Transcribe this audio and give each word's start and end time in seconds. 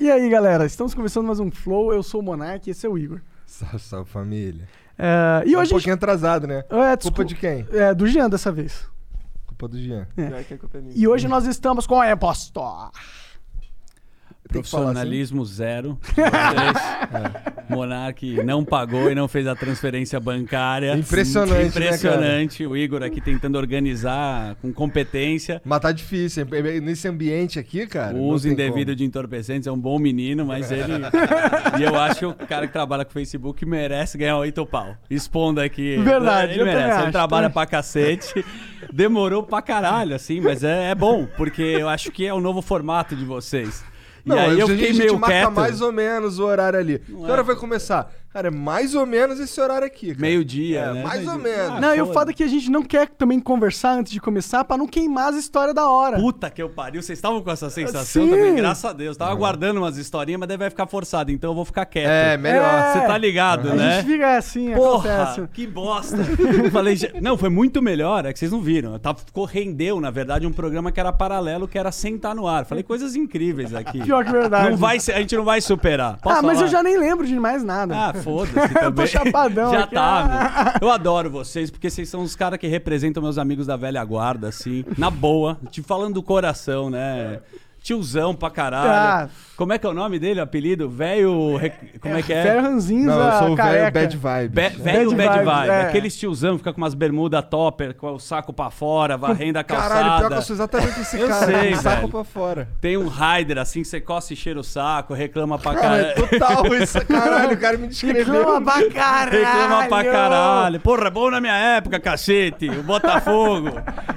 E 0.00 0.10
aí, 0.10 0.28
galera, 0.30 0.64
estamos 0.64 0.94
começando 0.94 1.26
mais 1.26 1.40
um 1.40 1.50
Flow. 1.50 1.92
Eu 1.92 2.02
sou 2.02 2.20
o 2.20 2.24
Monark 2.24 2.66
e 2.68 2.70
esse 2.70 2.86
é 2.86 2.88
o 2.88 2.96
Igor. 2.96 3.20
Salve, 3.46 3.78
salve 3.78 4.10
família. 4.10 4.66
É, 4.98 5.42
e 5.46 5.52
Tá 5.52 5.58
um 5.58 5.60
hoje. 5.60 5.70
a 5.70 5.74
pouquinho 5.74 5.94
atrasado, 5.94 6.46
né? 6.46 6.58
é, 6.60 6.62
Culpa 6.62 6.96
desculpa- 6.96 7.24
de 7.26 7.34
quem? 7.34 7.66
É, 7.70 7.94
do 7.94 8.06
Jean 8.06 8.28
dessa 8.30 8.50
vez. 8.50 8.88
Culpa 9.46 9.68
do 9.68 9.78
Jean. 9.78 10.06
Culpa 10.58 10.78
é 10.78 10.80
minha. 10.80 10.94
E 10.96 11.06
hoje 11.06 11.28
nós 11.28 11.44
estamos 11.46 11.86
com 11.86 12.00
a 12.00 12.10
impostor. 12.10 12.90
Falar 14.52 14.90
assim? 14.90 14.94
Profissionalismo 14.94 15.44
zero. 15.44 15.98
de 16.02 16.14
vocês. 16.14 16.76
É. 17.12 17.50
Monark 17.70 18.42
não 18.44 18.64
pagou 18.64 19.10
e 19.10 19.14
não 19.14 19.28
fez 19.28 19.46
a 19.46 19.54
transferência 19.54 20.18
bancária. 20.18 20.96
Impressionante, 20.96 21.60
né, 21.60 21.66
Impressionante. 21.66 22.66
O 22.66 22.76
Igor 22.76 23.02
aqui 23.02 23.20
tentando 23.20 23.56
organizar 23.56 24.56
com 24.56 24.72
competência. 24.72 25.62
Mas 25.64 25.80
tá 25.80 25.92
difícil. 25.92 26.46
Nesse 26.82 27.06
ambiente 27.08 27.58
aqui, 27.58 27.86
cara. 27.86 28.16
O 28.16 28.24
uso 28.24 28.48
indevido 28.48 28.86
como. 28.86 28.96
de 28.96 29.04
entorpecentes 29.04 29.66
é 29.66 29.72
um 29.72 29.78
bom 29.78 29.98
menino, 29.98 30.44
mas 30.44 30.70
ele. 30.70 30.92
e 31.78 31.82
eu 31.82 31.96
acho 31.96 32.18
que 32.18 32.26
o 32.26 32.34
cara 32.34 32.66
que 32.66 32.72
trabalha 32.72 33.04
com 33.04 33.12
Facebook 33.12 33.64
merece 33.64 34.18
ganhar 34.18 34.36
oito 34.38 34.66
pau. 34.66 34.96
Expondo 35.08 35.60
aqui. 35.60 35.96
Verdade, 35.98 36.54
ele 36.54 36.64
merece. 36.64 36.90
acho, 36.90 37.02
Ele 37.04 37.12
trabalha 37.12 37.48
também. 37.48 37.54
pra 37.54 37.66
cacete. 37.66 38.44
Demorou 38.92 39.42
pra 39.42 39.62
caralho, 39.62 40.14
assim, 40.14 40.40
mas 40.40 40.64
é, 40.64 40.90
é 40.90 40.94
bom, 40.94 41.26
porque 41.36 41.62
eu 41.62 41.88
acho 41.88 42.10
que 42.10 42.26
é 42.26 42.34
o 42.34 42.40
novo 42.40 42.60
formato 42.60 43.14
de 43.14 43.24
vocês. 43.24 43.84
Não, 44.24 44.36
e 44.36 44.40
aí 44.40 44.60
eu 44.60 44.66
a 44.66 44.68
fiquei 44.70 44.88
gente 44.88 44.98
meio 44.98 45.18
marca 45.18 45.36
quieto. 45.36 45.52
mais 45.52 45.80
ou 45.80 45.92
menos 45.92 46.38
o 46.38 46.44
horário 46.44 46.78
ali. 46.78 47.02
Não 47.08 47.20
que 47.20 47.26
é. 47.28 47.32
hora 47.32 47.42
vai 47.42 47.56
começar? 47.56 48.12
Cara, 48.32 48.46
é 48.46 48.50
mais 48.50 48.94
ou 48.94 49.04
menos 49.04 49.40
esse 49.40 49.60
horário 49.60 49.84
aqui. 49.84 50.08
cara. 50.14 50.20
Meio-dia, 50.20 50.80
É, 50.80 50.92
né? 50.94 51.02
mais 51.02 51.26
ou 51.26 51.36
Meio-dia. 51.36 51.64
menos. 51.66 51.80
não, 51.80 51.94
e 51.96 52.00
o 52.00 52.12
fato 52.12 52.30
é 52.30 52.32
que 52.32 52.44
a 52.44 52.46
gente 52.46 52.70
não 52.70 52.80
quer 52.80 53.08
também 53.08 53.40
conversar 53.40 53.94
antes 53.98 54.12
de 54.12 54.20
começar 54.20 54.62
pra 54.62 54.76
não 54.76 54.86
queimar 54.86 55.30
as 55.30 55.36
histórias 55.36 55.74
da 55.74 55.88
hora. 55.88 56.16
Puta 56.16 56.48
que 56.48 56.62
eu 56.62 56.68
pariu, 56.70 57.02
vocês 57.02 57.18
estavam 57.18 57.42
com 57.42 57.50
essa 57.50 57.68
sensação 57.70 58.22
Sim. 58.24 58.30
também, 58.30 58.54
graças 58.54 58.84
a 58.84 58.92
Deus. 58.92 59.16
Tava 59.16 59.32
aguardando 59.32 59.80
umas 59.80 59.96
historinhas, 59.96 60.38
mas 60.38 60.48
daí 60.48 60.56
vai 60.56 60.70
ficar 60.70 60.86
forçado, 60.86 61.32
então 61.32 61.50
eu 61.50 61.54
vou 61.56 61.64
ficar 61.64 61.84
quieto. 61.86 62.08
É, 62.08 62.36
melhor. 62.36 62.62
É. 62.62 62.92
Você 62.92 63.00
tá 63.00 63.18
ligado, 63.18 63.72
a 63.72 63.74
né? 63.74 63.96
gente 63.96 64.12
fica 64.12 64.36
assim, 64.36 64.74
Porra, 64.74 65.22
acontece. 65.24 65.48
que 65.52 65.66
bosta. 65.66 66.18
Falei, 66.70 66.96
não, 67.20 67.36
foi 67.36 67.48
muito 67.48 67.82
melhor, 67.82 68.24
é 68.26 68.32
que 68.32 68.38
vocês 68.38 68.52
não 68.52 68.60
viram. 68.60 68.96
Tava, 69.00 69.18
ficou, 69.18 69.44
rendeu, 69.44 70.00
na 70.00 70.12
verdade, 70.12 70.46
um 70.46 70.52
programa 70.52 70.92
que 70.92 71.00
era 71.00 71.12
paralelo, 71.12 71.66
que 71.66 71.76
era 71.76 71.90
sentar 71.90 72.36
no 72.36 72.46
ar. 72.46 72.64
Falei 72.64 72.84
coisas 72.84 73.16
incríveis 73.16 73.74
aqui. 73.74 74.00
Pior 74.04 74.24
que 74.24 74.30
verdade. 74.30 74.70
Não 74.70 74.76
vai 74.76 74.98
a 74.98 75.18
gente 75.20 75.36
não 75.36 75.44
vai 75.44 75.60
superar. 75.60 76.16
Posso 76.22 76.38
ah, 76.38 76.42
mas 76.42 76.58
falar? 76.58 76.66
eu 76.68 76.70
já 76.70 76.82
nem 76.82 76.96
lembro 76.96 77.26
de 77.26 77.34
mais 77.40 77.64
nada. 77.64 77.92
Ah, 77.96 78.19
foda-se 78.22 78.58
Eu 78.58 78.68
tô 78.68 78.80
também. 78.80 79.06
chapadão 79.06 79.70
Já 79.72 79.84
aqui. 79.84 79.94
tá, 79.94 80.72
meu. 80.80 80.88
Eu 80.88 80.92
adoro 80.92 81.30
vocês, 81.30 81.70
porque 81.70 81.88
vocês 81.90 82.08
são 82.08 82.22
os 82.22 82.34
caras 82.36 82.58
que 82.58 82.66
representam 82.66 83.22
meus 83.22 83.38
amigos 83.38 83.66
da 83.66 83.76
velha 83.76 84.02
guarda, 84.04 84.48
assim. 84.48 84.84
Na 84.98 85.10
boa. 85.10 85.58
Te 85.70 85.82
falando 85.82 86.14
do 86.14 86.22
coração, 86.22 86.90
né? 86.90 87.40
Tiozão 87.82 88.34
pra 88.34 88.50
caralho. 88.50 88.90
Ah. 88.90 89.28
Como 89.60 89.74
é 89.74 89.78
que 89.78 89.86
é 89.86 89.90
o 89.90 89.92
nome 89.92 90.18
dele, 90.18 90.40
o 90.40 90.42
apelido? 90.42 90.88
Velho... 90.88 91.60
Como 92.00 92.16
é 92.16 92.22
que 92.22 92.32
é? 92.32 92.42
Velho 92.44 92.62
ranzinza, 92.62 93.14
Não, 93.14 93.26
eu 93.26 93.38
sou 93.40 93.50
o 93.52 93.56
velho 93.56 93.92
bad 93.92 94.16
vibe. 94.16 94.48
Be- 94.54 94.68
velho 94.70 95.10
Bad 95.10 95.16
bad 95.16 95.38
vibes, 95.40 95.44
vibe. 95.54 95.70
é. 95.70 95.80
Aqueles 95.82 96.16
tiozão 96.16 96.52
que 96.52 96.58
fica 96.60 96.72
com 96.72 96.80
umas 96.80 96.94
bermudas 96.94 97.44
topper, 97.44 97.94
com 97.94 98.14
o 98.14 98.18
saco 98.18 98.54
pra 98.54 98.70
fora, 98.70 99.18
varrendo 99.18 99.58
a 99.58 99.62
calçada. 99.62 99.94
Caralho, 99.96 100.18
pior 100.20 100.28
que 100.30 100.34
eu 100.38 100.42
sou 100.42 100.56
exatamente 100.56 101.00
esse 101.02 101.20
Eu 101.20 101.28
cara. 101.28 101.44
sei, 101.46 101.70
com 101.72 101.76
o 101.76 101.82
saco 101.82 101.96
velho. 101.98 102.08
pra 102.08 102.24
fora. 102.24 102.68
Tem 102.80 102.96
um 102.96 103.06
rider 103.08 103.58
assim, 103.58 103.82
que 103.82 103.88
você 103.88 104.00
coça 104.00 104.32
e 104.32 104.36
cheira 104.36 104.58
o 104.58 104.64
saco, 104.64 105.12
reclama 105.12 105.58
pra 105.58 105.74
Cara, 105.74 105.96
é 106.00 106.14
caralho. 106.14 106.28
total 106.30 106.74
isso. 106.76 107.04
Caralho, 107.06 107.52
o 107.54 107.60
cara 107.60 107.76
me 107.76 107.88
descreveu. 107.88 108.24
Reclama 108.34 108.60
pra 108.62 108.90
caralho. 108.90 109.30
Reclama 109.44 109.86
pra 109.88 110.04
caralho. 110.04 110.80
Porra, 110.80 111.06
é 111.06 111.10
bom 111.10 111.30
na 111.30 111.38
minha 111.38 111.54
época, 111.76 112.00
cacete. 112.00 112.70
O 112.70 112.82
Botafogo. 112.82 113.68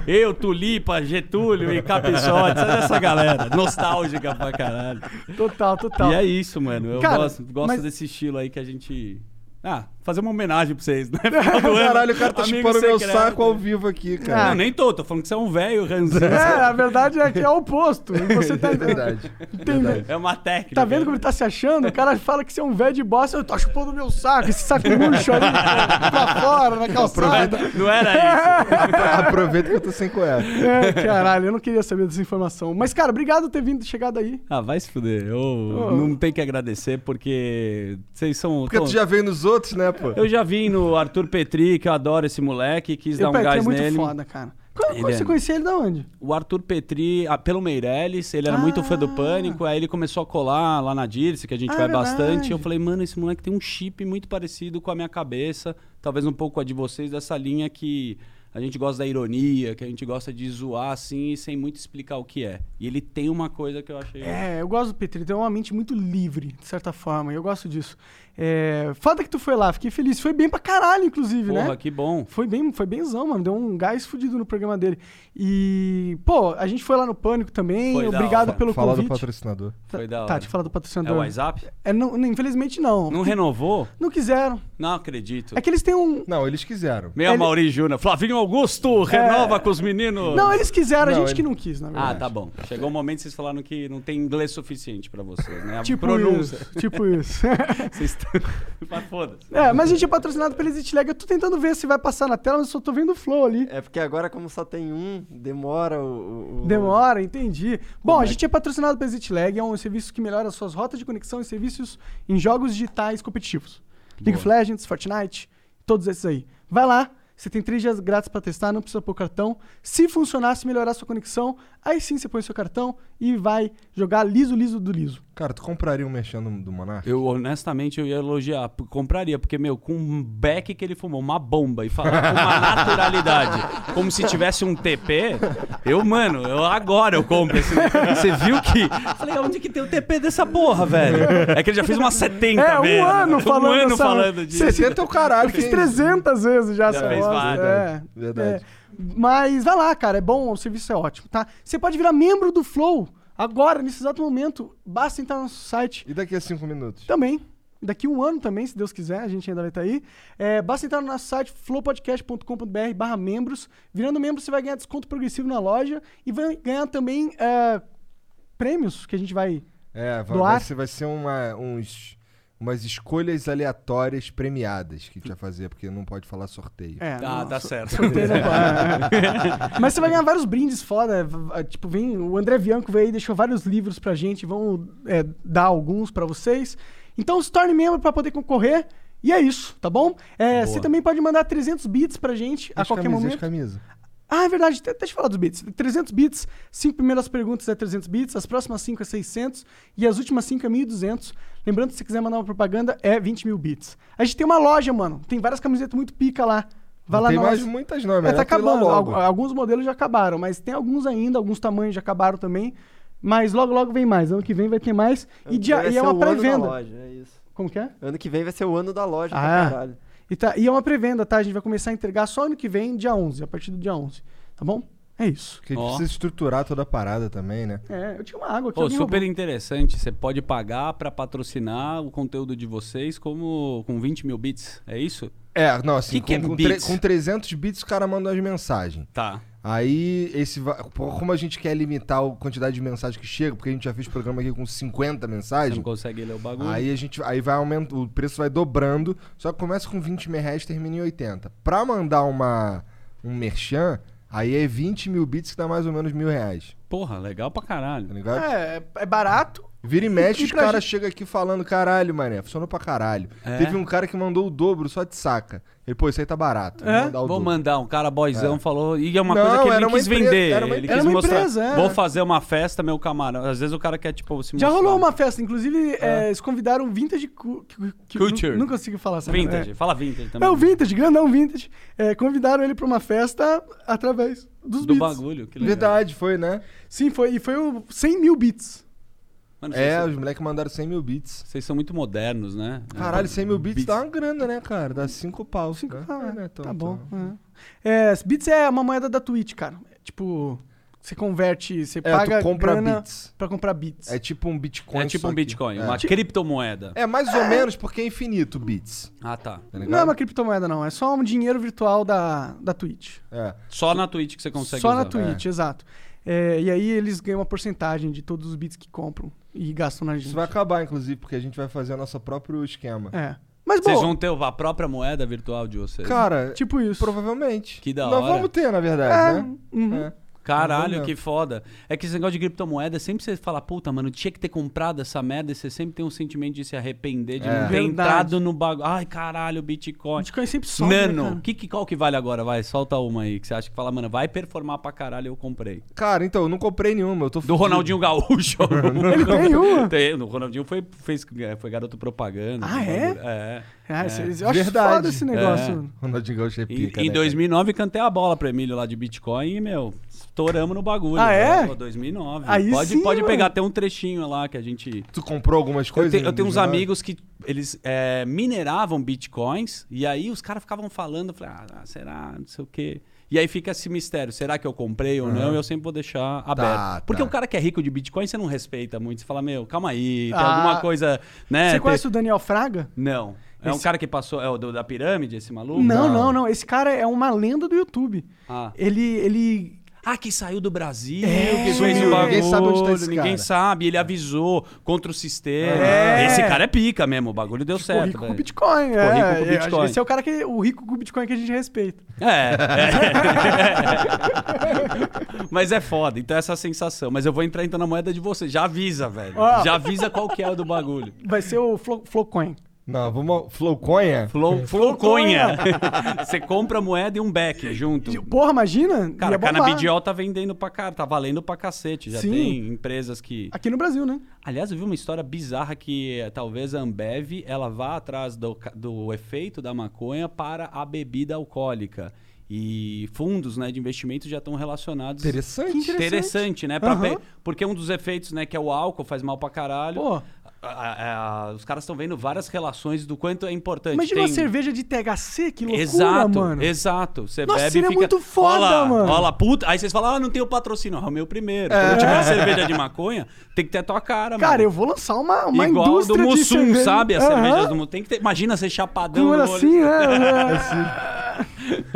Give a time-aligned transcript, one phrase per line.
[0.06, 2.58] Eu, Tulipa, Getúlio e Caprichote.
[2.60, 3.48] Sabe essa galera?
[3.54, 5.02] Nostálgica pra caralho.
[5.36, 6.12] Total, total.
[6.12, 6.88] E é isso, mano.
[6.88, 9.20] Eu Cara, gosto, gosto mas- desse estilo aí que a gente.
[9.62, 11.18] Ah, fazer uma homenagem pra vocês, né?
[11.62, 13.18] Caralho, o cara tá amigo chupando meu secreto.
[13.18, 14.48] saco ao vivo aqui, cara.
[14.50, 14.92] Não, nem tô.
[14.92, 16.24] Tô falando que você é um velho ranzinho.
[16.24, 18.14] É, a verdade é que é o oposto.
[18.14, 19.32] E Você tá É verdade.
[19.52, 20.04] entendendo?
[20.06, 20.74] É uma técnica.
[20.74, 21.88] Tá vendo como ele tá se achando?
[21.88, 23.36] O cara fala que você é um velho de bosta.
[23.38, 25.40] Eu tô chupando meu saco, esse saco murcho aí
[26.10, 27.58] pra fora, na calçada.
[27.74, 29.24] Não era isso.
[29.26, 30.44] Aproveita que eu tô sem cueca.
[30.44, 32.74] É, caralho, eu não queria saber dessa informação.
[32.74, 34.40] Mas, cara, obrigado por ter vindo, chegado aí.
[34.50, 35.26] Ah, vai se fuder.
[35.26, 35.90] Eu Oh.
[35.96, 38.62] não tenho que agradecer porque vocês são.
[38.62, 40.10] Porque tão- tu já veio nos outros, né, pô?
[40.12, 43.32] Eu já vi no Arthur Petri, que eu adoro esse moleque, quis dar o um
[43.32, 43.96] Petri é gás muito nele.
[43.96, 44.52] foda, cara.
[44.74, 46.04] Quando, Ele quando é- você conhecia ele da onde?
[46.20, 50.22] O Arthur Petri, ah, pelo Meirelles, ele era muito fã do Pânico, aí ele começou
[50.24, 52.04] a colar lá na Dirce, que a gente Ah, vai verdade.
[52.16, 52.50] bastante.
[52.50, 56.26] Eu falei, mano, esse moleque tem um chip muito parecido com a minha cabeça, talvez
[56.26, 58.18] um pouco a de vocês, dessa linha que
[58.52, 62.16] a gente gosta da ironia, que a gente gosta de zoar assim, sem muito explicar
[62.18, 62.60] o que é.
[62.80, 64.22] E ele tem uma coisa que eu achei.
[64.22, 67.36] É, eu gosto do Petri, ele tem uma mente muito livre, de certa forma, e
[67.36, 67.96] eu gosto disso.
[68.36, 70.18] É, foda que tu foi lá, fiquei feliz.
[70.20, 71.76] Foi bem pra caralho, inclusive, Porra, né?
[71.76, 72.24] que bom.
[72.28, 73.44] Foi bem, foi bemzão, mano.
[73.44, 74.98] Deu um gás fudido no programa dele.
[75.36, 77.92] E, pô, a gente foi lá no Pânico também.
[77.94, 78.56] Foi da Obrigado hora.
[78.58, 79.08] pelo Fala do convite.
[79.10, 79.72] patrocinador.
[79.88, 80.40] Tá- Foi da Tá, hora.
[80.40, 81.16] te fala do É patrocinador.
[81.16, 81.66] o WhatsApp?
[81.84, 83.10] É, não, infelizmente não.
[83.10, 83.86] Não renovou?
[84.00, 84.60] Não quiseram.
[84.78, 85.56] Não acredito.
[85.56, 86.24] É que eles têm um.
[86.26, 87.12] Não, eles quiseram.
[87.14, 87.98] Meu Ele- Mauri Júnior.
[87.98, 90.34] Flavinho Augusto, renova com os meninos.
[90.36, 92.12] Não, eles quiseram, a Não, gente ele- que não quis, na verdade.
[92.12, 92.50] Ah, tá bom.
[92.66, 95.78] Chegou o momento que vocês falaram que não tem inglês suficiente pra vocês, né?
[95.78, 96.56] A Tipo pronúncia.
[96.56, 96.78] isso.
[96.78, 97.42] Tipo isso.
[97.92, 98.23] Vocês estão...
[98.88, 99.54] Mas foda-se.
[99.54, 101.08] é, mas a gente é patrocinado pela Exit Lag.
[101.08, 103.14] Eu tô tentando ver se vai passar na tela, mas eu só tô vendo o
[103.14, 103.66] flow ali.
[103.70, 106.64] É porque agora, como só tem um, demora o.
[106.66, 107.80] Demora, entendi.
[108.02, 110.74] Bom, a é gente é patrocinado pela ExitLag, é um serviço que melhora as suas
[110.74, 113.82] rotas de conexão e serviços em jogos digitais competitivos.
[114.20, 115.48] League of Legends, Fortnite,
[115.86, 116.46] todos esses aí.
[116.70, 119.56] Vai lá, você tem três dias grátis pra testar, não precisa pôr cartão.
[119.82, 123.70] Se funcionar, se melhorar a sua conexão, aí sim você põe seu cartão e vai
[123.92, 125.22] jogar liso, liso do liso.
[125.34, 127.08] Cara, tu compraria um mexendo do Monark?
[127.08, 128.68] Eu, honestamente, eu ia elogiar.
[128.68, 132.40] p- Compraria, porque, meu, com um beck que ele fumou, uma bomba, e falar com
[132.40, 133.62] uma naturalidade,
[133.94, 135.36] como se tivesse um TP,
[135.84, 137.74] eu, mano, eu agora eu compro esse.
[137.74, 138.88] Você viu que.
[139.18, 141.16] Falei, onde que tem o TP dessa porra, velho?
[141.56, 143.04] É que ele já fez umas 70 É, um vezes.
[143.04, 144.58] ano falando Um ano essa- falando disso.
[144.58, 145.48] 60 é o caralho.
[145.48, 147.66] Eu fiz quem- 300 vezes já, Já essa fez várias.
[147.66, 148.02] é.
[148.14, 148.64] Verdade.
[148.64, 148.66] É.
[149.16, 151.46] Mas vai lá, cara, é bom, o serviço é ótimo, tá?
[151.62, 156.04] Você pode virar membro do Flow agora, nesse exato momento, basta entrar no nosso site
[156.08, 157.04] E daqui a cinco minutos?
[157.06, 157.40] também.
[157.82, 160.02] Daqui um ano também, se Deus quiser, a gente ainda vai estar aí.
[160.38, 163.68] É, basta entrar no nosso site flowpodcast.com.br barra membros.
[163.92, 167.82] Virando membro, você vai ganhar desconto progressivo na loja e vai ganhar também é,
[168.56, 169.62] prêmios que a gente vai...
[169.92, 170.52] É, vai, Doar?
[170.52, 172.16] vai ser, vai ser uma, uns,
[172.64, 176.96] umas escolhas aleatórias premiadas que a gente vai fazer, porque não pode falar sorteio.
[177.00, 177.94] É, não, tá so- certo.
[177.94, 179.78] sorteio não pode.
[179.80, 181.26] Mas você vai ganhar vários brindes foda.
[181.68, 184.46] Tipo, vem o André Bianco veio aí, deixou vários livros pra gente.
[184.46, 186.76] Vamos é, dar alguns pra vocês.
[187.16, 188.86] Então se torne membro pra poder concorrer.
[189.22, 190.14] E é isso, tá bom?
[190.38, 193.34] É, você também pode mandar 300 bits pra gente a As qualquer camisas, momento.
[193.36, 193.80] as camisas.
[194.40, 194.76] Ah, é verdade.
[194.80, 195.64] de- Deixa eu falar dos bits.
[195.76, 199.64] 300 bits, cinco primeiras perguntas é 300 bits, as próximas cinco é 600
[199.96, 201.32] e as últimas cinco é 1.200.
[201.66, 203.96] Lembrando, se você quiser mandar uma propaganda, é 20 mil bits.
[204.18, 205.20] A gente tem uma loja, mano.
[205.28, 206.66] Tem várias camisetas muito pica lá.
[207.06, 208.86] Vai lá tem na mais muitas não, é É, tá acabando.
[209.14, 212.72] Alguns modelos já acabaram, mas tem alguns ainda, alguns tamanhos já acabaram também.
[213.20, 214.32] Mas logo, logo vem mais.
[214.32, 215.26] Ano que vem vai ter mais.
[215.44, 216.66] Ano E, dia- e é uma pré-venda.
[216.80, 217.22] É.
[217.54, 217.90] Como que é?
[218.02, 219.88] Ano que vem vai ser o ano da loja Ah.
[220.30, 221.36] E, tá, e é uma pré-venda, tá?
[221.38, 223.78] A gente vai começar a entregar só ano que vem, dia 11, a partir do
[223.78, 224.22] dia 11.
[224.56, 224.82] Tá bom?
[225.18, 225.58] É isso.
[225.58, 225.88] Porque a gente Ó.
[225.90, 227.80] precisa estruturar toda a parada também, né?
[227.88, 228.76] É, eu tinha uma água aqui.
[228.76, 229.30] Pô, alguém super roubou.
[229.30, 229.98] interessante.
[229.98, 234.82] Você pode pagar pra patrocinar o conteúdo de vocês como com 20 mil bits.
[234.86, 235.30] É isso?
[235.54, 238.38] É, não, assim, Que que com, é com, com 300 bits o cara manda as
[238.40, 239.06] mensagens.
[239.12, 239.40] Tá.
[239.66, 240.60] Aí, esse
[240.92, 243.94] como a gente quer limitar a quantidade de mensagens que chega, porque a gente já
[243.94, 246.68] fez programa aqui com 50 Você mensagens, não consegue ler o bagulho.
[246.68, 250.30] aí a gente aí vai aumentando, o preço vai dobrando, só que começa com 20
[250.30, 251.50] mil reais e termina em 80.
[251.62, 252.84] Pra mandar uma,
[253.22, 253.98] um merchan,
[254.30, 257.62] aí é 20 mil bits que dá mais ou menos mil reais, Porra, legal pra
[257.62, 258.22] caralho.
[258.22, 258.52] tá?
[258.52, 259.64] É, é barato.
[259.86, 263.28] Vira e mexe, E os caras gente- chegam aqui falando, caralho, mané, funcionou pra caralho.
[263.44, 263.58] É?
[263.58, 265.62] Teve um cara que mandou o dobro só de saca.
[265.86, 266.82] Ele, pô, isso aí tá barato.
[266.82, 267.04] vou É?
[267.04, 267.44] mandar o Vou dobro.
[267.44, 268.58] mandar, um cara boyzão É.
[268.58, 268.98] falou.
[268.98, 270.64] E é uma Não, coisa que ele uma quis empresa- vender.
[270.64, 271.36] uma ele Era quis uma mostrar.
[271.36, 271.76] empresa, é.
[271.76, 273.50] Vou fazer uma festa, meu camarada.
[273.50, 274.82] Às vezes o cara quer, tipo, se Já mostrar.
[274.82, 278.56] rolou uma festa, inclusive, é, eles convidaram Vintage cu- cu- Culture.
[278.56, 279.72] Não consigo falar essa Vintage.
[279.72, 280.48] É, Fala vintage também.
[280.48, 281.70] é o Vintage, grandão Vintage.
[281.98, 285.18] É, convidaram ele pra uma festa através dos Do beats.
[285.18, 285.46] bagulho.
[285.46, 285.68] Que legal.
[285.76, 286.62] Verdade, foi, né?
[286.88, 288.83] Sim, foi, e foi o 100 mil bits.
[289.64, 291.44] Mano, É, vocês, os moleques mandaram 100 mil bits.
[291.46, 292.82] vocês são muito modernos, né?
[292.94, 294.92] Caralho, É, 100 mil bits dá uma grana, né, cara?
[294.94, 295.72] Dá 5 pau.
[295.74, 296.04] Cinco, né?
[296.08, 296.98] ah, É, né, tá bom.
[297.84, 298.10] É.
[298.12, 299.76] É, bits é uma moeda da Twitch, cara.
[299.90, 300.58] É, tipo,
[301.00, 303.32] você converte, você É, paga tu compra grana bits.
[303.38, 304.10] pra comprar bits.
[304.10, 305.02] É tipo um Bitcoin.
[305.02, 305.84] É tipo um Bitcoin, É.
[305.84, 306.92] uma criptomoeda.
[306.94, 309.12] É, mais ou menos porque é infinito bits.
[309.22, 309.60] Ah, tá.
[309.70, 310.84] Tá Não é uma criptomoeda, não.
[310.84, 313.18] É só um dinheiro virtual da, da Twitch.
[313.30, 313.54] É.
[313.68, 314.96] Só na Twitch que você consegue Só usar.
[314.98, 315.84] na Twitch, exato.
[316.26, 320.06] É, e aí eles ganham uma porcentagem de todos os bits que compram e gastam
[320.06, 320.26] na gente.
[320.26, 323.10] Isso vai acabar, inclusive, porque a gente vai fazer o nosso próprio esquema.
[323.12, 323.36] É.
[323.64, 326.06] Mas, Vocês bom, vão ter a própria moeda virtual de vocês.
[326.06, 327.02] Cara, tipo isso.
[327.02, 327.80] provavelmente.
[327.80, 328.34] Que da Nós hora.
[328.34, 329.54] vamos ter, na É, verdade, né?
[329.72, 329.94] uhum.
[329.94, 330.12] É.
[330.44, 331.62] Caralho, que foda.
[331.88, 335.00] É que esse negócio de criptomoeda, sempre você fala, puta, mano, tinha que ter comprado
[335.00, 337.50] essa merda e você sempre tem um sentimento de se arrepender, de É.
[337.62, 337.88] não ter Verdade.
[337.88, 338.86] entrado no bagulho.
[338.86, 340.18] Ai, caralho, Bitcoin.
[340.22, 341.40] Bitcoin sempre sobe, né, Nano, cara?
[341.42, 342.44] que, que, qual que vale agora?
[342.44, 345.36] Vai, solta uma aí, que você acha que fala, mano, vai performar pra caralho, eu
[345.36, 345.82] comprei.
[345.94, 347.26] Cara, então, eu não comprei nenhuma.
[347.26, 347.56] Eu tô Do fudido.
[347.56, 348.58] Ronaldinho Gaúcho.
[349.14, 349.88] Ele tem uma?
[349.88, 351.24] Tem, o Ronaldinho foi, fez,
[351.58, 352.66] foi garoto propaganda.
[352.68, 353.16] Ah, é?
[353.22, 353.62] É.
[353.88, 354.08] Ah, É.
[354.08, 354.94] vocês- eu acho Verdade.
[354.94, 355.90] foda esse negócio.
[356.00, 358.96] Ronaldinho Gaúcho é Em, pica, em né, 2009, cantei a bola pro Emílio lá de
[358.96, 359.92] Bitcoin e, meu,
[360.34, 361.20] estouramos no bagulho.
[361.22, 361.64] Ah, é?
[361.66, 362.44] Pô, 2009.
[362.48, 363.30] Aí pode sim, pode mano.
[363.32, 365.04] pegar até um trechinho lá que a gente...
[365.12, 366.10] Tu comprou algumas Eu, coisas?
[366.20, 366.76] te- eu tenho uns 2019?
[366.76, 367.16] amigos que
[367.46, 372.46] eles é, mineravam bitcoins e aí os caras ficavam falando, eu falei, ah, será, não
[372.48, 373.00] sei o quê.
[373.30, 375.54] E aí fica esse mistério, será que eu comprei ou não?
[375.54, 376.74] Eu sempre vou deixar aberto.
[376.76, 377.26] Tá, Porque tá.
[377.26, 379.20] o cara que é rico de bitcoin, você não respeita muito.
[379.20, 380.56] Você fala, meu, calma aí, tem Ah.
[380.56, 381.20] alguma coisa,
[381.50, 381.66] né?
[381.66, 382.88] Você tem- conhece o Daniel Fraga?
[382.96, 383.34] Não.
[383.62, 385.82] É um Esse- cara que passou, é o do- da pirâmide, esse maluco?
[385.82, 386.12] Não, Não.
[386.12, 386.48] não, não.
[386.48, 388.24] Esse cara é uma lenda do YouTube.
[388.48, 388.72] Ah.
[388.76, 392.26] Ele, ele Ah, que saiu do Brasil, É, que fez o bagulho.
[392.26, 393.38] ninguém sabe onde tá esse Ninguém cara.
[393.38, 395.82] sabe, ele avisou contra o sistema.
[395.84, 396.26] É.
[396.26, 398.06] Esse cara é pica mesmo, o bagulho deu ficou certo.
[398.06, 398.36] rico com velho.
[398.36, 398.88] Bitcoin.
[398.88, 399.84] Ficou é, rico com É, Bitcoin.
[399.86, 402.02] Esse é o cara que o rico com Bitcoin que a gente respeita.
[402.20, 402.26] É.
[402.26, 402.54] é.
[405.50, 407.10] Mas é foda, então essa sensação.
[407.10, 408.48] Mas eu vou entrar então na moeda de você.
[408.48, 409.34] Já avisa, velho.
[409.64, 411.12] Já avisa qual que é o do bagulho.
[411.26, 412.56] Vai ser o Flo- Flowcoin.
[412.86, 413.52] Não, vamos...
[413.54, 414.28] Flowcoinha?
[414.28, 415.56] Flow, Flowconha.
[416.22, 418.22] você compra moeda e um back junto.
[418.24, 419.10] Porra, imagina?
[419.12, 422.10] Cara, canabidiol tá vendendo pra cara, tá valendo pra cacete.
[422.10, 422.30] Já Sim.
[422.30, 423.48] tem empresas que.
[423.52, 424.20] Aqui no Brasil, né?
[424.44, 428.58] Aliás, eu vi uma história bizarra que eh, talvez a Ambev ela vá atrás do,
[428.74, 432.12] do efeito da maconha para a bebida alcoólica.
[432.48, 435.24] E fundos né, de investimento já estão relacionados.
[435.24, 435.72] Interessante.
[435.72, 436.06] Que interessante.
[436.06, 436.78] Interessante, né?
[436.82, 437.00] Aham.
[437.16, 439.96] pe- Porque um dos efeitos, né, que é o álcool, faz mal pra caralho.
[440.02, 440.22] Pô,
[440.68, 443.94] a- a- os caras estão vendo várias relações do quanto é importante.
[443.94, 446.62] Imagina uma Tem- cerveja de THC, que loucura, Exato, mano.
[446.62, 447.28] exato.
[447.28, 447.94] Você Nossa, bebe e fica.
[447.94, 449.20] muito foda, Ó lá, mano.
[449.20, 449.68] lá, puta.
[449.68, 450.98] Aí vocês falam, ah, não tem o patrocínio.
[450.98, 451.72] Ah, o meu primeiro.
[451.72, 451.88] É.
[451.88, 454.50] Quando tiver cerveja de maconha, tem que ter a tua cara, mano.
[454.50, 456.84] Cara, eu vou lançar uma, uma Igual do indústria de Mussum, cerveja.
[456.84, 457.14] sabe?
[457.14, 457.34] As Aham.
[457.42, 457.86] cervejas do Mussum.
[457.86, 458.20] Tem que ter.
[458.20, 459.54] Imagina você chapadão Com no olho olho.
[459.54, 459.86] assim, né?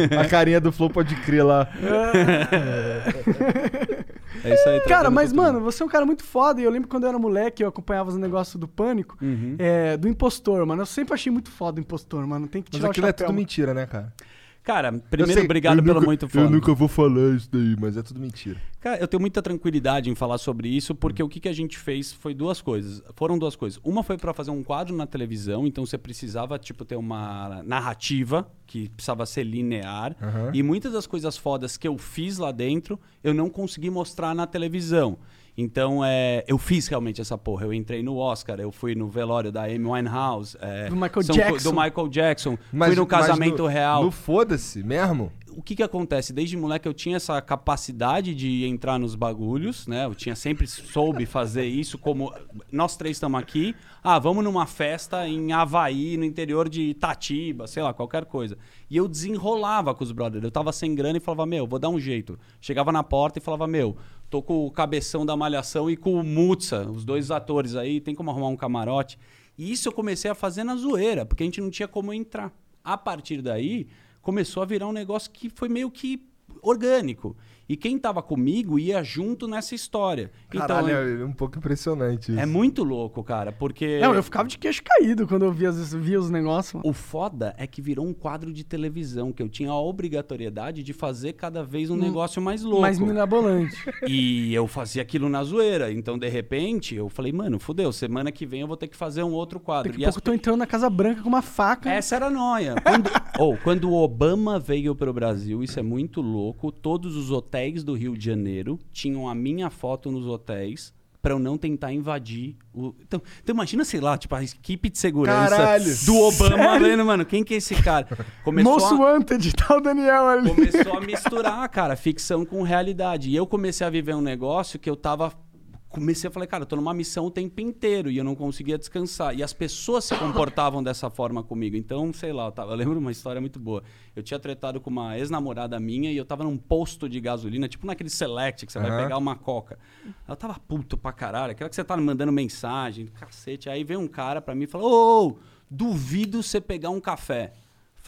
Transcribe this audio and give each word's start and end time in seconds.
A 0.21 0.25
carinha 0.27 0.61
do 0.61 0.73
Flow 0.73 0.91
pode 0.91 1.15
crer 1.17 1.45
lá. 1.45 1.67
É 1.83 3.98
isso 4.45 4.69
aí. 4.69 4.81
Cara, 4.83 5.11
mas, 5.11 5.33
mano, 5.33 5.61
você 5.61 5.83
é 5.83 5.87
um 5.87 5.89
cara 5.89 6.05
muito 6.07 6.23
foda. 6.25 6.61
E 6.61 6.65
eu 6.65 6.71
lembro 6.71 6.89
quando 6.89 7.05
eu 7.05 7.09
era 7.09 7.19
moleque, 7.19 7.63
eu 7.63 7.69
acompanhava 7.69 8.09
os 8.11 8.17
negócios 8.17 8.57
do 8.57 8.69
Pânico, 8.69 9.17
Uhum. 9.23 9.57
é, 9.59 9.97
do 9.97 10.09
impostor, 10.09 10.65
mano. 10.67 10.83
Eu 10.83 10.87
sempre 10.87 11.15
achei 11.15 11.33
muito 11.33 11.51
foda 11.51 11.79
o 11.79 11.81
impostor, 11.81 12.27
mano. 12.27 12.47
Tem 12.47 12.63
que 12.63 12.69
Mas 12.73 12.79
tirar 12.81 12.91
aquilo 12.91 13.07
o 13.07 13.09
é 13.09 13.11
chapéu. 13.11 13.27
tudo 13.27 13.35
mano. 13.35 13.39
mentira, 13.41 13.75
né, 13.75 13.87
cara? 13.87 14.13
Cara, 14.69 14.93
primeiro, 14.93 15.33
sei, 15.33 15.45
obrigado 15.45 15.83
pelo 15.83 15.95
nunca- 15.95 16.07
muito 16.07 16.29
foda. 16.29 16.45
Eu 16.45 16.51
nunca 16.51 16.75
vou 16.75 16.89
falar 16.89 17.35
isso 17.35 17.49
daí, 17.51 17.75
mas 17.81 17.97
é 17.97 18.03
tudo 18.03 18.21
mentira. 18.21 18.61
Cara, 18.79 18.99
eu 19.01 19.09
tenho 19.09 19.19
muita 19.19 19.41
tranquilidade 19.41 20.11
em 20.11 20.15
falar 20.15 20.37
sobre 20.37 20.69
isso, 20.69 20.95
porque 20.95 21.23
o 21.23 21.29
que, 21.29 21.41
que 21.41 21.49
a 21.49 21.55
gente 21.55 21.79
fez 21.79 22.13
foi 22.13 22.35
duas 22.35 22.61
coisas. 22.61 23.03
Foram 23.17 23.39
duas 23.39 23.57
coisas. 23.57 23.81
Uma 23.83 24.03
foi 24.03 24.19
pra 24.19 24.35
fazer 24.35 24.51
um 24.51 24.63
quadro 24.63 24.95
na 24.95 25.07
televisão, 25.07 25.67
então 25.67 25.87
você 25.87 25.97
precisava, 25.97 26.59
tipo, 26.59 26.85
ter 26.85 26.97
uma 26.97 27.63
narrativa 27.65 28.47
que 28.67 28.91
precisava 28.91 29.25
ser 29.25 29.45
linear. 29.45 30.15
Aham. 30.21 30.51
E 30.53 30.63
muitas 30.63 30.93
das 30.93 31.07
coisas 31.07 31.39
fodas 31.39 31.79
que 31.79 31.89
eu 31.89 31.97
fiz 31.97 32.37
lá 32.37 32.53
dentro, 32.53 33.01
eu 33.25 33.33
não 33.33 33.49
consegui 33.49 33.89
mostrar 33.89 34.35
na 34.35 34.47
televisão. 34.47 35.17
Então, 35.61 36.05
é, 36.05 36.45
eu 36.47 36.57
fiz 36.57 36.87
realmente 36.87 37.21
essa 37.21 37.37
porra. 37.37 37.65
Eu 37.67 37.73
entrei 37.75 38.01
no 38.01 38.17
Oscar, 38.17 38.61
eu 38.61 38.71
fui 38.71 38.95
no 38.95 39.09
velório 39.09 39.51
da 39.51 39.65
Amy 39.65 39.85
Winehouse. 39.85 40.57
é, 40.61 40.89
Do 40.89 40.95
Michael 40.95 41.23
são- 41.25 41.35
Jackson. 41.35 41.71
Do 41.73 41.77
Michael 41.83 42.09
Jackson. 42.09 42.59
Mas- 42.73 42.89
fui 42.91 42.97
no 42.97 43.03
mas 43.03 43.11
casamento 43.11 43.63
no- 43.65 43.67
real 43.69 44.05
No 44.05 44.13
foda-se 44.13 44.85
mesmo. 44.85 45.33
o 45.51 45.61
que 45.61 45.75
que 45.75 45.83
acontece? 45.83 46.33
Desde 46.33 46.57
moleque 46.57 46.87
eu 46.87 46.95
tinha 46.95 47.17
essa 47.17 47.41
capacidade 47.43 48.33
de 48.37 48.65
entrar 48.67 48.97
nos 49.01 49.17
bagulhos, 49.17 49.89
né? 49.89 50.05
Eu 50.05 50.15
tinha 50.15 50.37
sempre 50.37 50.65
soube 50.69 51.27
fazer 51.27 51.65
isso 51.65 51.99
como 51.99 52.33
nós 52.71 52.97
três 52.97 53.17
estamos 53.17 53.41
aqui. 53.41 53.75
Ah, 54.05 54.21
vamos 54.21 54.45
numa 54.45 54.65
festa 54.65 55.27
em 55.27 55.53
Havaí, 55.53 56.17
no 56.17 56.25
interior 56.25 56.69
de 56.69 56.83
Itatiba, 56.83 57.67
sei 57.67 57.83
lá, 57.83 57.93
qualquer 57.93 58.25
coisa. 58.27 58.57
E 58.89 58.97
eu 58.97 59.09
desenrolava 59.09 59.93
com 59.93 60.05
os 60.05 60.13
brothers. 60.13 60.45
Eu 60.45 60.53
tava 60.53 60.71
sem 60.73 60.95
grana 60.95 61.19
e 61.19 61.21
falava, 61.21 61.45
meu, 61.45 61.67
vou 61.67 61.81
dar 61.81 61.89
um 61.89 61.99
jeito. 61.99 62.39
Chegava 62.61 62.93
na 62.93 63.03
porta 63.03 63.41
e 63.41 63.43
falava, 63.43 63.67
meu, 63.67 63.97
tô 64.31 64.43
com 64.43 64.67
o 64.67 64.71
cabeção 64.71 65.25
da 65.25 65.37
malhação 65.37 65.91
e 65.91 65.97
com 65.97 66.15
o 66.15 66.25
Mutsa, 66.25 66.89
os 66.89 67.05
dois 67.05 67.31
atores 67.31 67.75
aí, 67.75 68.01
tem 68.01 68.15
como 68.15 68.31
arrumar 68.31 68.49
um 68.49 68.57
camarote. 68.57 69.19
E 69.57 69.73
isso 69.73 69.89
eu 69.89 69.93
comecei 69.93 70.31
a 70.31 70.35
fazer 70.35 70.65
na 70.65 70.77
zoeira, 70.77 71.25
porque 71.25 71.43
a 71.43 71.47
gente 71.47 71.61
não 71.61 71.71
tinha 71.71 71.89
como 71.89 72.13
entrar. 72.13 72.53
A 72.85 72.97
partir 72.97 73.43
daí, 73.43 73.89
começou 74.23 74.63
a 74.63 74.67
virar 74.67 74.87
um 74.87 74.93
negócio 74.93 75.31
que 75.31 75.51
foi 75.51 75.69
meio 75.69 75.91
que 75.91 76.23
orgânico. 76.63 77.37
E 77.69 77.77
quem 77.77 77.99
tava 77.99 78.23
comigo 78.23 78.79
ia 78.79 79.03
junto 79.03 79.47
nessa 79.47 79.75
história. 79.75 80.31
Caralho, 80.49 80.89
então, 80.89 81.23
é 81.23 81.25
um 81.27 81.33
pouco 81.33 81.59
impressionante 81.59 82.31
isso. 82.33 82.41
é 82.41 82.47
muito 82.47 82.83
louco, 82.83 83.23
cara, 83.23 83.53
porque 83.53 83.99
Não, 84.01 84.15
eu 84.15 84.23
ficava 84.23 84.49
de 84.49 84.57
queixo 84.57 84.83
caído 84.83 85.27
quando 85.27 85.45
eu 85.45 85.53
via, 85.53 85.69
as- 85.69 85.93
via 85.93 86.19
os 86.19 86.31
negócios, 86.31 86.75
mano. 86.75 86.89
o 86.89 86.93
foda 86.95 87.55
é 87.59 87.67
que 87.67 87.83
virou 87.83 88.07
um 88.07 88.15
quadro 88.15 88.53
de 88.53 88.65
televisão, 88.65 89.31
que 89.33 89.43
eu 89.43 89.49
tinha 89.49 89.71
a 89.71 89.79
obrigatoriedade 89.79 90.83
de 90.83 90.93
fazer 90.93 91.35
cada 91.35 91.63
vez 91.63 91.91
um 91.91 91.97
negócio 91.97 92.41
mais 92.41 92.63
louco. 92.63 92.81
Mais 92.81 92.99
mirabolante. 92.99 93.77
E 94.09 94.55
eu 94.55 94.67
fazia 94.67 95.03
aquilo 95.03 95.29
na 95.29 95.43
zoeira. 95.45 95.93
Então, 95.93 96.17
de 96.19 96.29
repente, 96.29 96.95
eu 96.95 97.09
falei, 97.09 97.33
mano, 97.33 97.59
fudeu, 97.59 97.93
semana 97.93 98.33
que 98.33 98.47
vem 98.47 98.61
eu 98.63 98.67
vou 98.67 98.77
ter 98.77 98.89
que 98.89 98.97
fazer 98.97 99.23
um 99.23 99.33
outro 99.33 99.61
quadro. 99.61 99.91
Daqui 99.93 100.03
a 100.05 100.07
E 100.07 100.09
as 100.09 100.15
pouco 100.15 100.27
eu 100.29 100.33
tô 100.33 100.35
entrando 100.35 100.59
na 100.59 100.67
Casa 100.67 100.89
Branca 100.89 101.21
com 101.23 101.29
uma 101.29 101.43
faca. 101.43 101.91
Essa 101.91 102.17
era 102.17 102.27
a 102.27 102.31
noia. 102.31 102.75
Quando, 102.83 103.11
ou, 103.39 103.57
quando 103.59 103.91
o 103.91 103.95
Obama 103.95 104.59
veio 104.59 104.95
pro 104.95 105.13
Brasil, 105.13 105.63
isso 105.63 105.79
é 105.79 105.83
muito 105.83 106.23
louco, 106.23 106.73
todos 106.73 107.15
os 107.17 107.31
hotéis 107.31 107.58
do 107.85 107.95
Rio 107.95 108.17
de 108.17 108.25
Janeiro 108.25 108.79
tinham 108.93 109.29
a 109.29 109.35
minha 109.35 109.71
foto 109.71 110.11
nos 110.11 110.27
hotéis 110.27 110.93
pra 111.21 111.33
eu 111.33 111.39
não 111.39 111.59
tentar 111.59 111.93
invadir 111.93 112.57
o... 112.73 112.95
Então, 113.01 113.21
então 113.43 113.55
imagina, 113.55 113.85
sei 113.85 114.01
lá, 114.01 114.17
tipo, 114.17 114.35
a 114.35 114.43
equipe 114.43 114.89
de 114.89 114.99
segurança 114.99 115.57
Caralho. 115.57 115.97
do 116.07 116.17
Obama 116.17 116.79
vendo, 116.79 117.05
mano, 117.05 117.25
quem 117.27 117.43
que 117.43 117.55
é 117.55 117.57
esse 117.57 117.75
cara? 117.83 118.25
Começou 118.45 118.73
Moço 118.73 118.95
a... 118.95 119.13
Wanted, 119.15 119.53
tá 119.55 119.77
o 119.77 119.81
Daniel 119.81 120.29
ali. 120.29 120.49
Começou 120.49 120.97
a 120.97 121.01
misturar, 121.01 121.69
cara, 121.69 121.97
ficção 121.97 122.45
com 122.45 122.63
realidade. 122.63 123.31
E 123.31 123.37
eu 123.37 123.47
comecei 123.47 123.87
a 123.87 123.91
viver 123.91 124.15
um 124.15 124.21
negócio 124.21 124.79
que 124.79 124.89
eu 124.89 124.97
tava. 124.97 125.33
Comecei 125.89 126.29
a 126.29 126.31
falar, 126.31 126.47
cara, 126.47 126.63
eu 126.63 126.67
tô 126.67 126.77
numa 126.77 126.93
missão 126.93 127.25
o 127.25 127.31
tempo 127.31 127.61
inteiro 127.63 128.11
e 128.11 128.19
eu 128.19 128.25
não 128.25 128.35
conseguia 128.35 128.77
descansar. 128.77 129.35
E 129.35 129.43
as 129.43 129.55
pessoas 129.55 130.05
se 130.05 130.15
comportavam 130.17 130.83
dessa 130.83 131.09
forma 131.09 131.43
comigo. 131.43 131.77
Então, 131.77 132.13
sei 132.13 132.31
lá, 132.31 132.47
eu, 132.47 132.53
tava, 132.53 132.73
eu 132.73 132.77
lembro 132.77 132.99
uma 132.99 133.11
história 133.11 133.41
muito 133.41 133.59
boa. 133.59 133.83
Eu 134.15 134.23
tinha 134.23 134.39
tretado 134.39 134.81
com 134.83 134.91
uma 134.91 135.17
ex-namorada 135.19 135.81
minha 135.81 136.13
e 136.13 136.17
eu 136.17 136.27
tava 136.27 136.45
num 136.45 136.59
posto 136.59 137.09
de 137.09 137.19
gasolina, 137.21 137.67
tipo 137.69 137.87
naquele 137.87 138.11
select 138.11 138.67
que 138.67 138.73
você 138.73 138.79
vai 138.79 138.91
Aham. 138.91 139.03
pegar 139.03 139.17
uma 139.17 139.35
coca. 139.35 139.79
Ela 140.27 140.37
tava 140.37 140.59
puto 140.61 140.97
pra 140.97 141.11
caralho. 141.11 141.53
Aquela 141.53 141.71
que 141.71 141.77
você 141.77 141.83
tá 141.83 141.97
me 141.97 142.03
mandando 142.03 142.33
mensagem, 142.33 143.07
cacete. 143.07 143.71
Aí 143.71 143.83
veio 143.83 144.01
um 144.01 144.09
cara 144.09 144.43
pra 144.43 144.55
mim 144.55 144.65
e 144.65 144.67
falou: 144.67 145.31
Ô, 145.31 145.39
duvido 145.71 146.43
você 146.43 146.61
pegar 146.61 146.91
um 146.91 147.01
café. 147.01 147.55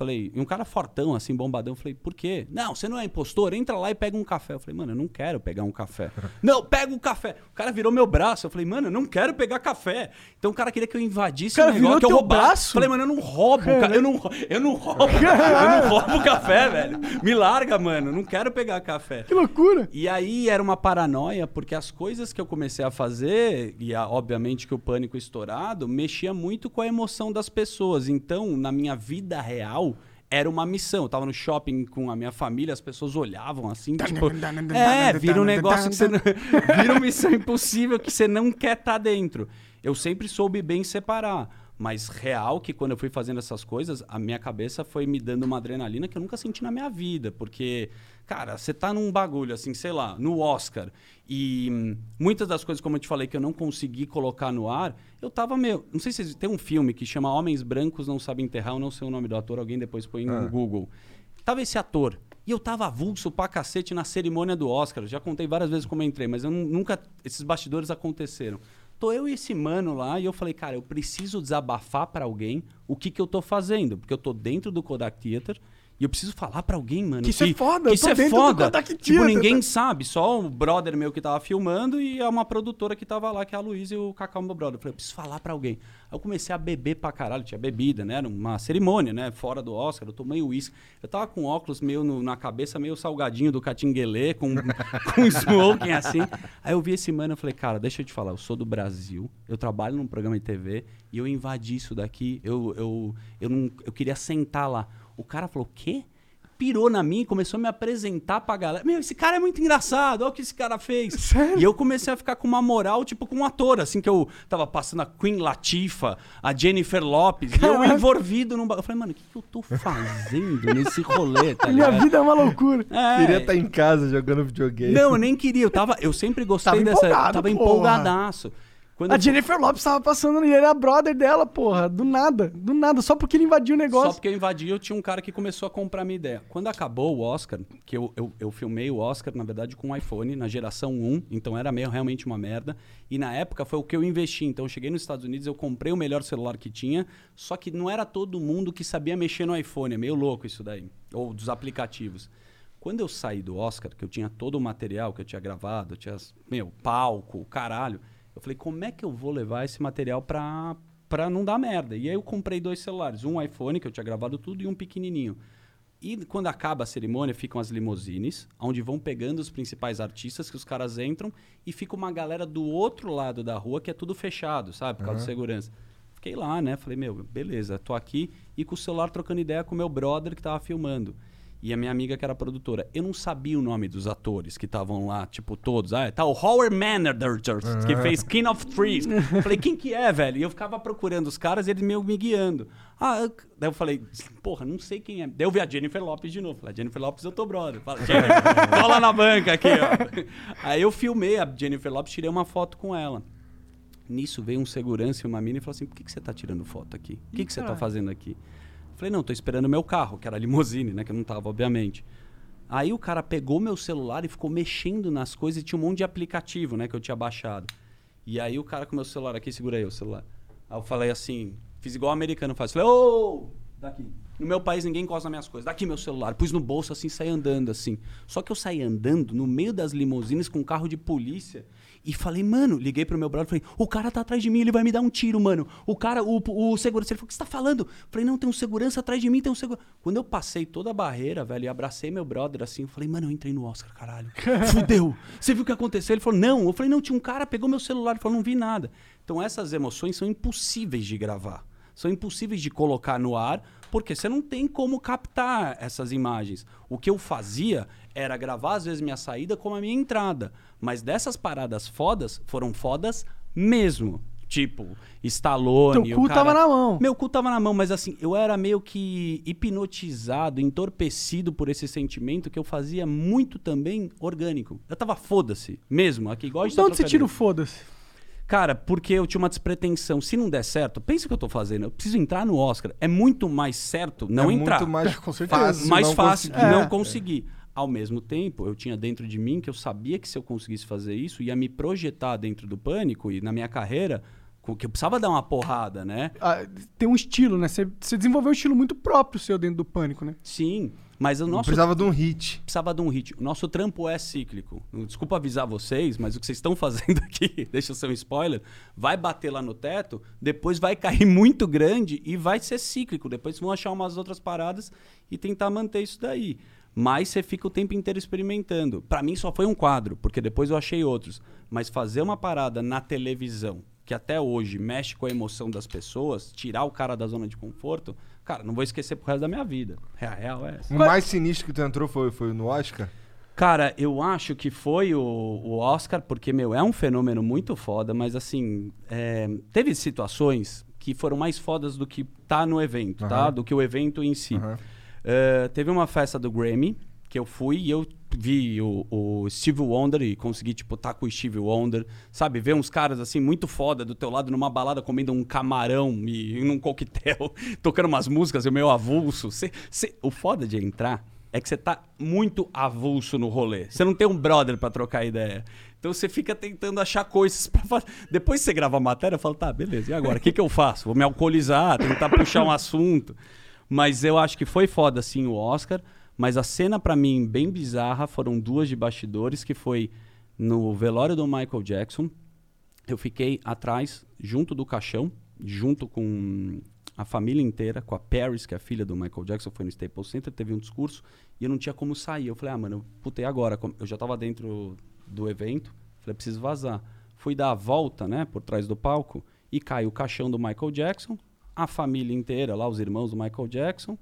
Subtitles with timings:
[0.00, 1.74] Falei, e um cara fortão, assim, bombadão.
[1.74, 2.46] Falei, por quê?
[2.50, 4.54] Não, você não é impostor, entra lá e pega um café.
[4.54, 6.10] Eu falei, mano, eu não quero pegar um café.
[6.42, 7.36] não, pega o café.
[7.52, 8.46] O cara virou meu braço.
[8.46, 10.10] Eu falei, mano, eu não quero pegar café.
[10.38, 12.42] Então o cara queria que eu invadisse O cara o negócio, virou que eu roubasse.
[12.46, 12.72] braço?
[12.72, 16.68] Falei, mano, eu não roubo, ca- eu não, eu não roubo, eu não roubo café,
[16.70, 16.98] velho.
[17.22, 19.24] Me larga, mano, não quero pegar café.
[19.24, 19.86] Que loucura.
[19.92, 24.66] E aí era uma paranoia, porque as coisas que eu comecei a fazer, e obviamente
[24.66, 28.08] que o pânico estourado, mexia muito com a emoção das pessoas.
[28.08, 29.89] Então, na minha vida real,
[30.30, 31.04] era uma missão.
[31.04, 34.30] Eu tava no shopping com a minha família, as pessoas olhavam assim, tipo.
[34.74, 36.20] É, vira um negócio que você não.
[36.80, 39.48] Vira uma missão impossível que você não quer estar dentro.
[39.82, 41.48] Eu sempre soube bem separar.
[41.76, 45.44] Mas real que quando eu fui fazendo essas coisas, a minha cabeça foi me dando
[45.44, 47.32] uma adrenalina que eu nunca senti na minha vida.
[47.32, 47.88] Porque,
[48.30, 50.88] cara, você tá num bagulho, assim, sei lá, no Oscar.
[51.28, 54.96] E muitas das coisas, como eu te falei, que eu não consegui colocar no ar,
[55.20, 55.84] eu tava meio.
[55.92, 58.90] Não sei se tem um filme que chama Homens Brancos Não Sabem Enterrar, eu não
[58.90, 60.42] sei o nome do ator, alguém depois põe Ah.
[60.42, 60.88] no Google.
[61.44, 62.20] Tava esse ator.
[62.46, 65.04] E eu tava avulso pra cacete na cerimônia do Oscar.
[65.06, 67.00] Já contei várias vezes como eu entrei, mas eu nu- nunca.
[67.24, 68.60] Esses bastidores aconteceram.
[68.98, 72.62] Tô eu e esse mano lá e eu falei, cara, eu preciso desabafar pra alguém
[72.86, 73.96] o que, que eu tô fazendo.
[73.98, 75.58] Porque eu tô dentro do Kodak Theater
[76.00, 77.22] e eu preciso falar pra alguém, mano.
[77.22, 78.64] Que isso é foda, eu Que isso é foda.
[78.64, 79.26] Kodak tipo, Theater.
[79.36, 80.02] ninguém sabe.
[80.04, 83.58] Só o brother meu que tava filmando e uma produtora que tava lá, que é
[83.58, 84.76] a Luísa e o Cacau, meu brother.
[84.76, 85.78] Eu falei, eu preciso falar pra alguém.
[86.10, 87.44] Aí eu comecei a beber pra caralho.
[87.44, 88.14] Tinha bebida, né?
[88.14, 89.30] Era uma cerimônia, né?
[89.30, 90.08] Fora do Oscar.
[90.08, 90.74] Eu tomei uísque.
[91.02, 94.54] Eu tava com óculos meio no- na cabeça, meio salgadinho do Catinguelê, com,
[95.14, 96.20] com smoking assim.
[96.64, 98.30] Aí eu vi esse mano e falei, cara, deixa eu te falar.
[98.30, 99.30] Eu sou do Brasil.
[99.46, 102.40] Eu trabalho num programa de TV e eu invadi isso daqui.
[102.42, 104.88] Eu, eu, eu, não, eu queria sentar lá.
[105.20, 106.02] O cara falou, quê?
[106.60, 108.84] pirou na mim e começou a me apresentar pra galera.
[108.84, 111.14] Meu, esse cara é muito engraçado, olha o que esse cara fez.
[111.24, 111.58] Sério?
[111.58, 114.28] E eu comecei a ficar com uma moral, tipo, com um ator, assim, que eu
[114.46, 118.68] tava passando a Queen Latifah, a Jennifer Lopes, e eu envolvido num.
[118.70, 122.20] Eu falei, mano, o que, que eu tô fazendo nesse rolê, tá Minha vida é
[122.20, 122.84] uma loucura.
[122.90, 123.20] É.
[123.20, 124.92] Queria estar em casa jogando videogame.
[124.92, 125.62] Não, eu nem queria.
[125.62, 127.06] Eu, tava, eu sempre gostei Tava dessa.
[127.06, 127.64] empolgado, tava porra.
[127.64, 128.52] empolgadaço.
[129.00, 131.88] Quando A eu- Jennifer Lopes tava passando e ele era brother dela, porra.
[131.88, 132.50] Do nada.
[132.50, 133.00] Do nada.
[133.00, 134.08] Só porque ele invadiu o negócio.
[134.08, 136.42] Só porque eu invadi, eu tinha um cara que começou a comprar minha ideia.
[136.50, 139.96] Quando acabou o Oscar, que eu, eu, eu filmei o Oscar, na verdade, com o
[139.96, 142.76] iPhone, na geração 1, então era meio realmente uma merda.
[143.10, 144.44] E na época foi o que eu investi.
[144.44, 147.70] Então eu cheguei nos Estados Unidos, eu comprei o melhor celular que tinha, só que
[147.70, 149.94] não era todo mundo que sabia mexer no iPhone.
[149.94, 150.90] É meio louco isso daí.
[151.14, 152.28] Ou dos aplicativos.
[152.78, 155.94] Quando eu saí do Oscar, que eu tinha todo o material que eu tinha gravado,
[155.94, 156.16] eu tinha,
[156.50, 157.98] meu, palco, caralho,
[158.34, 160.76] eu falei, como é que eu vou levar esse material pra,
[161.08, 161.96] pra não dar merda?
[161.96, 164.74] E aí eu comprei dois celulares, um iPhone, que eu tinha gravado tudo, e um
[164.74, 165.36] pequenininho.
[166.02, 170.56] E quando acaba a cerimônia, ficam as limousines, onde vão pegando os principais artistas, que
[170.56, 171.30] os caras entram,
[171.66, 174.98] e fica uma galera do outro lado da rua, que é tudo fechado, sabe?
[174.98, 175.70] Por causa de segurança.
[176.14, 176.76] Fiquei lá, né?
[176.76, 180.34] Falei, meu, beleza, tô aqui e com o celular trocando ideia com o meu brother
[180.34, 181.14] que tava filmando.
[181.62, 182.88] E a minha amiga que era produtora.
[182.94, 185.92] Eu não sabia o nome dos atores que estavam lá, tipo, todos.
[185.92, 187.18] Ah, tá o Howard Manners,
[187.86, 189.04] que fez King of Trees.
[189.42, 190.38] falei, quem que é, velho?
[190.38, 192.66] E eu ficava procurando os caras e eles meio me guiando.
[192.98, 194.02] Ah, eu- daí eu falei,
[194.42, 195.26] porra, não sei quem é.
[195.26, 196.60] Daí eu vi a Jennifer Lopes de novo.
[196.60, 197.80] Falei, Jennifer Lopes, eu tô brother.
[197.82, 198.30] Fala, Jennifer,
[198.80, 200.24] cola na banca aqui, ó.
[200.66, 203.22] Aí eu filmei a Jennifer Lopes, tirei uma foto com ela.
[204.08, 206.32] Nisso veio um segurança e uma mina e falou assim: por que, que você tá
[206.32, 207.18] tirando foto aqui?
[207.32, 208.36] O que, que você tá fazendo aqui?
[209.00, 211.02] Falei, não, tô esperando meu carro, que era a limusine, né?
[211.02, 212.04] Que eu não tava, obviamente.
[212.68, 215.98] Aí o cara pegou meu celular e ficou mexendo nas coisas e tinha um monte
[215.98, 216.86] de aplicativo, né?
[216.86, 217.66] Que eu tinha baixado.
[218.26, 220.22] E aí o cara com meu celular aqui, segura aí o celular.
[220.68, 222.74] Aí eu falei assim, fiz igual o americano faz.
[222.74, 224.04] Falei, ô, daqui.
[224.38, 225.64] No meu país ninguém encosta nas minhas coisas.
[225.64, 226.34] Daqui meu celular.
[226.34, 227.96] Pus no bolso assim, saí andando assim.
[228.26, 231.64] Só que eu saí andando no meio das limusines com um carro de polícia.
[232.04, 234.72] E falei, mano, liguei pro meu brother, falei, o cara tá atrás de mim, ele
[234.72, 235.66] vai me dar um tiro, mano.
[235.86, 237.86] O cara, o, o segurança, ele falou, o que você tá falando?
[238.10, 239.86] Falei, não, tem um segurança atrás de mim, tem um segurança.
[240.00, 243.26] Quando eu passei toda a barreira, velho, e abracei meu brother assim, eu falei, mano,
[243.26, 244.32] eu entrei no Oscar, caralho.
[244.72, 245.14] Fudeu.
[245.38, 246.14] Você viu o que aconteceu?
[246.14, 246.64] Ele falou, não.
[246.64, 248.90] Eu falei, não, tinha um cara, pegou meu celular, ele falou, não vi nada.
[249.22, 251.66] Então essas emoções são impossíveis de gravar.
[251.94, 256.64] São impossíveis de colocar no ar, porque você não tem como captar essas imagens.
[256.88, 260.52] O que eu fazia era gravar, às vezes, minha saída como a minha entrada.
[260.80, 263.24] Mas dessas paradas fodas, foram fodas
[263.54, 264.20] mesmo.
[264.48, 264.84] Tipo,
[265.22, 266.02] Stallone.
[266.08, 266.98] Teu o cu cara- tava na mão.
[267.00, 271.86] Meu cu tava na mão, mas assim, eu era meio que hipnotizado, entorpecido por esse
[271.86, 274.80] sentimento que eu fazia muito também orgânico.
[274.88, 277.78] Eu tava foda-se, mesmo, aqui igual a gente De tá onde você tira o foda-se?
[278.46, 280.20] Cara, porque eu tinha uma despretensão.
[280.20, 281.84] Se não der certo, pensa o que eu tô fazendo.
[281.84, 282.92] Eu preciso entrar no Oscar.
[283.00, 284.80] É muito mais certo não é entrar.
[284.80, 285.60] muito mais Com certeza.
[285.66, 286.70] fácil mais não fácil conseguir.
[286.72, 286.86] não É.
[286.88, 287.46] conseguir.
[287.74, 290.84] Ao mesmo tempo, eu tinha dentro de mim que eu sabia que se eu conseguisse
[290.86, 294.22] fazer isso, ia me projetar dentro do pânico e na minha carreira,
[294.60, 296.32] com- que eu precisava dar uma porrada, né?
[296.40, 296.66] Ah,
[296.98, 297.68] tem um estilo, né?
[297.68, 300.34] Você, você desenvolveu um estilo muito próprio seu dentro do pânico, né?
[300.42, 302.60] Sim, mas o nosso Precisava de um hit.
[302.64, 303.34] precisava de um hit.
[303.38, 304.82] O nosso trampo é cíclico.
[305.06, 308.60] Desculpa avisar vocês, mas o que vocês estão fazendo aqui, deixa eu ser um spoiler,
[308.96, 313.28] vai bater lá no teto, depois vai cair muito grande e vai ser cíclico.
[313.28, 314.90] Depois vão achar umas outras paradas
[315.30, 316.58] e tentar manter isso daí.
[316.94, 319.02] Mas você fica o tempo inteiro experimentando.
[319.02, 321.40] Pra mim só foi um quadro, porque depois eu achei outros.
[321.68, 326.50] Mas fazer uma parada na televisão, que até hoje mexe com a emoção das pessoas,
[326.52, 329.64] tirar o cara da zona de conforto, cara, não vou esquecer pro resto da minha
[329.64, 329.96] vida.
[330.16, 330.94] Real, real é essa.
[330.94, 333.08] O mais sinistro que tu entrou foi, foi no Oscar?
[333.54, 338.14] Cara, eu acho que foi o, o Oscar, porque, meu, é um fenômeno muito foda,
[338.14, 343.44] mas assim, é, teve situações que foram mais fodas do que tá no evento, tá?
[343.44, 343.52] Aham.
[343.52, 344.56] Do que o evento em si.
[344.56, 344.76] Aham.
[345.24, 346.96] É, teve uma festa do Grammy,
[347.28, 348.06] que eu fui e eu
[348.36, 352.60] vi o, o Steve Wonder e consegui, tipo, tá com o Steve Wonder, sabe?
[352.60, 356.62] Ver uns caras, assim, muito foda do teu lado numa balada comendo um camarão e
[356.64, 357.52] num coquetel,
[357.82, 359.50] tocando umas músicas e o meu avulso.
[359.50, 363.86] Cê- cê- o foda de entrar é que você tá muito avulso no rolê.
[363.90, 365.64] Você não tem um brother pra trocar ideia.
[365.98, 368.06] Então você fica tentando achar coisas pra fazer.
[368.30, 370.38] Depois que você grava a matéria, eu falo, tá, beleza, e agora?
[370.38, 371.06] O que, que eu faço?
[371.06, 373.36] Vou me alcoolizar, tentar puxar um assunto.
[373.92, 376.00] Mas eu acho que foi foda, sim, o Oscar.
[376.38, 380.10] Mas a cena, pra mim, bem bizarra, foram duas de bastidores, que foi
[380.56, 382.30] no velório do Michael Jackson.
[383.06, 386.80] Eu fiquei atrás, junto do caixão, junto com
[387.16, 389.90] a família inteira, com a Paris, que é a filha do Michael Jackson, foi no
[389.90, 391.22] Staples Center, teve um discurso,
[391.60, 392.46] e eu não tinha como sair.
[392.46, 393.78] Eu falei, ah, mano, putei agora.
[393.98, 397.02] Eu já tava dentro do evento, falei, preciso vazar.
[397.36, 400.92] Fui dar a volta, né, por trás do palco, e caiu o caixão do Michael
[400.92, 401.36] Jackson,
[401.82, 404.18] a família inteira, lá, os irmãos do Michael Jackson,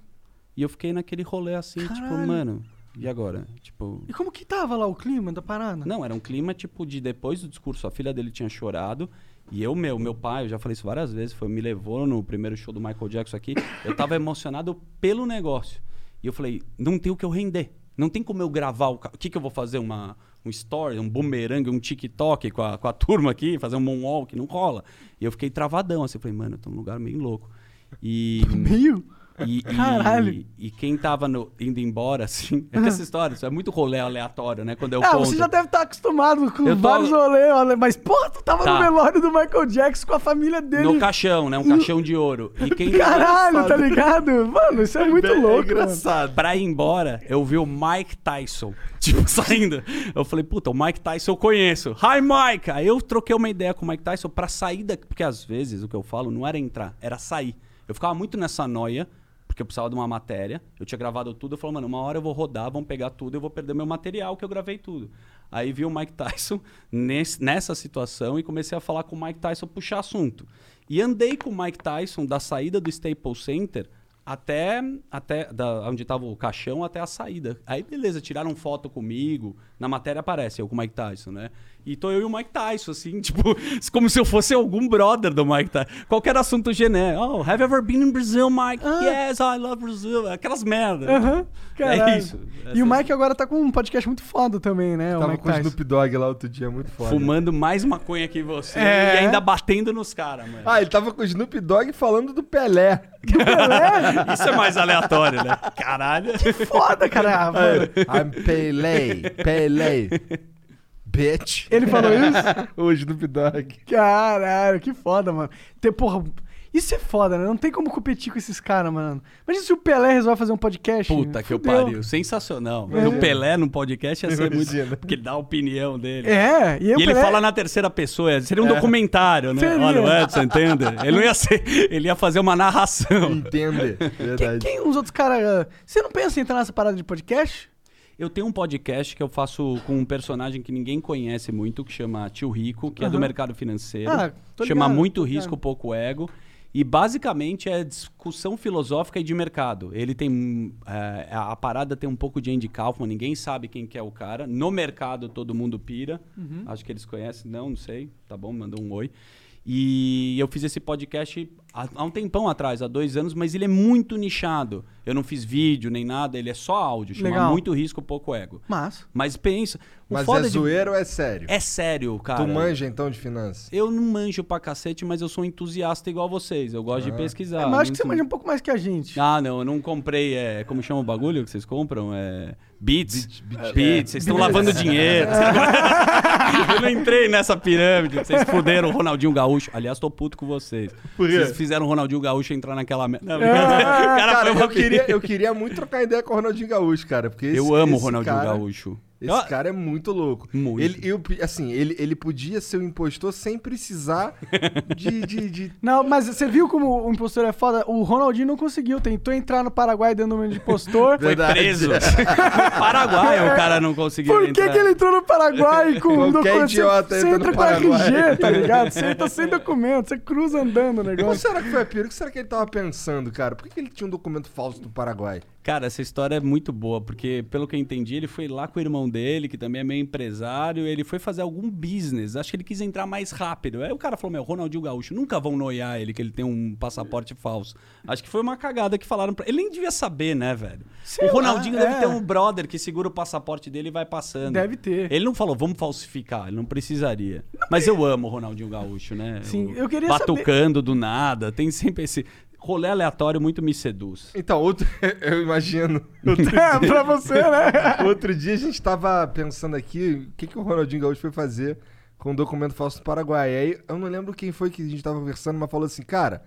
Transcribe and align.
e 0.57 0.62
eu 0.62 0.68
fiquei 0.68 0.92
naquele 0.92 1.23
rolê 1.23 1.55
assim, 1.55 1.81
tipo, 1.81 1.94
Caralho. 2.01 2.27
mano, 2.27 2.62
e 2.97 3.07
agora? 3.09 3.47
Tipo, 3.61 4.03
E 4.09 4.12
como 4.12 4.31
que 4.33 4.44
tava 4.44 4.77
lá 4.77 4.87
o 4.87 4.94
clima 4.94 5.33
da 5.33 5.42
parada? 5.42 5.85
não, 5.87 6.05
era 6.05 6.14
um 6.14 6.21
clima 6.21 6.53
tipo 6.55 6.85
de 6.85 7.01
depois 7.01 7.40
do 7.42 7.49
discurso, 7.49 7.87
a 7.87 7.90
filha 7.90 8.12
dele 8.12 8.31
tinha 8.31 8.49
chorado. 8.49 9.09
E 9.51 9.62
eu, 9.62 9.75
meu, 9.75 9.99
meu 9.99 10.14
pai, 10.14 10.44
eu 10.44 10.49
já 10.51 10.59
falei 10.59 10.75
isso 10.75 10.85
várias 10.85 11.11
vezes, 11.12 11.33
foi, 11.35 11.49
me 11.49 11.61
levou 11.61 12.07
no 12.07 12.23
primeiro 12.23 12.55
show 12.57 12.73
do 12.75 12.81
Michael 12.81 13.09
Jackson 13.09 13.37
aqui. 13.37 13.55
Eu 13.85 13.97
tava 13.97 14.14
emocionado 14.14 14.75
pelo 15.01 15.25
negócio. 15.25 15.81
E 16.23 16.27
eu 16.27 16.33
falei, 16.35 16.61
não 16.77 16.99
tem 16.99 17.11
o 17.11 17.16
que 17.16 17.25
eu 17.25 17.31
render. 17.31 17.73
Não 17.97 18.11
tem 18.11 18.23
como 18.23 18.42
eu 18.42 18.51
gravar 18.51 18.88
o. 18.88 18.94
O 18.94 19.18
que, 19.18 19.31
que 19.31 19.37
eu 19.37 19.40
vou 19.40 19.51
fazer? 19.51 19.79
Uma, 19.79 20.16
um 20.44 20.51
story, 20.51 20.98
um 20.98 21.09
bumerangue, 21.09 21.70
um 21.70 21.79
TikTok 21.79 22.51
com 22.51 22.62
a, 22.62 22.79
com 22.79 22.88
a 22.88 22.92
turma 22.94 23.31
aqui, 23.31 23.59
fazer 23.59 23.77
um 23.77 23.81
moonwalk, 23.81 24.35
não 24.35 24.44
rola. 24.44 24.85
E 25.20 25.24
eu 25.24 25.33
fiquei 25.33 25.51
travadão, 25.51 26.03
assim, 26.03 26.18
falei, 26.18 26.37
mano, 26.37 26.55
eu 26.55 26.59
tô 26.59 26.70
num 26.70 26.77
lugar 26.77 26.98
meio 26.98 27.18
louco. 27.18 27.51
E, 28.03 28.42
Meio? 28.55 29.05
E, 29.46 29.59
e- 29.59 29.62
Caralho. 29.62 30.44
e 30.59 30.70
quem 30.70 30.96
tava 30.96 31.29
no- 31.29 31.51
indo 31.61 31.79
embora, 31.81 32.24
assim, 32.24 32.66
é 32.72 32.81
que 32.81 32.88
essa 32.88 33.03
história, 33.03 33.35
isso 33.35 33.46
é 33.46 33.51
muito 33.51 33.70
rolê 33.70 33.98
aleatório, 33.98 34.64
né? 34.64 34.74
Quando 34.77 34.92
eu 34.94 35.03
ah, 35.03 35.09
conto. 35.12 35.27
você 35.27 35.37
já 35.37 35.46
deve 35.46 35.64
estar 35.66 35.83
acostumado 35.83 36.51
com 36.53 36.68
Eu 36.68 36.77
tô- 36.77 36.83
vários 36.83 37.11
rolês, 37.11 37.79
mas 37.79 37.96
porra, 37.96 38.31
tu 38.31 38.42
tava 38.42 38.59
no 38.61 38.64
Tá. 38.64 38.79
velório 38.81 39.20
do 39.20 39.29
Michael 39.31 39.66
Jackson 39.66 40.07
com 40.07 40.14
a 40.14 40.18
família 40.18 40.61
dele. 40.61 40.85
No 40.85 40.98
caixão, 40.98 41.48
né? 41.51 41.59
Um 41.59 41.68
caixão 41.68 42.01
de 42.03 42.14
ouro. 42.16 42.53
E 42.61 42.70
quem 42.70 42.90
Caralho, 42.92 43.66
tá 43.66 43.77
ligado? 43.77 44.31
Mano, 44.46 44.83
isso 44.83 44.98
é 44.98 45.09
muito 45.09 45.27
É 45.27 45.31
louco, 45.35 45.48
mano. 45.48 45.62
engraçado. 45.62 46.35
Pra 46.35 46.57
ir 46.57 46.62
embora, 46.62 47.20
eu 47.29 47.44
vi 47.44 47.57
o 47.59 47.66
Mike 47.66 48.16
Tyson, 48.18 48.74
tipo, 48.98 49.29
saindo. 49.29 49.83
Eu 50.14 50.24
falei, 50.24 50.42
puta, 50.44 50.70
o 50.70 50.74
Mike 50.74 51.01
Tyson 51.01 51.33
eu 51.33 51.37
conheço. 51.37 51.94
Hi, 52.03 52.20
Mike! 52.20 52.70
Aí 52.70 52.87
eu 52.87 53.01
troquei 53.01 53.35
uma 53.35 53.48
ideia 53.48 53.72
com 53.74 53.85
o 53.85 53.88
Mike 53.88 54.03
Tyson 54.03 54.29
pra 54.29 54.48
sair 54.48 54.83
daqui. 54.83 55.07
Porque 55.07 55.22
às 55.22 55.44
vezes 55.44 55.83
o 55.83 55.88
que 55.88 55.94
eu 55.96 56.03
falo 56.03 56.31
não 56.31 56.46
era 56.46 56.59
entrar, 56.59 56.94
era 57.01 57.18
sair. 57.18 57.55
Eu 57.87 57.94
ficava 57.94 58.12
muito 58.14 58.37
nessa 58.37 58.68
noia, 58.68 59.09
porque 59.59 59.62
eu 59.62 59.66
precisava 59.66 59.90
de 59.90 59.97
uma 59.97 60.07
matéria. 60.07 60.62
Eu 60.79 60.87
tinha 60.87 60.97
gravado 60.99 61.35
tudo. 61.35 61.55
Eu 61.55 61.59
falei, 61.59 61.75
mano, 61.75 61.88
uma 61.88 61.99
hora 61.99 62.18
eu 62.18 62.23
vou 62.23 62.33
rodar, 62.33 62.71
vão 62.71 62.85
pegar 62.85 63.11
tudo, 63.11 63.37
eu 63.37 63.40
vou 63.40 63.51
perder 63.51 63.75
meu 63.75 63.85
material, 63.87 64.37
que 64.37 64.44
eu 64.44 64.49
gravei 64.49 64.79
tudo. 64.79 65.11
Aí 65.51 65.73
vi 65.73 65.85
o 65.85 65.90
Mike 65.90 66.12
Tyson 66.12 66.61
nesse- 66.92 67.42
nessa 67.42 67.75
situação 67.75 68.38
e 68.38 68.42
comecei 68.44 68.79
a 68.79 68.81
falar 68.81 69.03
com 69.03 69.16
o 69.16 69.21
Mike 69.21 69.40
Tyson, 69.40 69.66
puxar 69.66 69.99
assunto. 69.99 70.47
E 70.88 71.03
andei 71.03 71.37
com 71.37 71.51
o 71.51 71.59
Mike 71.62 71.79
Tyson 71.79 72.25
da 72.25 72.38
saída 72.38 72.81
do 72.81 72.88
Staples 72.88 73.42
Center 73.44 73.90
até, 74.25 74.81
até 75.11 75.53
da, 75.53 75.88
onde 75.88 76.03
estava 76.03 76.25
o 76.25 76.37
caixão 76.37 76.85
até 76.85 77.01
a 77.01 77.07
saída. 77.07 77.59
Aí, 77.66 77.83
beleza, 77.83 78.21
tiraram 78.21 78.55
foto 78.55 78.88
comigo. 78.88 79.57
Na 79.79 79.88
matéria 79.88 80.21
aparece 80.21 80.62
eu 80.62 80.68
com 80.68 80.75
o 80.77 80.79
Mike 80.79 80.94
Tyson, 80.94 81.33
né? 81.33 81.51
E 81.90 81.96
tô 81.96 82.11
eu 82.11 82.20
e 82.20 82.24
o 82.24 82.29
Mike 82.29 82.51
Tyson, 82.53 82.90
assim, 82.90 83.18
tipo, 83.22 83.57
como 83.92 84.11
se 84.11 84.18
eu 84.20 84.24
fosse 84.24 84.53
algum 84.53 84.87
brother 84.88 85.33
do 85.33 85.44
Mike 85.46 85.70
Tyson. 85.70 85.88
Qualquer 86.09 86.37
assunto 86.37 86.72
genérico. 86.72 87.22
Oh, 87.22 87.40
have 87.42 87.61
you 87.61 87.64
ever 87.64 87.81
been 87.83 88.03
in 88.03 88.11
Brazil, 88.12 88.51
Mike? 88.51 88.85
Yes, 89.03 89.38
I 89.40 89.57
love 89.59 89.83
Brazil. 89.83 90.31
Aquelas 90.31 90.62
merdas. 90.62 91.09
Aham, 91.09 91.46
caralho. 91.77 92.03
É 92.03 92.18
isso. 92.18 92.38
E 92.74 92.83
o 92.83 92.87
Mike 92.87 93.11
agora 93.11 93.35
tá 93.35 93.46
com 93.46 93.57
um 93.62 93.70
podcast 93.70 94.07
muito 94.07 94.22
foda 94.22 94.61
também, 94.61 94.96
né? 94.96 95.16
o 95.16 95.20
Tava 95.20 95.33
Mike 95.33 95.42
com 95.42 95.48
o 95.48 95.53
Tyson. 95.53 95.68
Snoop 95.68 95.85
Dogg 95.85 96.16
lá 96.18 96.29
outro 96.29 96.48
dia, 96.48 96.70
muito 96.70 96.90
foda. 96.90 97.09
Fumando 97.11 97.51
mais 97.53 97.83
maconha 97.85 98.29
que 98.29 98.42
você 98.42 98.79
É. 98.79 99.14
e 99.14 99.18
ainda 99.20 99.40
batendo 99.40 99.90
nos 99.92 100.12
caras, 100.12 100.46
mano. 100.46 100.62
Ah, 100.66 100.83
ele 100.83 100.90
tava 100.90 101.12
com 101.12 101.22
o 101.22 101.24
Snoop 101.24 101.59
Dogg 101.61 101.92
falando 101.94 102.35
do 102.35 102.42
Pelé. 102.42 103.03
Isso 104.35 104.48
é 104.48 104.53
mais 104.53 104.77
aleatório, 104.77 105.42
né? 105.42 105.57
Caralho. 105.77 106.33
Foda, 106.66 107.09
cara. 107.09 107.51
mano. 107.53 107.85
I'm 107.96 108.44
Pelé, 108.44 109.31
Pelé. 109.42 110.09
Bitch. 111.11 111.66
Ele 111.71 111.87
falou 111.87 112.11
isso? 112.14 112.68
o 112.77 112.92
Snoop 112.92 113.27
Dogg. 113.27 113.75
Caralho, 113.88 114.81
que 114.81 114.92
foda, 114.92 115.33
mano. 115.33 115.51
Tem, 115.81 115.92
porra, 115.92 116.23
isso 116.73 116.94
é 116.94 116.99
foda, 116.99 117.38
né? 117.38 117.44
Não 117.44 117.57
tem 117.57 117.71
como 117.73 117.88
competir 117.90 118.31
com 118.31 118.38
esses 118.38 118.61
caras, 118.61 118.92
mano. 118.92 119.23
Imagina 119.47 119.66
se 119.66 119.73
o 119.73 119.77
Pelé 119.77 120.12
resolve 120.12 120.38
fazer 120.38 120.53
um 120.53 120.57
podcast. 120.57 121.12
Puta 121.12 121.42
que 121.42 121.53
eu 121.53 121.59
pariu. 121.59 122.03
Sensacional. 122.03 122.88
É. 122.92 123.09
O 123.09 123.18
Pelé 123.18 123.57
no 123.57 123.71
podcast 123.71 124.27
ia 124.27 124.31
ser 124.37 124.51
muito. 124.51 124.71
Imagina. 124.71 124.97
Porque 124.97 125.14
ele 125.14 125.23
dá 125.23 125.31
a 125.33 125.37
opinião 125.37 125.99
dele. 125.99 126.29
É, 126.29 126.79
e, 126.81 126.88
E 126.88 126.92
ele 126.92 127.07
Pelé... 127.07 127.23
fala 127.23 127.40
na 127.40 127.51
terceira 127.53 127.88
pessoa, 127.88 128.40
seria 128.42 128.62
um 128.62 128.68
documentário, 128.68 129.55
né? 129.55 129.61
Seria. 129.61 129.85
Olha 129.85 130.03
o 130.03 130.12
Edson, 130.23 130.42
entende? 130.42 130.85
Ele 131.03 131.16
não 131.16 131.23
ia 131.25 131.35
ser. 131.35 131.62
Ele 131.90 132.07
ia 132.07 132.14
fazer 132.14 132.38
uma 132.38 132.55
narração. 132.55 133.31
Entende? 133.33 133.97
Quem, 133.97 134.27
Verdade. 134.27 134.59
quem 134.59 134.81
os 134.87 134.94
outros 134.94 135.11
caras... 135.11 135.66
Você 135.87 136.03
não 136.03 136.11
pensa 136.11 136.38
em 136.38 136.42
entrar 136.42 136.57
nessa 136.57 136.73
parada 136.73 136.97
de 136.97 137.03
podcast? 137.03 137.71
Eu 138.18 138.28
tenho 138.28 138.48
um 138.48 138.52
podcast 138.52 139.14
que 139.14 139.22
eu 139.22 139.28
faço 139.28 139.81
com 139.87 139.96
um 139.96 140.04
personagem 140.04 140.61
que 140.61 140.72
ninguém 140.72 141.00
conhece 141.00 141.52
muito, 141.52 141.85
que 141.85 141.92
chama 141.92 142.28
Tio 142.28 142.50
Rico, 142.50 142.90
que 142.90 143.04
é 143.04 143.09
do 143.09 143.20
mercado 143.20 143.54
financeiro. 143.54 144.11
Ah, 144.11 144.33
tô 144.57 144.66
chama 144.66 144.87
ligado, 144.87 144.96
Muito 144.96 145.14
tô 145.20 145.22
Risco. 145.22 145.57
Pouco 145.57 145.94
Ego. 145.94 146.28
E 146.74 146.83
basicamente 146.83 147.68
é 147.68 147.85
discussão 147.85 148.57
filosófica 148.57 149.20
e 149.20 149.22
de 149.22 149.33
mercado. 149.33 149.90
Ele 149.94 150.16
tem. 150.16 150.74
é, 150.85 151.28
a 151.31 151.54
parada 151.54 151.96
tem 151.96 152.11
um 152.11 152.16
pouco 152.16 152.40
de 152.40 152.50
Andy 152.50 152.68
Kaufman, 152.68 153.07
ninguém 153.07 153.37
sabe 153.37 153.68
quem 153.68 153.87
que 153.87 153.96
é 153.96 154.02
o 154.02 154.11
cara. 154.11 154.48
No 154.48 154.68
mercado 154.68 155.28
todo 155.28 155.54
mundo 155.54 155.78
pira. 155.78 156.20
Uhum. 156.37 156.64
Acho 156.66 156.85
que 156.85 156.90
eles 156.90 157.04
conhecem. 157.04 157.48
Não, 157.48 157.70
não 157.70 157.76
sei. 157.76 158.11
Tá 158.26 158.37
bom, 158.37 158.52
mandou 158.52 158.83
um 158.83 158.92
oi. 158.92 159.12
E 159.64 160.37
eu 160.40 160.48
fiz 160.48 160.64
esse 160.64 160.81
podcast 160.81 161.48
há, 161.83 161.88
há 161.95 162.05
um 162.05 162.11
tempão 162.11 162.49
atrás, 162.49 162.83
há 162.83 162.88
dois 162.88 163.17
anos, 163.17 163.35
mas 163.35 163.55
ele 163.55 163.64
é 163.64 163.69
muito 163.69 164.17
nichado. 164.17 164.85
Eu 165.07 165.14
não 165.14 165.23
fiz 165.25 165.43
vídeo 165.45 165.91
nem 165.91 166.05
nada, 166.05 166.38
ele 166.38 166.51
é 166.51 166.55
só 166.55 166.75
áudio. 166.77 167.14
Chama 167.14 167.31
Legal. 167.31 167.51
Muito 167.53 167.73
Risco, 167.73 168.03
Pouco 168.03 168.35
Ego. 168.35 168.61
Mas... 168.69 169.07
Mas 169.14 169.37
pensa. 169.38 169.79
O 170.11 170.14
Mas 170.14 170.25
foda 170.27 170.41
é 170.41 170.43
de- 170.45 170.49
zoeiro 170.51 170.91
ou 170.91 170.97
é 170.97 171.05
sério? 171.05 171.47
É 171.51 171.61
sério, 171.61 172.19
cara. 172.19 172.43
Tu 172.45 172.49
manja 172.51 172.87
então 172.87 173.11
de 173.11 173.19
finanças? 173.19 173.69
Eu 173.73 173.91
não 173.91 174.03
manjo 174.03 174.43
pra 174.45 174.59
cacete, 174.61 175.05
mas 175.05 175.21
eu 175.21 175.29
sou 175.29 175.45
um 175.45 175.47
entusiasta 175.47 176.09
igual 176.11 176.29
vocês. 176.29 176.73
Eu 176.75 176.83
gosto 176.83 177.05
de 177.11 177.12
pesquisar. 177.12 177.62
É, 177.62 177.67
mas 177.67 177.81
acho 177.81 177.93
que 177.93 177.99
você 177.99 178.05
manja 178.05 178.23
um 178.23 178.29
pouco 178.29 178.47
mais 178.47 178.61
que 178.61 178.71
a 178.71 178.77
gente. 178.77 179.19
Ah, 179.21 179.41
não, 179.41 179.59
eu 179.61 179.64
não 179.67 179.81
comprei. 179.81 180.35
É, 180.35 180.64
como 180.64 180.83
chama 180.83 181.01
o 181.01 181.05
bagulho 181.05 181.45
que 181.45 181.51
vocês 181.51 181.64
compram? 181.64 182.11
É. 182.14 182.55
Beats. 182.81 183.27
Beat- 183.27 183.43
Beats. 183.61 183.73
beat- 183.75 184.07
Vocês 184.09 184.23
estão 184.25 184.37
lavando 184.38 184.73
dinheiro. 184.73 185.29
eu 186.77 186.81
não 186.81 186.88
entrei 186.88 187.29
nessa 187.29 187.57
pirâmide. 187.57 188.17
Vocês 188.17 188.45
fuderam 188.45 188.88
o 188.88 188.93
Ronaldinho 188.93 189.33
Gaúcho. 189.33 189.71
Aliás, 189.75 189.99
tô 189.99 190.11
puto 190.11 190.37
com 190.37 190.47
vocês. 190.47 190.91
Por 191.17 191.29
quê? 191.29 191.38
Vocês 191.38 191.53
fizeram 191.68 191.85
o 191.87 191.88
Ronaldinho 191.88 192.20
Gaúcho 192.20 192.52
entrar 192.54 192.74
naquela 192.74 193.07
merda. 193.07 193.37
O 193.37 193.40
cara 193.40 194.33
Cara, 194.33 194.48
eu 194.50 194.68
queria, 194.68 195.04
eu 195.09 195.20
queria 195.20 195.52
muito 195.54 195.74
trocar 195.76 196.02
ideia 196.02 196.22
com 196.22 196.33
o 196.33 196.37
Ronaldinho 196.37 196.68
Gaúcho, 196.68 197.07
cara. 197.07 197.28
Porque 197.28 197.46
esse, 197.46 197.59
Eu 197.59 197.74
amo 197.74 197.96
o 197.96 197.98
Ronaldinho 197.98 198.35
cara- 198.35 198.46
Gaúcho. 198.50 198.98
Esse 199.20 199.33
Eu- 199.33 199.44
cara 199.46 199.68
é 199.68 199.72
muito 199.72 200.12
louco. 200.12 200.48
Muito. 200.52 200.81
Ele, 200.81 201.00
eu, 201.02 201.20
assim, 201.42 201.72
ele, 201.72 201.96
ele 201.98 202.14
podia 202.14 202.61
ser 202.61 202.76
um 202.78 202.83
impostor 202.83 203.33
sem 203.33 203.59
precisar 203.59 204.35
de. 204.96 205.22
de, 205.26 205.50
de- 205.50 205.72
Não, 205.83 206.04
mas 206.04 206.26
você 206.26 206.46
viu 206.46 206.68
como 206.68 207.04
o 207.07 207.12
impostor 207.12 207.44
é 207.44 207.52
foda? 207.52 207.85
O 207.88 208.02
Ronaldinho 208.04 208.46
não 208.46 208.57
conseguiu. 208.57 209.00
Tentou 209.00 209.35
entrar 209.35 209.64
no 209.64 209.70
Paraguai 209.72 210.14
dando 210.14 210.37
nome 210.37 210.50
de 210.50 210.57
impostor. 210.57 211.18
Foi 211.20 211.35
preso. 211.35 211.88
Paraguai, 212.78 213.52
o 213.52 213.57
cara 213.57 213.81
não 213.81 213.94
conseguiu 213.94 214.33
Por 214.35 214.44
que, 214.44 214.50
entrar. 214.50 214.70
que 214.72 214.78
ele 214.78 214.90
entrou 214.90 215.12
no 215.12 215.22
Paraguai 215.22 215.98
com 216.00 216.12
um 216.14 216.33
documento? 216.33 216.64
idiota 216.70 217.14
você, 217.16 217.20
você 217.22 217.28
entra 217.28 217.52
com. 217.52 217.64
RG, 217.64 218.37
tá 218.40 218.50
ligado? 218.50 218.90
Você 218.90 219.04
entra 219.07 219.28
sem 219.28 219.46
documento, 219.46 220.09
você 220.09 220.18
cruza 220.18 220.61
andando 220.62 221.00
o 221.00 221.04
negócio. 221.04 221.40
será 221.48 221.62
que 221.62 221.70
foi 221.70 221.83
a 221.83 221.87
pira? 221.87 222.04
O 222.07 222.09
que 222.09 222.14
será 222.14 222.31
que 222.31 222.38
ele 222.38 222.48
tava 222.48 222.66
pensando, 222.66 223.31
cara? 223.31 223.54
Por 223.57 223.64
que, 223.68 223.74
que 223.74 223.81
ele 223.81 223.88
tinha 223.90 224.07
um 224.07 224.11
documento 224.11 224.48
falso 224.48 224.81
do 224.81 224.88
Paraguai? 224.88 225.40
Cara, 225.68 225.85
essa 225.85 226.00
história 226.00 226.37
é 226.37 226.40
muito 226.40 226.72
boa, 226.72 226.98
porque 226.98 227.44
pelo 227.50 227.68
que 227.68 227.76
eu 227.76 227.78
entendi, 227.78 228.14
ele 228.14 228.26
foi 228.26 228.48
lá 228.48 228.66
com 228.66 228.78
o 228.78 228.83
irmão 228.83 229.07
dele, 229.07 229.50
que 229.50 229.59
também 229.59 229.83
é 229.83 229.85
meio 229.85 230.00
empresário, 230.00 230.87
ele 230.87 231.04
foi 231.04 231.18
fazer 231.18 231.42
algum 231.42 231.70
business. 231.70 232.37
Acho 232.37 232.48
que 232.48 232.57
ele 232.57 232.64
quis 232.64 232.81
entrar 232.81 233.07
mais 233.07 233.33
rápido. 233.33 233.83
Aí 233.83 233.92
o 233.92 233.98
cara 233.98 234.16
falou: 234.16 234.33
Meu, 234.33 234.42
Ronaldinho 234.42 234.83
Gaúcho, 234.83 235.12
nunca 235.12 235.38
vão 235.38 235.59
noiar 235.59 236.00
ele 236.00 236.14
que 236.14 236.22
ele 236.22 236.31
tem 236.31 236.42
um 236.42 236.74
passaporte 236.74 237.35
falso. 237.35 237.74
Acho 238.07 238.22
que 238.22 238.31
foi 238.31 238.40
uma 238.40 238.57
cagada 238.57 238.96
que 238.96 239.04
falaram 239.04 239.35
pra 239.35 239.46
ele. 239.46 239.59
nem 239.59 239.70
devia 239.70 239.90
saber, 239.90 240.35
né, 240.35 240.54
velho? 240.54 240.87
Sei 241.04 241.28
o 241.28 241.33
Ronaldinho 241.33 241.74
lá, 241.74 241.83
deve 241.83 241.94
é. 241.96 242.00
ter 242.00 242.07
um 242.07 242.22
brother 242.22 242.66
que 242.66 242.78
segura 242.78 243.09
o 243.09 243.11
passaporte 243.11 243.68
dele 243.68 243.88
e 243.88 243.92
vai 243.92 244.07
passando. 244.07 244.54
Deve 244.54 244.74
ter. 244.74 245.12
Ele 245.12 245.26
não 245.26 245.35
falou, 245.35 245.54
vamos 245.54 245.76
falsificar, 245.76 246.48
ele 246.48 246.57
não 246.57 246.64
precisaria. 246.64 247.44
Mas 247.70 247.87
eu 247.87 248.02
amo 248.07 248.26
o 248.26 248.31
Ronaldinho 248.31 248.70
Gaúcho, 248.70 249.14
né? 249.14 249.40
Sim, 249.42 249.66
O- 249.66 249.74
eu 249.74 249.87
queria 249.87 250.09
Batucando 250.09 250.81
do 250.81 250.94
nada, 250.94 251.52
tem 251.52 251.70
sempre 251.70 252.04
esse. 252.04 252.24
Rolê 252.59 252.88
aleatório 252.88 253.40
muito 253.40 253.62
me 253.62 253.73
seduz. 253.73 254.31
Então, 254.35 254.61
outro, 254.61 254.87
eu 255.23 255.42
imagino. 255.42 256.05
Outro, 256.27 256.44
É, 256.59 256.79
pra 256.79 257.03
você, 257.05 257.35
né? 257.35 258.03
outro 258.05 258.35
dia 258.35 258.55
a 258.55 258.57
gente 258.57 258.83
tava 258.83 259.27
pensando 259.29 259.77
aqui 259.77 260.29
o 260.29 260.33
que, 260.37 260.47
que 260.47 260.59
o 260.59 260.62
Ronaldinho 260.62 261.03
Gaúcho 261.03 261.21
foi 261.21 261.31
fazer 261.31 261.79
com 262.18 262.33
o 262.33 262.37
documento 262.37 262.75
falso 262.75 262.99
do 262.99 263.05
Paraguai. 263.05 263.57
Aí 263.57 263.79
eu 263.88 263.97
não 263.97 264.09
lembro 264.09 264.35
quem 264.35 264.51
foi 264.51 264.71
que 264.71 264.83
a 264.83 264.88
gente 264.88 265.03
tava 265.03 265.18
conversando, 265.18 265.59
mas 265.59 265.71
falou 265.71 265.87
assim, 265.87 266.03
cara. 266.03 266.42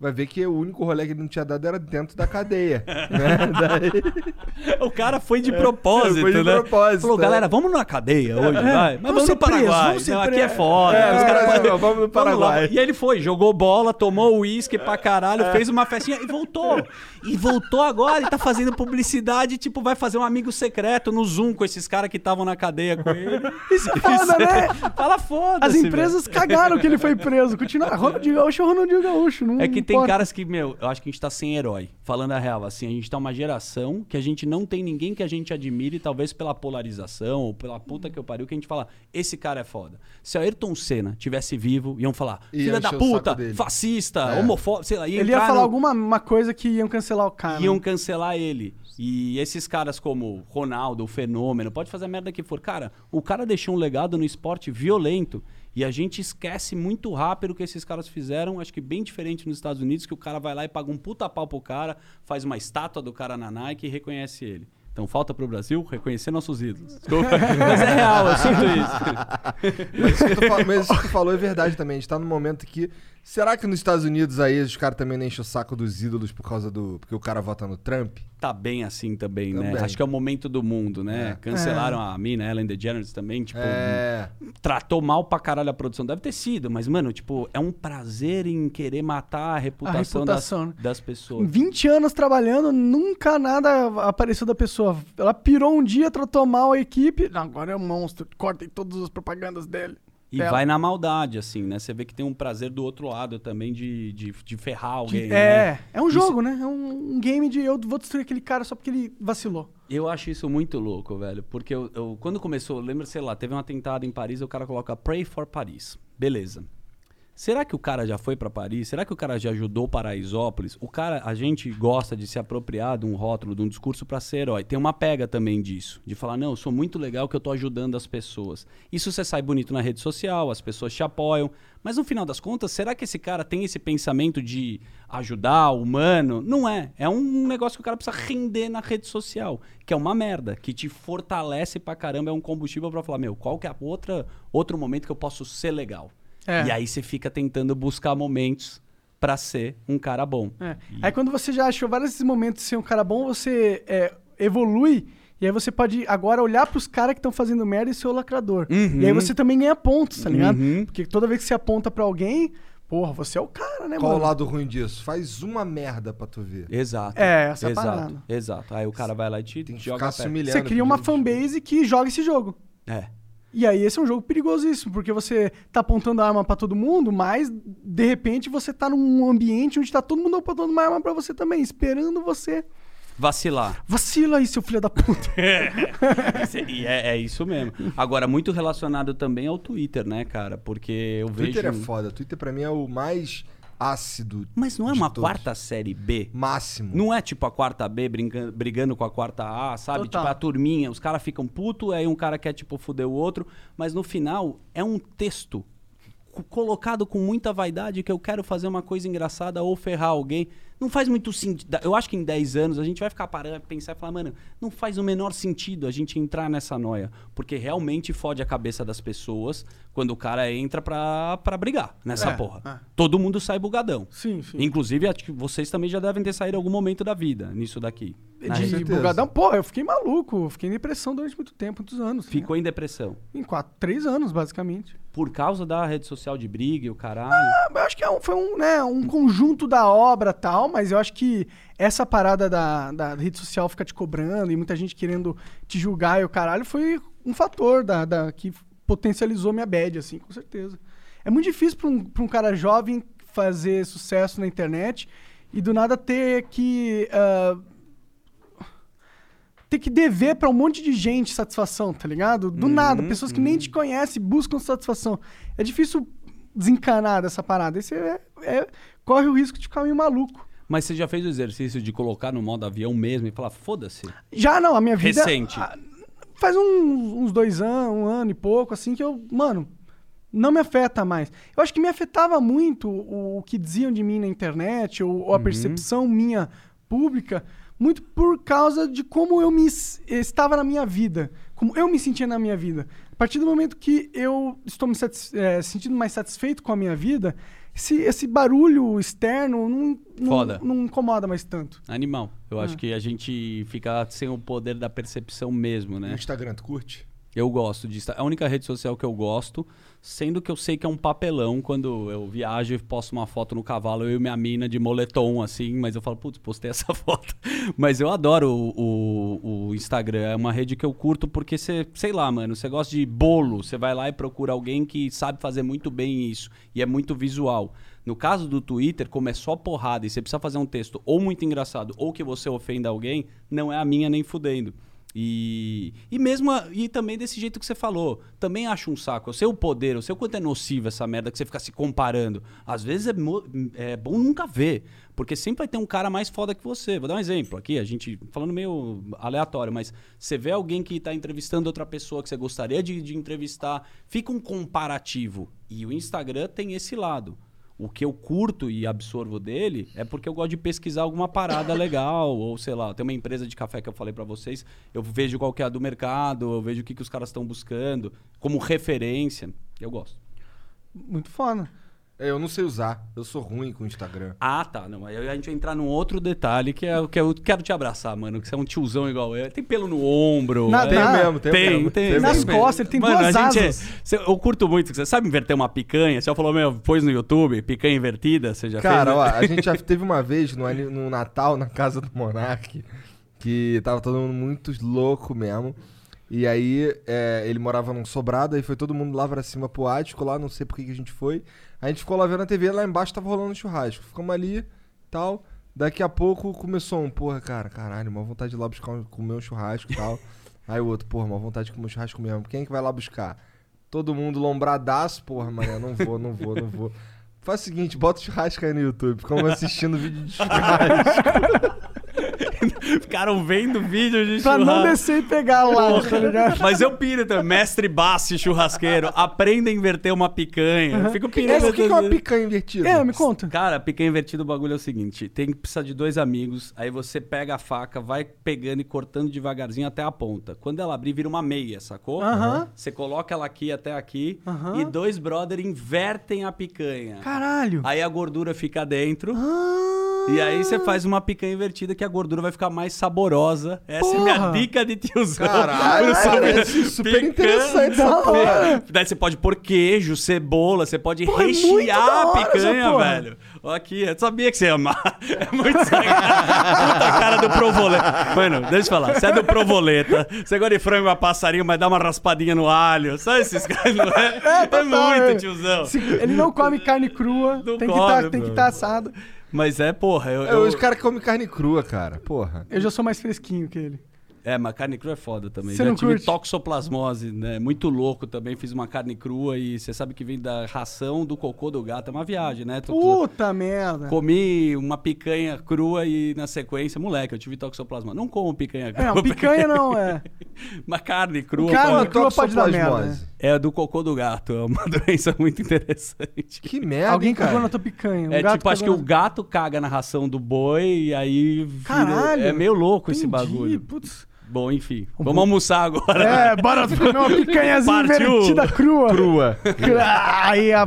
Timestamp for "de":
5.40-5.50, 6.32-6.42, 103.72-104.12, 104.12-104.32, 104.44-104.56, 107.48-107.60, 122.16-122.26, 122.98-123.06, 123.54-123.62, 126.04-126.16, 134.42-134.80, 152.62-152.68, 177.50-178.06, 228.54-228.68, 236.38-236.46, 260.82-260.92, 269.58-269.64, 271.80-271.90, 283.90-284.02, 288.88-289.02, 314.68-314.76, 322.96-323.06, 352.82-353.00, 353.00-353.16, 360.50-360.56, 363.46-363.54, 408.50-408.56, 411.66-411.72, 420.24-420.32, 424.24-424.42, 435.82-435.94, 454.84-454.96, 470.74-470.78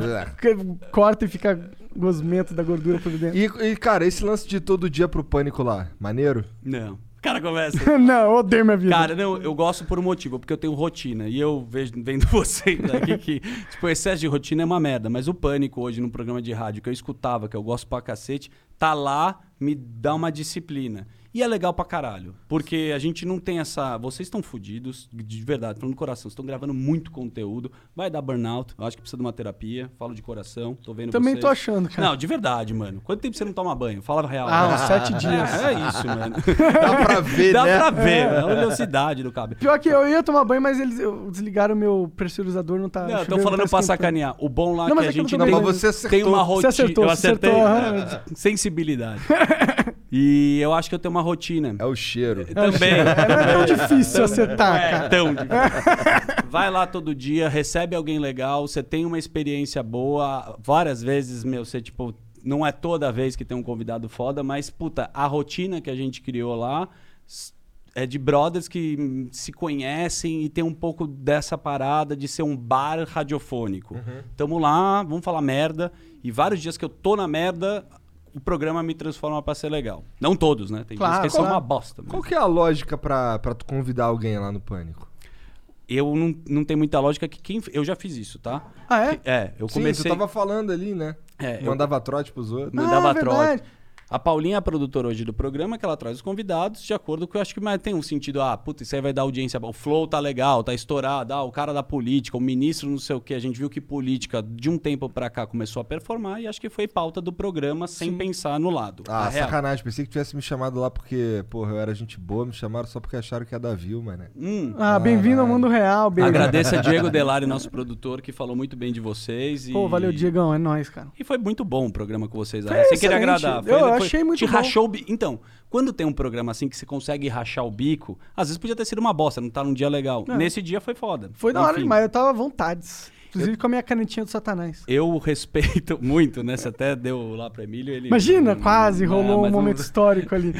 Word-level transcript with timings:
corta 0.91 1.25
e 1.25 1.27
fica 1.27 1.69
gosmento 1.95 2.53
da 2.55 2.63
gordura 2.63 2.97
por 2.99 3.11
dentro. 3.11 3.37
E, 3.37 3.71
e, 3.71 3.75
cara, 3.75 4.05
esse 4.05 4.23
lance 4.25 4.47
de 4.47 4.59
todo 4.59 4.89
dia 4.89 5.07
pro 5.07 5.23
pânico 5.23 5.61
lá, 5.61 5.89
maneiro? 5.99 6.43
Não. 6.63 6.97
Cara 7.21 7.39
começa. 7.39 7.77
não, 7.99 8.25
eu 8.25 8.31
odeio 8.31 8.65
minha 8.65 8.75
vida. 8.77 8.95
Cara, 8.95 9.15
não, 9.15 9.37
eu 9.37 9.53
gosto 9.53 9.85
por 9.85 9.99
um 9.99 10.01
motivo, 10.01 10.39
porque 10.39 10.51
eu 10.51 10.57
tenho 10.57 10.73
rotina. 10.73 11.27
E 11.27 11.39
eu 11.39 11.65
vejo, 11.69 11.93
vendo 11.97 12.25
vocês 12.31 12.79
aqui 12.93 13.17
que, 13.17 13.39
tipo, 13.39 13.85
o 13.85 13.89
excesso 13.89 14.21
de 14.21 14.27
rotina 14.27 14.63
é 14.63 14.65
uma 14.65 14.79
merda. 14.79 15.09
Mas 15.09 15.27
o 15.27 15.33
pânico 15.33 15.81
hoje 15.81 16.01
no 16.01 16.09
programa 16.09 16.41
de 16.41 16.51
rádio 16.51 16.81
que 16.81 16.89
eu 16.89 16.93
escutava, 16.93 17.47
que 17.47 17.55
eu 17.55 17.61
gosto 17.61 17.85
pra 17.85 18.01
cacete, 18.01 18.49
tá 18.77 18.95
lá, 18.95 19.39
me 19.59 19.75
dá 19.75 20.15
uma 20.15 20.31
disciplina. 20.31 21.07
E 21.33 21.41
é 21.41 21.47
legal 21.47 21.73
pra 21.73 21.85
caralho. 21.85 22.35
Porque 22.47 22.91
a 22.93 22.99
gente 22.99 23.25
não 23.25 23.39
tem 23.39 23.59
essa. 23.59 23.97
Vocês 23.97 24.27
estão 24.27 24.43
fodidos, 24.43 25.07
de 25.13 25.41
verdade, 25.43 25.79
falando 25.79 25.95
do 25.95 25.97
coração. 25.97 26.27
Estão 26.27 26.45
gravando 26.45 26.73
muito 26.73 27.09
conteúdo. 27.11 27.71
Vai 27.95 28.09
dar 28.09 28.21
burnout. 28.21 28.73
Eu 28.77 28.85
acho 28.85 28.97
que 28.97 29.01
precisa 29.01 29.17
de 29.17 29.23
uma 29.23 29.31
terapia. 29.31 29.89
Falo 29.97 30.13
de 30.13 30.21
coração. 30.21 30.77
Tô 30.83 30.93
vendo 30.93 31.11
Também 31.11 31.33
vocês. 31.33 31.41
tô 31.41 31.47
achando, 31.47 31.89
cara. 31.89 32.09
Não, 32.09 32.15
de 32.17 32.27
verdade, 32.27 32.73
mano. 32.73 32.99
Quanto 33.01 33.21
tempo 33.21 33.37
você 33.37 33.45
não 33.45 33.53
toma 33.53 33.73
banho? 33.73 34.01
Fala 34.01 34.23
a 34.23 34.27
real. 34.27 34.47
Ah, 34.49 34.73
uns 34.75 34.81
sete 34.81 35.13
dias. 35.13 35.63
É, 35.63 35.73
é 35.73 35.87
isso, 35.87 36.05
mano. 36.07 36.35
Dá 36.81 37.05
pra 37.05 37.19
ver, 37.21 37.53
Dá 37.53 37.63
né? 37.63 37.77
pra 37.77 37.89
ver, 37.91 38.09
é 38.27 38.37
a 38.39 38.45
velocidade 38.45 39.23
do 39.23 39.31
cabelo. 39.31 39.59
Pior 39.59 39.79
que 39.79 39.87
eu 39.89 40.07
ia 40.07 40.21
tomar 40.21 40.43
banho, 40.43 40.61
mas 40.61 40.79
eles 40.79 40.99
desligaram 41.31 41.75
o 41.75 41.77
meu 41.77 42.11
pressurizador, 42.15 42.77
não 42.77 42.89
tá. 42.89 43.07
Não, 43.07 43.25
tô 43.25 43.39
falando 43.39 43.61
tá 43.63 43.69
pra 43.69 43.81
sacanear. 43.81 44.35
O 44.37 44.49
bom 44.49 44.75
lá 44.75 44.89
Não, 44.89 44.97
que 44.97 45.03
a 45.03 45.05
é 45.05 45.07
eu 45.07 45.11
gente 45.13 45.37
não 45.37 45.45
tem, 45.45 45.55
mas 45.55 45.63
você 45.63 45.87
acertou. 45.87 46.09
tem 46.09 46.23
uma 46.27 46.43
Você 46.43 46.49
rotina. 46.51 46.69
acertou, 46.69 47.03
eu 47.05 47.09
você 47.09 47.27
acertei. 47.27 47.51
acertou, 47.61 48.35
Sensibilidade. 48.35 49.21
e 50.11 50.59
eu 50.61 50.73
acho 50.73 50.89
que 50.89 50.95
eu 50.95 50.99
tenho 50.99 51.11
uma 51.11 51.21
rotina. 51.21 51.75
É 51.79 51.85
o 51.85 51.95
cheiro. 51.95 52.45
Também. 52.53 52.91
É, 53.01 53.03
não 53.27 53.39
é 53.39 53.53
tão 53.53 53.65
difícil 53.65 54.23
acertar, 54.23 54.75
É, 54.81 54.89
cara. 54.91 55.09
tão 55.09 55.33
difícil. 55.33 55.49
Vai 56.49 56.69
lá 56.69 56.85
todo 56.85 57.15
dia, 57.15 57.47
recebe 57.47 57.95
alguém 57.95 58.19
legal, 58.19 58.67
você 58.67 58.83
tem 58.83 59.05
uma 59.05 59.17
experiência 59.17 59.81
boa. 59.81 60.57
Várias 60.61 61.01
vezes, 61.01 61.43
meu, 61.45 61.63
você, 61.63 61.81
tipo, 61.81 62.13
não 62.43 62.65
é 62.65 62.71
toda 62.71 63.11
vez 63.11 63.35
que 63.35 63.45
tem 63.45 63.55
um 63.57 63.63
convidado 63.63 64.09
foda, 64.09 64.43
mas, 64.43 64.69
puta, 64.69 65.09
a 65.13 65.25
rotina 65.27 65.79
que 65.79 65.89
a 65.89 65.95
gente 65.95 66.21
criou 66.21 66.55
lá 66.55 66.89
é 67.93 68.05
de 68.05 68.17
brothers 68.17 68.67
que 68.67 69.27
se 69.31 69.51
conhecem 69.51 70.43
e 70.43 70.49
tem 70.49 70.63
um 70.63 70.73
pouco 70.73 71.05
dessa 71.05 71.57
parada 71.57 72.15
de 72.15 72.27
ser 72.27 72.41
um 72.43 72.55
bar 72.55 73.05
radiofônico. 73.07 73.95
Tamo 74.37 74.57
lá, 74.59 75.03
vamos 75.03 75.23
falar 75.23 75.41
merda. 75.41 75.91
E 76.23 76.31
vários 76.31 76.61
dias 76.61 76.77
que 76.77 76.85
eu 76.85 76.89
tô 76.89 77.15
na 77.15 77.27
merda, 77.27 77.85
o 78.35 78.39
programa 78.39 78.81
me 78.83 78.93
transforma 78.93 79.41
pra 79.41 79.53
ser 79.55 79.69
legal. 79.69 80.03
Não 80.19 80.35
todos, 80.35 80.69
né? 80.71 80.83
Tem 80.87 80.97
Claro, 80.97 81.21
que 81.23 81.29
são 81.29 81.45
uma 81.45 81.59
bosta. 81.59 82.01
Qual 82.03 82.13
mesmo. 82.21 82.23
que 82.23 82.33
é 82.33 82.37
a 82.37 82.45
lógica 82.45 82.97
pra, 82.97 83.37
pra 83.39 83.53
tu 83.53 83.65
convidar 83.65 84.05
alguém 84.05 84.37
lá 84.39 84.51
no 84.51 84.59
pânico? 84.59 85.09
Eu 85.87 86.15
não, 86.15 86.33
não 86.47 86.63
tenho 86.63 86.77
muita 86.77 86.99
lógica 86.99 87.27
que 87.27 87.41
quem. 87.41 87.61
Eu 87.73 87.83
já 87.83 87.95
fiz 87.95 88.15
isso, 88.15 88.39
tá? 88.39 88.63
Ah, 88.89 89.11
é? 89.11 89.19
É, 89.25 89.53
eu 89.59 89.67
Sim, 89.67 89.73
comecei. 89.75 90.03
você 90.03 90.09
tava 90.09 90.27
falando 90.27 90.71
ali, 90.71 90.93
né? 90.95 91.15
É, 91.37 91.59
eu 91.59 91.65
Mandava 91.65 91.99
trote 91.99 92.31
pros 92.31 92.51
outros. 92.51 92.71
mandava 92.73 93.09
ah, 93.09 93.11
é 93.11 93.13
trote. 93.19 93.37
verdade. 93.39 93.63
A 94.11 94.19
Paulinha 94.19 94.55
é 94.55 94.57
a 94.57 94.61
produtora 94.61 95.07
hoje 95.07 95.23
do 95.23 95.31
programa, 95.31 95.77
que 95.77 95.85
ela 95.85 95.95
traz 95.95 96.17
os 96.17 96.21
convidados, 96.21 96.81
de 96.83 96.93
acordo 96.93 97.25
com 97.25 97.37
eu 97.37 97.41
acho 97.41 97.53
que 97.53 97.61
mas 97.61 97.81
tem 97.81 97.93
um 97.95 98.01
sentido, 98.01 98.41
ah, 98.41 98.57
puta, 98.57 98.83
isso 98.83 98.93
aí 98.93 99.01
vai 99.01 99.13
dar 99.13 99.21
audiência. 99.21 99.57
O 99.63 99.71
flow 99.71 100.05
tá 100.05 100.19
legal, 100.19 100.65
tá 100.65 100.73
estourado, 100.73 101.33
ah, 101.33 101.43
o 101.43 101.49
cara 101.51 101.71
da 101.71 101.81
política, 101.81 102.35
o 102.35 102.41
ministro 102.41 102.89
não 102.89 102.97
sei 102.97 103.15
o 103.15 103.21
que. 103.21 103.33
A 103.33 103.39
gente 103.39 103.57
viu 103.57 103.69
que 103.69 103.79
política, 103.79 104.43
de 104.43 104.69
um 104.69 104.77
tempo 104.77 105.07
pra 105.07 105.29
cá, 105.29 105.47
começou 105.47 105.79
a 105.79 105.85
performar 105.85 106.41
e 106.41 106.47
acho 106.47 106.59
que 106.59 106.69
foi 106.69 106.89
pauta 106.89 107.21
do 107.21 107.31
programa 107.31 107.87
sem 107.87 108.11
pensar 108.17 108.59
no 108.59 108.69
lado. 108.69 109.03
Ah, 109.07 109.23
Na 109.23 109.29
real. 109.29 109.45
sacanagem. 109.45 109.81
Pensei 109.81 110.03
que 110.03 110.11
tivesse 110.11 110.35
me 110.35 110.41
chamado 110.41 110.77
lá 110.77 110.91
porque, 110.91 111.45
porra, 111.49 111.71
eu 111.71 111.79
era 111.79 111.95
gente 111.95 112.19
boa. 112.19 112.45
Me 112.45 112.51
chamaram 112.51 112.87
só 112.89 112.99
porque 112.99 113.15
acharam 113.15 113.45
que 113.45 113.55
ia 113.55 113.59
dar 113.59 113.75
view, 113.77 114.01
mano. 114.03 114.25
Hum, 114.35 114.73
Ah, 114.77 114.99
bem-vindo 114.99 115.39
ao 115.39 115.47
mundo 115.47 115.69
real, 115.69 116.09
baby. 116.09 116.23
agradeço 116.23 116.75
a 116.75 116.81
Diego 116.81 117.09
Delari, 117.09 117.45
nosso 117.45 117.71
produtor, 117.71 118.21
que 118.21 118.33
falou 118.33 118.57
muito 118.57 118.75
bem 118.75 118.91
de 118.91 118.99
vocês. 118.99 119.69
E... 119.69 119.71
Pô, 119.71 119.87
valeu, 119.87 120.11
Diegão, 120.11 120.53
é 120.53 120.57
nóis, 120.57 120.89
cara. 120.89 121.07
E 121.17 121.23
foi 121.23 121.37
muito 121.37 121.63
bom 121.63 121.85
o 121.87 121.93
programa 121.93 122.27
com 122.27 122.37
vocês. 122.37 122.65
Foi 122.65 122.75
Sem 122.83 122.99
querer 122.99 123.15
excelente. 123.15 123.45
agradar. 123.45 123.65
Eu 123.65 123.79
Foi- 123.79 124.00
achei 124.05 124.23
muito 124.23 124.39
te 124.39 124.45
bom. 124.45 124.51
rachou 124.53 124.85
o 124.85 124.87
bi- 124.87 125.05
Então, 125.07 125.39
quando 125.69 125.91
tem 125.93 126.05
um 126.05 126.13
programa 126.13 126.51
assim 126.51 126.67
que 126.67 126.75
você 126.77 126.85
consegue 126.85 127.27
rachar 127.27 127.65
o 127.65 127.71
bico, 127.71 128.17
às 128.35 128.47
vezes 128.47 128.57
podia 128.57 128.75
ter 128.75 128.85
sido 128.85 128.99
uma 128.99 129.13
bosta, 129.13 129.39
não 129.41 129.49
tá 129.49 129.63
num 129.63 129.73
dia 129.73 129.89
legal. 129.89 130.25
Não. 130.27 130.35
Nesse 130.37 130.61
dia 130.61 130.79
foi 130.81 130.93
foda. 130.95 131.31
Foi 131.33 131.53
da 131.53 131.61
hora 131.61 131.77
demais, 131.77 132.03
eu 132.03 132.09
tava 132.09 132.29
à 132.29 132.33
vontades. 132.33 133.11
Inclusive 133.29 133.55
com 133.55 133.65
a 133.67 133.69
minha 133.69 133.81
canetinha 133.83 134.25
do 134.25 134.29
satanás. 134.29 134.83
Eu 134.85 135.17
respeito 135.17 135.97
muito, 136.03 136.43
né? 136.43 136.57
Você 136.57 136.67
até 136.67 136.93
deu 136.97 137.33
lá 137.35 137.49
pra 137.49 137.63
Emílio. 137.63 137.93
Ele... 137.93 138.07
Imagina, 138.09 138.57
quase 138.57 139.05
rolou 139.05 139.37
um 139.39 139.41
mas 139.43 139.51
momento 139.53 139.77
não- 139.77 139.83
histórico 139.85 140.35
ali. 140.35 140.53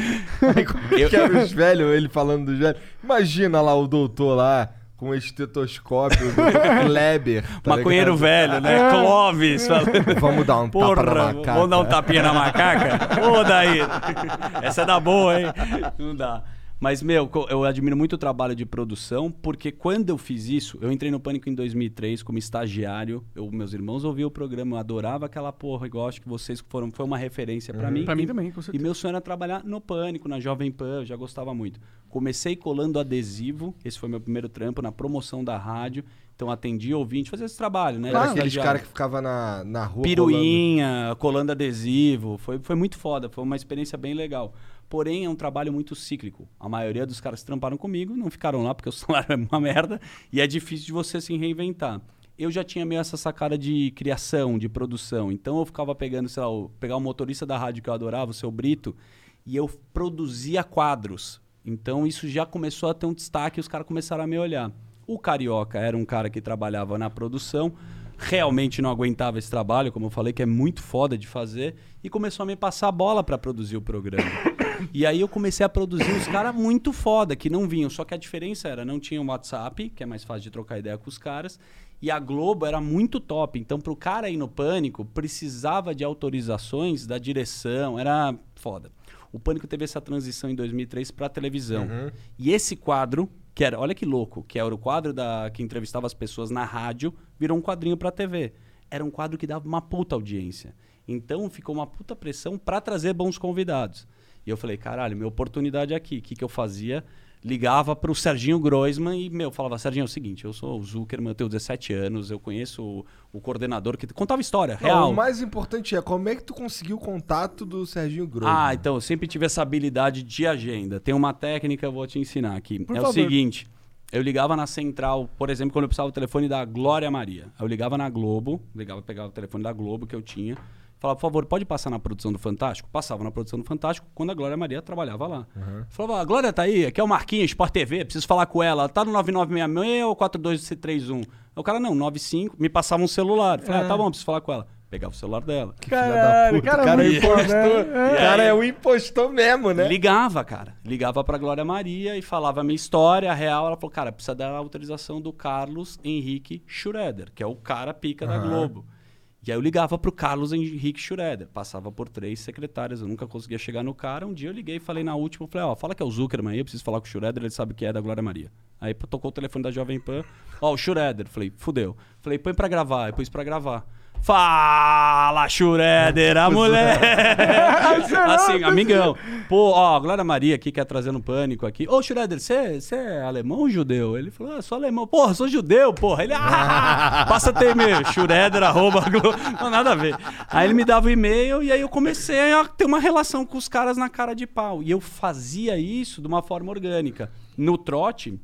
Eu- 0.98 1.10
Que 1.10 1.16
era 1.18 1.44
os 1.44 1.52
velhos, 1.52 1.92
ele 1.94 2.08
falando 2.08 2.46
dos 2.46 2.58
velhos. 2.58 2.82
Imagina 3.04 3.60
lá 3.60 3.76
o 3.76 3.86
doutor 3.88 4.36
lá 4.36 4.70
com 5.02 5.10
um 5.10 5.16
estetoscópio, 5.16 6.30
o 6.30 6.32
doutor 6.32 6.62
Kleber. 6.86 7.44
tá 7.64 7.76
Maconheiro 7.76 8.12
ligado? 8.14 8.20
velho, 8.20 8.62
né? 8.62 8.90
Clóvis. 8.92 9.66
falando. 9.68 10.20
Vamos 10.20 10.46
dar 10.46 10.60
um 10.60 10.70
tapa 10.70 10.80
na 10.80 10.96
Porra, 10.96 11.34
macaca. 11.34 11.54
vamos 11.56 11.70
dar 11.72 11.80
um 11.80 11.86
tapinha 11.86 12.22
na 12.22 12.34
macaca? 12.34 13.28
Ô, 13.28 13.44
daí. 13.44 13.80
Essa 14.62 14.84
é 14.84 14.86
da 14.86 15.00
boa, 15.00 15.42
hein? 15.42 15.48
Não 15.98 16.16
dá. 16.16 16.44
Mas, 16.84 17.04
meu, 17.04 17.30
eu 17.48 17.64
admiro 17.64 17.96
muito 17.96 18.14
o 18.14 18.18
trabalho 18.18 18.56
de 18.56 18.66
produção, 18.66 19.30
porque 19.30 19.72
quando 19.72 20.10
eu 20.10 20.18
fiz 20.18 20.48
isso, 20.48 20.80
eu 20.82 20.92
entrei 20.92 21.12
no 21.12 21.20
Pânico 21.20 21.48
em 21.48 21.54
2003 21.54 22.24
como 22.24 22.40
estagiário. 22.40 23.24
Eu, 23.36 23.52
meus 23.52 23.72
irmãos 23.72 24.04
ouviam 24.04 24.28
o 24.28 24.32
programa, 24.32 24.78
eu 24.78 24.80
adorava 24.80 25.28
aquela 25.28 25.54
porra, 25.54 25.86
igual 25.86 26.08
acho 26.08 26.20
que 26.20 26.28
vocês 26.28 26.60
foram, 26.68 26.90
foi 26.92 27.06
uma 27.06 27.20
referência 27.20 27.72
pra 27.72 27.92
mim. 27.92 28.04
Pra 28.04 28.16
mim 28.16 28.24
E- 28.24 28.26
também, 28.26 28.50
com 28.50 28.62
E 28.62 28.64
certeza. 28.64 28.84
meu 28.84 28.96
sonho 28.96 29.12
era 29.12 29.22
trabalhar 29.22 29.64
no 29.64 29.80
Pânico, 29.80 30.28
na 30.28 30.40
Jovem 30.40 30.72
Pan, 30.72 31.02
eu 31.02 31.06
já 31.06 31.16
gostava 31.16 31.54
muito. 31.54 31.80
Comecei 32.10 32.56
colando 32.56 32.98
adesivo, 33.00 33.76
esse 33.86 34.00
foi 34.00 34.10
meu 34.10 34.20
primeiro 34.20 34.50
trampo, 34.50 34.82
na 34.82 34.92
promoção 34.92 35.44
da 35.44 35.58
rádio. 35.60 36.04
Então 36.36 36.50
atendi 36.50 36.92
ouvinte, 36.96 37.30
fazia 37.30 37.46
esse 37.46 37.56
trabalho, 37.56 38.00
né? 38.00 38.10
Era 38.10 38.22
Era 38.22 38.32
aqueles 38.32 38.58
caras 38.58 38.82
que 38.82 38.88
ficavam 38.88 39.22
na, 39.22 39.64
na 39.64 39.86
rua. 39.86 40.02
Piruinha, 40.02 41.16
colando 41.20 41.52
adesivo. 41.52 42.40
Foi, 42.40 42.58
foi 42.58 42.76
muito 42.76 42.98
foda, 42.98 43.30
foi 43.30 43.44
uma 43.44 43.56
experiência 43.56 43.96
bem 44.00 44.16
legal. 44.16 44.52
Porém, 44.92 45.24
é 45.24 45.30
um 45.30 45.36
trabalho 45.36 45.72
muito 45.72 45.96
cíclico. 45.96 46.50
A 46.60 46.68
maioria 46.68 47.06
dos 47.06 47.22
caras 47.22 47.42
tramparam 47.44 47.78
comigo 47.78 48.14
não 48.14 48.30
ficaram 48.30 48.62
lá 48.62 48.76
porque 48.76 48.90
o 48.90 48.92
salário 48.92 49.32
é 49.32 49.36
uma 49.38 49.58
merda 49.58 50.02
e 50.34 50.42
é 50.42 50.46
difícil 50.46 50.88
de 50.88 50.92
você 50.92 51.22
se 51.22 51.34
reinventar. 51.38 52.02
Eu 52.38 52.52
já 52.52 52.62
tinha 52.62 52.86
meio 52.86 53.00
essa 53.00 53.16
sacada 53.16 53.58
de 53.58 53.92
criação, 53.92 54.58
de 54.58 54.68
produção. 54.68 55.32
Então 55.32 55.58
eu 55.60 55.66
ficava 55.66 55.96
pegando, 55.96 56.28
sei 56.28 56.44
lá, 56.44 56.50
pegar 56.78 56.98
o 56.98 57.00
motorista 57.00 57.46
da 57.46 57.58
rádio 57.58 57.82
que 57.82 57.90
eu 57.90 57.94
adorava, 57.94 58.32
o 58.32 58.34
seu 58.34 58.52
Brito, 58.52 58.94
e 59.46 59.56
eu 59.56 59.70
produzia 59.94 60.62
quadros. 60.62 61.40
Então 61.66 62.06
isso 62.06 62.28
já 62.28 62.46
começou 62.46 62.90
a 62.90 62.94
ter 62.94 63.06
um 63.06 63.14
destaque 63.14 63.60
e 63.60 63.62
os 63.62 63.70
caras 63.70 63.88
começaram 63.88 64.26
a 64.26 64.28
me 64.28 64.38
olhar. 64.38 64.74
O 65.08 65.18
Carioca 65.18 65.80
era 65.80 65.96
um 65.96 66.04
cara 66.04 66.30
que 66.30 66.42
trabalhava 66.42 66.98
na 66.98 67.10
produção, 67.10 67.72
realmente 68.22 68.82
não 68.82 68.90
aguentava 68.90 69.40
esse 69.40 69.50
trabalho, 69.50 69.92
como 69.92 70.06
eu 70.06 70.10
falei, 70.12 70.32
que 70.32 70.44
é 70.44 70.46
muito 70.46 70.82
foda 70.82 71.18
de 71.18 71.28
fazer, 71.28 71.76
e 72.04 72.10
começou 72.10 72.44
a 72.44 72.46
me 72.46 72.56
passar 72.56 72.88
a 72.88 72.92
bola 72.92 73.24
para 73.24 73.38
produzir 73.38 73.78
o 73.78 73.82
programa. 73.82 74.30
E 74.92 75.06
aí 75.06 75.22
eu 75.22 75.28
comecei 75.28 75.64
a 75.64 75.70
produzir 75.70 76.12
uns 76.12 76.28
caras 76.28 76.56
muito 76.56 76.92
foda, 76.92 77.36
que 77.36 77.52
não 77.52 77.68
vinham. 77.68 77.88
Só 77.88 78.04
que 78.04 78.16
a 78.16 78.18
diferença 78.18 78.68
era, 78.68 78.84
não 78.84 79.00
tinha 79.00 79.22
o 79.22 79.26
WhatsApp, 79.28 79.92
que 79.92 80.02
é 80.02 80.08
mais 80.08 80.24
fácil 80.24 80.42
de 80.42 80.50
trocar 80.50 80.80
ideia 80.80 80.98
com 80.98 81.08
os 81.08 81.20
caras, 81.20 81.60
e 82.02 82.10
a 82.10 82.18
Globo 82.18 82.66
era 82.66 82.82
muito 82.82 83.20
top. 83.20 83.60
Então, 83.60 83.80
pro 83.80 83.96
cara 83.96 84.28
ir 84.28 84.38
no 84.38 84.48
pânico, 84.48 85.06
precisava 85.06 85.94
de 85.94 86.04
autorizações 86.04 87.06
da 87.06 87.20
direção, 87.20 88.00
era 88.00 88.34
foda. 88.56 88.92
O 89.32 89.40
Pânico 89.40 89.68
teve 89.68 89.84
essa 89.84 90.02
transição 90.02 90.50
em 90.50 90.56
2003 90.56 91.12
para 91.12 91.30
televisão. 91.30 91.88
E 92.38 92.52
esse 92.52 92.76
quadro, 92.76 93.30
que 93.54 93.64
era, 93.64 93.80
olha 93.80 93.94
que 93.94 94.06
louco, 94.06 94.44
que 94.44 94.60
era 94.60 94.74
o 94.74 94.78
quadro 94.78 95.14
da 95.14 95.50
que 95.54 95.62
entrevistava 95.62 96.08
as 96.08 96.14
pessoas 96.14 96.50
na 96.50 96.66
rádio, 96.66 97.14
virou 97.42 97.58
um 97.58 97.62
quadrinho 97.62 97.98
para 97.98 98.12
TV. 98.12 98.54
Era 98.90 99.04
um 99.04 99.10
quadro 99.10 99.36
que 99.36 99.48
dava 99.48 99.68
uma 99.68 99.82
puta 99.82 100.14
audiência. 100.14 100.76
Então 101.08 101.50
ficou 101.50 101.74
uma 101.74 101.88
puta 101.88 102.16
pressão 102.16 102.56
para 102.56 102.80
trazer 102.80 103.14
bons 103.14 103.36
convidados. 103.36 104.08
E 104.46 104.50
eu 104.52 104.56
falei, 104.56 104.78
caralho, 104.78 105.18
minha 105.18 105.28
oportunidade 105.28 105.92
é 105.92 105.96
aqui. 105.96 106.20
O 106.20 106.22
que, 106.22 106.36
que 106.36 106.44
eu 106.44 106.50
fazia? 106.50 107.04
Ligava 107.44 107.96
pro 107.96 108.14
Serginho 108.14 108.60
Groisman 108.60 109.20
e, 109.20 109.28
meu, 109.28 109.52
falava, 109.52 109.76
Serginho, 109.80 110.04
é 110.04 110.06
o 110.06 110.08
seguinte, 110.08 110.46
eu 110.46 110.54
sou 110.54 110.80
o 110.80 110.84
Zuckerman, 110.84 111.30
eu 111.30 111.36
tenho 111.36 111.50
17 111.50 111.92
anos, 111.92 112.30
eu 112.30 112.40
conheço 112.40 112.84
o, 112.84 113.06
o 113.34 113.42
coordenador 113.42 113.98
que 113.98 114.06
contava 114.14 114.40
história, 114.40 114.78
Não, 114.80 114.88
real. 114.88 115.12
o 115.12 115.16
mais 115.16 115.42
importante 115.42 115.96
é 115.96 116.02
como 116.04 116.30
é 116.30 116.36
que 116.36 116.44
tu 116.44 116.54
conseguiu 116.54 116.98
o 116.98 117.00
contato 117.00 117.66
do 117.66 117.84
Serginho 117.84 118.28
Grosso. 118.28 118.54
Ah, 118.56 118.76
então 118.76 118.94
eu 118.94 119.02
sempre 119.02 119.28
tive 119.28 119.48
essa 119.48 119.64
habilidade 119.64 120.22
de 120.22 120.46
agenda. 120.46 121.00
Tem 121.00 121.16
uma 121.16 121.34
técnica, 121.34 121.88
eu 121.88 121.92
vou 121.92 122.06
te 122.06 122.20
ensinar 122.20 122.56
aqui. 122.56 122.78
Por 122.86 122.96
é 122.96 123.00
o 123.00 123.02
favor. 123.02 123.14
seguinte: 123.16 123.66
eu 124.12 124.22
ligava 124.22 124.56
na 124.56 124.68
central, 124.68 125.30
por 125.38 125.50
exemplo, 125.50 125.74
quando 125.74 125.84
eu 125.84 125.90
precisava 125.90 126.10
do 126.10 126.14
telefone 126.14 126.48
da 126.48 126.66
Glória 126.66 127.10
Maria. 127.10 127.48
Eu 127.60 127.68
ligava 127.68 127.98
na 127.98 128.10
Globo, 128.10 128.62
ligava, 128.76 129.02
pegava 129.02 129.30
o 129.30 129.32
telefone 129.32 129.64
da 129.64 129.72
Globo 129.72 130.06
que 130.06 130.16
eu 130.16 130.22
tinha. 130.22 130.58
Falava, 131.00 131.16
por 131.18 131.22
favor, 131.22 131.46
pode 131.48 131.66
passar 131.66 131.90
na 131.90 131.98
produção 131.98 132.32
do 132.32 132.38
Fantástico? 132.38 132.88
Passava 132.92 133.24
na 133.24 133.32
produção 133.32 133.58
do 133.58 133.66
Fantástico 133.66 134.06
quando 134.14 134.30
a 134.30 134.34
Glória 134.36 134.56
Maria 134.56 134.84
trabalhava 134.84 135.26
lá. 135.26 135.48
Falava, 135.90 136.22
a 136.22 136.26
Glória 136.26 136.54
tá 136.54 136.62
aí, 136.62 136.86
aqui 136.86 137.02
é 137.02 137.04
o 137.04 137.08
Marquinhos, 137.08 137.50
Sport 137.52 137.72
TV, 137.72 138.06
preciso 138.06 138.28
falar 138.28 138.46
com 138.46 138.62
ela. 138.62 138.88
Tá 138.88 139.04
no 139.04 139.12
9966 139.12 140.06
ou 140.06 140.16
4231? 140.16 141.18
Aí 141.18 141.26
O 141.56 141.64
cara, 141.64 141.80
não, 141.80 141.96
95, 141.96 142.56
me 142.60 142.70
passava 142.70 143.02
um 143.02 143.08
celular. 143.08 143.60
Falei, 143.62 143.82
ah, 143.82 143.88
tá 143.88 143.98
bom, 143.98 144.10
preciso 144.10 144.26
falar 144.26 144.42
com 144.42 144.54
ela. 144.54 144.68
Pegava 144.92 145.14
o 145.14 145.16
celular 145.16 145.42
dela. 145.42 145.74
Caralho, 145.88 146.62
cara, 146.62 146.82
o 146.84 146.86
cara 146.86 147.02
é 147.02 147.08
muito 147.08 147.22
foda, 147.22 147.42
impostor. 147.44 147.86
né? 147.86 148.14
O 148.14 148.18
cara 148.18 148.44
é 148.44 148.54
um 148.54 148.62
impostor 148.64 149.32
mesmo, 149.32 149.74
né? 149.74 149.88
Ligava, 149.88 150.44
cara. 150.44 150.76
Ligava 150.86 151.24
pra 151.24 151.38
Glória 151.38 151.64
Maria 151.64 152.18
e 152.18 152.22
falava 152.22 152.60
a 152.60 152.64
minha 152.64 152.76
história, 152.76 153.32
a 153.32 153.34
real. 153.34 153.68
Ela 153.68 153.78
falou, 153.78 153.90
cara, 153.90 154.12
precisa 154.12 154.36
dar 154.36 154.50
a 154.52 154.58
autorização 154.58 155.22
do 155.22 155.32
Carlos 155.32 155.98
Henrique 156.04 156.62
Schroeder, 156.68 157.32
que 157.34 157.42
é 157.42 157.48
o 157.48 157.56
cara 157.56 157.94
pica 157.94 158.28
da 158.28 158.38
Globo. 158.38 158.86
E 159.48 159.50
aí 159.50 159.58
eu 159.58 159.62
ligava 159.62 159.98
pro 159.98 160.12
Carlos 160.12 160.52
Henrique 160.52 161.00
Schroeder. 161.00 161.48
Passava 161.48 161.90
por 161.90 162.10
três 162.10 162.42
secretárias, 162.42 163.00
eu 163.02 163.08
nunca 163.08 163.26
conseguia 163.26 163.58
chegar 163.58 163.84
no 163.84 163.96
cara. 163.96 164.28
Um 164.28 164.34
dia 164.34 164.50
eu 164.50 164.54
liguei 164.54 164.76
e 164.76 164.80
falei 164.80 165.06
na 165.06 165.16
última, 165.16 165.48
falei, 165.48 165.66
ó, 165.68 165.74
fala 165.74 165.96
que 165.96 166.04
é 166.04 166.06
o 166.06 166.12
Zuckerman 166.12 166.52
aí, 166.52 166.60
eu 166.60 166.66
preciso 166.66 166.84
falar 166.84 167.00
com 167.00 167.08
o 167.08 167.10
Schroeder, 167.10 167.42
ele 167.42 167.50
sabe 167.50 167.74
que 167.74 167.86
é 167.86 167.94
da 167.94 168.02
Glória 168.02 168.22
Maria. 168.22 168.52
Aí 168.80 168.94
tocou 168.94 169.30
o 169.30 169.32
telefone 169.32 169.64
da 169.64 169.72
Jovem 169.72 170.02
Pan, 170.02 170.22
ó, 170.60 170.74
o 170.74 170.78
Schroeder. 170.78 171.28
Falei, 171.30 171.50
fudeu. 171.56 171.96
Falei, 172.20 172.38
põe 172.38 172.54
pra 172.54 172.68
gravar. 172.68 173.08
Eu 173.08 173.14
pus 173.14 173.30
pra 173.30 173.44
gravar. 173.44 173.88
Fala, 174.22 175.50
Schroeder, 175.50 176.38
a 176.38 176.50
mulher! 176.52 177.00
assim, 178.28 178.64
amigão. 178.64 179.18
Pô, 179.50 179.72
ó, 179.72 180.00
Glória 180.00 180.24
Maria 180.24 180.56
aqui 180.56 180.72
quer 180.72 180.86
trazer 180.86 181.12
no 181.12 181.22
pânico 181.22 181.66
aqui. 181.66 181.88
Ô, 181.90 182.02
Schroeder, 182.04 182.40
você 182.40 182.96
é 182.96 183.22
alemão 183.24 183.60
ou 183.60 183.70
judeu? 183.70 184.16
Ele 184.16 184.30
falou, 184.30 184.58
ah, 184.58 184.62
sou 184.62 184.78
alemão. 184.78 185.08
Porra, 185.08 185.34
sou 185.34 185.48
judeu, 185.48 185.92
porra. 185.92 186.24
Ele, 186.24 186.34
ah, 186.36 187.26
passa 187.30 187.52
teu 187.52 187.72
e-mail. 187.72 188.06
Schroeder, 188.14 188.62
arroba, 188.62 189.06
não, 189.60 189.70
nada 189.72 189.94
a 189.94 189.96
ver. 189.96 190.16
Aí 190.48 190.68
ele 190.68 190.76
me 190.76 190.86
dava 190.86 191.08
o 191.08 191.10
e-mail 191.10 191.64
e 191.64 191.72
aí 191.72 191.82
eu 191.82 191.90
comecei 191.90 192.54
a 192.54 192.64
ter 192.66 192.86
uma 192.86 193.00
relação 193.00 193.44
com 193.44 193.58
os 193.58 193.68
caras 193.68 193.98
na 193.98 194.08
cara 194.08 194.36
de 194.36 194.46
pau. 194.46 194.84
E 194.84 194.92
eu 194.92 195.02
fazia 195.02 195.78
isso 195.78 196.22
de 196.22 196.28
uma 196.28 196.44
forma 196.44 196.70
orgânica. 196.70 197.32
No 197.58 197.76
trote, 197.76 198.40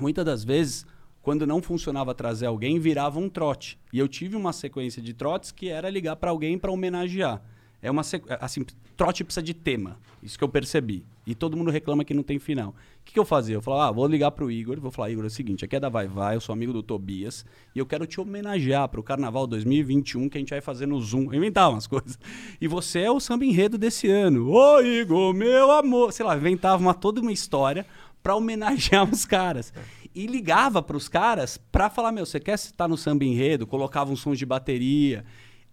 muitas 0.00 0.24
das 0.24 0.42
vezes, 0.42 0.86
quando 1.22 1.46
não 1.46 1.62
funcionava 1.62 2.14
trazer 2.14 2.46
alguém, 2.46 2.78
virava 2.78 3.18
um 3.18 3.28
trote. 3.28 3.78
E 3.92 3.98
eu 3.98 4.08
tive 4.08 4.36
uma 4.36 4.52
sequência 4.52 5.00
de 5.00 5.14
trotes 5.14 5.52
que 5.52 5.68
era 5.68 5.88
ligar 5.88 6.16
pra 6.16 6.30
alguém 6.30 6.58
pra 6.58 6.72
homenagear. 6.72 7.40
É 7.80 7.90
uma 7.90 8.02
sequ... 8.02 8.26
assim, 8.40 8.64
trote 8.96 9.24
precisa 9.24 9.42
de 9.42 9.54
tema. 9.54 9.98
Isso 10.22 10.38
que 10.38 10.44
eu 10.44 10.48
percebi. 10.48 11.04
E 11.26 11.34
todo 11.34 11.56
mundo 11.56 11.70
reclama 11.70 12.04
que 12.04 12.14
não 12.14 12.22
tem 12.22 12.38
final. 12.38 12.70
O 12.70 12.74
que, 13.04 13.12
que 13.12 13.18
eu 13.18 13.24
fazia? 13.24 13.56
Eu 13.56 13.62
falava, 13.62 13.88
ah, 13.88 13.92
vou 13.92 14.06
ligar 14.06 14.30
pro 14.30 14.50
Igor, 14.50 14.80
vou 14.80 14.90
falar, 14.90 15.10
Igor, 15.10 15.24
é 15.24 15.26
o 15.26 15.30
seguinte, 15.30 15.64
aqui 15.64 15.74
é 15.74 15.80
da 15.80 15.88
Vai 15.88 16.06
Vai, 16.06 16.36
eu 16.36 16.40
sou 16.40 16.52
amigo 16.52 16.72
do 16.72 16.82
Tobias, 16.82 17.44
e 17.74 17.78
eu 17.80 17.86
quero 17.86 18.06
te 18.06 18.20
homenagear 18.20 18.88
pro 18.88 19.02
Carnaval 19.02 19.46
2021 19.48 20.28
que 20.28 20.38
a 20.38 20.40
gente 20.40 20.50
vai 20.50 20.60
fazer 20.60 20.86
no 20.86 21.00
Zoom. 21.00 21.32
Eu 21.32 21.34
inventava 21.34 21.74
umas 21.74 21.86
coisas. 21.88 22.18
E 22.60 22.68
você 22.68 23.00
é 23.00 23.10
o 23.10 23.18
samba 23.18 23.44
enredo 23.44 23.76
desse 23.76 24.08
ano. 24.08 24.48
Ô, 24.50 24.80
Igor, 24.80 25.34
meu 25.34 25.70
amor. 25.72 26.12
Sei 26.12 26.24
lá, 26.24 26.36
inventava 26.36 26.80
uma, 26.80 26.94
toda 26.94 27.20
uma 27.20 27.32
história 27.32 27.84
pra 28.22 28.36
homenagear 28.36 29.08
os 29.10 29.24
caras. 29.24 29.72
E 30.14 30.26
ligava 30.26 30.82
pros 30.82 31.08
caras 31.08 31.56
pra 31.56 31.88
falar, 31.88 32.12
meu, 32.12 32.26
você 32.26 32.38
quer 32.38 32.54
estar 32.54 32.86
no 32.86 32.96
samba 32.96 33.24
enredo? 33.24 33.66
Colocava 33.66 34.12
uns 34.12 34.20
sons 34.20 34.38
de 34.38 34.44
bateria. 34.46 35.24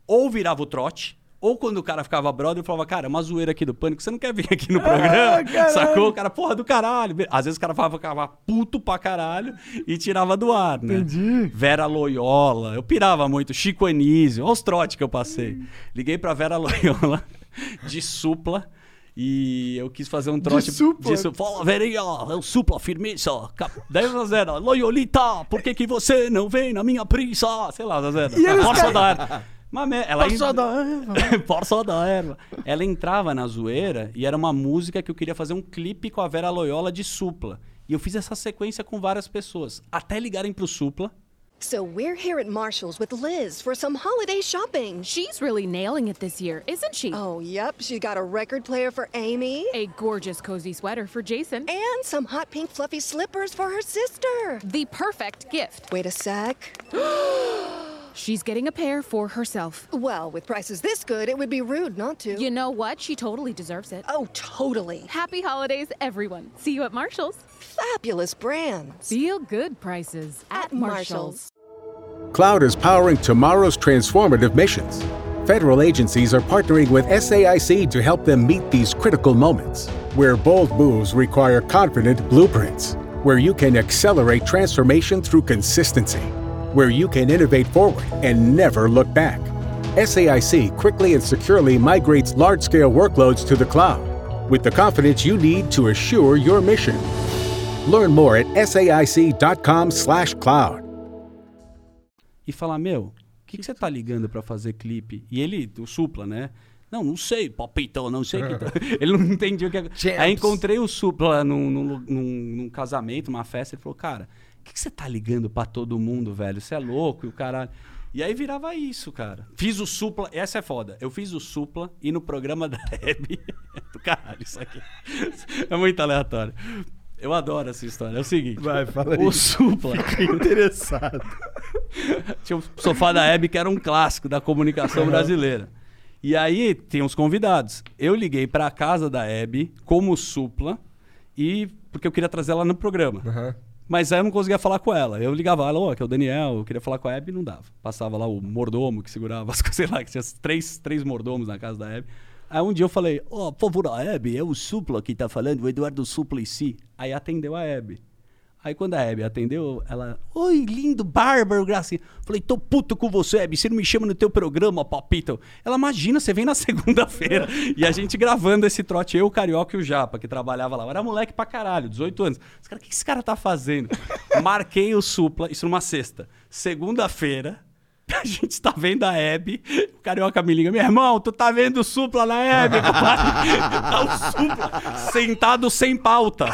Ou 0.07 0.29
virava 0.29 0.61
o 0.63 0.65
trote, 0.65 1.19
ou 1.41 1.57
quando 1.57 1.77
o 1.77 1.83
cara 1.83 2.03
ficava 2.03 2.31
brother, 2.31 2.59
eu 2.61 2.65
falava, 2.65 2.85
cara, 2.85 3.05
é 3.05 3.09
uma 3.09 3.21
zoeira 3.21 3.51
aqui 3.51 3.63
do 3.63 3.73
Pânico, 3.73 4.01
você 4.03 4.11
não 4.11 4.17
quer 4.19 4.33
vir 4.33 4.47
aqui 4.51 4.71
no 4.73 4.79
programa? 4.81 5.43
caralho. 5.43 5.73
Sacou? 5.73 6.09
O 6.09 6.13
cara, 6.13 6.29
porra 6.29 6.55
do 6.55 6.65
caralho. 6.65 7.15
Às 7.29 7.45
vezes 7.45 7.57
o 7.57 7.61
cara 7.61 7.73
falava, 7.73 7.97
ficava 7.97 8.27
puto 8.27 8.79
pra 8.79 8.97
caralho 8.97 9.55
e 9.87 9.97
tirava 9.97 10.35
do 10.35 10.51
ar, 10.51 10.81
né? 10.81 10.95
Entendi. 10.95 11.51
Vera 11.53 11.85
Loyola, 11.85 12.75
eu 12.75 12.83
pirava 12.83 13.29
muito. 13.29 13.53
Chico 13.53 13.85
Anísio, 13.85 14.43
olha 14.43 14.53
os 14.53 14.61
trotes 14.61 14.95
que 14.95 15.03
eu 15.03 15.09
passei. 15.09 15.59
Liguei 15.95 16.17
pra 16.17 16.33
Vera 16.33 16.57
Loyola. 16.57 17.23
de 17.87 18.01
supla. 18.01 18.69
E 19.21 19.75
eu 19.77 19.89
quis 19.89 20.07
fazer 20.07 20.31
um 20.31 20.39
trote 20.39 20.71
supla? 20.71 21.11
de 21.11 21.17
supla. 21.21 21.45
Fala, 21.45 21.65
velhinha, 21.65 21.99
é 21.99 22.35
o 22.35 22.41
supla 22.41 22.79
firmeza. 22.79 23.49
Cap- 23.53 23.81
Daí 23.89 24.05
o 24.05 24.11
Zazera, 24.13 24.57
Loyolita, 24.57 25.43
por 25.49 25.61
que, 25.61 25.73
que 25.73 25.85
você 25.85 26.29
não 26.29 26.47
vem 26.47 26.71
na 26.71 26.85
minha 26.85 27.05
prisa? 27.05 27.69
Sei 27.73 27.83
lá, 27.83 28.01
Zazera. 28.01 28.29
Força 28.63 28.91
da 28.93 29.09
erva. 29.09 29.43
Mas 29.69 29.91
ela 30.07 30.23
Força 30.29 30.53
da 30.53 30.63
erva. 30.71 31.13
Força 31.45 31.83
da 31.83 32.07
erva. 32.07 32.37
Ela 32.63 32.85
entrava 32.85 33.35
na 33.35 33.45
zoeira 33.45 34.09
e 34.15 34.25
era 34.25 34.37
uma 34.37 34.53
música 34.53 35.01
que 35.01 35.11
eu 35.11 35.15
queria 35.15 35.35
fazer 35.35 35.53
um 35.53 35.61
clipe 35.61 36.09
com 36.09 36.21
a 36.21 36.27
Vera 36.29 36.49
Loyola 36.49 36.89
de 36.89 37.03
supla. 37.03 37.59
E 37.89 37.91
eu 37.93 37.99
fiz 37.99 38.15
essa 38.15 38.35
sequência 38.35 38.85
com 38.85 39.01
várias 39.01 39.27
pessoas. 39.27 39.83
Até 39.91 40.17
ligarem 40.17 40.53
pro 40.53 40.65
supla. 40.65 41.11
So 41.61 41.83
we're 41.83 42.15
here 42.15 42.39
at 42.39 42.47
Marshall's 42.47 42.99
with 42.99 43.11
Liz 43.11 43.61
for 43.61 43.75
some 43.75 43.95
holiday 43.95 44.39
shopping. 44.41 45.03
She's 45.03 45.41
really 45.41 45.67
nailing 45.67 46.07
it 46.07 46.19
this 46.19 46.39
year, 46.39 46.63
isn't 46.67 46.95
she? 46.95 47.11
Oh, 47.13 47.39
yep, 47.39 47.75
she 47.79 47.99
got 47.99 48.17
a 48.17 48.23
record 48.23 48.63
player 48.63 48.91
for 48.91 49.09
Amy 49.13 49.65
A 49.73 49.87
gorgeous 49.97 50.39
cozy 50.41 50.73
sweater 50.73 51.05
for 51.05 51.21
Jason. 51.21 51.69
and 51.69 52.03
some 52.03 52.25
hot 52.25 52.49
pink 52.49 52.69
fluffy 52.69 52.99
slippers 52.99 53.53
for 53.53 53.69
her 53.69 53.81
sister. 53.81 54.61
The 54.63 54.85
perfect 54.85 55.51
gift. 55.51 55.91
Wait 55.91 56.05
a 56.05 56.11
sec. 56.11 56.81
She's 58.13 58.43
getting 58.43 58.67
a 58.67 58.71
pair 58.71 59.01
for 59.01 59.27
herself. 59.27 59.87
Well, 59.91 60.29
with 60.31 60.45
prices 60.45 60.81
this 60.81 61.03
good, 61.03 61.29
it 61.29 61.37
would 61.37 61.49
be 61.49 61.61
rude 61.61 61.97
not 61.97 62.19
to. 62.19 62.39
You 62.39 62.51
know 62.51 62.69
what? 62.69 62.99
She 62.99 63.15
totally 63.15 63.53
deserves 63.53 63.91
it. 63.91 64.05
oh, 64.09 64.27
totally. 64.33 64.99
Happy 65.07 65.41
holidays, 65.41 65.87
everyone. 66.01 66.51
See 66.57 66.73
you 66.73 66.83
at 66.83 66.93
Marshall's. 66.93 67.37
Fabulous 67.59 68.33
brands. 68.33 69.09
Feel 69.09 69.39
good 69.39 69.79
prices 69.79 70.43
at, 70.51 70.65
At 70.65 70.73
Marshall's. 70.73 71.51
Marshall's. 72.19 72.33
Cloud 72.33 72.63
is 72.63 72.75
powering 72.75 73.17
tomorrow's 73.17 73.77
transformative 73.77 74.53
missions. 74.53 75.03
Federal 75.47 75.81
agencies 75.81 76.33
are 76.33 76.41
partnering 76.41 76.89
with 76.89 77.05
SAIC 77.05 77.89
to 77.89 78.03
help 78.03 78.23
them 78.25 78.45
meet 78.45 78.69
these 78.69 78.93
critical 78.93 79.33
moments, 79.33 79.87
where 80.15 80.37
bold 80.37 80.71
moves 80.77 81.13
require 81.15 81.59
confident 81.61 82.27
blueprints, 82.29 82.93
where 83.23 83.39
you 83.39 83.53
can 83.53 83.75
accelerate 83.77 84.45
transformation 84.45 85.21
through 85.23 85.41
consistency, 85.41 86.21
where 86.73 86.89
you 86.89 87.07
can 87.07 87.29
innovate 87.29 87.67
forward 87.67 88.03
and 88.23 88.55
never 88.55 88.89
look 88.89 89.07
back. 89.13 89.39
SAIC 89.95 90.75
quickly 90.77 91.13
and 91.15 91.21
securely 91.23 91.77
migrates 91.77 92.35
large 92.35 92.61
scale 92.63 92.91
workloads 92.91 93.45
to 93.47 93.55
the 93.55 93.65
cloud 93.65 93.99
with 94.49 94.63
the 94.63 94.71
confidence 94.71 95.25
you 95.25 95.37
need 95.37 95.69
to 95.71 95.87
assure 95.89 96.37
your 96.37 96.61
mission. 96.61 96.95
Learn 97.87 98.11
more 98.11 98.37
at 98.37 98.45
saic.com/cloud. 99.67 100.83
e 102.47 102.51
falar: 102.51 102.79
Meu, 102.79 103.01
o 103.03 103.13
que, 103.45 103.57
que 103.57 103.63
você 103.63 103.73
tá 103.73 103.89
ligando 103.89 104.27
pra 104.29 104.41
fazer 104.41 104.73
clipe? 104.73 105.23
E 105.31 105.39
ele, 105.41 105.71
o 105.79 105.85
Supla, 105.85 106.25
né? 106.25 106.49
Não, 106.91 107.03
não 107.03 107.15
sei, 107.15 107.47
palpitão, 107.49 108.09
não 108.09 108.23
sei. 108.23 108.41
o 108.41 108.47
que 108.47 108.55
tá- 108.57 108.71
ele 108.99 109.11
não 109.15 109.23
entendia 109.25 109.67
o 109.67 109.71
que. 109.71 110.09
Aí 110.17 110.33
encontrei 110.33 110.79
o 110.79 110.87
Supla 110.87 111.43
num, 111.43 111.69
num, 111.69 111.83
num- 111.99 112.55
num 112.57 112.69
casamento, 112.69 113.29
numa 113.29 113.43
festa. 113.43 113.75
Ele 113.75 113.81
falou: 113.83 113.95
Cara, 113.95 114.27
que, 114.63 114.73
que 114.73 114.79
você 114.79 114.89
tá 114.89 115.07
ligando 115.07 115.49
pra 115.49 115.65
todo 115.65 115.99
mundo, 115.99 116.33
velho? 116.33 116.59
Você 116.61 116.75
é 116.75 116.79
louco 116.79 117.25
e 117.25 117.29
o 117.29 117.31
caralho. 117.31 117.69
E 118.13 118.23
aí 118.23 118.33
virava 118.33 118.73
isso, 118.73 119.11
cara. 119.11 119.47
Fiz 119.55 119.79
o 119.79 119.85
Supla, 119.85 120.29
essa 120.31 120.57
é 120.57 120.61
foda. 120.61 120.97
Eu 120.99 121.11
fiz 121.11 121.31
o 121.31 121.39
Supla 121.39 121.91
e 122.01 122.11
no 122.11 122.19
programa 122.19 122.67
da 122.67 122.79
Hebe. 123.01 123.39
do 123.93 123.99
caralho, 123.99 124.41
isso 124.41 124.59
aqui. 124.59 124.81
É 125.69 125.77
muito 125.77 125.99
aleatório. 125.99 126.53
Eu 127.19 127.33
adoro 127.33 127.69
essa 127.69 127.85
história. 127.85 128.17
É 128.17 128.21
o 128.21 128.23
seguinte: 128.23 128.61
Vai, 128.61 128.85
fala 128.85 129.15
aí. 129.15 129.23
o 129.23 129.31
Supla. 129.31 129.95
Interessado. 130.19 131.21
Tinha 132.43 132.57
o 132.57 132.63
sofá 132.77 133.11
da 133.11 133.25
Hebe, 133.25 133.47
que 133.47 133.57
era 133.57 133.69
um 133.69 133.77
clássico 133.77 134.27
da 134.27 134.41
comunicação 134.41 135.05
brasileira. 135.05 135.69
E 136.21 136.35
aí 136.35 136.73
tem 136.75 137.01
os 137.01 137.15
convidados. 137.15 137.83
Eu 137.97 138.15
liguei 138.15 138.47
pra 138.47 138.69
casa 138.71 139.09
da 139.09 139.25
Hebe 139.25 139.73
como 139.85 140.15
supla 140.17 140.77
e 141.37 141.67
porque 141.91 142.07
eu 142.07 142.11
queria 142.11 142.27
trazer 142.27 142.51
ela 142.51 142.65
no 142.65 142.75
programa. 142.75 143.21
Aham. 143.25 143.55
Mas 143.89 144.13
aí 144.13 144.19
eu 144.19 144.23
não 144.23 144.29
conseguia 144.29 144.59
falar 144.59 144.77
com 144.77 144.93
ela. 144.93 145.19
Eu 145.19 145.33
ligava, 145.33 145.67
alô, 145.67 145.89
aqui 145.89 146.03
é 146.03 146.05
o 146.05 146.07
Daniel, 146.07 146.57
eu 146.57 146.63
queria 146.63 146.79
falar 146.79 146.99
com 146.99 147.07
a 147.07 147.13
Hebe 147.13 147.31
não 147.31 147.43
dava. 147.43 147.63
Passava 147.81 148.17
lá 148.17 148.27
o 148.27 148.39
mordomo 148.39 149.01
que 149.01 149.09
segurava 149.09 149.51
as 149.51 149.59
coisas, 149.63 149.75
sei 149.75 149.87
lá, 149.87 150.03
que 150.03 150.11
tinha 150.11 150.23
três, 150.39 150.77
três 150.77 151.03
mordomos 151.03 151.47
na 151.47 151.57
casa 151.57 151.79
da 151.79 151.89
Hebe. 151.89 152.07
Aí 152.47 152.61
um 152.61 152.71
dia 152.71 152.85
eu 152.85 152.89
falei, 152.89 153.19
ó, 153.31 153.51
por 153.51 153.71
favor, 153.71 153.87
a 153.87 154.03
Hebe, 154.03 154.37
é 154.37 154.43
o 154.43 154.53
Supla 154.53 155.01
que 155.01 155.15
tá 155.15 155.27
falando, 155.27 155.63
o 155.63 155.69
Eduardo 155.69 156.05
si. 156.45 156.77
Aí 156.95 157.11
atendeu 157.11 157.55
a 157.55 157.63
Hebe. 157.63 157.99
Aí 158.61 158.75
quando 158.75 158.95
a 158.95 159.01
Hebe 159.01 159.23
atendeu, 159.23 159.81
ela, 159.87 160.19
oi, 160.35 160.65
lindo, 160.65 161.01
bárbaro, 161.01 161.65
gracinha. 161.65 162.01
Falei, 162.25 162.41
tô 162.41 162.57
puto 162.57 162.93
com 162.93 163.09
você, 163.09 163.37
Hebe, 163.37 163.55
você 163.55 163.69
não 163.69 163.77
me 163.77 163.85
chama 163.85 164.05
no 164.05 164.13
teu 164.13 164.29
programa, 164.29 164.83
papito. 164.83 165.39
Ela, 165.63 165.77
imagina, 165.77 166.19
você 166.19 166.33
vem 166.33 166.43
na 166.43 166.53
segunda-feira. 166.55 167.47
e 167.77 167.85
a 167.85 167.91
gente 167.91 168.17
gravando 168.17 168.65
esse 168.65 168.83
trote, 168.83 169.17
eu, 169.17 169.27
o 169.27 169.31
Carioca 169.31 169.77
e 169.77 169.79
o 169.79 169.83
Japa, 169.83 170.19
que 170.19 170.27
trabalhava 170.27 170.75
lá. 170.75 170.89
Era 170.89 171.01
moleque 171.01 171.31
pra 171.31 171.45
caralho, 171.45 171.87
18 171.87 172.23
anos. 172.23 172.39
Os 172.61 172.67
caras, 172.67 172.83
o 172.83 172.85
que 172.85 172.93
esse 172.93 173.05
cara 173.05 173.23
tá 173.23 173.37
fazendo? 173.37 173.89
Marquei 174.43 174.93
o 174.93 175.01
Supla, 175.01 175.49
isso 175.49 175.65
numa 175.65 175.79
sexta. 175.79 176.27
Segunda-feira, 176.49 177.61
a 178.21 178.25
gente 178.25 178.61
tá 178.61 178.73
vendo 178.75 179.03
a 179.03 179.13
Hebe, 179.17 179.61
o 179.93 179.99
Carioca 179.99 180.41
me 180.41 180.53
liga, 180.53 180.71
meu 180.71 180.81
irmão, 180.81 181.19
tu 181.19 181.31
tá 181.31 181.51
vendo 181.51 181.79
o 181.79 181.83
Supla 181.83 182.25
na 182.25 182.39
Hebe, 182.43 182.77
compadre? 182.81 183.57
Tá 183.59 184.01
o 184.01 184.31
Supla 184.31 184.97
sentado 185.11 185.69
sem 185.69 185.95
pauta. 185.95 186.45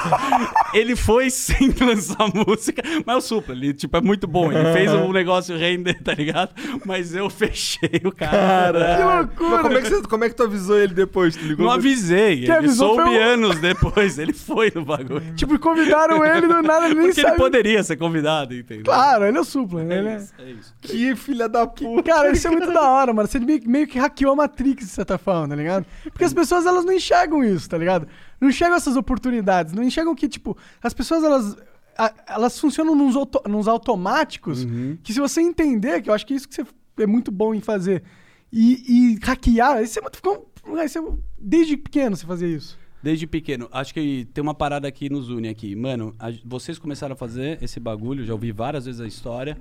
Ele 0.74 0.96
foi 0.96 1.30
sem 1.30 1.74
lançar 1.82 2.28
música, 2.34 2.82
mas 3.06 3.18
o 3.18 3.22
Supla, 3.22 3.56
ele 3.56 3.74
tipo, 3.74 3.96
é 3.98 4.02
muito 4.02 4.28
bom, 4.28 4.52
ele 4.52 4.72
fez 4.74 4.92
o 4.94 5.12
negócio 5.12 5.58
render, 5.58 6.02
tá 6.04 6.14
ligado? 6.14 6.52
Mas 6.86 7.16
eu 7.16 7.30
fechei 7.30 8.02
o 8.04 8.12
cara. 8.12 8.96
Que 8.98 9.04
loucura. 9.04 9.62
Como 9.64 9.78
é, 9.78 9.82
que 9.82 9.90
você, 9.90 10.02
como 10.04 10.24
é 10.24 10.30
que 10.30 10.36
tu 10.36 10.44
avisou 10.44 10.78
ele 10.78 10.94
depois? 10.94 11.36
Tu 11.36 11.44
ligou 11.46 11.66
Não 11.66 11.74
avisei, 11.74 12.44
ele 12.44 12.52
avisou 12.52 12.96
soube 12.96 13.18
anos 13.18 13.60
depois, 13.60 14.20
ele 14.20 14.34
foi 14.34 14.72
no 14.74 14.84
bagulho. 14.86 15.34
Tipo, 15.36 15.58
convidaram 15.60 16.24
ele 16.24 16.48
do 16.48 16.62
nada, 16.62 16.86
ele 16.86 16.96
nem 16.96 17.06
Porque 17.08 17.22
ele 17.22 17.28
sabe. 17.28 17.38
poderia 17.40 17.84
ser 17.84 17.96
convidado, 17.98 18.54
entendeu? 18.54 18.86
Claro, 18.86 19.26
ele 19.26 19.38
é 19.38 19.42
o 19.42 19.46
supla, 19.46 19.84
né? 19.84 19.98
Ele 20.00 20.08
É 20.08 20.12
é- 20.12 20.18
isso, 20.18 20.34
é 20.40 20.52
isso. 20.52 20.74
Que 20.82 21.16
filha 21.16 21.45
da 21.48 21.66
puta. 21.68 22.04
Cara, 22.04 22.32
isso 22.32 22.48
é 22.48 22.52
muito 22.52 22.72
da 22.74 22.90
hora, 22.90 23.14
mano. 23.14 23.28
Você 23.28 23.40
meio, 23.40 23.62
meio 23.68 23.88
que 23.88 23.98
hackeou 24.00 24.34
a 24.34 24.36
Matrix, 24.36 24.86
de 24.86 24.92
certa 24.92 25.18
forma, 25.18 25.48
tá 25.50 25.56
ligado? 25.56 25.86
Porque 26.04 26.24
as 26.24 26.34
pessoas, 26.34 26.66
elas 26.66 26.84
não 26.86 26.94
enxergam 26.94 27.44
isso, 27.44 27.70
tá 27.70 27.78
ligado? 27.78 28.08
Não 28.40 28.50
enxergam 28.50 28.76
essas 28.78 28.96
oportunidades. 28.96 29.74
Não 29.74 29.84
enxergam 29.84 30.14
que, 30.16 30.28
tipo, 30.28 30.58
as 30.82 30.94
pessoas, 30.94 31.24
elas... 31.24 31.56
a- 31.98 32.14
Elas 32.28 32.60
funcionam 32.60 32.96
nos, 32.96 33.16
auto- 33.16 33.42
nos 33.50 33.68
automáticos 33.68 34.66
que 35.04 35.14
se 35.14 35.20
você 35.20 35.42
entender, 35.42 36.02
que 36.02 36.10
eu 36.10 36.14
acho 36.14 36.26
que 36.26 36.34
é 36.34 36.38
isso 36.38 36.48
que 36.48 36.56
você 36.56 36.66
é 37.00 37.08
muito 37.08 37.32
bom 37.32 37.54
em 37.54 37.62
fazer, 37.62 38.04
e, 38.52 39.16
e 39.16 39.20
hackear, 39.26 39.78
aí 39.78 39.88
você 39.88 40.02
ficou... 40.14 40.50
aí 40.78 40.88
você- 40.88 41.02
desde 41.38 41.76
pequeno 41.78 42.16
você 42.16 42.26
fazia 42.26 42.48
isso. 42.48 42.78
Desde 43.04 43.28
pequeno. 43.28 43.68
Acho 43.72 43.94
que 43.94 44.28
tem 44.34 44.42
uma 44.42 44.56
parada 44.56 44.92
que 44.92 45.10
nos 45.12 45.30
une 45.30 45.48
aqui. 45.48 45.76
Mano, 45.76 46.16
a- 46.18 46.32
vocês 46.44 46.80
começaram 46.80 47.14
a 47.14 47.16
fazer 47.16 47.62
esse 47.62 47.80
bagulho, 47.80 48.26
já 48.26 48.34
ouvi 48.34 48.52
várias 48.52 48.86
vezes 48.86 49.00
a 49.00 49.06
história, 49.06 49.56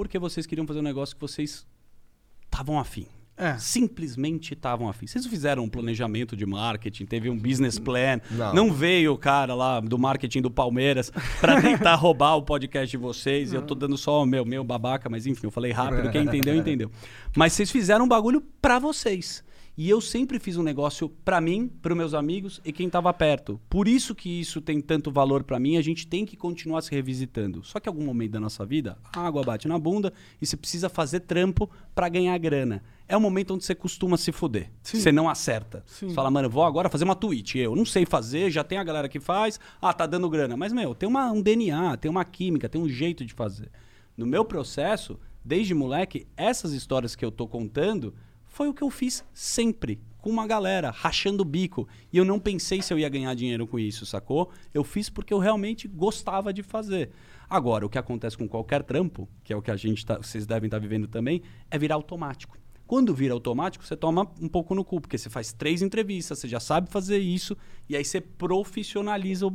porque 0.00 0.18
vocês 0.18 0.46
queriam 0.46 0.66
fazer 0.66 0.78
um 0.78 0.82
negócio 0.82 1.14
que 1.14 1.20
vocês 1.20 1.66
estavam 2.46 2.78
afim. 2.78 3.06
É. 3.36 3.58
Simplesmente 3.58 4.54
estavam 4.54 4.88
afim. 4.88 5.06
Vocês 5.06 5.24
não 5.24 5.30
fizeram 5.30 5.64
um 5.64 5.68
planejamento 5.68 6.34
de 6.34 6.46
marketing, 6.46 7.04
teve 7.04 7.28
um 7.28 7.36
business 7.38 7.78
plan. 7.78 8.18
Não. 8.54 8.72
veio 8.72 9.12
o 9.12 9.18
cara 9.18 9.54
lá 9.54 9.78
do 9.78 9.98
marketing 9.98 10.40
do 10.40 10.50
Palmeiras 10.50 11.12
pra 11.38 11.60
tentar 11.62 11.96
roubar 11.96 12.34
o 12.36 12.42
podcast 12.42 12.90
de 12.90 12.96
vocês. 12.96 13.52
Eu 13.52 13.60
tô 13.60 13.74
dando 13.74 13.98
só 13.98 14.22
o 14.22 14.26
meu, 14.26 14.42
meu 14.44 14.64
babaca, 14.64 15.10
mas 15.10 15.26
enfim, 15.26 15.46
eu 15.46 15.50
falei 15.50 15.70
rápido. 15.70 16.10
Quem 16.10 16.22
entendeu, 16.24 16.56
entendeu. 16.56 16.90
Mas 17.36 17.52
vocês 17.52 17.70
fizeram 17.70 18.06
um 18.06 18.08
bagulho 18.08 18.42
pra 18.62 18.78
vocês. 18.78 19.44
E 19.76 19.88
eu 19.88 20.00
sempre 20.00 20.38
fiz 20.38 20.56
um 20.56 20.62
negócio 20.62 21.08
pra 21.24 21.40
mim, 21.40 21.68
pros 21.80 21.96
meus 21.96 22.12
amigos 22.12 22.60
e 22.64 22.72
quem 22.72 22.90
tava 22.90 23.12
perto. 23.14 23.60
Por 23.70 23.88
isso 23.88 24.14
que 24.14 24.40
isso 24.40 24.60
tem 24.60 24.80
tanto 24.80 25.10
valor 25.10 25.42
pra 25.42 25.58
mim, 25.58 25.76
a 25.76 25.82
gente 25.82 26.06
tem 26.06 26.26
que 26.26 26.36
continuar 26.36 26.82
se 26.82 26.90
revisitando. 26.90 27.64
Só 27.64 27.80
que 27.80 27.88
em 27.88 27.92
algum 27.92 28.04
momento 28.04 28.32
da 28.32 28.40
nossa 28.40 28.66
vida, 28.66 28.98
a 29.14 29.26
água 29.26 29.42
bate 29.42 29.66
na 29.66 29.78
bunda 29.78 30.12
e 30.40 30.46
você 30.46 30.56
precisa 30.56 30.88
fazer 30.88 31.20
trampo 31.20 31.70
pra 31.94 32.08
ganhar 32.08 32.36
grana. 32.38 32.82
É 33.08 33.16
o 33.16 33.20
momento 33.20 33.54
onde 33.54 33.64
você 33.64 33.74
costuma 33.74 34.16
se 34.16 34.30
fuder. 34.30 34.70
Você 34.82 35.10
não 35.10 35.28
acerta. 35.28 35.82
Você 35.86 36.10
fala, 36.10 36.30
mano, 36.30 36.46
eu 36.46 36.50
vou 36.50 36.62
agora 36.62 36.88
fazer 36.88 37.04
uma 37.04 37.16
tweet. 37.16 37.58
Eu 37.58 37.74
não 37.74 37.84
sei 37.84 38.06
fazer, 38.06 38.50
já 38.50 38.62
tem 38.62 38.78
a 38.78 38.84
galera 38.84 39.08
que 39.08 39.18
faz. 39.18 39.58
Ah, 39.80 39.92
tá 39.92 40.06
dando 40.06 40.28
grana. 40.30 40.56
Mas, 40.56 40.72
meu, 40.72 40.94
tem 40.94 41.08
uma, 41.08 41.32
um 41.32 41.42
DNA, 41.42 41.96
tem 41.96 42.10
uma 42.10 42.24
química, 42.24 42.68
tem 42.68 42.80
um 42.80 42.88
jeito 42.88 43.24
de 43.24 43.34
fazer. 43.34 43.68
No 44.16 44.26
meu 44.26 44.44
processo, 44.44 45.18
desde 45.44 45.74
moleque, 45.74 46.26
essas 46.36 46.72
histórias 46.72 47.16
que 47.16 47.24
eu 47.24 47.32
tô 47.32 47.48
contando 47.48 48.14
foi 48.50 48.68
o 48.68 48.74
que 48.74 48.82
eu 48.82 48.90
fiz 48.90 49.24
sempre. 49.32 50.00
Com 50.18 50.28
uma 50.28 50.46
galera, 50.46 50.90
rachando 50.90 51.42
o 51.42 51.46
bico. 51.46 51.88
E 52.12 52.18
eu 52.18 52.24
não 52.24 52.38
pensei 52.38 52.82
se 52.82 52.92
eu 52.92 52.98
ia 52.98 53.08
ganhar 53.08 53.32
dinheiro 53.32 53.66
com 53.66 53.78
isso, 53.78 54.04
sacou? 54.04 54.50
Eu 54.74 54.84
fiz 54.84 55.08
porque 55.08 55.32
eu 55.32 55.38
realmente 55.38 55.88
gostava 55.88 56.52
de 56.52 56.62
fazer. 56.62 57.10
Agora, 57.48 57.86
o 57.86 57.88
que 57.88 57.96
acontece 57.96 58.36
com 58.36 58.46
qualquer 58.46 58.82
trampo, 58.82 59.28
que 59.42 59.52
é 59.52 59.56
o 59.56 59.62
que 59.62 59.70
a 59.70 59.76
gente 59.76 60.04
tá, 60.04 60.18
vocês 60.18 60.46
devem 60.46 60.66
estar 60.66 60.78
vivendo 60.78 61.08
também, 61.08 61.42
é 61.70 61.78
virar 61.78 61.94
automático. 61.94 62.58
Quando 62.86 63.14
vira 63.14 63.32
automático, 63.32 63.86
você 63.86 63.96
toma 63.96 64.28
um 64.40 64.48
pouco 64.48 64.74
no 64.74 64.84
cu, 64.84 65.00
porque 65.00 65.16
você 65.16 65.30
faz 65.30 65.52
três 65.52 65.80
entrevistas, 65.80 66.40
você 66.40 66.48
já 66.48 66.60
sabe 66.60 66.90
fazer 66.90 67.18
isso, 67.18 67.56
e 67.88 67.96
aí 67.96 68.04
você 68.04 68.20
profissionaliza 68.20 69.46
o 69.46 69.52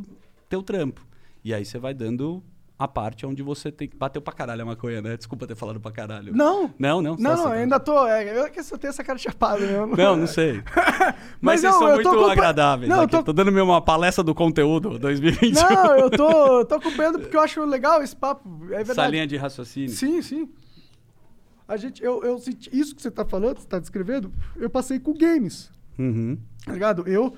teu 0.47 0.63
trampo. 0.63 1.05
E 1.43 1.53
aí 1.53 1.65
você 1.65 1.77
vai 1.77 1.93
dando 1.93 2.41
a 2.77 2.87
parte 2.87 3.25
onde 3.25 3.41
você 3.41 3.71
tem 3.71 3.87
que. 3.87 3.95
Bateu 3.95 4.21
pra 4.21 4.33
caralho 4.33 4.61
a 4.61 4.65
maconha, 4.65 5.01
né? 5.01 5.15
Desculpa 5.15 5.47
ter 5.47 5.55
falado 5.55 5.79
pra 5.79 5.91
caralho. 5.91 6.35
Não. 6.35 6.73
Não, 6.77 7.01
não. 7.01 7.15
Não, 7.17 7.35
não, 7.37 7.47
ainda 7.51 7.79
tô. 7.79 8.05
É, 8.05 8.37
eu 8.37 8.51
que 8.51 8.61
só 8.61 8.77
tenho 8.77 8.89
essa 8.89 9.03
cara 9.03 9.17
de 9.17 9.23
chapado 9.23 9.61
mesmo. 9.61 9.95
Não, 9.97 10.15
não 10.17 10.27
sei. 10.27 10.61
Mas, 11.39 11.61
Mas 11.61 11.61
vocês 11.61 11.71
não, 11.73 11.79
são 11.79 11.87
eu 11.89 11.95
muito 11.95 12.09
acompa- 12.09 12.31
agradáveis. 12.33 12.89
Não, 12.89 13.01
eu 13.03 13.07
tô- 13.07 13.23
tô... 13.23 13.31
dando 13.33 13.51
mesmo 13.51 13.71
uma 13.71 13.81
palestra 13.81 14.23
do 14.23 14.35
conteúdo 14.35 14.99
2021. 14.99 15.53
Não, 15.53 15.97
eu 15.97 16.09
tô, 16.09 16.29
eu 16.59 16.65
tô 16.65 16.75
acompanhando 16.75 17.19
porque 17.19 17.35
eu 17.37 17.41
acho 17.41 17.63
legal 17.63 18.03
esse 18.03 18.15
papo. 18.15 18.47
É 18.65 18.83
verdade. 18.83 18.91
Essa 18.91 19.07
linha 19.07 19.25
de 19.27 19.37
raciocínio. 19.37 19.89
Sim, 19.91 20.21
sim. 20.21 20.49
A 21.67 21.77
gente, 21.77 22.03
eu, 22.03 22.23
eu 22.23 22.37
senti 22.39 22.69
isso 22.77 22.95
que 22.95 23.01
você 23.01 23.09
tá 23.09 23.25
falando, 23.25 23.57
você 23.59 23.67
tá 23.67 23.79
descrevendo, 23.79 24.31
eu 24.57 24.69
passei 24.69 24.99
com 24.99 25.13
games, 25.13 25.71
Uhum. 25.97 26.37
tá 26.63 26.71
ligado? 26.73 27.07
Eu 27.07 27.33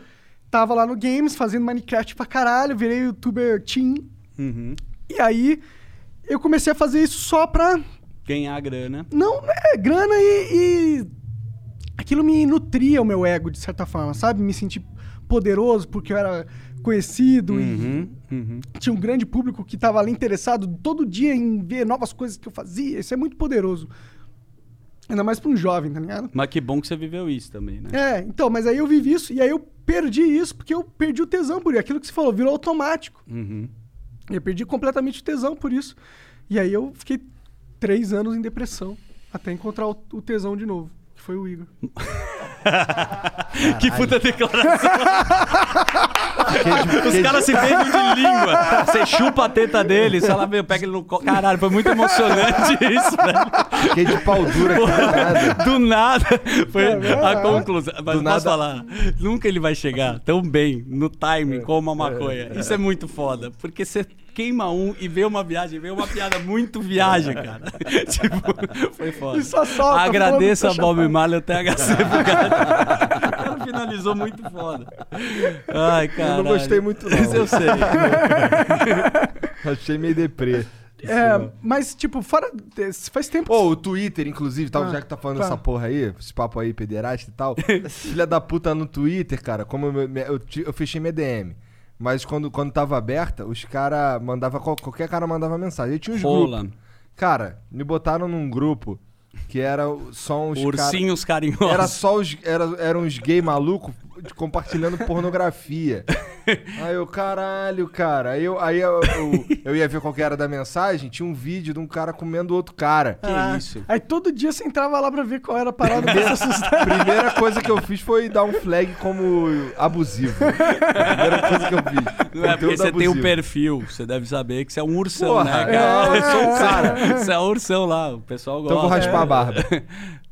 tava 0.52 0.74
lá 0.74 0.86
no 0.86 0.98
games 0.98 1.34
fazendo 1.36 1.64
Minecraft 1.66 2.14
pra 2.16 2.26
caralho, 2.26 2.76
virei 2.76 3.04
youtuber 3.04 3.64
teen, 3.64 3.96
Uhum. 4.38 4.76
E 5.10 5.20
aí 5.20 5.60
eu 6.28 6.40
comecei 6.40 6.72
a 6.72 6.76
fazer 6.76 7.02
isso 7.02 7.20
só 7.20 7.48
pra 7.48 7.80
Ganhar 8.26 8.60
grana. 8.60 9.06
não 9.14 9.42
é 9.50 9.78
grana 9.78 10.14
e, 10.16 10.50
e 11.02 11.08
aquilo 11.98 12.24
me 12.24 12.46
nutria 12.46 13.02
o 13.02 13.06
meu 13.06 13.26
ego 13.26 13.50
de 13.50 13.58
certa 13.60 13.86
forma, 13.86 14.14
sabe? 14.14 14.42
Me 14.42 14.54
sentir 14.54 14.84
poderoso 15.28 15.88
porque 15.88 16.12
eu 16.14 16.18
era 16.18 16.46
conhecido 16.84 17.54
Uhum. 17.54 18.10
Uhum. 18.32 18.60
e 18.76 18.80
tinha 18.80 18.94
um 18.94 19.00
grande 19.00 19.26
público 19.26 19.64
que 19.64 19.78
tava 19.78 20.00
ali 20.00 20.12
interessado 20.12 20.68
todo 20.84 21.06
dia 21.06 21.34
em 21.34 21.64
ver 21.66 21.86
novas 21.86 22.12
coisas 22.14 22.38
que 22.38 22.48
eu 22.48 22.52
fazia. 22.52 23.00
Isso 23.00 23.14
é 23.14 23.18
muito 23.18 23.36
poderoso. 23.38 23.90
Ainda 25.10 25.24
mais 25.24 25.40
pra 25.40 25.50
um 25.50 25.56
jovem, 25.56 25.92
tá 25.92 26.00
ligado? 26.02 26.30
Mas 26.34 26.48
que 26.50 26.60
bom 26.60 26.82
que 26.82 26.88
você 26.88 26.96
viveu 26.98 27.30
isso 27.30 27.50
também, 27.50 27.80
né? 27.80 27.90
É, 27.94 28.20
então, 28.20 28.50
mas 28.50 28.68
aí 28.68 28.78
eu 28.78 28.86
vivi 28.88 29.14
isso 29.14 29.32
e 29.32 29.40
aí 29.40 29.50
eu 29.50 29.60
perdi 29.86 30.22
isso 30.22 30.54
porque 30.54 30.74
eu 30.74 30.84
perdi 30.84 31.22
o 31.22 31.26
tesão 31.28 31.62
por 31.62 31.72
isso. 31.74 31.80
Aquilo 31.80 32.00
que 32.02 32.08
você 32.08 32.12
falou, 32.14 32.34
virou 32.34 32.52
automático. 32.52 33.24
Uhum. 33.30 33.70
Eu 34.30 34.42
perdi 34.42 34.66
completamente 34.66 35.22
o 35.22 35.24
tesão 35.24 35.56
por 35.56 35.72
isso. 35.72 35.96
E 36.50 36.60
aí 36.60 36.72
eu 36.74 36.94
fiquei 36.96 37.22
três 37.80 38.14
anos 38.14 38.36
em 38.36 38.42
depressão 38.42 38.98
até 39.32 39.52
encontrar 39.52 39.88
o, 39.88 39.96
o 40.14 40.22
tesão 40.22 40.56
de 40.56 40.66
novo, 40.66 40.90
que 41.16 41.22
foi 41.22 41.36
o 41.36 41.48
Igor. 41.48 41.68
Que 43.80 43.90
puta 43.92 44.20
declaração. 44.20 44.92
Os 47.08 47.22
caras 47.22 47.46
se 47.46 47.54
beijam 47.54 47.84
de 47.84 48.22
língua. 48.22 48.86
Você 48.86 49.06
chupa 49.06 49.46
a 49.46 49.50
teta 49.50 49.84
dele, 49.84 50.22
sei 50.22 50.34
lá, 50.34 50.46
meu, 50.48 50.64
pega 50.64 50.86
ele 50.86 50.92
no 50.92 51.04
colo. 51.04 51.24
Caralho, 51.24 51.58
foi 51.60 51.70
muito 51.70 51.90
emocionante 51.90 52.74
isso, 52.82 53.18
né? 53.18 53.34
Fiquei 53.82 54.06
de 54.06 54.18
pau 54.22 54.44
dura 54.46 54.76
aqui 54.76 54.84
do 54.84 55.00
nada. 55.08 55.64
Do 55.64 55.80
nada. 55.80 56.26
Foi 56.72 56.84
É, 56.84 57.14
a 57.26 57.36
conclusão. 57.42 57.94
Mas 57.98 58.06
posso 58.06 58.24
nada- 58.24 58.42
falar? 58.42 58.86
Nunca 59.20 59.48
ele 59.48 59.60
vai 59.60 59.76
chegar 59.76 60.20
tão 60.20 60.42
bem 60.42 60.84
no 60.88 61.10
timing 61.10 61.62
como 61.62 61.92
a 61.92 61.96
maconha. 61.96 62.52
Isso 62.56 62.74
é 62.74 62.78
muito 62.78 63.08
foda. 63.08 63.52
Porque 63.60 63.84
você 63.86 64.06
queima 64.38 64.70
um 64.70 64.94
e 65.00 65.08
vê 65.08 65.26
uma 65.26 65.44
viagem, 65.44 65.80
vê 65.80 65.90
uma 65.90 66.06
piada 66.06 66.38
muito 66.38 66.80
viagem, 66.80 67.34
cara. 67.42 67.72
tipo, 68.08 68.94
foi 68.94 69.12
foda. 69.12 69.40
E 69.40 69.44
só 69.44 69.66
solta 69.66 70.02
Agradeço 70.02 70.68
a 70.68 70.76
tá 70.76 70.80
Bob. 70.80 71.08
Marley 71.08 71.40
o 71.40 71.42
THC 71.42 71.96
pro 72.06 72.24
cara. 72.24 72.48
O 73.16 73.32
cara 73.32 73.66
finalizou 73.66 74.16
muito 74.16 74.48
foda. 74.52 74.86
Ai, 75.68 76.08
cara. 76.10 76.38
Eu 76.38 76.44
não 76.44 76.52
gostei 76.52 76.80
muito, 76.80 77.10
não. 77.10 77.18
Isso 77.18 77.36
eu 77.36 77.48
sei. 77.48 77.68
Achei 79.66 79.98
meio 79.98 80.14
deprê. 80.14 80.68
É, 81.02 81.50
mas 81.60 81.96
tipo, 81.96 82.22
fora. 82.22 82.52
Faz 83.12 83.28
tempo. 83.30 83.52
Ô, 83.52 83.70
o 83.70 83.76
Twitter, 83.76 84.28
inclusive, 84.28 84.70
tal, 84.70 84.84
Ah, 84.84 84.90
já 84.90 85.02
que 85.02 85.08
tá 85.08 85.18
falando 85.18 85.40
tá. 85.40 85.46
essa 85.46 85.58
porra 85.58 85.88
aí, 85.88 86.14
esse 86.20 86.34
papo 86.34 86.60
aí 86.60 86.76
pederasta 86.76 87.32
e 87.32 87.34
tal. 87.34 87.56
filha 87.90 88.28
da 88.28 88.40
puta 88.40 88.76
no 88.76 88.86
Twitter, 88.86 89.42
cara, 89.42 89.66
como 89.66 89.88
eu, 89.88 90.10
eu, 90.16 90.42
eu 90.64 90.74
fechei 90.74 91.02
minha 91.02 91.12
DM. 91.14 91.56
Mas 92.00 92.24
quando, 92.24 92.52
quando 92.52 92.72
tava 92.72 92.98
aberta, 92.98 93.46
os 93.46 93.64
caras 93.66 94.22
mandavam. 94.22 94.62
qual- 94.62 94.76
Qualquer 94.76 95.10
cara 95.10 95.26
mandava 95.26 95.58
mensagem. 95.58 95.94
Aí 95.94 96.00
tinha 96.00 96.16
uns 96.16 96.22
Rola. 96.22 96.60
grupos. 96.62 96.78
Cara, 97.16 97.60
me 97.72 97.84
botaram 97.84 98.28
num 98.28 98.48
grupo 98.50 99.00
que 99.48 99.60
era 99.60 99.84
só 100.12 100.48
uns. 100.48 100.56
cara- 100.58 100.68
Ursinhos 100.68 101.24
carinhosos. 101.26 101.72
Era 101.74 101.88
só 101.88 102.16
os. 102.16 102.38
Era, 102.44 102.66
eram 102.80 103.02
uns 103.02 103.18
gay 103.20 103.42
malucos 103.42 103.94
compartilhando 104.36 104.98
pornografia. 104.98 106.04
Aí 106.82 106.96
eu, 106.96 107.06
caralho, 107.06 107.90
cara. 107.90 108.32
Aí 108.32 108.44
eu, 108.46 108.58
aí 108.58 108.80
eu, 108.80 109.02
eu, 109.02 109.46
eu 109.66 109.76
ia 109.76 109.86
ver 109.86 110.00
qual 110.00 110.14
que 110.14 110.22
era 110.24 110.38
da 110.38 110.48
mensagem, 110.48 111.10
tinha 111.10 111.28
um 111.28 111.34
vídeo 111.34 111.74
de 111.74 111.80
um 111.80 111.86
cara 111.86 112.14
comendo 112.14 112.56
outro 112.56 112.74
cara. 112.74 113.20
Que 113.22 113.30
Ah, 113.30 113.56
isso? 113.58 113.84
Aí 113.86 114.00
todo 114.00 114.32
dia 114.32 114.54
você 114.54 114.64
entrava 114.64 114.98
lá 115.02 115.12
pra 115.12 115.24
ver 115.24 115.42
qual 115.42 115.58
era 115.58 115.72
a 115.72 115.74
parada 115.74 116.04
pra 116.10 116.14
se 116.36 116.44
assustar. 116.46 116.86
Primeira 116.86 117.32
coisa 117.32 117.62
que 117.62 117.70
eu 117.70 117.82
fiz 117.82 118.00
foi 118.00 118.30
dar 118.30 118.46
um 118.46 118.54
flag 118.54 118.94
como 119.02 119.46
abusivo. 119.78 120.34
Primeira 120.38 121.42
coisa 121.50 121.68
que 121.68 121.74
eu 121.74 121.84
fiz. 121.84 122.32
Não 122.42 122.46
é 122.46 122.58
porque 122.58 122.78
você 122.78 122.92
tem 122.94 123.08
um 123.10 123.12
abusivo. 123.12 123.22
perfil, 123.22 123.84
você 123.90 124.06
deve 124.06 124.26
saber 124.26 124.64
que 124.64 124.72
você 124.72 124.80
é 124.80 124.84
um 124.84 124.98
ursão, 124.98 125.28
Porra, 125.28 125.44
né, 125.44 125.52
cara? 125.74 126.16
é, 126.16 126.18
eu 126.18 126.32
sou 126.32 126.42
um 126.50 126.58
cara. 126.58 127.18
Você 127.18 127.32
é 127.34 127.40
um 127.40 127.44
ursão 127.50 127.86
lá, 127.86 128.14
o 128.16 128.22
pessoal 128.22 128.62
gosta. 128.62 128.74
Então 128.74 128.84
eu 128.86 128.90
vou 128.90 128.98
raspar 128.98 129.22
a 129.22 129.26
barba. 129.28 129.64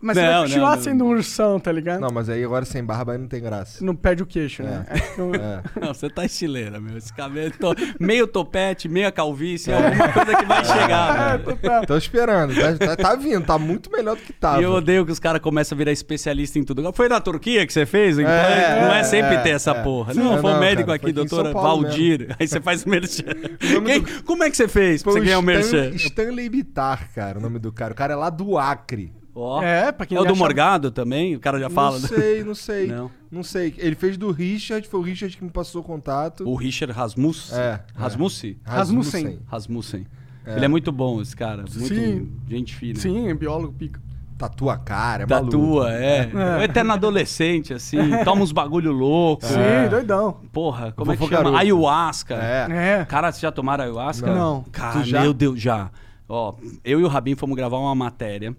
Mas 0.00 0.16
você 0.16 0.22
Não, 0.22 0.28
vai 0.28 0.36
não, 0.36 0.46
continuar 0.46 0.76
não. 0.76 0.82
sendo 0.82 1.04
um 1.04 1.08
ursão, 1.08 1.58
tá 1.58 1.72
ligado? 1.72 2.00
Não, 2.00 2.10
mas 2.12 2.28
aí 2.28 2.44
agora 2.44 2.64
sem 2.64 2.84
barba 2.84 3.12
aí 3.12 3.18
não 3.18 3.26
tem 3.26 3.42
graça. 3.42 3.84
Não 3.84 3.96
perde 3.96 4.22
o 4.22 4.26
queixo, 4.26 4.62
né? 4.62 4.86
É 4.88 4.98
eu- 5.20 5.34
É. 5.34 5.62
Não, 5.80 5.92
você 5.92 6.08
tá 6.08 6.24
estileira, 6.24 6.78
meu. 6.80 6.96
Esse 6.96 7.12
cabelo, 7.12 7.50
to- 7.58 7.74
meio 7.98 8.28
topete, 8.28 8.88
meia 8.88 9.10
calvície, 9.10 9.72
é 9.72 9.74
alguma 9.76 10.12
coisa 10.12 10.36
que 10.36 10.44
vai 10.44 10.64
chegar, 10.64 11.40
É. 11.82 11.86
Tô 11.86 11.96
esperando. 11.96 12.54
Tá, 12.54 12.86
tá- 12.86 12.96
tá 12.96 13.16
vindo, 13.16 13.44
tá 13.44 13.58
muito 13.58 13.90
melhor 13.90 14.14
do 14.14 14.22
que 14.22 14.32
tava. 14.32 14.60
E 14.60 14.64
eu 14.64 14.72
odeio 14.72 15.04
que 15.04 15.10
os 15.10 15.18
caras 15.18 15.40
começam 15.40 15.74
a 15.74 15.78
virar 15.78 15.90
especialista 15.90 16.58
em 16.60 16.62
tudo. 16.62 16.92
Foi 16.92 17.08
na 17.08 17.20
Turquia 17.20 17.66
que 17.66 17.72
você 17.72 17.84
fez? 17.84 18.18
Então, 18.20 18.30
É, 18.32 18.80
não 18.80 18.94
é 18.94 19.02
sempre 19.02 19.34
é, 19.34 19.38
ter 19.40 19.50
essa 19.50 19.72
é. 19.72 19.82
porra. 19.82 20.14
Sim, 20.14 20.20
não, 20.20 20.34
é, 20.38 20.40
foi 20.40 20.50
um 20.50 20.54
não, 20.54 20.60
médico 20.60 20.86
cara, 20.86 20.96
aqui, 20.96 21.12
doutora 21.12 21.52
Valdir. 21.52 22.36
Aí 22.38 22.46
você 22.46 22.60
faz 22.60 22.84
o 22.84 22.88
merchan. 22.88 23.24
nome 23.74 23.86
Quem- 23.86 24.00
do- 24.02 24.22
Como 24.22 24.44
é 24.44 24.50
que 24.50 24.56
você 24.56 24.68
fez 24.68 25.02
pra 25.02 25.10
Foi 25.10 25.20
você 25.20 25.26
ganhar 25.26 25.40
o 25.40 25.42
merchan? 25.42 25.90
Stanley 25.96 26.48
Bitar, 26.48 27.08
cara, 27.12 27.38
o 27.38 27.42
nome 27.42 27.58
do 27.58 27.72
cara. 27.72 27.92
O 27.92 27.96
cara 27.96 28.12
é 28.12 28.16
lá 28.16 28.30
do 28.30 28.56
Acre. 28.56 29.12
Ó. 29.40 29.62
É, 29.62 29.92
pra 29.92 30.04
quem 30.06 30.16
É 30.16 30.20
o 30.20 30.24
do 30.24 30.32
acha- 30.32 30.38
Morgado 30.38 30.90
também? 30.90 31.34
O 31.36 31.40
cara 31.40 31.58
já 31.60 31.70
fala. 31.70 31.96
Não 31.98 32.02
né? 32.02 32.08
sei, 32.08 32.44
não 32.44 32.54
sei. 32.54 32.86
Não. 32.92 33.10
Não. 33.30 33.42
sei. 33.42 33.74
Ele 33.78 33.94
fez 33.94 34.16
do 34.16 34.30
Richard, 34.32 34.86
foi 34.88 35.00
o 35.00 35.02
Richard 35.02 35.36
que 35.36 35.44
me 35.44 35.50
passou 35.50 35.80
o 35.82 35.84
contato. 35.84 36.48
O 36.48 36.54
Richard 36.54 36.92
Rasmussen. 36.92 37.58
É, 37.58 37.80
Rasmussen? 37.94 38.58
Rasmussen. 38.64 39.38
Rasmussen. 39.46 40.06
Ele 40.46 40.64
é 40.64 40.68
muito 40.68 40.90
bom, 40.90 41.20
esse 41.20 41.36
cara. 41.36 41.58
Muito 41.58 41.72
Sim. 41.94 42.32
gente 42.48 42.74
fina. 42.74 42.98
Sim, 42.98 43.28
é 43.28 43.34
biólogo 43.34 43.72
pica. 43.74 44.00
Tatua 44.38 44.74
a 44.74 44.78
cara, 44.78 45.24
é 45.24 45.26
Da 45.26 45.42
maluco. 45.42 45.82
é. 45.84 46.30
O 46.58 46.62
eterno 46.62 46.92
adolescente, 46.92 47.74
assim. 47.74 47.98
Toma 48.24 48.42
uns 48.42 48.52
bagulho 48.52 48.92
louco. 48.92 49.44
Sim, 49.44 49.54
doidão. 49.90 50.40
Porra, 50.52 50.92
como 50.92 51.12
é 51.12 51.16
que 51.16 51.26
chama? 51.28 51.58
Ayahuasca. 51.58 52.34
É. 52.36 52.66
É. 53.00 53.04
Cara, 53.04 53.30
vocês 53.32 53.42
já 53.42 53.50
tomaram 53.52 53.84
ayahuasca? 53.84 54.32
Não. 54.32 54.64
Cara, 54.72 55.04
meu 55.04 55.34
Deus, 55.34 55.60
já. 55.60 55.90
Ó, 56.28 56.54
eu 56.84 57.00
e 57.00 57.04
o 57.04 57.08
Rabin 57.08 57.34
fomos 57.34 57.56
gravar 57.56 57.78
uma 57.78 57.94
matéria 57.94 58.56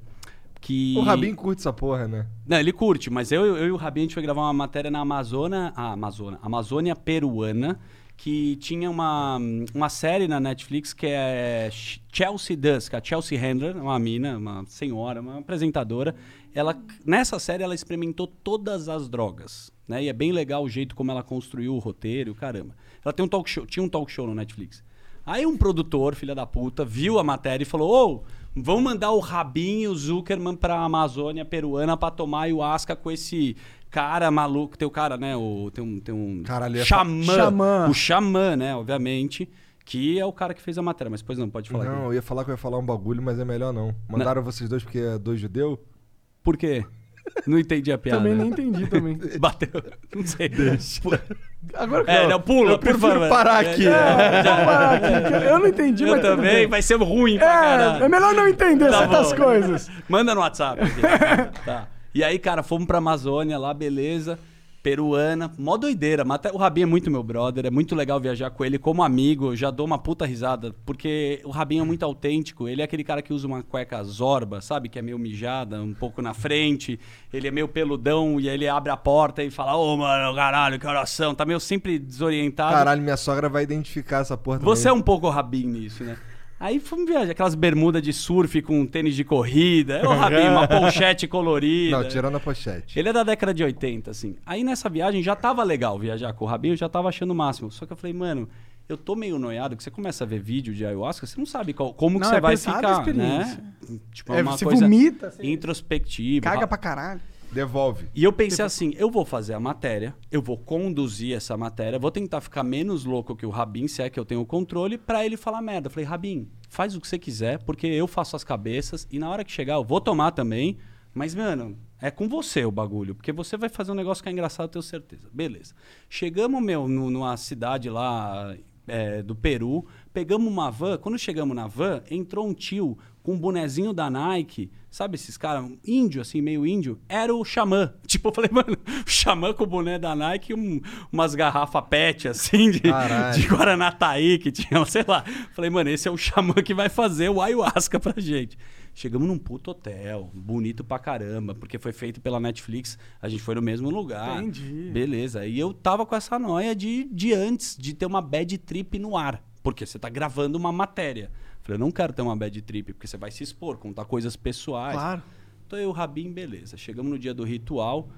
que... 0.61 0.95
O 0.97 1.01
Rabin 1.01 1.33
curte 1.35 1.61
essa 1.61 1.73
porra, 1.73 2.07
né? 2.07 2.27
Não, 2.45 2.59
ele 2.59 2.71
curte, 2.71 3.09
mas 3.09 3.31
eu, 3.31 3.57
eu 3.57 3.67
e 3.67 3.71
o 3.71 3.75
Rabin 3.75 4.01
a 4.01 4.03
gente 4.03 4.13
foi 4.13 4.23
gravar 4.23 4.41
uma 4.41 4.53
matéria 4.53 4.91
na 4.91 4.99
Amazônia, 4.99 5.71
a 5.75 5.93
Amazônia, 5.93 6.39
Amazônia 6.41 6.95
Peruana, 6.95 7.79
que 8.17 8.57
tinha 8.57 8.89
uma, 8.89 9.39
uma 9.73 9.87
série 9.87 10.27
na 10.27 10.41
Netflix 10.41 10.91
que 10.91 11.07
é 11.07 11.69
Ch- 11.71 12.01
Chelsea 12.11 12.57
Dusk, 12.57 12.93
a 12.93 13.01
Chelsea 13.01 13.39
Handler, 13.39 13.77
uma 13.77 13.97
mina, 13.97 14.37
uma 14.37 14.65
senhora, 14.65 15.21
uma 15.21 15.39
apresentadora. 15.39 16.13
Ela, 16.53 16.77
nessa 17.05 17.39
série 17.39 17.63
ela 17.63 17.73
experimentou 17.73 18.27
todas 18.27 18.89
as 18.89 19.07
drogas, 19.07 19.71
né? 19.87 20.03
E 20.03 20.09
é 20.09 20.13
bem 20.13 20.33
legal 20.33 20.63
o 20.65 20.69
jeito 20.69 20.95
como 20.95 21.11
ela 21.11 21.23
construiu 21.23 21.73
o 21.75 21.79
roteiro, 21.79 22.35
caramba. 22.35 22.75
Ela 23.05 23.13
tem 23.13 23.25
um 23.25 23.29
talk 23.29 23.49
show, 23.49 23.65
tinha 23.65 23.81
um 23.83 23.87
talk 23.87 24.11
show 24.11 24.27
no 24.27 24.35
Netflix. 24.35 24.83
Aí 25.25 25.45
um 25.45 25.55
produtor, 25.55 26.15
filha 26.15 26.33
da 26.35 26.45
puta, 26.45 26.83
viu 26.83 27.19
a 27.19 27.23
matéria 27.23 27.63
e 27.63 27.65
falou: 27.65 27.89
Ô, 27.89 28.23
vamos 28.55 28.83
mandar 28.83 29.11
o 29.11 29.19
Rabin 29.19 29.81
e 29.81 29.87
o 29.87 29.95
Zuckerman 29.95 30.55
pra 30.55 30.79
Amazônia 30.79 31.45
peruana 31.45 31.95
pra 31.95 32.11
tomar 32.11 32.41
ayahuasca 32.43 32.95
com 32.95 33.11
esse 33.11 33.55
cara 33.89 34.29
maluco. 34.31 34.77
Tem 34.77 34.87
o 34.87 34.91
cara, 34.91 35.17
né? 35.17 35.35
O, 35.35 35.71
tem 35.73 35.83
um. 35.83 35.99
Tem 35.99 36.13
um 36.13 36.43
Caralho, 36.43 36.79
é 36.79 36.85
xamã, 36.85 37.23
Xamã. 37.23 37.87
O 37.89 37.93
xamã, 37.93 38.55
né? 38.55 38.75
Obviamente. 38.75 39.49
Que 39.85 40.19
é 40.19 40.25
o 40.25 40.31
cara 40.31 40.53
que 40.53 40.61
fez 40.61 40.77
a 40.77 40.83
matéria. 40.83 41.09
Mas 41.09 41.21
depois 41.21 41.39
não, 41.39 41.49
pode 41.49 41.67
falar. 41.67 41.85
Não, 41.85 41.93
aqui. 41.93 42.05
eu 42.05 42.13
ia 42.13 42.21
falar 42.21 42.43
que 42.43 42.51
eu 42.51 42.53
ia 42.53 42.57
falar 42.57 42.77
um 42.77 42.85
bagulho, 42.85 43.23
mas 43.23 43.39
é 43.39 43.45
melhor 43.45 43.73
não. 43.73 43.95
Mandaram 44.07 44.43
vocês 44.43 44.69
dois 44.69 44.83
porque 44.83 44.99
é 44.99 45.17
dois 45.17 45.39
judeu? 45.39 45.83
Por 46.43 46.55
quê? 46.55 46.85
Não 47.47 47.57
entendi 47.59 47.91
a 47.91 47.97
piada. 47.97 48.19
Também 48.19 48.35
nem 48.35 48.47
entendi 48.49 48.87
também. 48.87 49.17
Bateu. 49.39 49.69
Não 50.15 50.25
sei. 50.25 50.51
Agora 51.73 52.03
É, 52.07 52.27
não, 52.27 52.39
pula, 52.39 52.71
eu 52.71 52.79
por 52.79 52.89
prefiro 52.89 53.11
favor. 53.13 53.29
parar 53.29 53.65
É, 53.65 53.71
aqui. 53.71 53.87
É, 53.87 55.39
que 55.41 55.45
eu 55.49 55.59
não 55.59 55.67
entendi, 55.67 56.03
Eu 56.03 56.09
mas 56.11 56.21
tudo 56.21 56.35
também, 56.35 56.55
bem. 56.55 56.67
vai 56.67 56.81
ser 56.81 56.95
ruim 56.97 57.37
pra 57.37 57.47
É, 57.47 57.51
caralho. 57.77 58.03
é 58.03 58.09
melhor 58.09 58.33
não 58.33 58.47
entender 58.47 58.89
Tá 58.89 58.99
certas 58.99 59.31
bom. 59.33 59.43
coisas. 59.43 59.89
Manda 60.07 60.33
no 60.35 60.41
WhatsApp. 60.41 60.81
aqui. 60.81 61.01
tá. 61.65 61.87
E 62.13 62.23
aí, 62.23 62.39
cara, 62.39 62.63
fomos 62.63 62.87
pra 62.87 62.97
Amazônia 62.97 63.57
lá, 63.57 63.73
beleza. 63.73 64.39
Peruana, 64.81 65.51
mó 65.57 65.77
doideira. 65.77 66.23
Mas 66.23 66.35
até 66.35 66.51
o 66.51 66.57
Rabin 66.57 66.83
é 66.83 66.85
muito 66.85 67.11
meu 67.11 67.23
brother, 67.23 67.65
é 67.65 67.69
muito 67.69 67.95
legal 67.95 68.19
viajar 68.19 68.49
com 68.49 68.63
ele 68.63 68.77
como 68.77 69.03
amigo. 69.03 69.51
Eu 69.51 69.55
já 69.55 69.71
dou 69.71 69.85
uma 69.85 69.97
puta 69.97 70.25
risada, 70.25 70.75
porque 70.85 71.41
o 71.43 71.49
Rabin 71.49 71.79
é 71.79 71.83
muito 71.83 72.03
autêntico. 72.03 72.67
Ele 72.67 72.81
é 72.81 72.85
aquele 72.85 73.03
cara 73.03 73.21
que 73.21 73.33
usa 73.33 73.47
uma 73.47 73.63
cueca 73.63 74.03
zorba, 74.03 74.61
sabe? 74.61 74.89
Que 74.89 74.99
é 74.99 75.01
meio 75.01 75.19
mijada, 75.19 75.81
um 75.81 75.93
pouco 75.93 76.21
na 76.21 76.33
frente. 76.33 76.99
Ele 77.31 77.47
é 77.47 77.51
meio 77.51 77.67
peludão 77.67 78.39
e 78.39 78.49
aí 78.49 78.55
ele 78.55 78.67
abre 78.67 78.91
a 78.91 78.97
porta 78.97 79.43
e 79.43 79.49
fala: 79.49 79.75
Ô, 79.75 79.95
mano, 79.97 80.35
caralho, 80.35 80.79
que 80.79 80.87
oração. 80.87 81.35
Tá 81.35 81.45
meio 81.45 81.59
sempre 81.59 81.99
desorientado. 81.99 82.73
Caralho, 82.73 83.01
minha 83.01 83.17
sogra 83.17 83.49
vai 83.49 83.63
identificar 83.63 84.19
essa 84.19 84.37
porra 84.37 84.59
Você 84.59 84.87
é 84.87 84.93
um 84.93 85.01
pouco 85.01 85.27
o 85.27 85.29
Rabin 85.29 85.67
nisso, 85.67 86.03
né? 86.03 86.17
Aí 86.59 86.79
fomos 86.79 87.05
viajar, 87.05 87.31
aquelas 87.31 87.55
bermudas 87.55 88.01
de 88.03 88.11
surf 88.11 88.61
com 88.61 88.85
tênis 88.85 89.15
de 89.15 89.23
corrida. 89.23 89.99
É 90.03 90.07
o 90.07 90.11
Rabin, 90.13 90.49
uma 90.49 90.67
pochete 90.67 91.25
colorida. 91.27 91.97
Não, 92.01 92.07
tirando 92.07 92.35
a 92.35 92.39
pochete. 92.39 92.99
Ele 92.99 93.07
é 93.09 93.13
da 93.13 93.23
década 93.23 93.53
de 93.53 93.63
80, 93.63 94.11
assim. 94.11 94.35
Aí 94.45 94.63
nessa 94.63 94.89
viagem 94.89 95.23
já 95.23 95.35
tava 95.35 95.63
legal 95.63 95.97
viajar 95.97 96.33
com 96.33 96.43
o 96.43 96.47
Rabinho, 96.47 96.73
eu 96.73 96.77
já 96.77 96.89
tava 96.89 97.07
achando 97.09 97.31
o 97.31 97.35
máximo. 97.35 97.71
Só 97.71 97.85
que 97.85 97.93
eu 97.93 97.97
falei, 97.97 98.13
mano, 98.13 98.49
eu 98.89 98.97
tô 98.97 99.15
meio 99.15 99.39
noiado, 99.39 99.77
que 99.77 99.83
você 99.83 99.91
começa 99.91 100.23
a 100.23 100.27
ver 100.27 100.39
vídeo 100.39 100.73
de 100.73 100.85
ayahuasca, 100.85 101.25
você 101.25 101.37
não 101.37 101.45
sabe 101.45 101.73
qual- 101.73 101.93
como 101.93 102.17
que 102.19 102.23
Não, 102.25 102.29
você 102.31 102.35
é 102.37 102.41
vai 102.41 102.51
pesada 102.53 102.75
a 102.75 102.79
ficar, 102.81 102.91
experiência. 103.11 103.57
né? 103.87 103.99
Tipo, 104.11 104.33
É, 104.33 104.41
uma 104.41 104.57
você 104.57 104.65
coisa 104.65 104.83
vomita, 104.83 105.31
você 105.31 105.45
introspectiva. 105.47 106.43
caga 106.43 106.67
pra 106.67 106.77
caralho. 106.77 107.21
Devolve. 107.51 108.07
E 108.13 108.23
eu 108.23 108.31
pensei 108.31 108.63
assim, 108.63 108.93
eu 108.95 109.09
vou 109.09 109.25
fazer 109.25 109.53
a 109.53 109.59
matéria, 109.59 110.15
eu 110.31 110.41
vou 110.41 110.57
conduzir 110.57 111.35
essa 111.35 111.57
matéria, 111.57 111.97
vou 111.97 112.11
tentar 112.11 112.41
ficar 112.41 112.63
menos 112.63 113.05
louco 113.05 113.35
que 113.35 113.45
o 113.45 113.49
Rabin, 113.49 113.87
se 113.87 114.01
é 114.03 114.09
que 114.09 114.19
eu 114.19 114.25
tenho 114.25 114.41
o 114.41 114.45
controle, 114.45 114.97
pra 114.97 115.25
ele 115.25 115.35
falar 115.35 115.61
merda. 115.61 115.87
Eu 115.87 115.91
falei, 115.91 116.05
Rabin, 116.05 116.47
faz 116.69 116.95
o 116.95 117.01
que 117.01 117.07
você 117.07 117.17
quiser, 117.17 117.59
porque 117.63 117.87
eu 117.87 118.07
faço 118.07 118.35
as 118.35 118.43
cabeças 118.43 119.07
e 119.11 119.17
na 119.17 119.29
hora 119.29 119.43
que 119.43 119.51
chegar 119.51 119.75
eu 119.75 119.83
vou 119.83 119.99
tomar 119.99 120.31
também, 120.31 120.77
mas, 121.13 121.33
mano, 121.33 121.75
é 121.99 122.11
com 122.11 122.29
você 122.29 122.63
o 122.63 122.71
bagulho, 122.71 123.15
porque 123.15 123.31
você 123.31 123.57
vai 123.57 123.67
fazer 123.67 123.91
um 123.91 123.95
negócio 123.95 124.21
que 124.23 124.29
é 124.29 124.31
engraçado, 124.31 124.67
eu 124.67 124.71
tenho 124.71 124.83
certeza. 124.83 125.27
Beleza. 125.33 125.73
Chegamos, 126.07 126.61
meu, 126.61 126.87
no- 126.87 127.09
numa 127.09 127.35
cidade 127.35 127.89
lá 127.89 128.55
é, 128.87 129.21
do 129.23 129.35
Peru, 129.35 129.85
pegamos 130.13 130.47
uma 130.51 130.69
van, 130.71 130.97
quando 130.97 131.17
chegamos 131.17 131.55
na 131.55 131.67
van, 131.67 132.01
entrou 132.09 132.47
um 132.47 132.53
tio 132.53 132.97
com 133.29 133.35
um 133.35 133.37
bonezinho 133.39 133.93
da 133.93 134.09
Nike, 134.09 134.71
sabe 134.89 135.13
esses 135.15 135.37
caras, 135.37 135.63
um 135.63 135.77
índio 135.85 136.19
assim, 136.21 136.41
meio 136.41 136.65
índio, 136.65 136.99
era 137.07 137.33
o 137.33 137.45
Xamã. 137.45 137.93
Tipo, 138.07 138.29
eu 138.29 138.33
falei, 138.33 138.49
mano, 138.51 138.75
o 139.05 139.09
Xamã 139.09 139.53
com 139.53 139.63
o 139.63 139.67
boné 139.67 139.99
da 139.99 140.15
Nike 140.15 140.51
e 140.51 140.55
um- 140.55 140.81
umas 141.11 141.35
garrafas 141.35 141.83
pet 141.87 142.27
assim, 142.27 142.71
de, 142.71 142.79
Caralho. 142.81 143.39
de 143.39 143.47
Guaranataí 143.47 144.39
que 144.39 144.51
tinha, 144.51 144.83
sei 144.87 145.05
lá. 145.07 145.23
Falei, 145.53 145.69
mano, 145.69 145.89
esse 145.91 146.07
é 146.07 146.11
o 146.11 146.17
Xamã 146.17 146.55
que 146.55 146.73
vai 146.73 146.89
fazer 146.89 147.29
o 147.29 147.39
ayahuasca 147.39 147.99
pra 147.99 148.19
gente. 148.19 148.57
Chegamos 148.95 149.27
num 149.27 149.37
puto 149.37 149.71
hotel, 149.71 150.31
bonito 150.33 150.83
pra 150.83 150.97
caramba, 150.97 151.53
porque 151.53 151.77
foi 151.77 151.91
feito 151.93 152.19
pela 152.19 152.39
Netflix, 152.39 152.97
a 153.21 153.29
gente 153.29 153.43
foi 153.43 153.53
no 153.53 153.61
mesmo 153.61 153.89
lugar. 153.91 154.41
Entendi. 154.41 154.89
Beleza. 154.91 155.45
E 155.45 155.57
eu 155.59 155.71
tava 155.71 156.03
com 156.05 156.15
essa 156.15 156.39
noia 156.39 156.75
de, 156.75 157.07
de 157.11 157.31
antes, 157.33 157.77
de 157.77 157.93
ter 157.93 158.07
uma 158.07 158.21
bad 158.21 158.57
trip 158.57 158.97
no 158.97 159.15
ar. 159.15 159.43
Porque 159.61 159.85
você 159.85 159.99
tá 159.99 160.09
gravando 160.09 160.57
uma 160.57 160.71
matéria. 160.71 161.29
Eu 161.75 161.79
não 161.79 161.91
quero 161.91 162.13
ter 162.13 162.21
uma 162.21 162.35
bad 162.35 162.61
trip, 162.61 162.93
porque 162.93 163.07
você 163.07 163.17
vai 163.17 163.31
se 163.31 163.43
expor, 163.43 163.77
contar 163.77 164.05
coisas 164.05 164.35
pessoais. 164.35 164.95
Claro. 164.95 165.23
Então 165.65 165.77
eu 165.77 165.85
e 165.85 165.87
o 165.87 165.91
Rabin, 165.91 166.31
beleza. 166.31 166.75
Chegamos 166.77 167.11
no 167.11 167.19
dia 167.19 167.33
do 167.33 167.43
ritual. 167.43 168.09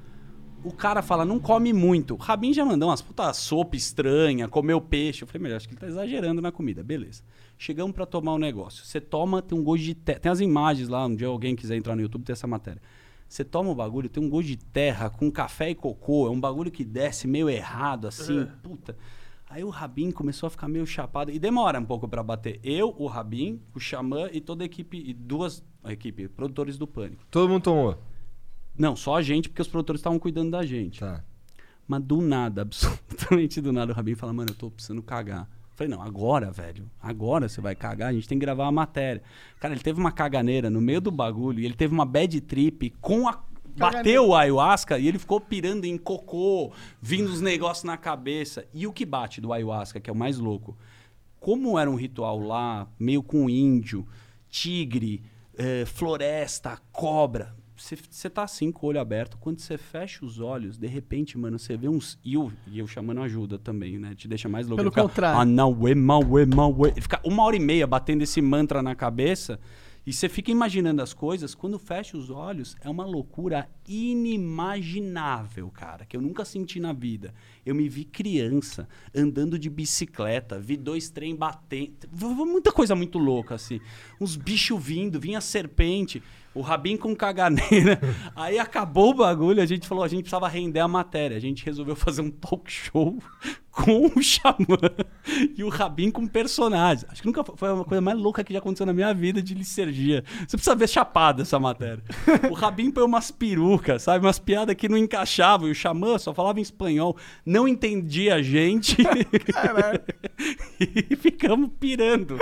O 0.64 0.72
cara 0.72 1.02
fala, 1.02 1.26
não 1.26 1.40
come 1.40 1.74
muito. 1.74 2.14
O 2.14 2.18
Rabin 2.18 2.54
já 2.54 2.64
mandou 2.64 2.90
umas 2.90 3.02
puta 3.02 3.34
sopa 3.34 3.76
estranha, 3.76 4.48
comeu 4.48 4.80
peixe. 4.80 5.24
Eu 5.24 5.28
falei, 5.28 5.44
melhor, 5.44 5.58
acho 5.58 5.68
que 5.68 5.74
ele 5.74 5.82
tá 5.82 5.88
exagerando 5.88 6.42
na 6.42 6.52
comida. 6.52 6.84
Beleza. 6.84 7.24
Chegamos 7.58 7.94
pra 7.94 8.06
tomar 8.06 8.34
o 8.34 8.38
negócio. 8.38 8.86
Você 8.86 9.02
toma, 9.02 9.42
tem 9.42 9.58
um 9.58 9.64
gosto 9.64 9.84
de 9.84 9.96
terra. 9.96 10.20
Tem 10.20 10.32
as 10.32 10.40
imagens 10.40 10.88
lá, 10.88 11.06
um 11.06 11.16
dia 11.16 11.28
alguém 11.28 11.56
quiser 11.56 11.76
entrar 11.76 11.96
no 11.96 12.02
YouTube, 12.02 12.24
tem 12.24 12.34
essa 12.34 12.48
matéria. 12.48 12.82
Você 13.28 13.44
toma 13.44 13.70
o 13.70 13.76
bagulho, 13.76 14.10
tem 14.10 14.22
um 14.22 14.30
gosto 14.30 14.48
de 14.48 14.58
terra 14.58 15.10
com 15.10 15.32
café 15.32 15.70
e 15.70 15.76
cocô. 15.76 16.28
É 16.28 16.30
um 16.30 16.40
bagulho 16.40 16.70
que 16.70 16.84
desce 16.84 17.28
meio 17.28 17.50
errado, 17.50 18.08
assim, 18.08 18.48
puta. 18.62 18.96
Aí 19.52 19.66
o 19.66 19.70
Rabin 19.70 20.12
começou 20.12 20.48
a 20.48 20.50
ficar 20.50 20.70
meio 20.70 20.88
chapado. 20.88 21.30
E 21.30 21.38
demora 21.38 21.78
um 21.78 21.84
pouco 21.84 22.08
pra 22.08 22.24
bater. 22.24 22.58
Eu, 22.64 22.96
o 22.98 23.06
Rabin, 23.06 23.62
o 23.76 23.80
Xamã 23.82 24.30
e 24.32 24.40
toda 24.40 24.64
a 24.64 24.66
equipe, 24.66 24.98
e 24.98 25.14
duas 25.14 25.62
a 25.84 25.92
equipe, 25.92 26.30
produtores 26.30 26.78
do 26.78 26.88
Pânico. 26.88 27.26
Todo 27.30 27.50
mundo 27.50 27.64
tomou. 27.64 27.98
Não, 28.78 28.96
só 28.96 29.18
a 29.18 29.22
gente, 29.22 29.50
porque 29.50 29.62
os 29.62 29.68
produtores 29.68 30.00
estavam 30.00 30.18
cuidando 30.18 30.52
da 30.52 30.66
gente. 30.66 31.02
Tá. 31.02 31.22
Mas 31.86 32.02
do 32.02 32.22
nada, 32.22 32.62
absolutamente 32.64 33.60
do 33.60 33.74
nada, 33.74 33.92
o 33.92 33.96
Rabin 33.96 34.16
fala, 34.16 34.32
mano, 34.32 34.52
eu 34.52 34.56
tô 34.56 34.72
precisando 34.72 35.04
cagar. 35.04 35.42
Eu 35.42 35.76
falei, 35.76 35.92
não, 35.92 36.02
agora, 36.02 36.50
velho. 36.50 36.90
Agora 37.02 37.50
você 37.50 37.60
vai 37.60 37.76
cagar, 37.76 38.10
a 38.10 38.14
gente 38.14 38.30
tem 38.30 38.40
que 38.40 38.46
gravar 38.46 38.68
a 38.68 38.72
matéria. 38.72 39.22
Cara, 39.60 39.74
ele 39.74 39.84
teve 39.84 40.00
uma 40.00 40.14
caganeira 40.14 40.70
no 40.70 40.80
meio 40.80 41.02
do 41.02 41.12
bagulho 41.12 41.60
e 41.60 41.66
ele 41.66 41.74
teve 41.76 41.94
uma 41.94 42.06
bad 42.06 42.40
trip 42.40 42.92
com 43.02 43.28
a. 43.28 43.44
Bateu 43.76 44.30
o 44.30 44.36
ayahuasca 44.36 45.00
e 45.00 45.08
ele 45.08 45.20
ficou 45.20 45.40
pirando 45.40 45.86
em 45.86 45.98
cocô, 45.98 46.72
vindo 47.02 47.30
os 47.30 47.42
negócios 47.42 47.84
na 47.84 47.98
cabeça. 47.98 48.66
E 48.74 48.86
o 48.86 48.94
que 48.94 49.06
bate 49.06 49.42
do 49.42 49.54
ayahuasca, 49.54 50.00
que 50.00 50.10
é 50.10 50.14
o 50.14 50.16
mais 50.16 50.38
louco? 50.38 50.78
Como 51.40 51.78
era 51.80 51.90
um 51.90 51.96
ritual 51.96 52.40
lá, 52.40 52.88
meio 53.00 53.24
com 53.24 53.50
índio, 53.50 54.08
tigre, 54.50 55.24
eh, 55.58 55.86
floresta, 55.86 56.78
cobra. 56.92 57.56
Você 57.76 58.30
tá 58.30 58.44
assim 58.44 58.72
com 58.72 58.86
o 58.86 58.90
olho 58.90 59.00
aberto. 59.00 59.38
Quando 59.40 59.60
você 59.60 59.76
fecha 59.76 60.24
os 60.24 60.40
olhos, 60.40 60.78
de 60.78 60.86
repente, 60.86 61.36
mano, 61.36 61.58
você 61.58 61.76
vê 61.76 61.88
uns. 61.88 62.20
E 62.24 62.38
o, 62.38 62.52
e 62.68 62.80
o 62.82 62.88
xamã 62.88 63.20
ajuda 63.24 63.58
também, 63.58 63.98
né? 63.98 64.14
Te 64.14 64.28
deixa 64.28 64.48
mais 64.48 64.68
louco. 64.68 64.84
Pelo 64.84 64.92
fica, 64.92 65.02
contrário. 65.02 65.40
Ah, 65.40 65.46
não, 65.46 65.88
é 65.88 65.96
mal, 65.96 66.22
é 66.38 66.46
mal, 66.46 66.76
fica 67.02 67.20
uma 67.24 67.44
hora 67.44 67.56
e 67.56 67.60
meia 67.60 67.88
batendo 67.88 68.22
esse 68.22 68.40
mantra 68.40 68.84
na 68.84 68.94
cabeça. 68.94 69.60
E 70.06 70.12
você 70.12 70.28
fica 70.28 70.50
imaginando 70.50 71.02
as 71.02 71.14
coisas. 71.14 71.54
Quando 71.54 71.78
fecha 71.78 72.18
os 72.18 72.32
olhos, 72.32 72.76
é 72.82 72.90
uma 72.90 73.06
loucura 73.06 73.70
inimaginável, 73.88 75.70
cara, 75.70 76.06
que 76.06 76.18
eu 76.18 76.22
nunca 76.22 76.44
senti 76.44 76.80
na 76.80 76.92
vida. 76.92 77.34
Eu 77.64 77.76
me 77.76 77.88
vi 77.88 78.04
criança, 78.06 78.90
andando 79.16 79.60
de 79.60 79.70
bicicleta, 79.70 80.60
vi 80.60 80.76
dois 80.76 81.10
trem 81.12 81.36
batendo. 81.36 82.10
Muita 82.12 82.72
coisa 82.72 82.96
muito 82.96 83.20
louca, 83.20 83.54
assim. 83.56 83.80
Uns 84.20 84.36
bichos 84.36 84.84
vindo, 84.84 85.20
vinha 85.20 85.40
serpente, 85.40 86.24
o 86.54 86.62
Rabin 86.62 86.98
com 86.98 87.16
caganeira. 87.16 88.00
Aí 88.36 88.60
acabou 88.60 89.12
o 89.12 89.14
bagulho, 89.14 89.62
a 89.62 89.66
gente 89.66 89.88
falou, 89.88 90.04
a 90.04 90.08
gente 90.08 90.24
precisava 90.24 90.48
render 90.48 90.80
a 90.80 90.88
matéria. 90.88 91.38
A 91.38 91.40
gente 91.40 91.66
resolveu 91.66 91.96
fazer 91.96 92.22
um 92.22 92.30
talk 92.30 92.70
show 92.70 93.18
com 93.72 94.08
o 94.08 94.22
Xamã 94.22 94.78
e 95.58 95.64
o 95.64 95.70
Rabin 95.70 96.12
com 96.12 96.28
personagens. 96.28 97.10
Acho 97.10 97.22
que 97.22 97.28
nunca 97.28 97.44
foi, 97.44 97.56
foi 97.56 97.72
uma 97.72 97.86
coisa 97.86 98.02
mais 98.02 98.18
louca 98.18 98.44
que 98.44 98.52
já 98.52 98.60
aconteceu 98.60 98.86
na 98.86 98.92
minha 98.92 99.14
vida 99.14 99.42
de 99.42 99.54
licergia. 99.54 100.26
Você 100.40 100.58
precisa 100.58 100.76
ver 100.76 100.90
chapado 100.90 101.42
essa 101.42 101.58
matéria. 101.58 102.04
O 102.50 102.54
Rabin 102.54 102.92
põe 102.92 103.04
umas 103.04 103.32
perucas, 103.32 104.04
sabe? 104.04 104.26
Umas 104.26 104.40
piadas 104.40 104.76
que 104.76 104.90
não 104.90 104.98
encaixavam. 104.98 105.70
E 105.70 105.72
o 105.72 105.76
Xamã 105.76 106.18
só 106.18 106.34
falava 106.34 106.60
em 106.60 106.64
espanhol, 106.64 107.16
não 107.46 107.66
entendia 107.66 108.36
a 108.36 108.42
gente. 108.42 108.98
e 110.80 111.16
ficamos 111.16 111.70
pirando. 111.80 112.38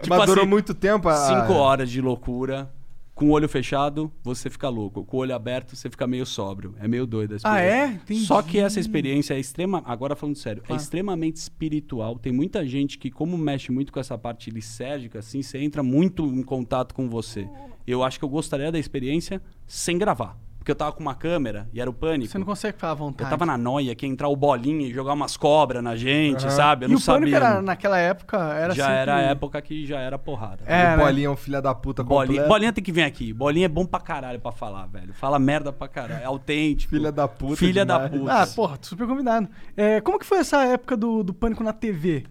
Tipo 0.00 0.08
Mas 0.08 0.26
durou 0.26 0.44
assim, 0.44 0.50
muito 0.50 0.74
tempo 0.74 1.10
a... 1.10 1.14
Cinco 1.14 1.52
horas 1.52 1.90
de 1.90 2.00
loucura. 2.00 2.72
Com 3.14 3.26
o 3.26 3.30
olho 3.30 3.48
fechado, 3.48 4.10
você 4.24 4.50
fica 4.50 4.68
louco. 4.68 5.04
Com 5.04 5.18
o 5.18 5.20
olho 5.20 5.34
aberto, 5.34 5.76
você 5.76 5.88
fica 5.88 6.04
meio 6.04 6.26
sóbrio. 6.26 6.74
É 6.80 6.88
meio 6.88 7.06
doido 7.06 7.32
a 7.32 7.34
Ah, 7.34 7.36
experiência. 7.36 7.74
é? 7.76 7.86
Entendi. 7.94 8.26
Só 8.26 8.42
que 8.42 8.58
essa 8.58 8.80
experiência 8.80 9.34
é 9.34 9.38
extrema. 9.38 9.82
Agora 9.86 10.16
falando 10.16 10.34
sério, 10.36 10.62
é 10.68 10.74
extremamente 10.74 11.36
espiritual. 11.36 12.18
Tem 12.18 12.32
muita 12.32 12.66
gente 12.66 12.98
que, 12.98 13.10
como 13.12 13.38
mexe 13.38 13.70
muito 13.70 13.92
com 13.92 14.00
essa 14.00 14.18
parte 14.18 14.50
lisérgica, 14.50 15.20
assim, 15.20 15.42
você 15.42 15.58
entra 15.58 15.80
muito 15.82 16.26
em 16.26 16.42
contato 16.42 16.92
com 16.92 17.08
você. 17.08 17.48
Eu 17.86 18.02
acho 18.02 18.18
que 18.18 18.24
eu 18.24 18.28
gostaria 18.28 18.72
da 18.72 18.78
experiência 18.80 19.40
sem 19.66 19.96
gravar. 19.96 20.36
Porque 20.64 20.72
eu 20.72 20.76
tava 20.76 20.92
com 20.92 21.00
uma 21.00 21.14
câmera 21.14 21.68
e 21.74 21.78
era 21.78 21.90
o 21.90 21.92
pânico. 21.92 22.32
Você 22.32 22.38
não 22.38 22.46
consegue 22.46 22.72
ficar 22.72 22.92
à 22.92 22.94
vontade. 22.94 23.28
Eu 23.28 23.30
tava 23.30 23.44
na 23.44 23.58
noia 23.58 23.94
que 23.94 24.06
ia 24.06 24.10
entrar 24.10 24.28
o 24.28 24.34
bolinha 24.34 24.86
e 24.86 24.94
jogar 24.94 25.12
umas 25.12 25.36
cobras 25.36 25.84
na 25.84 25.94
gente, 25.94 26.50
sabe? 26.50 26.86
Eu 26.86 26.88
e 26.88 26.92
não 26.92 26.98
o 26.98 27.04
pânico 27.04 27.32
sabia. 27.32 27.36
era, 27.36 27.60
naquela 27.60 27.98
época 27.98 28.38
era 28.38 28.74
já 28.74 28.86
sempre... 28.86 28.98
era 28.98 29.16
a 29.16 29.20
época 29.20 29.60
que 29.60 29.84
já 29.84 30.00
era 30.00 30.18
porrada. 30.18 30.64
É, 30.64 30.94
o 30.94 30.96
né? 30.96 31.04
Bolinha 31.04 31.26
é 31.26 31.30
um 31.30 31.36
filho 31.36 31.60
da 31.60 31.74
puta 31.74 32.02
Bolinha, 32.02 32.28
completo. 32.28 32.48
bolinha 32.48 32.72
tem 32.72 32.82
que 32.82 32.90
vir 32.90 33.02
aqui. 33.02 33.30
Bolinha 33.30 33.66
é 33.66 33.68
bom 33.68 33.84
pra 33.84 34.00
caralho 34.00 34.40
pra 34.40 34.52
falar, 34.52 34.86
velho. 34.86 35.12
Fala 35.12 35.38
merda 35.38 35.70
pra 35.70 35.86
caralho. 35.86 36.22
É 36.22 36.24
autêntico. 36.24 36.94
Filha 36.96 37.12
da 37.12 37.28
puta 37.28 37.56
Filha 37.56 37.84
da 37.84 38.08
demais. 38.08 38.20
puta. 38.22 38.32
Ah, 38.32 38.46
porra, 38.46 38.78
super 38.80 39.06
convidado. 39.06 39.46
É, 39.76 40.00
como 40.00 40.18
que 40.18 40.24
foi 40.24 40.38
essa 40.38 40.64
época 40.64 40.96
do, 40.96 41.22
do 41.22 41.34
Pânico 41.34 41.62
na 41.62 41.74
TV? 41.74 42.24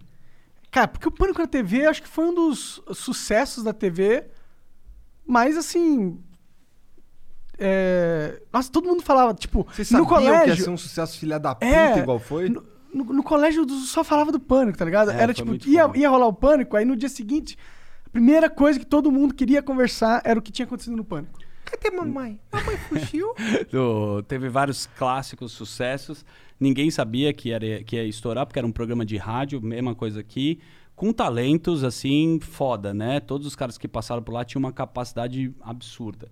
Cara, 0.72 0.88
porque 0.88 1.06
o 1.06 1.12
Pânico 1.12 1.38
na 1.40 1.46
TV 1.46 1.86
acho 1.86 2.02
que 2.02 2.08
foi 2.08 2.24
um 2.24 2.34
dos 2.34 2.82
sucessos 2.94 3.62
da 3.62 3.72
TV, 3.72 4.24
mas 5.24 5.56
assim. 5.56 6.18
É, 7.58 8.40
Nossa, 8.52 8.70
todo 8.70 8.86
mundo 8.88 9.02
falava, 9.02 9.34
tipo, 9.34 9.66
Vocês 9.72 9.90
no 9.90 9.98
sabiam 10.04 10.18
que 10.18 10.24
ia 10.24 10.38
colégio. 10.40 10.64
ser 10.64 10.70
um 10.70 10.76
sucesso 10.76 11.18
filha 11.18 11.38
da 11.38 11.54
puta 11.54 11.66
É, 11.66 11.98
igual 11.98 12.18
foi? 12.18 12.48
No, 12.48 12.64
no- 12.92 13.04
no 13.12 13.22
colégio 13.22 13.68
só 13.70 14.02
falava 14.04 14.30
do 14.32 14.40
pânico, 14.40 14.78
tá 14.78 14.84
ligado? 14.84 15.10
É, 15.10 15.20
era 15.20 15.32
tipo, 15.34 15.54
ia, 15.68 15.90
ia 15.94 16.08
rolar 16.08 16.26
o 16.26 16.32
pânico, 16.32 16.76
aí 16.76 16.84
no 16.84 16.96
dia 16.96 17.08
seguinte, 17.08 17.56
a 18.06 18.10
primeira 18.10 18.48
coisa 18.50 18.78
que 18.78 18.86
todo 18.86 19.10
mundo 19.10 19.34
queria 19.34 19.62
conversar 19.62 20.22
era 20.24 20.38
o 20.38 20.42
que 20.42 20.52
tinha 20.52 20.66
acontecido 20.66 20.96
no 20.96 21.04
pânico. 21.04 21.38
Cadê 21.64 21.90
mamãe? 21.96 22.38
Mamãe 22.52 22.76
fugiu? 22.76 23.34
Do- 23.72 24.22
teve 24.24 24.48
vários 24.48 24.86
clássicos 24.98 25.52
sucessos. 25.52 26.24
Ninguém 26.60 26.90
sabia 26.90 27.32
que, 27.32 27.50
era, 27.50 27.82
que 27.82 27.96
ia 27.96 28.04
estourar, 28.04 28.46
porque 28.46 28.58
era 28.58 28.66
um 28.68 28.70
programa 28.72 29.04
de 29.04 29.16
rádio, 29.16 29.60
mesma 29.60 29.94
coisa 29.94 30.20
aqui. 30.20 30.60
Com 30.94 31.12
talentos, 31.12 31.82
assim, 31.82 32.38
foda, 32.40 32.94
né? 32.94 33.18
Todos 33.18 33.46
os 33.48 33.56
caras 33.56 33.76
que 33.76 33.88
passaram 33.88 34.22
por 34.22 34.32
lá 34.32 34.44
tinham 34.44 34.60
uma 34.60 34.72
capacidade 34.72 35.52
absurda. 35.60 36.28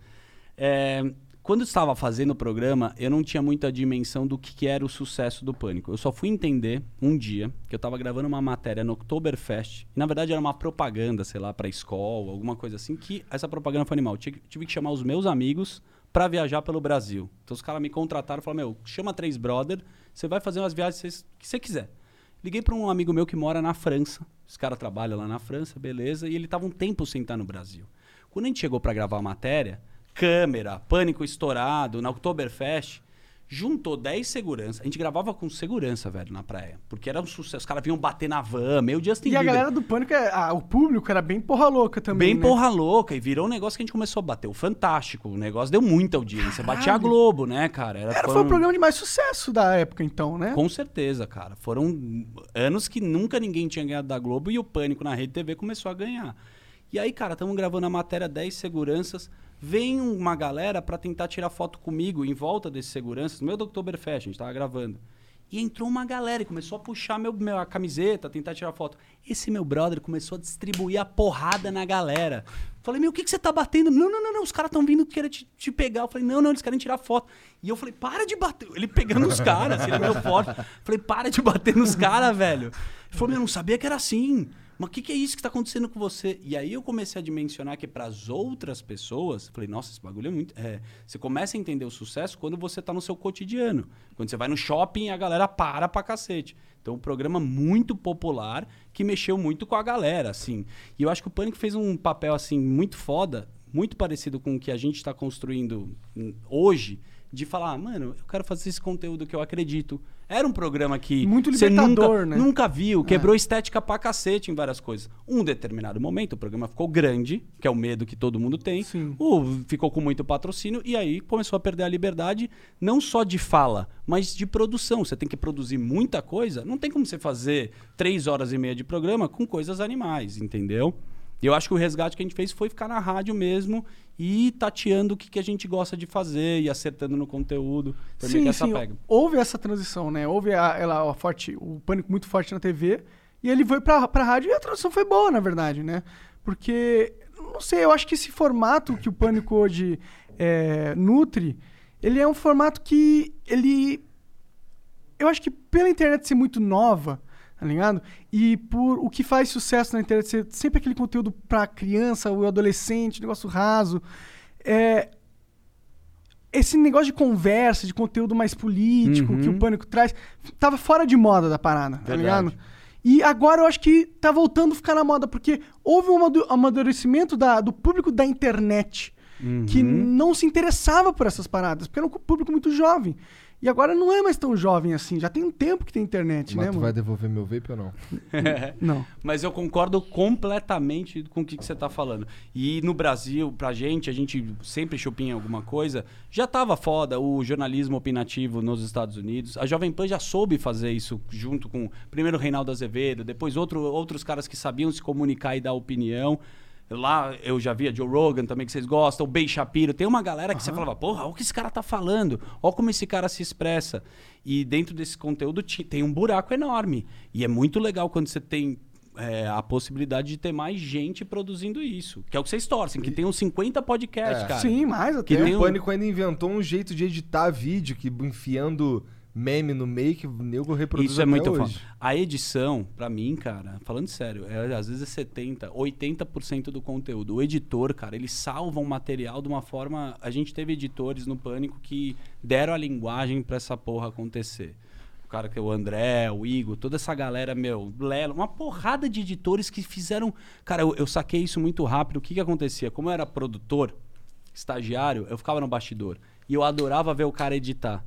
É, 0.57 1.03
quando 1.43 1.63
eu 1.63 1.65
estava 1.65 1.97
fazendo 1.97 2.31
o 2.31 2.35
programa, 2.37 2.95
eu 2.97 3.11
não 3.11 3.21
tinha 3.21 3.43
muita 3.43 3.73
dimensão 3.73 4.25
do 4.25 4.39
que, 4.39 4.55
que 4.55 4.69
era 4.69 4.85
o 4.85 4.89
sucesso 4.89 5.45
do 5.45 5.53
Pânico. 5.53 5.91
Eu 5.91 5.97
só 5.97 6.13
fui 6.13 6.29
entender 6.29 6.81
um 7.01 7.19
dia 7.19 7.53
que 7.69 7.75
eu 7.75 7.79
estava 7.79 7.99
gravando 7.99 8.29
uma 8.29 8.41
matéria 8.41 8.85
no 8.85 8.93
Oktoberfest. 8.93 9.83
E, 9.83 9.99
na 9.99 10.07
verdade, 10.07 10.31
era 10.31 10.41
uma 10.41 10.55
propaganda, 10.55 11.25
sei 11.25 11.41
lá, 11.41 11.53
para 11.53 11.69
escola, 11.69 12.31
alguma 12.31 12.55
coisa 12.55 12.77
assim, 12.77 12.95
que 12.95 13.25
essa 13.29 13.49
propaganda 13.49 13.85
foi 13.85 13.97
animal. 13.97 14.15
Eu 14.15 14.19
tive, 14.19 14.67
que 14.67 14.73
chamar 14.73 14.93
os 14.93 15.03
meus 15.03 15.27
amigos 15.27 15.83
para 16.13 16.29
viajar 16.29 16.63
pelo 16.63 16.81
Brasil. 16.81 17.29
Então, 17.43 17.57
os 17.57 17.61
caras 17.61 17.83
me 17.83 17.91
contrataram 17.91 18.41
e 18.41 18.45
falaram: 18.45 18.69
Meu, 18.69 18.77
chama 18.85 19.13
três 19.13 19.37
brother, 19.37 19.83
você 20.15 20.29
vai 20.29 20.41
fazer 20.41 20.61
umas 20.61 20.73
viagens 20.73 21.27
que 21.41 21.49
você 21.49 21.59
quiser. 21.59 21.91
Liguei 22.45 22.63
para 22.63 22.75
um 22.75 22.89
amigo 22.89 23.13
meu 23.13 23.27
que 23.27 23.35
mora 23.35 23.61
na 23.61 23.75
França. 23.75 24.25
Esse 24.49 24.59
cara 24.59 24.77
trabalha 24.77 25.17
lá 25.17 25.27
na 25.27 25.41
França, 25.41 25.81
beleza. 25.81 26.29
E 26.29 26.37
ele 26.37 26.45
estava 26.45 26.65
um 26.65 26.71
tempo 26.71 27.05
sem 27.05 27.23
estar 27.23 27.37
no 27.37 27.45
Brasil. 27.45 27.85
Quando 28.31 28.45
a 28.45 28.49
gente 28.49 28.61
chegou 28.61 28.79
para 28.79 28.93
gravar 28.93 29.19
a 29.19 29.23
matéria, 29.23 29.81
câmera, 30.15 30.79
pânico 30.81 31.25
estourado, 31.25 32.03
na 32.03 32.11
Oktoberfest, 32.11 33.01
juntou 33.49 33.99
10 33.99 34.27
seguranças. 34.29 34.81
A 34.81 34.85
gente 34.85 34.97
gravava 34.99 35.35
com 35.35 35.47
segurança, 35.51 36.11
velho, 36.11 36.33
na 36.33 36.43
praia. 36.43 36.81
Porque 36.89 37.11
era 37.11 37.21
um 37.21 37.27
sucesso. 37.27 37.59
Os 37.59 37.67
caras 37.67 37.83
vinham 37.85 37.99
bater 37.99 38.27
na 38.27 38.41
van, 38.41 38.81
meio 38.81 39.03
Justin 39.05 39.29
E 39.29 39.37
a 39.37 39.41
Bieber. 39.41 39.55
galera 39.55 39.71
do 39.71 39.83
Pânico, 39.83 40.15
é- 40.15 40.31
ah, 40.33 40.55
o 40.55 40.63
público 40.63 41.11
era 41.11 41.21
bem 41.21 41.39
porra 41.39 41.69
louca 41.69 42.01
também, 42.01 42.29
Bem 42.29 42.35
né? 42.37 42.41
porra 42.41 42.71
louca. 42.71 43.15
E 43.15 43.21
virou 43.21 43.45
um 43.45 43.51
negócio 43.51 43.77
que 43.77 43.83
a 43.83 43.85
gente 43.85 43.93
começou 43.93 44.21
a 44.21 44.23
bater. 44.23 44.49
O 44.49 44.55
Fantástico. 44.55 45.29
O 45.29 45.37
negócio 45.37 45.71
deu 45.71 45.83
muita 45.83 46.17
audiência. 46.17 46.65
Batia 46.65 46.95
a 46.95 46.99
Caralho. 46.99 47.03
Globo, 47.03 47.45
né, 47.45 47.69
cara? 47.69 47.99
Era, 47.99 48.11
Era, 48.13 48.21
foi 48.25 48.29
foram- 48.33 48.45
o 48.47 48.49
programa 48.49 48.73
de 48.73 48.79
mais 48.79 48.95
sucesso 48.95 49.53
da 49.53 49.75
época, 49.77 50.03
então, 50.03 50.39
né? 50.39 50.53
Com 50.55 50.67
certeza, 50.71 51.27
cara. 51.27 51.55
Foram 51.57 52.25
anos 52.55 52.89
que 52.89 53.03
nunca 53.03 53.39
ninguém 53.39 53.69
tinha 53.69 53.85
ganhado 53.85 54.09
da 54.09 54.19
Globo 54.19 54.51
e 54.51 54.59
o 54.59 54.65
Pânico 54.65 55.05
na 55.05 55.15
Rede 55.15 55.35
TV 55.35 55.55
começou 55.57 55.91
a 55.91 55.95
ganhar. 55.95 56.35
E 56.91 56.99
aí, 56.99 57.13
cara, 57.13 57.35
estamos 57.35 57.55
gravando 57.55 57.85
a 57.87 57.91
matéria 57.91 58.29
10 58.29 58.55
seguranças. 58.55 59.31
Vem 59.65 60.01
uma 60.01 60.35
galera 60.35 60.83
pra 60.83 60.99
tentar 60.99 61.29
tirar 61.29 61.49
foto 61.49 61.79
comigo 61.79 62.25
em 62.25 62.35
volta 62.35 62.69
desses 62.69 62.91
seguranças. 62.91 63.41
No 63.41 63.47
meu 63.47 63.57
do 63.57 63.63
Oktoberfest, 63.63 64.27
a 64.27 64.31
gente 64.31 64.37
tava 64.37 64.53
gravando. 64.53 64.99
E 65.53 65.61
entrou 65.61 65.89
uma 65.89 66.05
galera 66.05 66.43
e 66.43 66.45
começou 66.45 66.75
a 66.75 66.81
puxar 66.81 67.17
meu, 67.17 67.33
meu, 67.33 67.57
a 67.57 67.65
camiseta, 67.65 68.29
tentar 68.29 68.57
tirar 68.57 68.73
foto. 68.73 68.99
Esse 69.25 69.53
meu 69.53 69.65
brother 69.65 70.01
começou 70.01 70.37
a 70.37 70.41
distribuir 70.41 71.01
a 71.01 71.05
porrada 71.05 71.71
na 71.71 71.85
galera. 71.85 72.45
Falei, 72.83 73.01
meu, 73.01 73.11
o 73.11 73.13
que, 73.13 73.23
que 73.23 73.31
você 73.31 73.39
tá 73.39 73.53
batendo? 73.53 73.89
Não, 73.89 74.11
não, 74.11 74.21
não, 74.21 74.33
não, 74.33 74.43
os 74.43 74.51
caras 74.51 74.69
estão 74.69 74.85
vindo 74.85 75.07
querer 75.07 75.29
te, 75.29 75.49
te 75.57 75.71
pegar. 75.71 76.01
Eu 76.01 76.09
falei, 76.09 76.27
não, 76.27 76.43
não, 76.43 76.51
eles 76.51 76.61
querem 76.61 76.77
tirar 76.77 76.99
foto. 76.99 77.29
E 77.63 77.69
eu 77.69 77.77
falei, 77.77 77.93
para 77.93 78.27
de 78.27 78.35
bater. 78.35 78.69
Ele 78.75 78.89
pegando 78.89 79.29
os 79.29 79.41
caras, 79.41 79.81
assim, 79.81 79.93
ele 79.93 79.97
é 79.97 79.99
meio 80.01 80.21
forte. 80.23 80.51
Falei, 80.83 80.99
para 80.99 81.31
de 81.31 81.41
bater 81.41 81.77
nos 81.77 81.95
caras, 81.95 82.37
velho. 82.37 82.67
Ele 82.67 83.17
falou, 83.17 83.29
meu, 83.29 83.37
eu 83.37 83.41
não 83.41 83.47
sabia 83.47 83.79
que 83.79 83.87
era 83.87 83.95
assim. 83.95 84.51
Mas 84.79 84.89
o 84.89 84.91
que, 84.91 85.03
que 85.03 85.13
é 85.13 85.15
isso 85.15 85.37
que 85.37 85.43
tá 85.43 85.49
acontecendo 85.49 85.89
com 85.89 85.99
você? 85.99 86.41
E 86.43 86.57
aí 86.57 86.73
eu 86.73 86.83
comecei 86.83 87.21
a 87.21 87.23
dimensionar 87.23 87.79
que 87.79 87.87
para 87.87 88.05
as 88.05 88.29
outras 88.29 88.83
pessoas, 88.83 89.49
falei, 89.49 89.69
nossa, 89.69 89.91
esse 89.91 90.01
bagulho 90.01 90.29
é 90.29 90.31
muito. 90.31 90.55
É, 90.57 90.81
você 91.07 91.19
começa 91.19 91.57
a 91.57 91.61
entender 91.61 91.85
o 91.85 91.91
sucesso 91.91 92.39
quando 92.39 92.57
você 92.57 92.81
tá 92.83 92.93
no 92.93 93.01
seu 93.01 93.15
cotidiano. 93.15 93.87
Quando 94.17 94.29
você 94.29 94.37
vai 94.37 94.49
no 94.49 94.57
shopping 94.57 95.11
a 95.11 95.17
galera 95.17 95.47
para 95.47 95.89
pra 95.89 96.03
cacete. 96.03 96.57
Então, 96.81 96.95
um 96.95 96.99
programa 96.99 97.39
muito 97.39 97.95
popular 97.95 98.67
que 98.93 99.05
mexeu 99.05 99.39
muito 99.39 99.65
com 99.65 99.77
a 99.77 99.83
galera, 99.83 100.31
assim. 100.31 100.67
E 100.99 101.03
eu 101.05 101.11
acho 101.11 101.23
que 101.23 101.29
o 101.29 101.31
Pânico 101.31 101.57
fez 101.57 101.77
um 101.77 101.97
papel, 101.97 102.35
assim, 102.35 102.59
muito 102.59 102.97
foda, 102.97 103.49
muito 103.73 103.97
parecido 103.97 104.41
com 104.41 104.57
o 104.57 104.61
que 104.61 104.71
a 104.71 104.77
gente 104.77 104.97
está 104.97 105.15
construindo 105.15 105.97
hum, 106.17 106.35
hoje, 106.51 107.01
de 107.33 107.47
falar, 107.47 107.73
"Ah, 107.73 107.79
mano, 107.79 108.15
eu 108.19 108.25
quero 108.27 108.45
fazer 108.45 108.69
esse 108.69 108.81
conteúdo 108.81 109.27
que 109.27 109.35
eu 109.35 109.41
acredito. 109.41 110.01
Era 110.29 110.47
um 110.47 110.53
programa 110.53 110.99
que 110.99 111.27
Muito 111.27 111.53
você 111.53 111.69
nunca, 111.69 112.25
né? 112.25 112.37
nunca 112.37 112.67
viu, 112.67 113.05
quebrou 113.05 113.35
estética 113.35 113.83
pra 113.83 113.99
cacete 113.99 114.51
em 114.51 114.55
várias 114.55 114.81
coisas. 114.81 115.11
Um 115.29 115.45
determinado 115.45 116.01
momento, 116.01 116.33
o 116.33 116.37
programa 116.37 116.67
ficou 116.67 116.89
grande, 116.89 117.45
que 117.61 117.69
é 117.69 117.71
o 117.71 117.75
medo 117.75 118.07
que 118.07 118.17
todo 118.17 118.41
mundo 118.41 118.57
tem. 118.57 118.83
Sim. 118.83 119.15
O, 119.19 119.45
ficou 119.67 119.91
com 119.91 120.01
muito 120.01 120.25
patrocínio 120.25 120.81
e 120.85 120.97
aí 120.97 121.21
começou 121.21 121.57
a 121.57 121.61
perder 121.61 121.85
a 121.85 121.89
liberdade, 121.89 122.49
não 122.81 123.01
só 123.01 123.25
de 123.25 123.39
fala, 123.39 123.89
mas 124.07 124.35
de 124.35 124.47
produção. 124.47 125.05
Você 125.05 125.17
tem 125.17 125.29
que 125.29 125.37
produzir 125.37 125.79
muita 125.79 126.23
coisa. 126.23 126.65
Não 126.65 126.79
tem 126.79 126.91
como 126.91 127.05
você 127.05 127.19
fazer 127.19 127.73
três 127.97 128.27
horas 128.27 128.53
e 128.53 128.59
meia 128.59 128.75
de 128.75 128.85
programa 128.85 129.29
com 129.29 129.47
coisas 129.47 129.81
animais, 129.81 130.39
entendeu? 130.39 130.95
E 131.43 131.47
eu 131.47 131.55
acho 131.55 131.69
que 131.69 131.75
o 131.75 131.77
resgate 131.77 132.17
que 132.17 132.23
a 132.23 132.25
gente 132.25 132.37
fez 132.37 132.53
foi 132.53 132.69
ficar 132.69 132.87
na 132.87 133.01
rádio 133.01 133.35
mesmo 133.35 133.85
e 134.19 134.53
tateando 134.53 135.15
o 135.15 135.17
que, 135.17 135.31
que 135.31 135.39
a 135.39 135.43
gente 135.43 135.67
gosta 135.67 135.97
de 135.97 136.07
fazer 136.07 136.61
e 136.61 136.71
acertando 136.71 137.17
no 137.17 137.27
conteúdo. 137.27 137.97
Foi 138.19 138.29
meio 138.29 138.43
que 138.45 138.49
essa 138.51 138.69
pega. 138.69 138.97
Houve 139.09 139.37
essa 139.37 139.59
transição, 139.59 140.11
né? 140.11 140.27
Houve 140.27 140.55
a, 140.55 140.77
ela, 140.79 141.11
a 141.11 141.15
forte, 141.15 141.57
o 141.61 141.81
pânico 141.85 142.11
muito 142.11 142.27
forte 142.27 142.53
na 142.53 142.61
TV. 142.61 143.03
E 143.43 143.51
ele 143.51 143.65
foi 143.65 143.81
pra, 143.81 144.07
pra 144.07 144.23
rádio 144.23 144.51
e 144.51 144.55
a 144.55 144.61
transição 144.61 144.91
foi 144.91 145.05
boa, 145.05 145.31
na 145.31 145.41
verdade, 145.41 145.83
né? 145.83 146.03
Porque, 146.45 147.13
não 147.53 147.61
sei, 147.61 147.85
eu 147.85 147.91
acho 147.91 148.07
que 148.07 148.15
esse 148.15 148.31
formato 148.31 148.97
que 148.97 149.09
o 149.09 149.13
pânico 149.13 149.57
hoje 149.57 149.99
é, 150.39 150.95
nutre, 150.95 151.59
ele 152.03 152.21
é 152.21 152.27
um 152.27 152.35
formato 152.35 152.81
que 152.81 153.35
ele. 153.47 154.05
Eu 155.19 155.29
acho 155.29 155.41
que 155.41 155.51
pela 155.51 155.89
internet 155.89 156.27
ser 156.27 156.35
muito 156.35 156.61
nova, 156.61 157.21
tá 157.63 157.69
ligado? 157.69 158.03
E 158.33 158.57
por 158.57 158.99
o 158.99 159.09
que 159.09 159.23
faz 159.23 159.49
sucesso 159.49 159.95
na 159.95 160.01
internet 160.01 160.29
ser 160.29 160.47
sempre 160.51 160.79
aquele 160.79 160.97
conteúdo 160.97 161.31
pra 161.31 161.65
criança, 161.65 162.31
o 162.33 162.45
adolescente, 162.45 163.21
negócio 163.21 163.49
raso. 163.49 164.03
É, 164.65 165.11
esse 166.53 166.77
negócio 166.77 167.07
de 167.07 167.13
conversa, 167.13 167.87
de 167.87 167.95
conteúdo 167.95 168.35
mais 168.35 168.53
político 168.53 169.39
que 169.39 169.49
o 169.49 169.59
Pânico 169.59 169.87
traz, 169.87 170.13
tava 170.59 170.77
fora 170.77 171.07
de 171.07 171.17
moda 171.17 171.49
da 171.49 171.59
parada, 171.59 171.99
tá 171.99 172.15
Verdade. 172.15 172.47
ligado? 172.49 172.55
E 173.05 173.23
agora 173.23 173.63
eu 173.63 173.67
acho 173.67 173.81
que 173.81 174.07
tá 174.07 174.31
voltando 174.33 174.73
a 174.73 174.75
ficar 174.75 174.95
na 174.95 175.05
moda, 175.05 175.27
porque 175.29 175.61
houve 175.85 176.11
um 176.11 176.17
amadu- 176.17 176.47
amadurecimento 176.49 177.37
da- 177.37 177.61
do 177.61 177.73
público 177.73 178.11
da 178.13 178.25
internet, 178.25 179.15
que 179.67 179.83
não 179.83 180.35
se 180.35 180.47
interessava 180.47 181.13
por 181.13 181.27
essas 181.27 181.47
paradas, 181.49 181.89
porque 181.89 181.99
era 181.99 182.07
um 182.07 182.11
público 182.11 182.53
muito 182.53 182.71
jovem. 182.71 183.17
E 183.63 183.69
agora 183.69 183.95
não 183.95 184.13
é 184.13 184.21
mais 184.21 184.37
tão 184.37 184.57
jovem 184.57 184.93
assim, 184.93 185.21
já 185.21 185.29
tem 185.29 185.45
um 185.45 185.51
tempo 185.51 185.85
que 185.85 185.93
tem 185.93 186.03
internet, 186.03 186.57
Mas 186.57 186.67
né, 186.67 186.73
tu 186.73 186.75
mano? 186.75 186.81
vai 186.81 186.93
devolver 186.93 187.31
meu 187.31 187.45
vape 187.45 187.71
ou 187.71 187.77
não? 187.77 187.93
Não. 188.81 189.07
Mas 189.23 189.45
eu 189.45 189.53
concordo 189.53 190.03
completamente 190.03 191.23
com 191.31 191.43
o 191.43 191.45
que, 191.45 191.57
que 191.57 191.65
você 191.65 191.73
está 191.73 191.89
falando. 191.89 192.27
E 192.53 192.81
no 192.83 192.93
Brasil, 192.93 193.53
pra 193.53 193.73
gente, 193.73 194.11
a 194.11 194.13
gente 194.13 194.45
sempre 194.63 194.99
chupinha 194.99 195.35
alguma 195.35 195.63
coisa, 195.63 196.05
já 196.29 196.45
tava 196.45 196.77
foda 196.77 197.21
o 197.21 197.45
jornalismo 197.45 197.97
opinativo 197.97 198.61
nos 198.61 198.83
Estados 198.83 199.17
Unidos. 199.17 199.57
A 199.57 199.65
Jovem 199.65 199.93
Pan 199.93 200.09
já 200.09 200.19
soube 200.19 200.59
fazer 200.59 200.91
isso 200.91 201.21
junto 201.31 201.69
com 201.69 201.89
primeiro 202.11 202.39
Reinaldo 202.39 202.73
Azevedo, 202.73 203.23
depois 203.23 203.57
outro, 203.57 203.81
outros 203.81 204.25
caras 204.25 204.49
que 204.49 204.57
sabiam 204.57 204.91
se 204.91 205.01
comunicar 205.01 205.57
e 205.57 205.61
dar 205.61 205.73
opinião. 205.73 206.41
Lá 206.97 207.35
eu 207.43 207.59
já 207.61 207.73
via 207.73 207.95
Joe 207.95 208.07
Rogan 208.09 208.45
também, 208.47 208.67
que 208.67 208.73
vocês 208.73 208.87
gostam, 208.87 209.25
o 209.25 209.29
Ben 209.29 209.47
Shapiro. 209.49 209.93
Tem 209.95 210.07
uma 210.07 210.23
galera 210.23 210.55
que 210.55 210.63
você 210.63 210.73
falava, 210.73 210.95
porra, 210.97 211.23
olha 211.23 211.31
o 211.31 211.35
que 211.35 211.43
esse 211.43 211.53
cara 211.55 211.71
tá 211.71 211.83
falando, 211.83 212.41
olha 212.63 212.75
como 212.75 212.91
esse 212.91 213.07
cara 213.07 213.29
se 213.29 213.43
expressa. 213.43 214.03
E 214.45 214.65
dentro 214.65 214.95
desse 214.95 215.17
conteúdo 215.17 215.63
tem 215.63 216.03
um 216.03 216.13
buraco 216.13 216.53
enorme. 216.53 217.07
E 217.33 217.45
é 217.45 217.49
muito 217.49 217.79
legal 217.79 218.09
quando 218.11 218.29
você 218.29 218.41
tem 218.41 218.79
é, 219.17 219.47
a 219.47 219.63
possibilidade 219.63 220.29
de 220.29 220.37
ter 220.39 220.53
mais 220.53 220.81
gente 220.81 221.25
produzindo 221.25 221.83
isso. 221.83 222.25
Que 222.31 222.37
é 222.37 222.41
o 222.41 222.43
que 222.43 222.49
vocês 222.49 222.67
torcem, 222.67 223.01
que 223.03 223.11
tem 223.11 223.25
uns 223.27 223.37
50 223.37 223.83
podcasts, 223.83 224.45
É. 224.45 224.47
cara. 224.47 224.61
Sim, 224.61 224.87
mais 224.87 225.15
até. 225.17 225.37
Que 225.37 225.43
E 225.43 225.55
o 225.55 225.59
um- 225.59 225.61
Pânico 225.61 225.91
ainda 225.91 226.07
inventou 226.07 226.51
um 226.51 226.63
jeito 226.63 226.95
de 226.95 227.05
editar 227.05 227.51
vídeo, 227.51 227.95
que 227.95 228.09
enfiando 228.09 229.05
meme 229.35 229.73
no 229.73 229.87
meio, 229.87 230.15
que 230.15 230.27
o 230.27 230.31
nego 230.31 230.75
reproduz 230.75 231.13
Isso 231.13 231.23
é 231.23 231.27
muito 231.27 231.51
foda. 231.51 231.65
hoje. 231.65 231.81
A 231.99 232.15
edição, 232.15 232.87
pra 232.97 233.09
mim, 233.09 233.35
cara, 233.35 233.79
falando 233.85 234.09
sério, 234.09 234.45
é, 234.47 234.75
às 234.75 234.89
vezes 234.89 235.03
é 235.03 235.07
70, 235.07 235.71
80% 235.71 236.65
do 236.65 236.83
conteúdo. 236.83 237.37
O 237.37 237.43
editor, 237.43 237.95
cara, 237.95 238.15
ele 238.15 238.29
salva 238.29 238.81
um 238.81 238.85
material 238.85 239.41
de 239.41 239.49
uma 239.49 239.63
forma. 239.63 240.17
A 240.21 240.31
gente 240.31 240.53
teve 240.53 240.75
editores 240.75 241.27
no 241.27 241.37
Pânico 241.37 241.81
que 241.81 242.17
deram 242.43 242.75
a 242.75 242.77
linguagem 242.77 243.43
pra 243.43 243.57
essa 243.57 243.77
porra 243.77 244.09
acontecer. 244.09 244.75
O 245.25 245.29
cara 245.29 245.49
que 245.49 245.59
é 245.59 245.63
o 245.63 245.71
André, 245.71 246.31
o 246.31 246.45
Igor, 246.45 246.77
toda 246.77 246.97
essa 246.97 247.15
galera, 247.15 247.55
meu, 247.55 247.91
Lelo, 247.99 248.35
uma 248.35 248.47
porrada 248.49 249.09
de 249.09 249.21
editores 249.21 249.71
que 249.71 249.83
fizeram. 249.83 250.35
Cara, 250.63 250.83
eu, 250.83 250.95
eu 250.95 251.07
saquei 251.07 251.43
isso 251.43 251.59
muito 251.59 251.85
rápido. 251.85 252.19
O 252.19 252.21
que 252.21 252.35
que 252.35 252.41
acontecia? 252.41 252.91
Como 252.91 253.09
eu 253.09 253.15
era 253.15 253.25
produtor, 253.25 253.95
estagiário, 254.53 255.27
eu 255.31 255.39
ficava 255.39 255.59
no 255.59 255.67
bastidor. 255.67 256.19
E 256.47 256.53
eu 256.53 256.63
adorava 256.63 257.15
ver 257.15 257.25
o 257.25 257.33
cara 257.33 257.57
editar. 257.57 258.05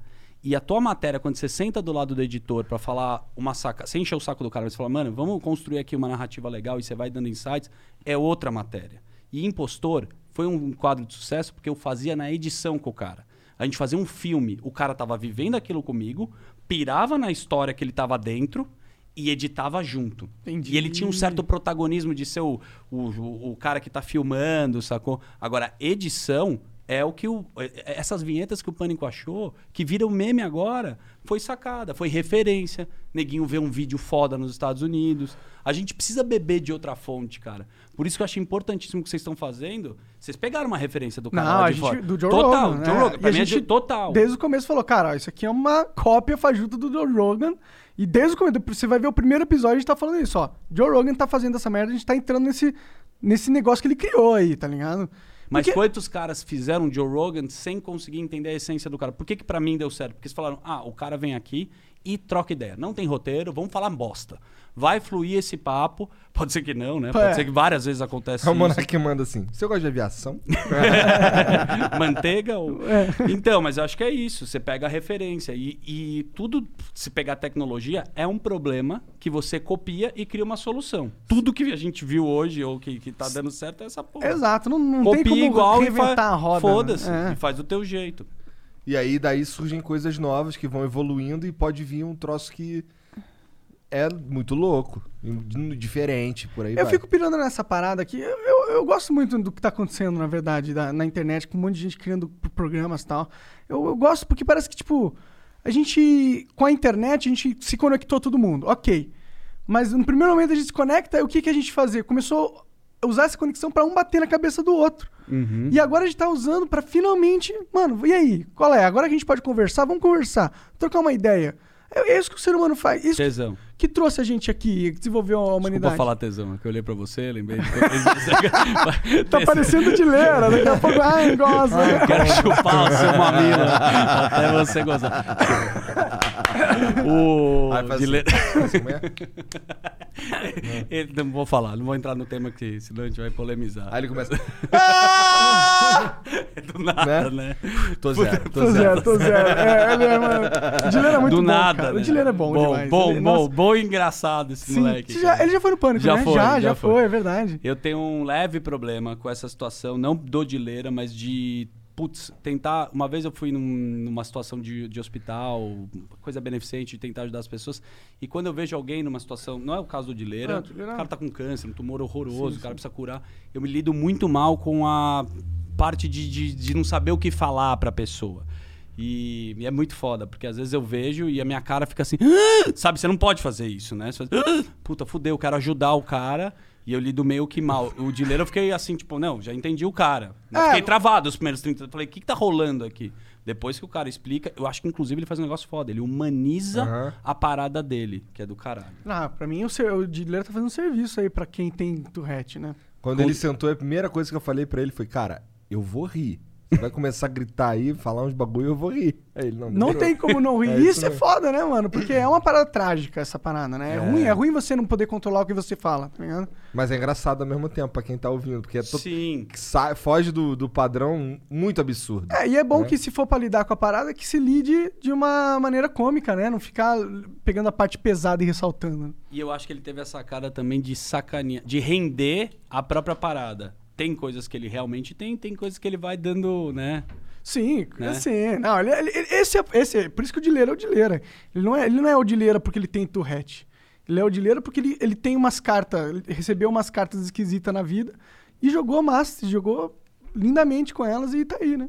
E 0.47 0.55
a 0.55 0.59
tua 0.59 0.79
matéria, 0.79 1.19
quando 1.19 1.35
você 1.37 1.49
senta 1.49 1.81
do 1.81 1.91
lado 1.91 2.13
do 2.13 2.21
editor 2.21 2.63
pra 2.65 2.77
falar 2.77 3.27
uma 3.35 3.55
saca, 3.55 3.87
sem 3.87 4.03
encher 4.03 4.13
o 4.15 4.19
saco 4.19 4.43
do 4.43 4.49
cara, 4.51 4.63
mas 4.65 4.73
você 4.73 4.77
fala, 4.77 4.89
mano, 4.89 5.11
vamos 5.11 5.41
construir 5.41 5.79
aqui 5.79 5.95
uma 5.95 6.07
narrativa 6.07 6.47
legal 6.47 6.79
e 6.79 6.83
você 6.83 6.93
vai 6.93 7.09
dando 7.09 7.27
insights, 7.27 7.71
é 8.05 8.15
outra 8.15 8.51
matéria. 8.51 9.01
E 9.33 9.43
Impostor 9.43 10.07
foi 10.29 10.45
um 10.45 10.71
quadro 10.71 11.03
de 11.03 11.15
sucesso 11.15 11.51
porque 11.51 11.67
eu 11.67 11.73
fazia 11.73 12.15
na 12.15 12.31
edição 12.31 12.77
com 12.77 12.91
o 12.91 12.93
cara. 12.93 13.25
A 13.57 13.65
gente 13.65 13.75
fazia 13.75 13.97
um 13.97 14.05
filme, 14.05 14.59
o 14.61 14.69
cara 14.69 14.93
tava 14.93 15.17
vivendo 15.17 15.55
aquilo 15.55 15.81
comigo, 15.81 16.31
pirava 16.67 17.17
na 17.17 17.31
história 17.31 17.73
que 17.73 17.83
ele 17.83 17.91
tava 17.91 18.15
dentro 18.15 18.67
e 19.15 19.31
editava 19.31 19.81
junto. 19.83 20.29
Entendi. 20.41 20.73
E 20.73 20.77
ele 20.77 20.89
tinha 20.91 21.09
um 21.09 21.11
certo 21.11 21.43
protagonismo 21.43 22.13
de 22.13 22.23
ser 22.23 22.41
o, 22.41 22.59
o, 22.91 22.97
o- 22.97 23.51
o 23.53 23.55
cara 23.55 23.79
que 23.79 23.89
tá 23.89 24.01
filmando, 24.01 24.79
sacou? 24.81 25.19
Agora, 25.41 25.73
edição 25.79 26.59
é 26.87 27.03
o 27.03 27.11
que 27.11 27.27
o. 27.27 27.45
é- 27.57 27.99
Essas 27.99 28.21
vinhetas 28.21 28.61
que 28.61 28.69
o 28.69 28.73
Pânico 28.73 29.05
achou, 29.05 29.53
que 29.73 29.83
viram 29.83 30.09
meme 30.09 30.41
agora, 30.41 30.97
foi 31.23 31.39
sacada, 31.39 31.93
foi 31.93 32.07
referência. 32.07 32.87
Neguinho 33.13 33.45
vê 33.45 33.57
um 33.57 33.71
vídeo 33.71 33.97
foda 33.97 34.37
nos 34.37 34.51
Estados 34.51 34.81
Unidos. 34.81 35.37
A 35.63 35.73
gente 35.73 35.93
precisa 35.93 36.23
beber 36.23 36.59
de 36.59 36.71
outra 36.71 36.95
fonte, 36.95 37.39
cara. 37.39 37.67
Por 37.95 38.05
isso 38.05 38.17
que 38.17 38.21
eu 38.21 38.25
acho 38.25 38.39
importantíssimo 38.39 39.01
o 39.01 39.03
que 39.03 39.09
vocês 39.09 39.21
estão 39.21 39.35
fazendo. 39.35 39.97
Vocês 40.19 40.35
pegaram 40.35 40.67
uma 40.67 40.77
referência 40.77 41.21
do 41.21 41.31
cara 41.31 41.49
Não, 41.61 41.65
de 41.65 41.71
gente, 41.73 41.81
fora. 41.81 42.01
do 42.01 42.19
Joe 42.19 42.29
total, 42.29 42.71
Rogan. 42.71 42.85
Joe 42.85 42.93
né? 42.93 42.99
Rogan. 43.01 43.19
Pra 43.19 43.31
mim 43.31 43.37
é 43.39 43.45
gente, 43.45 43.61
de 43.61 43.65
total. 43.65 44.11
Desde 44.11 44.35
o 44.35 44.37
começo 44.37 44.67
falou, 44.67 44.83
cara, 44.83 45.15
isso 45.15 45.29
aqui 45.29 45.45
é 45.45 45.49
uma 45.49 45.85
cópia 45.85 46.37
fajuta 46.37 46.77
do 46.77 46.91
Joe 46.91 47.11
Rogan. 47.11 47.53
E 47.97 48.05
desde 48.05 48.35
o 48.35 48.37
começo, 48.37 48.59
você 48.67 48.85
vai 48.85 48.99
ver 48.99 49.07
o 49.07 49.13
primeiro 49.13 49.43
episódio, 49.45 49.77
a 49.77 49.79
gente 49.79 49.87
tá 49.87 49.95
falando 49.95 50.21
isso, 50.21 50.37
ó. 50.37 50.49
Joe 50.69 50.89
Rogan 50.89 51.15
tá 51.15 51.25
fazendo 51.25 51.55
essa 51.55 51.69
merda, 51.69 51.91
a 51.91 51.93
gente 51.95 52.05
tá 52.05 52.15
entrando 52.15 52.43
nesse, 52.43 52.75
nesse 53.21 53.49
negócio 53.49 53.81
que 53.81 53.87
ele 53.87 53.95
criou 53.95 54.33
aí, 54.35 54.55
tá 54.55 54.67
ligado? 54.67 55.09
Mas 55.49 55.65
Porque- 55.65 55.73
quantos 55.73 56.07
caras 56.07 56.41
fizeram 56.43 56.91
Joe 56.91 57.07
Rogan 57.07 57.47
sem 57.49 57.79
conseguir 57.79 58.19
entender 58.19 58.49
a 58.49 58.53
essência 58.53 58.89
do 58.89 58.97
cara? 58.97 59.11
Por 59.11 59.25
que, 59.25 59.35
que 59.35 59.43
pra 59.43 59.59
mim 59.59 59.77
deu 59.77 59.89
certo? 59.89 60.13
Porque 60.13 60.27
eles 60.27 60.33
falaram, 60.33 60.59
ah, 60.63 60.83
o 60.83 60.91
cara 60.91 61.17
vem 61.17 61.35
aqui 61.35 61.69
e 62.03 62.17
troca 62.17 62.53
ideia. 62.53 62.75
Não 62.77 62.93
tem 62.93 63.05
roteiro, 63.05 63.53
vamos 63.53 63.71
falar 63.71 63.89
bosta. 63.89 64.39
Vai 64.75 64.99
fluir 64.99 65.37
esse 65.37 65.55
papo. 65.55 66.09
Pode 66.33 66.51
ser 66.51 66.61
que 66.63 66.73
não, 66.73 66.99
né? 66.99 67.13
Pode 67.13 67.27
É. 67.27 67.33
ser 67.33 67.45
que 67.45 67.51
várias 67.51 67.85
vezes 67.85 68.01
acontece 68.01 68.45
É 68.45 68.51
o. 68.51 68.55
Monark 68.55 68.97
manda 68.97 69.23
assim: 69.23 69.47
você 69.53 69.65
gosta 69.65 69.79
de 69.79 69.87
aviação? 69.87 70.39
Manteiga 71.97 72.57
ou... 72.57 72.75
É. 72.85 73.07
Então, 73.31 73.61
mas 73.61 73.77
eu 73.77 73.83
acho 73.83 73.95
que 73.97 74.03
é 74.03 74.09
isso. 74.09 74.45
Você 74.45 74.59
pega 74.59 74.85
a 74.85 74.89
referência. 74.89 75.53
E, 75.55 75.79
e 75.87 76.23
tudo, 76.35 76.67
se 76.93 77.09
pegar 77.09 77.35
tecnologia, 77.37 78.03
é 78.15 78.27
um 78.27 78.37
problema 78.37 79.01
que 79.19 79.29
você 79.29 79.59
copia 79.59 80.11
e 80.15 80.25
cria 80.25 80.43
uma 80.43 80.57
solução. 80.57 81.11
Tudo 81.27 81.53
que 81.53 81.63
a 81.71 81.75
gente 81.75 82.03
viu 82.05 82.25
hoje 82.27 82.63
ou 82.63 82.79
que, 82.79 82.99
que 82.99 83.11
tá 83.11 83.27
dando 83.29 83.49
certo 83.51 83.81
é 83.83 83.85
essa 83.85 84.03
porra. 84.03 84.27
Exato, 84.27 84.69
não, 84.69 84.77
não 84.77 85.03
Copia 85.03 85.23
tem 85.23 85.31
como 85.33 85.45
igual 85.45 85.81
e 85.81 85.85
reinventar 85.85 86.15
fa- 86.15 86.23
a 86.33 86.35
roda. 86.35 86.59
Foda-se. 86.61 87.09
né? 87.09 87.31
E 87.33 87.35
faz 87.35 87.55
do 87.55 87.63
teu 87.63 87.83
jeito. 87.83 88.25
E 88.85 88.95
aí 88.95 89.17
daí 89.17 89.43
surgem 89.45 89.81
coisas 89.81 90.19
novas 90.19 90.55
que 90.55 90.67
vão 90.67 90.83
evoluindo 90.83 91.47
e 91.47 91.51
pode 91.51 91.83
vir 91.83 92.03
um 92.03 92.15
troço 92.15 92.51
que 92.51 92.83
é 93.91 94.09
muito 94.13 94.55
louco, 94.55 95.01
e 95.23 95.31
diferente, 95.75 96.47
por 96.49 96.65
aí 96.65 96.73
Eu 96.75 96.83
vai. 96.83 96.93
fico 96.93 97.07
pirando 97.07 97.37
nessa 97.37 97.63
parada 97.63 98.01
aqui. 98.01 98.19
Eu, 98.19 98.37
eu, 98.37 98.69
eu 98.75 98.85
gosto 98.85 99.13
muito 99.13 99.37
do 99.39 99.51
que 99.51 99.61
tá 99.61 99.69
acontecendo, 99.69 100.17
na 100.17 100.27
verdade, 100.27 100.73
da- 100.73 100.91
na 100.91 101.05
internet, 101.05 101.47
com 101.47 101.57
um 101.57 101.61
monte 101.61 101.75
de 101.75 101.81
gente 101.81 101.97
criando 101.97 102.27
programas 102.53 103.01
e 103.03 103.07
tal. 103.07 103.29
Eu, 103.69 103.85
eu 103.85 103.95
gosto 103.95 104.27
porque 104.27 104.43
parece 104.45 104.69
que, 104.69 104.75
tipo, 104.75 105.15
a 105.63 105.69
gente, 105.69 106.47
com 106.55 106.65
a 106.65 106.71
internet, 106.71 107.27
a 107.27 107.29
gente 107.33 107.57
se 107.61 107.77
conectou 107.77 108.19
todo 108.19 108.37
mundo. 108.37 108.67
Ok. 108.67 109.11
Mas 109.67 109.91
no 109.93 110.05
primeiro 110.05 110.31
momento 110.33 110.51
a 110.51 110.55
gente 110.55 110.67
se 110.67 110.73
conecta, 110.73 111.17
e 111.19 111.23
o 111.23 111.27
que, 111.27 111.41
que 111.41 111.49
a 111.49 111.53
gente 111.53 111.71
fazia? 111.71 112.03
Começou 112.03 112.65
a 113.01 113.07
usar 113.07 113.23
essa 113.25 113.37
conexão 113.37 113.71
pra 113.71 113.83
um 113.85 113.93
bater 113.93 114.19
na 114.21 114.27
cabeça 114.27 114.61
do 114.61 114.73
outro. 114.75 115.09
E 115.71 115.79
agora 115.79 116.03
a 116.03 116.07
gente 116.07 116.17
tá 116.17 116.29
usando 116.29 116.67
pra 116.67 116.83
finalmente. 116.83 117.51
Mano, 117.73 118.05
e 118.05 118.13
aí? 118.13 118.45
Qual 118.53 118.71
é? 118.75 118.85
Agora 118.85 119.07
que 119.07 119.15
a 119.15 119.17
gente 119.17 119.25
pode 119.25 119.41
conversar, 119.41 119.85
vamos 119.85 120.01
conversar. 120.03 120.51
Trocar 120.77 120.99
uma 120.99 121.11
ideia. 121.13 121.57
É, 121.89 122.11
é 122.13 122.19
isso 122.19 122.29
que 122.29 122.35
o 122.35 122.39
ser 122.39 122.53
humano 122.55 122.75
faz. 122.75 123.03
Isso 123.03 123.17
Tesão. 123.17 123.55
que 123.55 123.61
trouxe 123.87 124.21
a 124.21 124.23
gente 124.23 124.49
aqui, 124.49 124.91
que 124.93 124.99
desenvolveu 124.99 125.37
a 125.37 125.41
Desculpa 125.43 125.59
humanidade. 125.67 125.95
falar 125.97 126.15
tesão, 126.15 126.53
é 126.53 126.57
que 126.57 126.65
eu 126.65 126.71
olhei 126.71 126.81
pra 126.81 126.93
você, 126.93 127.31
lembrei. 127.31 127.59
Tá 129.29 129.41
parecendo 129.41 129.93
de 129.93 130.03
leira, 130.03 130.49
daqui 130.49 130.67
a 130.67 130.77
pouco, 130.77 131.01
ai, 131.01 131.35
gosta. 131.35 131.77
Quero 132.07 132.25
chupar 132.27 132.83
o 132.83 132.91
seu 132.95 133.17
mamilo 133.17 133.63
até 133.63 134.51
você 134.53 134.83
gozar. 134.83 135.37
o 137.05 137.69
faz 137.87 137.99
de 137.99 138.05
le- 138.05 138.23
faz 138.29 138.71
como 138.71 138.89
é? 138.89 139.01
Ele- 140.89 141.11
não 141.15 141.29
vou 141.31 141.45
falar, 141.45 141.75
não 141.75 141.85
vou 141.85 141.95
entrar 141.95 142.15
no 142.15 142.25
tema 142.25 142.49
que 142.51 142.79
senão 142.79 143.03
a 143.03 143.07
gente 143.07 143.19
vai 143.19 143.29
polemizar. 143.29 143.89
Aí 143.91 143.99
ele 144.01 144.07
começa. 144.07 144.31
Do 146.73 146.79
nada, 146.83 147.29
né? 147.29 147.55
Tô 148.01 148.13
zero, 148.13 148.39
tô 148.49 148.61
Tô 148.61 148.71
zero. 148.71 148.73
zero, 148.73 149.01
tô 149.01 149.17
zero. 149.17 149.47
É, 149.49 149.93
ele 149.93 150.03
é, 150.05 150.17
mano. 150.19 150.47
O 150.85 150.89
Dileira 150.89 151.17
é 151.17 151.19
muito 151.19 151.35
Do 151.35 151.41
bom, 151.41 151.47
nada, 151.47 151.81
cara. 151.83 151.93
né? 151.93 151.99
O 151.99 152.03
Dileira 152.03 152.29
é 152.29 152.33
bom, 152.33 152.53
bom 152.53 152.65
demais. 152.67 152.89
Bom, 152.89 153.11
ele, 153.11 153.19
bom, 153.21 153.31
nossa, 153.37 153.49
bom 153.49 153.64
e 153.73 153.81
engraçado 153.83 154.51
esse 154.51 154.73
sim. 154.73 154.79
moleque. 154.81 155.17
Já- 155.17 155.41
ele 155.41 155.53
já 155.53 155.61
foi 155.61 155.71
no 155.71 155.77
Pânico, 155.77 156.03
Já 156.03 156.17
né? 156.17 156.23
foi, 156.23 156.33
já, 156.33 156.43
já 156.55 156.59
já 156.59 156.75
foi. 156.75 156.91
foi, 156.91 157.03
é 157.03 157.07
verdade. 157.07 157.57
Eu 157.63 157.75
tenho 157.77 157.97
um 157.97 158.25
leve 158.25 158.59
problema 158.59 159.15
com 159.15 159.29
essa 159.29 159.47
situação, 159.47 159.97
não 159.97 160.13
do 160.13 160.43
dileira, 160.43 160.91
mas 160.91 161.15
de, 161.15 161.69
putz, 161.95 162.29
tentar. 162.43 162.89
Uma 162.91 163.07
vez 163.07 163.23
eu 163.23 163.31
fui 163.31 163.51
num- 163.53 163.59
numa 163.59 164.23
situação 164.25 164.59
de, 164.59 164.89
de 164.89 164.99
hospital, 164.99 165.87
coisa 166.21 166.41
beneficente, 166.41 166.91
de 166.95 166.97
tentar 166.97 167.21
ajudar 167.21 167.39
as 167.39 167.47
pessoas. 167.47 167.81
E 168.21 168.27
quando 168.27 168.47
eu 168.47 168.53
vejo 168.53 168.75
alguém 168.75 169.01
numa 169.01 169.19
situação. 169.19 169.57
Não 169.57 169.73
é 169.73 169.79
o 169.79 169.85
caso 169.85 170.07
do 170.07 170.13
dileira, 170.15 170.57
Ah, 170.67 170.71
o 170.83 170.85
cara 170.97 171.07
tá 171.07 171.15
com 171.15 171.29
câncer, 171.29 171.67
um 171.67 171.73
tumor 171.73 172.01
horroroso, 172.01 172.57
o 172.57 172.61
cara 172.61 172.75
precisa 172.75 172.89
curar. 172.93 173.23
Eu 173.53 173.61
me 173.61 173.69
lido 173.69 173.93
muito 173.93 174.27
mal 174.27 174.57
com 174.57 174.85
a 174.85 175.25
parte 175.77 176.07
de, 176.07 176.29
de, 176.29 176.53
de 176.55 176.73
não 176.75 176.83
saber 176.83 177.11
o 177.11 177.17
que 177.17 177.31
falar 177.31 177.75
pra 177.77 177.91
pessoa. 177.91 178.45
E, 178.97 179.55
e 179.57 179.65
é 179.65 179.71
muito 179.71 179.93
foda, 179.95 180.25
porque 180.25 180.47
às 180.47 180.57
vezes 180.57 180.71
eu 180.73 180.81
vejo 180.81 181.27
e 181.29 181.41
a 181.41 181.45
minha 181.45 181.61
cara 181.61 181.85
fica 181.85 182.01
assim, 182.03 182.17
"Ah!" 182.21 182.71
sabe? 182.75 182.99
Você 182.99 183.07
não 183.07 183.17
pode 183.17 183.41
fazer 183.41 183.67
isso, 183.67 183.95
né? 183.95 184.11
Você 184.11 184.25
faz, 184.25 184.29
"Ah!" 184.45 184.63
puta, 184.83 185.05
fudeu, 185.05 185.33
eu 185.33 185.37
quero 185.37 185.55
ajudar 185.57 185.93
o 185.93 186.01
cara 186.01 186.53
e 186.87 186.93
eu 186.93 186.99
lido 186.99 187.23
meio 187.23 187.45
que 187.47 187.61
mal. 187.61 187.91
O 187.97 188.11
dileiro 188.11 188.43
eu 188.43 188.47
fiquei 188.47 188.71
assim, 188.71 188.95
tipo, 188.95 189.17
não, 189.19 189.41
já 189.41 189.53
entendi 189.53 189.85
o 189.85 189.91
cara. 189.91 190.35
Eu 190.51 190.59
É, 190.61 190.65
fiquei 190.67 190.81
travado 190.83 191.27
os 191.27 191.35
primeiros 191.35 191.61
30. 191.61 191.87
Falei, 191.89 192.05
o 192.05 192.09
que, 192.09 192.19
que 192.19 192.25
tá 192.25 192.33
rolando 192.33 192.85
aqui? 192.85 193.11
Depois 193.43 193.77
que 193.77 193.85
o 193.85 193.87
cara 193.87 194.07
explica, 194.09 194.51
eu 194.55 194.65
acho 194.65 194.81
que 194.81 194.87
inclusive 194.87 195.19
ele 195.19 195.25
faz 195.25 195.39
um 195.39 195.43
negócio 195.43 195.67
foda. 195.67 195.91
Ele 195.91 195.99
humaniza 195.99 196.83
Aham. 196.83 197.13
a 197.23 197.35
parada 197.35 197.83
dele, 197.83 198.23
que 198.33 198.41
é 198.41 198.45
do 198.45 198.55
caralho. 198.55 198.87
Ah, 199.05 199.27
pra 199.29 199.45
mim 199.47 199.63
o, 199.63 199.67
o 199.97 200.07
Dileira 200.07 200.43
tá 200.45 200.51
fazendo 200.51 200.65
um 200.67 200.69
serviço 200.69 201.19
aí 201.19 201.29
pra 201.29 201.45
quem 201.45 201.69
tem 201.69 201.97
Tourette, 202.01 202.57
né? 202.59 202.75
Quando 203.01 203.19
ele 203.19 203.33
sentou, 203.35 203.69
a 203.69 203.75
primeira 203.75 204.09
coisa 204.09 204.29
que 204.31 204.35
eu 204.35 204.41
falei 204.41 204.65
pra 204.65 204.81
ele 204.81 204.91
foi: 204.91 205.05
Cara, 205.05 205.43
eu 205.69 205.79
vou 205.81 206.05
rir. 206.05 206.39
Você 206.71 206.81
vai 206.81 206.89
começar 206.89 207.27
a 207.27 207.29
gritar 207.29 207.69
aí, 207.69 207.93
falar 207.93 208.23
uns 208.23 208.33
bagulho, 208.33 208.67
eu 208.69 208.75
vou 208.75 208.89
rir. 208.91 209.15
Aí 209.35 209.47
ele, 209.47 209.55
não, 209.57 209.67
Não 209.69 209.87
demorou. 209.87 209.95
tem 210.01 210.15
como 210.15 210.41
não 210.41 210.57
rir. 210.63 210.71
É 210.71 210.79
isso 210.79 210.89
isso 210.91 211.05
é 211.05 211.09
mesmo. 211.09 211.19
foda, 211.19 211.51
né, 211.51 211.63
mano? 211.63 211.89
Porque 211.89 212.11
é 212.11 212.27
uma 212.27 212.41
parada 212.41 212.65
trágica 212.65 213.21
essa 213.21 213.37
parada, 213.37 213.77
né? 213.77 213.91
É, 213.91 213.95
É. 213.95 213.99
ruim, 213.99 214.23
é 214.23 214.31
ruim 214.31 214.51
você 214.51 214.75
não 214.75 214.83
poder 214.85 215.05
controlar 215.05 215.41
o 215.41 215.45
que 215.45 215.53
você 215.53 215.75
fala, 215.75 216.09
tá 216.09 216.23
ligado? 216.23 216.47
Mas 216.73 216.89
é 216.91 216.97
engraçado 216.97 217.41
ao 217.43 217.47
mesmo 217.47 217.69
tempo 217.69 217.89
pra 217.89 218.01
quem 218.01 218.17
tá 218.17 218.29
ouvindo, 218.29 218.61
porque 218.61 218.79
é 218.79 218.81
to- 218.81 218.97
Sim. 218.97 219.47
sai- 219.53 219.93
foge 219.95 220.31
do, 220.31 220.55
do 220.55 220.67
padrão 220.67 221.39
muito 221.49 221.79
absurdo. 221.79 222.27
É, 222.33 222.47
e 222.47 222.57
é 222.57 222.63
bom 222.63 222.81
Né? 222.81 222.87
que 222.87 222.97
se 222.97 223.11
for 223.11 223.27
pra 223.27 223.37
lidar 223.37 223.63
com 223.65 223.73
a 223.73 223.77
parada, 223.77 224.13
que 224.13 224.27
se 224.27 224.39
lide 224.39 224.91
de 224.99 225.11
uma 225.11 225.59
maneira 225.59 225.87
cômica, 225.87 226.35
né? 226.35 226.49
Não 226.49 226.59
ficar 226.59 226.97
pegando 227.43 227.69
a 227.69 227.71
parte 227.71 227.97
pesada 227.97 228.41
e 228.43 228.45
ressaltando. 228.45 229.13
E 229.31 229.39
eu 229.39 229.51
acho 229.51 229.67
que 229.67 229.73
ele 229.73 229.81
teve 229.81 230.01
essa 230.01 230.23
cara 230.23 230.49
também 230.49 230.81
de 230.81 230.95
sacaninha, 230.95 231.61
de 231.63 231.79
render 231.79 232.49
a 232.69 232.81
própria 232.81 233.15
parada. 233.15 233.75
Tem 233.95 234.15
coisas 234.15 234.47
que 234.47 234.57
ele 234.57 234.67
realmente 234.67 235.13
tem, 235.13 235.37
tem 235.37 235.55
coisas 235.55 235.77
que 235.79 235.87
ele 235.87 235.97
vai 235.97 236.17
dando, 236.17 236.71
né? 236.73 237.03
Sim, 237.43 237.87
Né? 237.99 238.09
assim. 238.09 238.57
Não, 238.59 238.79
ele, 238.79 238.89
ele- 238.91 239.09
ele- 239.11 239.27
esse, 239.35 239.57
é, 239.57 239.63
esse 239.73 239.97
é- 239.99 240.09
Por 240.09 240.23
isso 240.23 240.33
que 240.33 240.39
o 240.39 240.41
Dileira 240.41 240.71
é 240.71 240.73
o 240.73 240.77
Dileira. 240.77 241.21
Ele 241.53 241.63
não 241.63 241.75
é, 241.75 241.85
ele 241.85 242.01
não 242.01 242.09
é 242.09 242.17
o 242.17 242.23
Dileira 242.23 242.59
porque 242.59 242.79
ele 242.79 242.87
tem 242.87 243.05
Tourette. 243.05 243.67
Ele 244.07 244.19
é 244.19 244.23
o 244.23 244.29
Dileira 244.29 244.61
porque 244.61 244.79
ele, 244.79 244.97
ele 244.99 245.15
tem 245.15 245.35
umas 245.35 245.59
cartas. 245.59 246.09
Ele 246.09 246.23
recebeu 246.27 246.69
umas 246.69 246.89
cartas 246.89 247.21
esquisitas 247.21 247.73
na 247.73 247.81
vida 247.83 248.13
e 248.61 248.69
jogou 248.69 249.01
massa, 249.03 249.45
jogou 249.47 249.99
lindamente 250.35 250.93
com 250.93 251.05
elas 251.05 251.33
e 251.33 251.45
tá 251.45 251.57
aí, 251.61 251.77
né? 251.77 251.87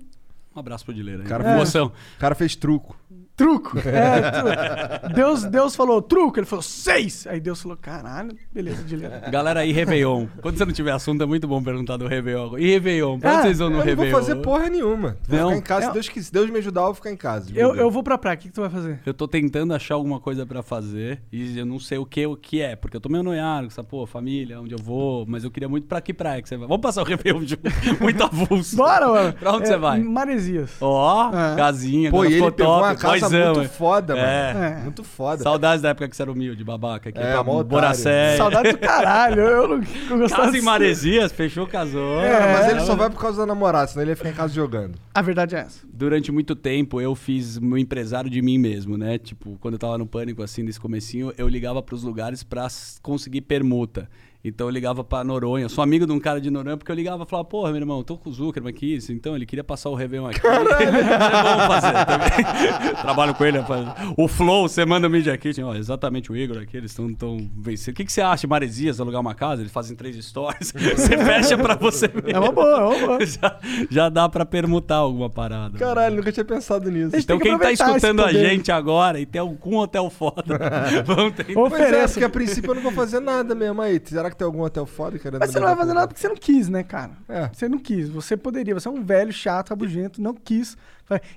Um 0.55 0.61
abraço 0.61 0.85
pro 0.85 0.95
Dileira. 0.95 1.23
aí. 1.23 1.29
Cara, 1.29 1.53
Emoção. 1.55 1.87
O 2.17 2.19
cara 2.21 2.35
fez 2.35 2.55
truco. 2.55 2.97
Truco. 3.37 3.79
É, 3.87 4.31
truco. 4.31 5.15
Deus, 5.15 5.45
Deus 5.45 5.77
falou 5.77 6.01
truco, 6.01 6.39
ele 6.39 6.47
falou 6.47 6.63
seis. 6.63 7.27
Aí 7.27 7.39
Deus 7.39 7.61
falou, 7.61 7.77
caralho, 7.77 8.35
beleza, 8.53 8.83
Dileira. 8.83 9.25
Galera 9.31 9.61
aí, 9.61 9.73
Réveillon. 9.73 10.27
Quando 10.41 10.57
você 10.57 10.65
não 10.65 10.73
tiver 10.73 10.93
assunto, 10.93 11.23
é 11.23 11.27
muito 11.27 11.47
bom 11.47 11.63
perguntar 11.63 11.97
do 11.99 12.07
Réveillon. 12.07 12.57
E 12.59 12.67
Réveillon? 12.71 13.19
Pra 13.19 13.31
onde 13.31 13.39
Ah, 13.39 13.43
vocês 13.43 13.59
vão 13.59 13.69
no 13.69 13.75
eu 13.75 13.79
não 13.81 13.85
Réveillon? 13.85 14.11
vou 14.13 14.21
fazer 14.21 14.37
porra 14.37 14.69
nenhuma. 14.71 15.17
Vou 15.29 15.39
Não. 15.39 15.49
ficar 15.51 15.59
em 15.59 15.63
casa. 15.63 15.85
É. 15.85 15.89
Se 15.89 15.93
Deus, 15.93 16.09
quis- 16.09 16.27
se 16.27 16.33
Deus 16.33 16.49
me 16.51 16.59
ajudar, 16.59 16.81
eu 16.81 16.85
vou 16.87 16.95
ficar 16.95 17.11
em 17.13 17.17
casa. 17.17 17.53
de 17.53 17.59
Eu, 17.59 17.75
eu 17.75 17.91
vou 17.91 18.03
pra 18.03 18.17
praia, 18.17 18.37
o 18.37 18.39
que, 18.39 18.49
que 18.49 18.55
tu 18.55 18.63
vai 18.63 18.71
fazer? 18.71 19.01
Eu 19.05 19.13
tô 19.13 19.29
tentando 19.29 19.75
achar 19.75 19.95
alguma 19.97 20.19
coisa 20.19 20.47
pra 20.47 20.63
fazer 20.63 21.21
e 21.31 21.59
eu 21.59 21.67
não 21.67 21.79
sei 21.79 21.99
o 21.99 22.07
que, 22.07 22.27
o 22.27 22.37
que 22.37 22.61
é, 22.63 22.75
porque 22.75 22.97
eu 22.97 23.01
tô 23.01 23.09
meio 23.11 23.23
noiado 23.23 23.67
com 23.67 23.73
essa, 23.73 23.85
pô, 23.85 24.07
família, 24.07 24.59
onde 24.61 24.73
eu 24.75 24.79
vou, 24.83 25.27
mas 25.29 25.45
eu 25.45 25.51
queria 25.51 25.69
muito 25.69 25.87
pra 25.87 26.01
que 26.01 26.15
praia 26.15 26.41
que 26.41 26.49
você 26.49 26.57
vai. 26.57 26.67
Vamos 26.67 26.81
passar 26.83 27.03
o 27.03 27.05
Réveillon 27.05 27.41
junto, 27.47 27.63
muito 28.01 28.23
avulso. 28.25 28.77
Bora, 28.77 29.07
mano. 29.09 29.33
Pra 29.35 29.53
onde 29.53 29.65
É, 29.65 29.67
você 29.67 29.77
vai? 29.77 30.01
Maresias. 30.01 30.71
Ó, 30.81 31.31
É. 31.35 31.57
casinha, 31.57 32.11
Pô, 32.11 32.25
e 32.25 32.29
ele 32.29 32.35
pegou 32.37 32.53
top, 32.53 32.83
uma 32.83 32.95
casa 32.95 33.26
muito 33.29 33.61
é. 33.61 33.69
foda, 33.69 34.15
mano. 34.15 34.27
É. 34.27 34.79
É. 34.81 34.83
Muito 34.83 35.05
foda. 35.05 35.43
Saudades 35.43 35.83
da 35.83 35.91
época 35.91 36.09
que 36.09 36.17
você 36.17 36.23
era 36.23 36.33
humilde, 36.33 36.63
babaca. 36.65 37.09
Aqui 37.11 37.19
É, 37.19 37.33
pra 37.33 37.45
mó 37.45 37.53
otário. 37.53 37.69
Boracé. 37.69 38.37
Saudade 38.37 38.73
do 38.73 38.79
caralho. 38.79 39.41
Eu 39.41 39.69
não 39.69 39.81
eu 40.11 40.19
gostava 40.19 40.45
Casa 40.45 40.59
em 40.59 40.63
Maresias, 40.63 41.33
fechou, 41.33 41.67
casou. 41.67 42.21
Cara, 42.23 42.53
mas 42.53 42.67
É, 42.67 42.71
ele 42.73 42.81
só 42.81 42.95
vai 42.95 43.11
por 43.11 43.21
causa 43.21 43.39
da 43.39 43.47
namorada, 43.47 43.87
senão 43.87 44.03
ele 44.03 44.13
ia 44.13 44.17
ficar 44.17 44.31
em 44.31 44.35
casa 44.35 44.53
jogando. 44.53 44.99
A 45.15 45.23
verdade 45.23 45.55
é 45.57 45.61
essa. 45.61 45.81
Durante 45.93 46.31
muito 46.31 46.55
tempo 46.55 47.01
eu 47.01 47.15
fiz 47.15 47.59
meu 47.59 47.79
empresário 47.79 48.29
de 48.31 48.41
mim 48.43 48.59
mesmo, 48.59 48.97
né? 48.97 49.19
Tipo, 49.19 49.57
quando 49.61 49.75
eu 49.75 49.79
tava 49.79 49.99
no 49.99 50.07
pânico, 50.07 50.43
assim, 50.43 50.63
nesse 50.63 50.81
comecinho, 50.81 51.33
eu 51.39 51.49
ligava 51.49 51.83
pros 51.83 52.03
lugares 52.03 52.43
pra 52.43 52.69
conseguir 53.03 53.43
permuta. 53.43 54.09
Então 54.49 54.69
eu 54.69 54.71
ligava 54.71 55.03
pra 55.03 55.25
Noronha. 55.25 55.65
Eu 55.65 55.69
sou 55.69 55.83
amigo 55.83 56.07
de 56.07 56.13
um 56.13 56.21
cara 56.21 56.41
de 56.41 56.51
Noronha, 56.51 56.77
porque 56.77 56.91
eu 56.91 56.95
ligava 56.95 57.25
e 57.25 57.27
falava, 57.27 57.49
porra, 57.49 57.71
meu 57.71 57.81
irmão, 57.81 58.05
tô 58.05 58.17
com 58.17 58.31
o 58.31 58.33
Zuckerman 58.33 58.71
aqui. 58.71 58.97
Então 59.11 59.35
ele 59.35 59.45
queria 59.45 59.65
passar 59.65 59.91
o 59.91 59.95
Réveillon 59.95 60.29
aqui. 60.29 60.41
é 60.47 60.51
bom 60.51 61.67
fazer 61.67 62.05
também. 62.07 62.95
Trabalho 63.03 63.35
com 63.35 63.45
ele. 63.45 63.59
rapaz. 63.59 63.89
O 64.17 64.29
Flow, 64.29 64.69
você 64.69 64.85
manda 64.87 65.09
o 65.09 65.11
Media 65.11 65.37
Kit. 65.37 65.61
Ó, 65.63 65.75
exatamente 65.75 66.31
o 66.31 66.37
Igor 66.37 66.59
aqui, 66.59 66.77
eles 66.77 66.93
estão 66.93 67.13
tão 67.13 67.51
vencendo. 67.57 67.95
O 67.95 67.97
que, 67.97 68.05
que 68.05 68.13
você 68.13 68.21
acha, 68.21 68.47
Maresias, 68.47 69.01
alugar 69.01 69.21
uma 69.21 69.35
casa? 69.35 69.63
Eles 69.63 69.73
fazem 69.73 69.97
três 69.97 70.17
stories. 70.25 70.73
você 70.95 71.17
fecha 71.17 71.59
pra 71.59 71.75
você 71.75 72.07
mesmo. 72.09 72.31
É 72.31 72.39
uma 72.39 72.53
boa, 72.53 72.69
é 72.69 72.85
uma 72.85 73.07
boa. 73.07 73.27
Já, 73.27 73.59
já 73.91 74.09
dá 74.09 74.29
pra 74.29 74.47
permutar 74.47 74.97
alguma 74.97 75.29
parada. 75.29 75.77
Caralho, 75.77 76.17
nunca 76.17 76.31
tinha 76.31 76.45
pensado 76.45 76.89
nisso. 76.89 77.17
Então 77.17 77.39
que 77.39 77.49
quem 77.49 77.59
tá 77.59 77.73
escutando 77.73 78.23
a 78.23 78.33
gente 78.33 78.71
agora 78.71 79.19
e 79.19 79.27
tem 79.27 79.41
algum 79.41 79.79
hotel 79.79 80.09
foda, 80.09 80.59
vamos 81.05 81.35
tentar. 81.35 81.53
Pois 81.53 81.73
é, 81.73 81.77
Oferece. 81.77 82.15
porque 82.15 82.25
a 82.25 82.29
princípio 82.29 82.71
eu 82.71 82.75
não 82.77 82.83
vou 82.83 82.93
fazer 82.93 83.19
nada 83.19 83.55
mesmo 83.55 83.83
aí. 83.83 84.01
Será 84.05 84.31
que 84.31 84.36
tem 84.37 84.45
algum 84.45 84.63
hotel 84.63 84.87
foda 84.87 85.19
querendo 85.19 85.41
Mas 85.41 85.51
você 85.51 85.59
não 85.59 85.67
vai 85.67 85.77
fazer 85.77 85.95
nada 85.95 86.09
porque 86.09 86.21
você 86.21 86.29
não 86.29 86.37
quis, 86.37 86.69
né, 86.69 86.83
cara? 86.83 87.13
É. 87.29 87.49
Você 87.53 87.69
não 87.69 87.79
quis. 87.79 88.09
Você 88.09 88.37
poderia. 88.37 88.75
Você 88.75 88.89
é 88.89 88.91
um 88.91 89.03
velho, 89.03 89.33
chato, 89.33 89.71
rabugento, 89.71 90.21
não 90.21 90.35
quis. 90.35 90.77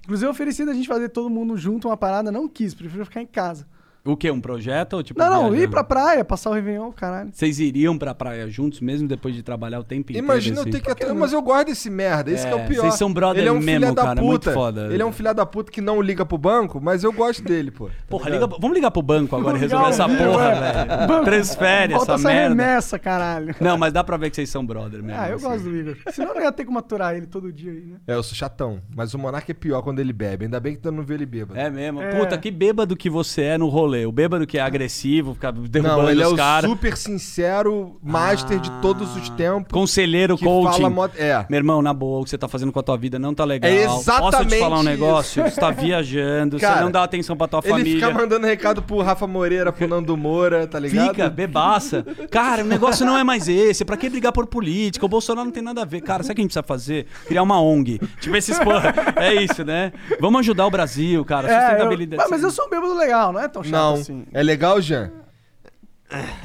Inclusive, 0.04 0.28
eu 0.28 0.32
ofereci 0.32 0.66
da 0.66 0.74
gente 0.74 0.88
fazer 0.88 1.10
todo 1.10 1.30
mundo 1.30 1.58
junto 1.58 1.88
uma 1.88 1.98
parada, 1.98 2.32
não 2.32 2.48
quis. 2.48 2.74
Prefiro 2.74 3.06
ficar 3.06 3.22
em 3.22 3.28
casa. 3.28 3.66
O 4.12 4.18
quê? 4.18 4.32
Um 4.32 4.42
projeto 4.42 4.94
ou 4.94 5.04
tipo 5.04 5.20
Não, 5.20 5.30
não, 5.30 5.40
viajando? 5.50 5.64
ir 5.64 5.70
pra 5.70 5.84
praia, 5.84 6.24
passar 6.26 6.50
o 6.50 6.54
Réveillon, 6.54 6.92
caralho. 6.92 7.30
Vocês 7.34 7.60
iriam 7.60 7.98
pra 7.98 8.14
praia 8.16 8.48
juntos, 8.50 8.80
mesmo 8.82 9.08
depois 9.08 9.36
de 9.36 9.44
trabalhar 9.44 9.80
o 9.80 9.84
tempo 9.84 10.12
inteiro? 10.12 10.26
Imagina 10.26 10.62
assim? 10.62 10.70
eu 10.70 10.74
ter 10.74 10.82
que 10.82 10.92
aturar. 10.92 11.16
Mas 11.16 11.34
eu 11.34 11.42
gosto 11.42 11.68
desse 11.68 11.90
merda, 11.90 12.32
esse 12.32 12.46
É, 12.46 12.50
que 12.52 12.60
é 12.60 12.64
o 12.64 12.68
pior. 12.68 12.82
vocês 12.82 12.96
são 12.96 13.12
brother 13.14 13.42
Ele 13.42 13.50
é 13.50 13.52
um 13.52 13.60
mesmo, 13.60 13.86
filho 13.86 13.96
da 13.96 14.04
cara, 14.04 14.22
muito 14.22 14.42
puta. 14.42 14.54
foda. 14.54 14.88
Ele 14.94 15.02
é 15.02 15.06
um 15.06 15.12
filho 15.12 15.34
da 15.34 15.46
puta 15.46 15.72
que 15.72 15.82
não 15.82 16.02
liga 16.02 16.26
pro 16.26 16.38
banco, 16.38 16.80
mas 16.82 17.04
eu 17.04 17.12
gosto 17.14 17.44
dele, 17.44 17.72
pô. 17.72 17.88
Tá 17.88 17.94
Porra, 18.10 18.30
liga, 18.30 18.48
vamos 18.48 18.74
ligar 18.76 18.92
pro 18.92 19.02
banco 19.02 19.36
agora 19.36 19.58
e 19.58 19.60
resolver 19.60 19.90
essa 19.90 20.08
porra, 20.08 20.46
é. 20.52 20.60
velho. 20.96 21.08
Banco, 21.08 21.26
Transfere 21.26 21.94
Falta 21.94 22.14
essa 22.14 22.22
essa 22.22 22.28
merda. 22.30 22.50
remessa, 22.50 23.00
caralho. 23.00 23.56
Não, 23.60 23.78
mas 23.78 23.94
dá 23.94 24.04
pra 24.04 24.18
ver 24.18 24.30
que 24.30 24.36
vocês 24.36 24.50
são 24.50 24.66
brother 24.66 25.04
mesmo. 25.04 25.22
Ah, 25.22 25.30
eu 25.30 25.36
assim. 25.36 25.46
gosto 25.46 25.64
do 25.64 25.76
Igor. 25.78 25.98
Senão 26.12 26.30
eu 26.30 26.36
não 26.36 26.42
ia 26.42 26.52
ter 26.52 26.66
como 26.66 26.80
aturar 26.80 27.16
ele 27.16 27.26
todo 27.28 27.52
dia 27.52 27.72
aí, 27.72 27.82
né? 27.86 27.98
É, 28.08 28.14
eu 28.16 28.24
sou 28.24 28.36
chatão. 28.36 28.82
Mas 28.96 29.14
o 29.14 29.20
Monark 29.20 29.50
é 29.50 29.54
pior 29.54 29.82
quando 29.82 30.00
ele 30.00 30.14
bebe. 30.14 30.46
Ainda 30.46 30.60
bem 30.60 30.74
que 30.76 30.82
tu 30.82 30.92
não 30.92 31.04
vê 31.04 31.14
ele 31.16 31.26
bêbado. 31.26 31.60
É 31.60 31.70
mesmo. 31.70 32.02
É. 32.02 32.18
Puta, 32.18 32.38
que 32.38 32.50
bêbado 32.52 32.96
que 32.96 33.10
você 33.10 33.42
é 33.44 33.58
no 33.58 33.68
rolê. 33.68 33.99
O 34.06 34.12
bêbado 34.12 34.46
que 34.48 34.58
é 34.58 34.62
agressivo, 34.62 35.34
fica 35.34 35.52
derrubando 35.52 36.02
Não, 36.04 36.10
ele 36.12 36.22
é 36.22 36.28
os 36.28 36.34
o 36.34 36.36
caras. 36.36 36.70
super 36.70 36.96
sincero 36.98 37.98
master 38.02 38.60
de 38.60 38.72
todos 38.82 39.16
os 39.16 39.30
tempos. 39.30 39.72
Conselheiro, 39.72 40.38
que 40.38 40.44
coaching. 40.44 40.82
fala 40.94 41.12
É. 41.18 41.46
Meu 41.50 41.58
irmão, 41.58 41.82
na 41.82 41.94
boa, 41.94 42.22
o 42.22 42.24
que 42.24 42.30
você 42.30 42.38
tá 42.38 42.48
fazendo 42.48 42.72
com 42.72 42.80
a 42.80 42.84
tua 42.84 42.98
vida 42.98 43.18
não 43.20 43.34
tá 43.34 43.44
legal. 43.46 43.70
É 43.70 43.86
Posso 43.86 44.46
te 44.46 44.60
falar 44.60 44.78
um 44.78 44.80
isso. 44.80 44.90
negócio? 44.90 45.44
Você 45.44 45.60
tá 45.60 45.72
viajando, 45.72 46.60
Cara, 46.60 46.78
você 46.78 46.84
não 46.84 46.92
dá 46.92 47.04
atenção 47.04 47.36
pra 47.38 47.48
tua 47.48 47.60
Ele 47.64 47.70
família. 47.70 47.94
fica 48.08 48.12
mandando 48.20 48.46
recado 48.48 48.82
pro 48.82 49.02
Rafa 49.02 49.28
Moreira, 49.28 49.72
pro 49.72 49.88
Nando 49.88 50.16
Moura, 50.18 50.66
tá 50.68 50.80
ligado? 50.80 51.10
Fica, 51.10 51.30
bebaça. 51.30 52.06
Cara, 52.32 52.64
o 52.64 52.68
negócio 52.68 53.06
não 53.06 53.18
é 53.18 53.24
mais 53.24 53.48
esse. 53.48 53.84
Pra 53.86 53.98
que 53.98 54.10
brigar 54.10 54.32
por 54.32 54.48
política? 54.48 55.06
O 55.06 55.10
Bolsonaro 55.10 55.46
não 55.46 55.52
tem 55.54 55.64
nada 55.64 55.82
a 55.82 55.86
ver. 55.86 56.02
Cara, 56.02 56.24
sabe 56.24 56.34
o 56.34 56.36
que 56.36 56.42
a 56.42 56.44
gente 56.44 56.52
precisa 56.52 56.64
fazer? 56.64 57.06
Criar 57.28 57.44
uma 57.44 57.62
ONG. 57.62 58.00
Tipo 58.20 58.36
esses 58.36 58.58
porra. 58.60 58.94
É 59.18 59.34
isso, 59.36 59.64
né? 59.64 59.92
Vamos 60.20 60.40
ajudar 60.40 60.66
o 60.66 60.72
Brasil, 60.72 61.24
cara. 61.26 61.48
É, 61.52 61.56
eu- 61.56 61.62
Sustentabilidade. 61.70 62.22
mas, 62.22 62.32
mas 62.32 62.44
eu 62.44 62.52
sou 62.52 62.66
um 62.66 62.70
bêbado 62.70 62.94
legal, 62.96 63.32
não 63.34 63.40
é 63.40 63.48
tão 63.48 63.64
chato 63.64 63.74
Não. 63.80 63.94
assim. 63.96 64.26
É 64.34 64.44
legal, 64.44 64.80
Jean? 64.82 65.12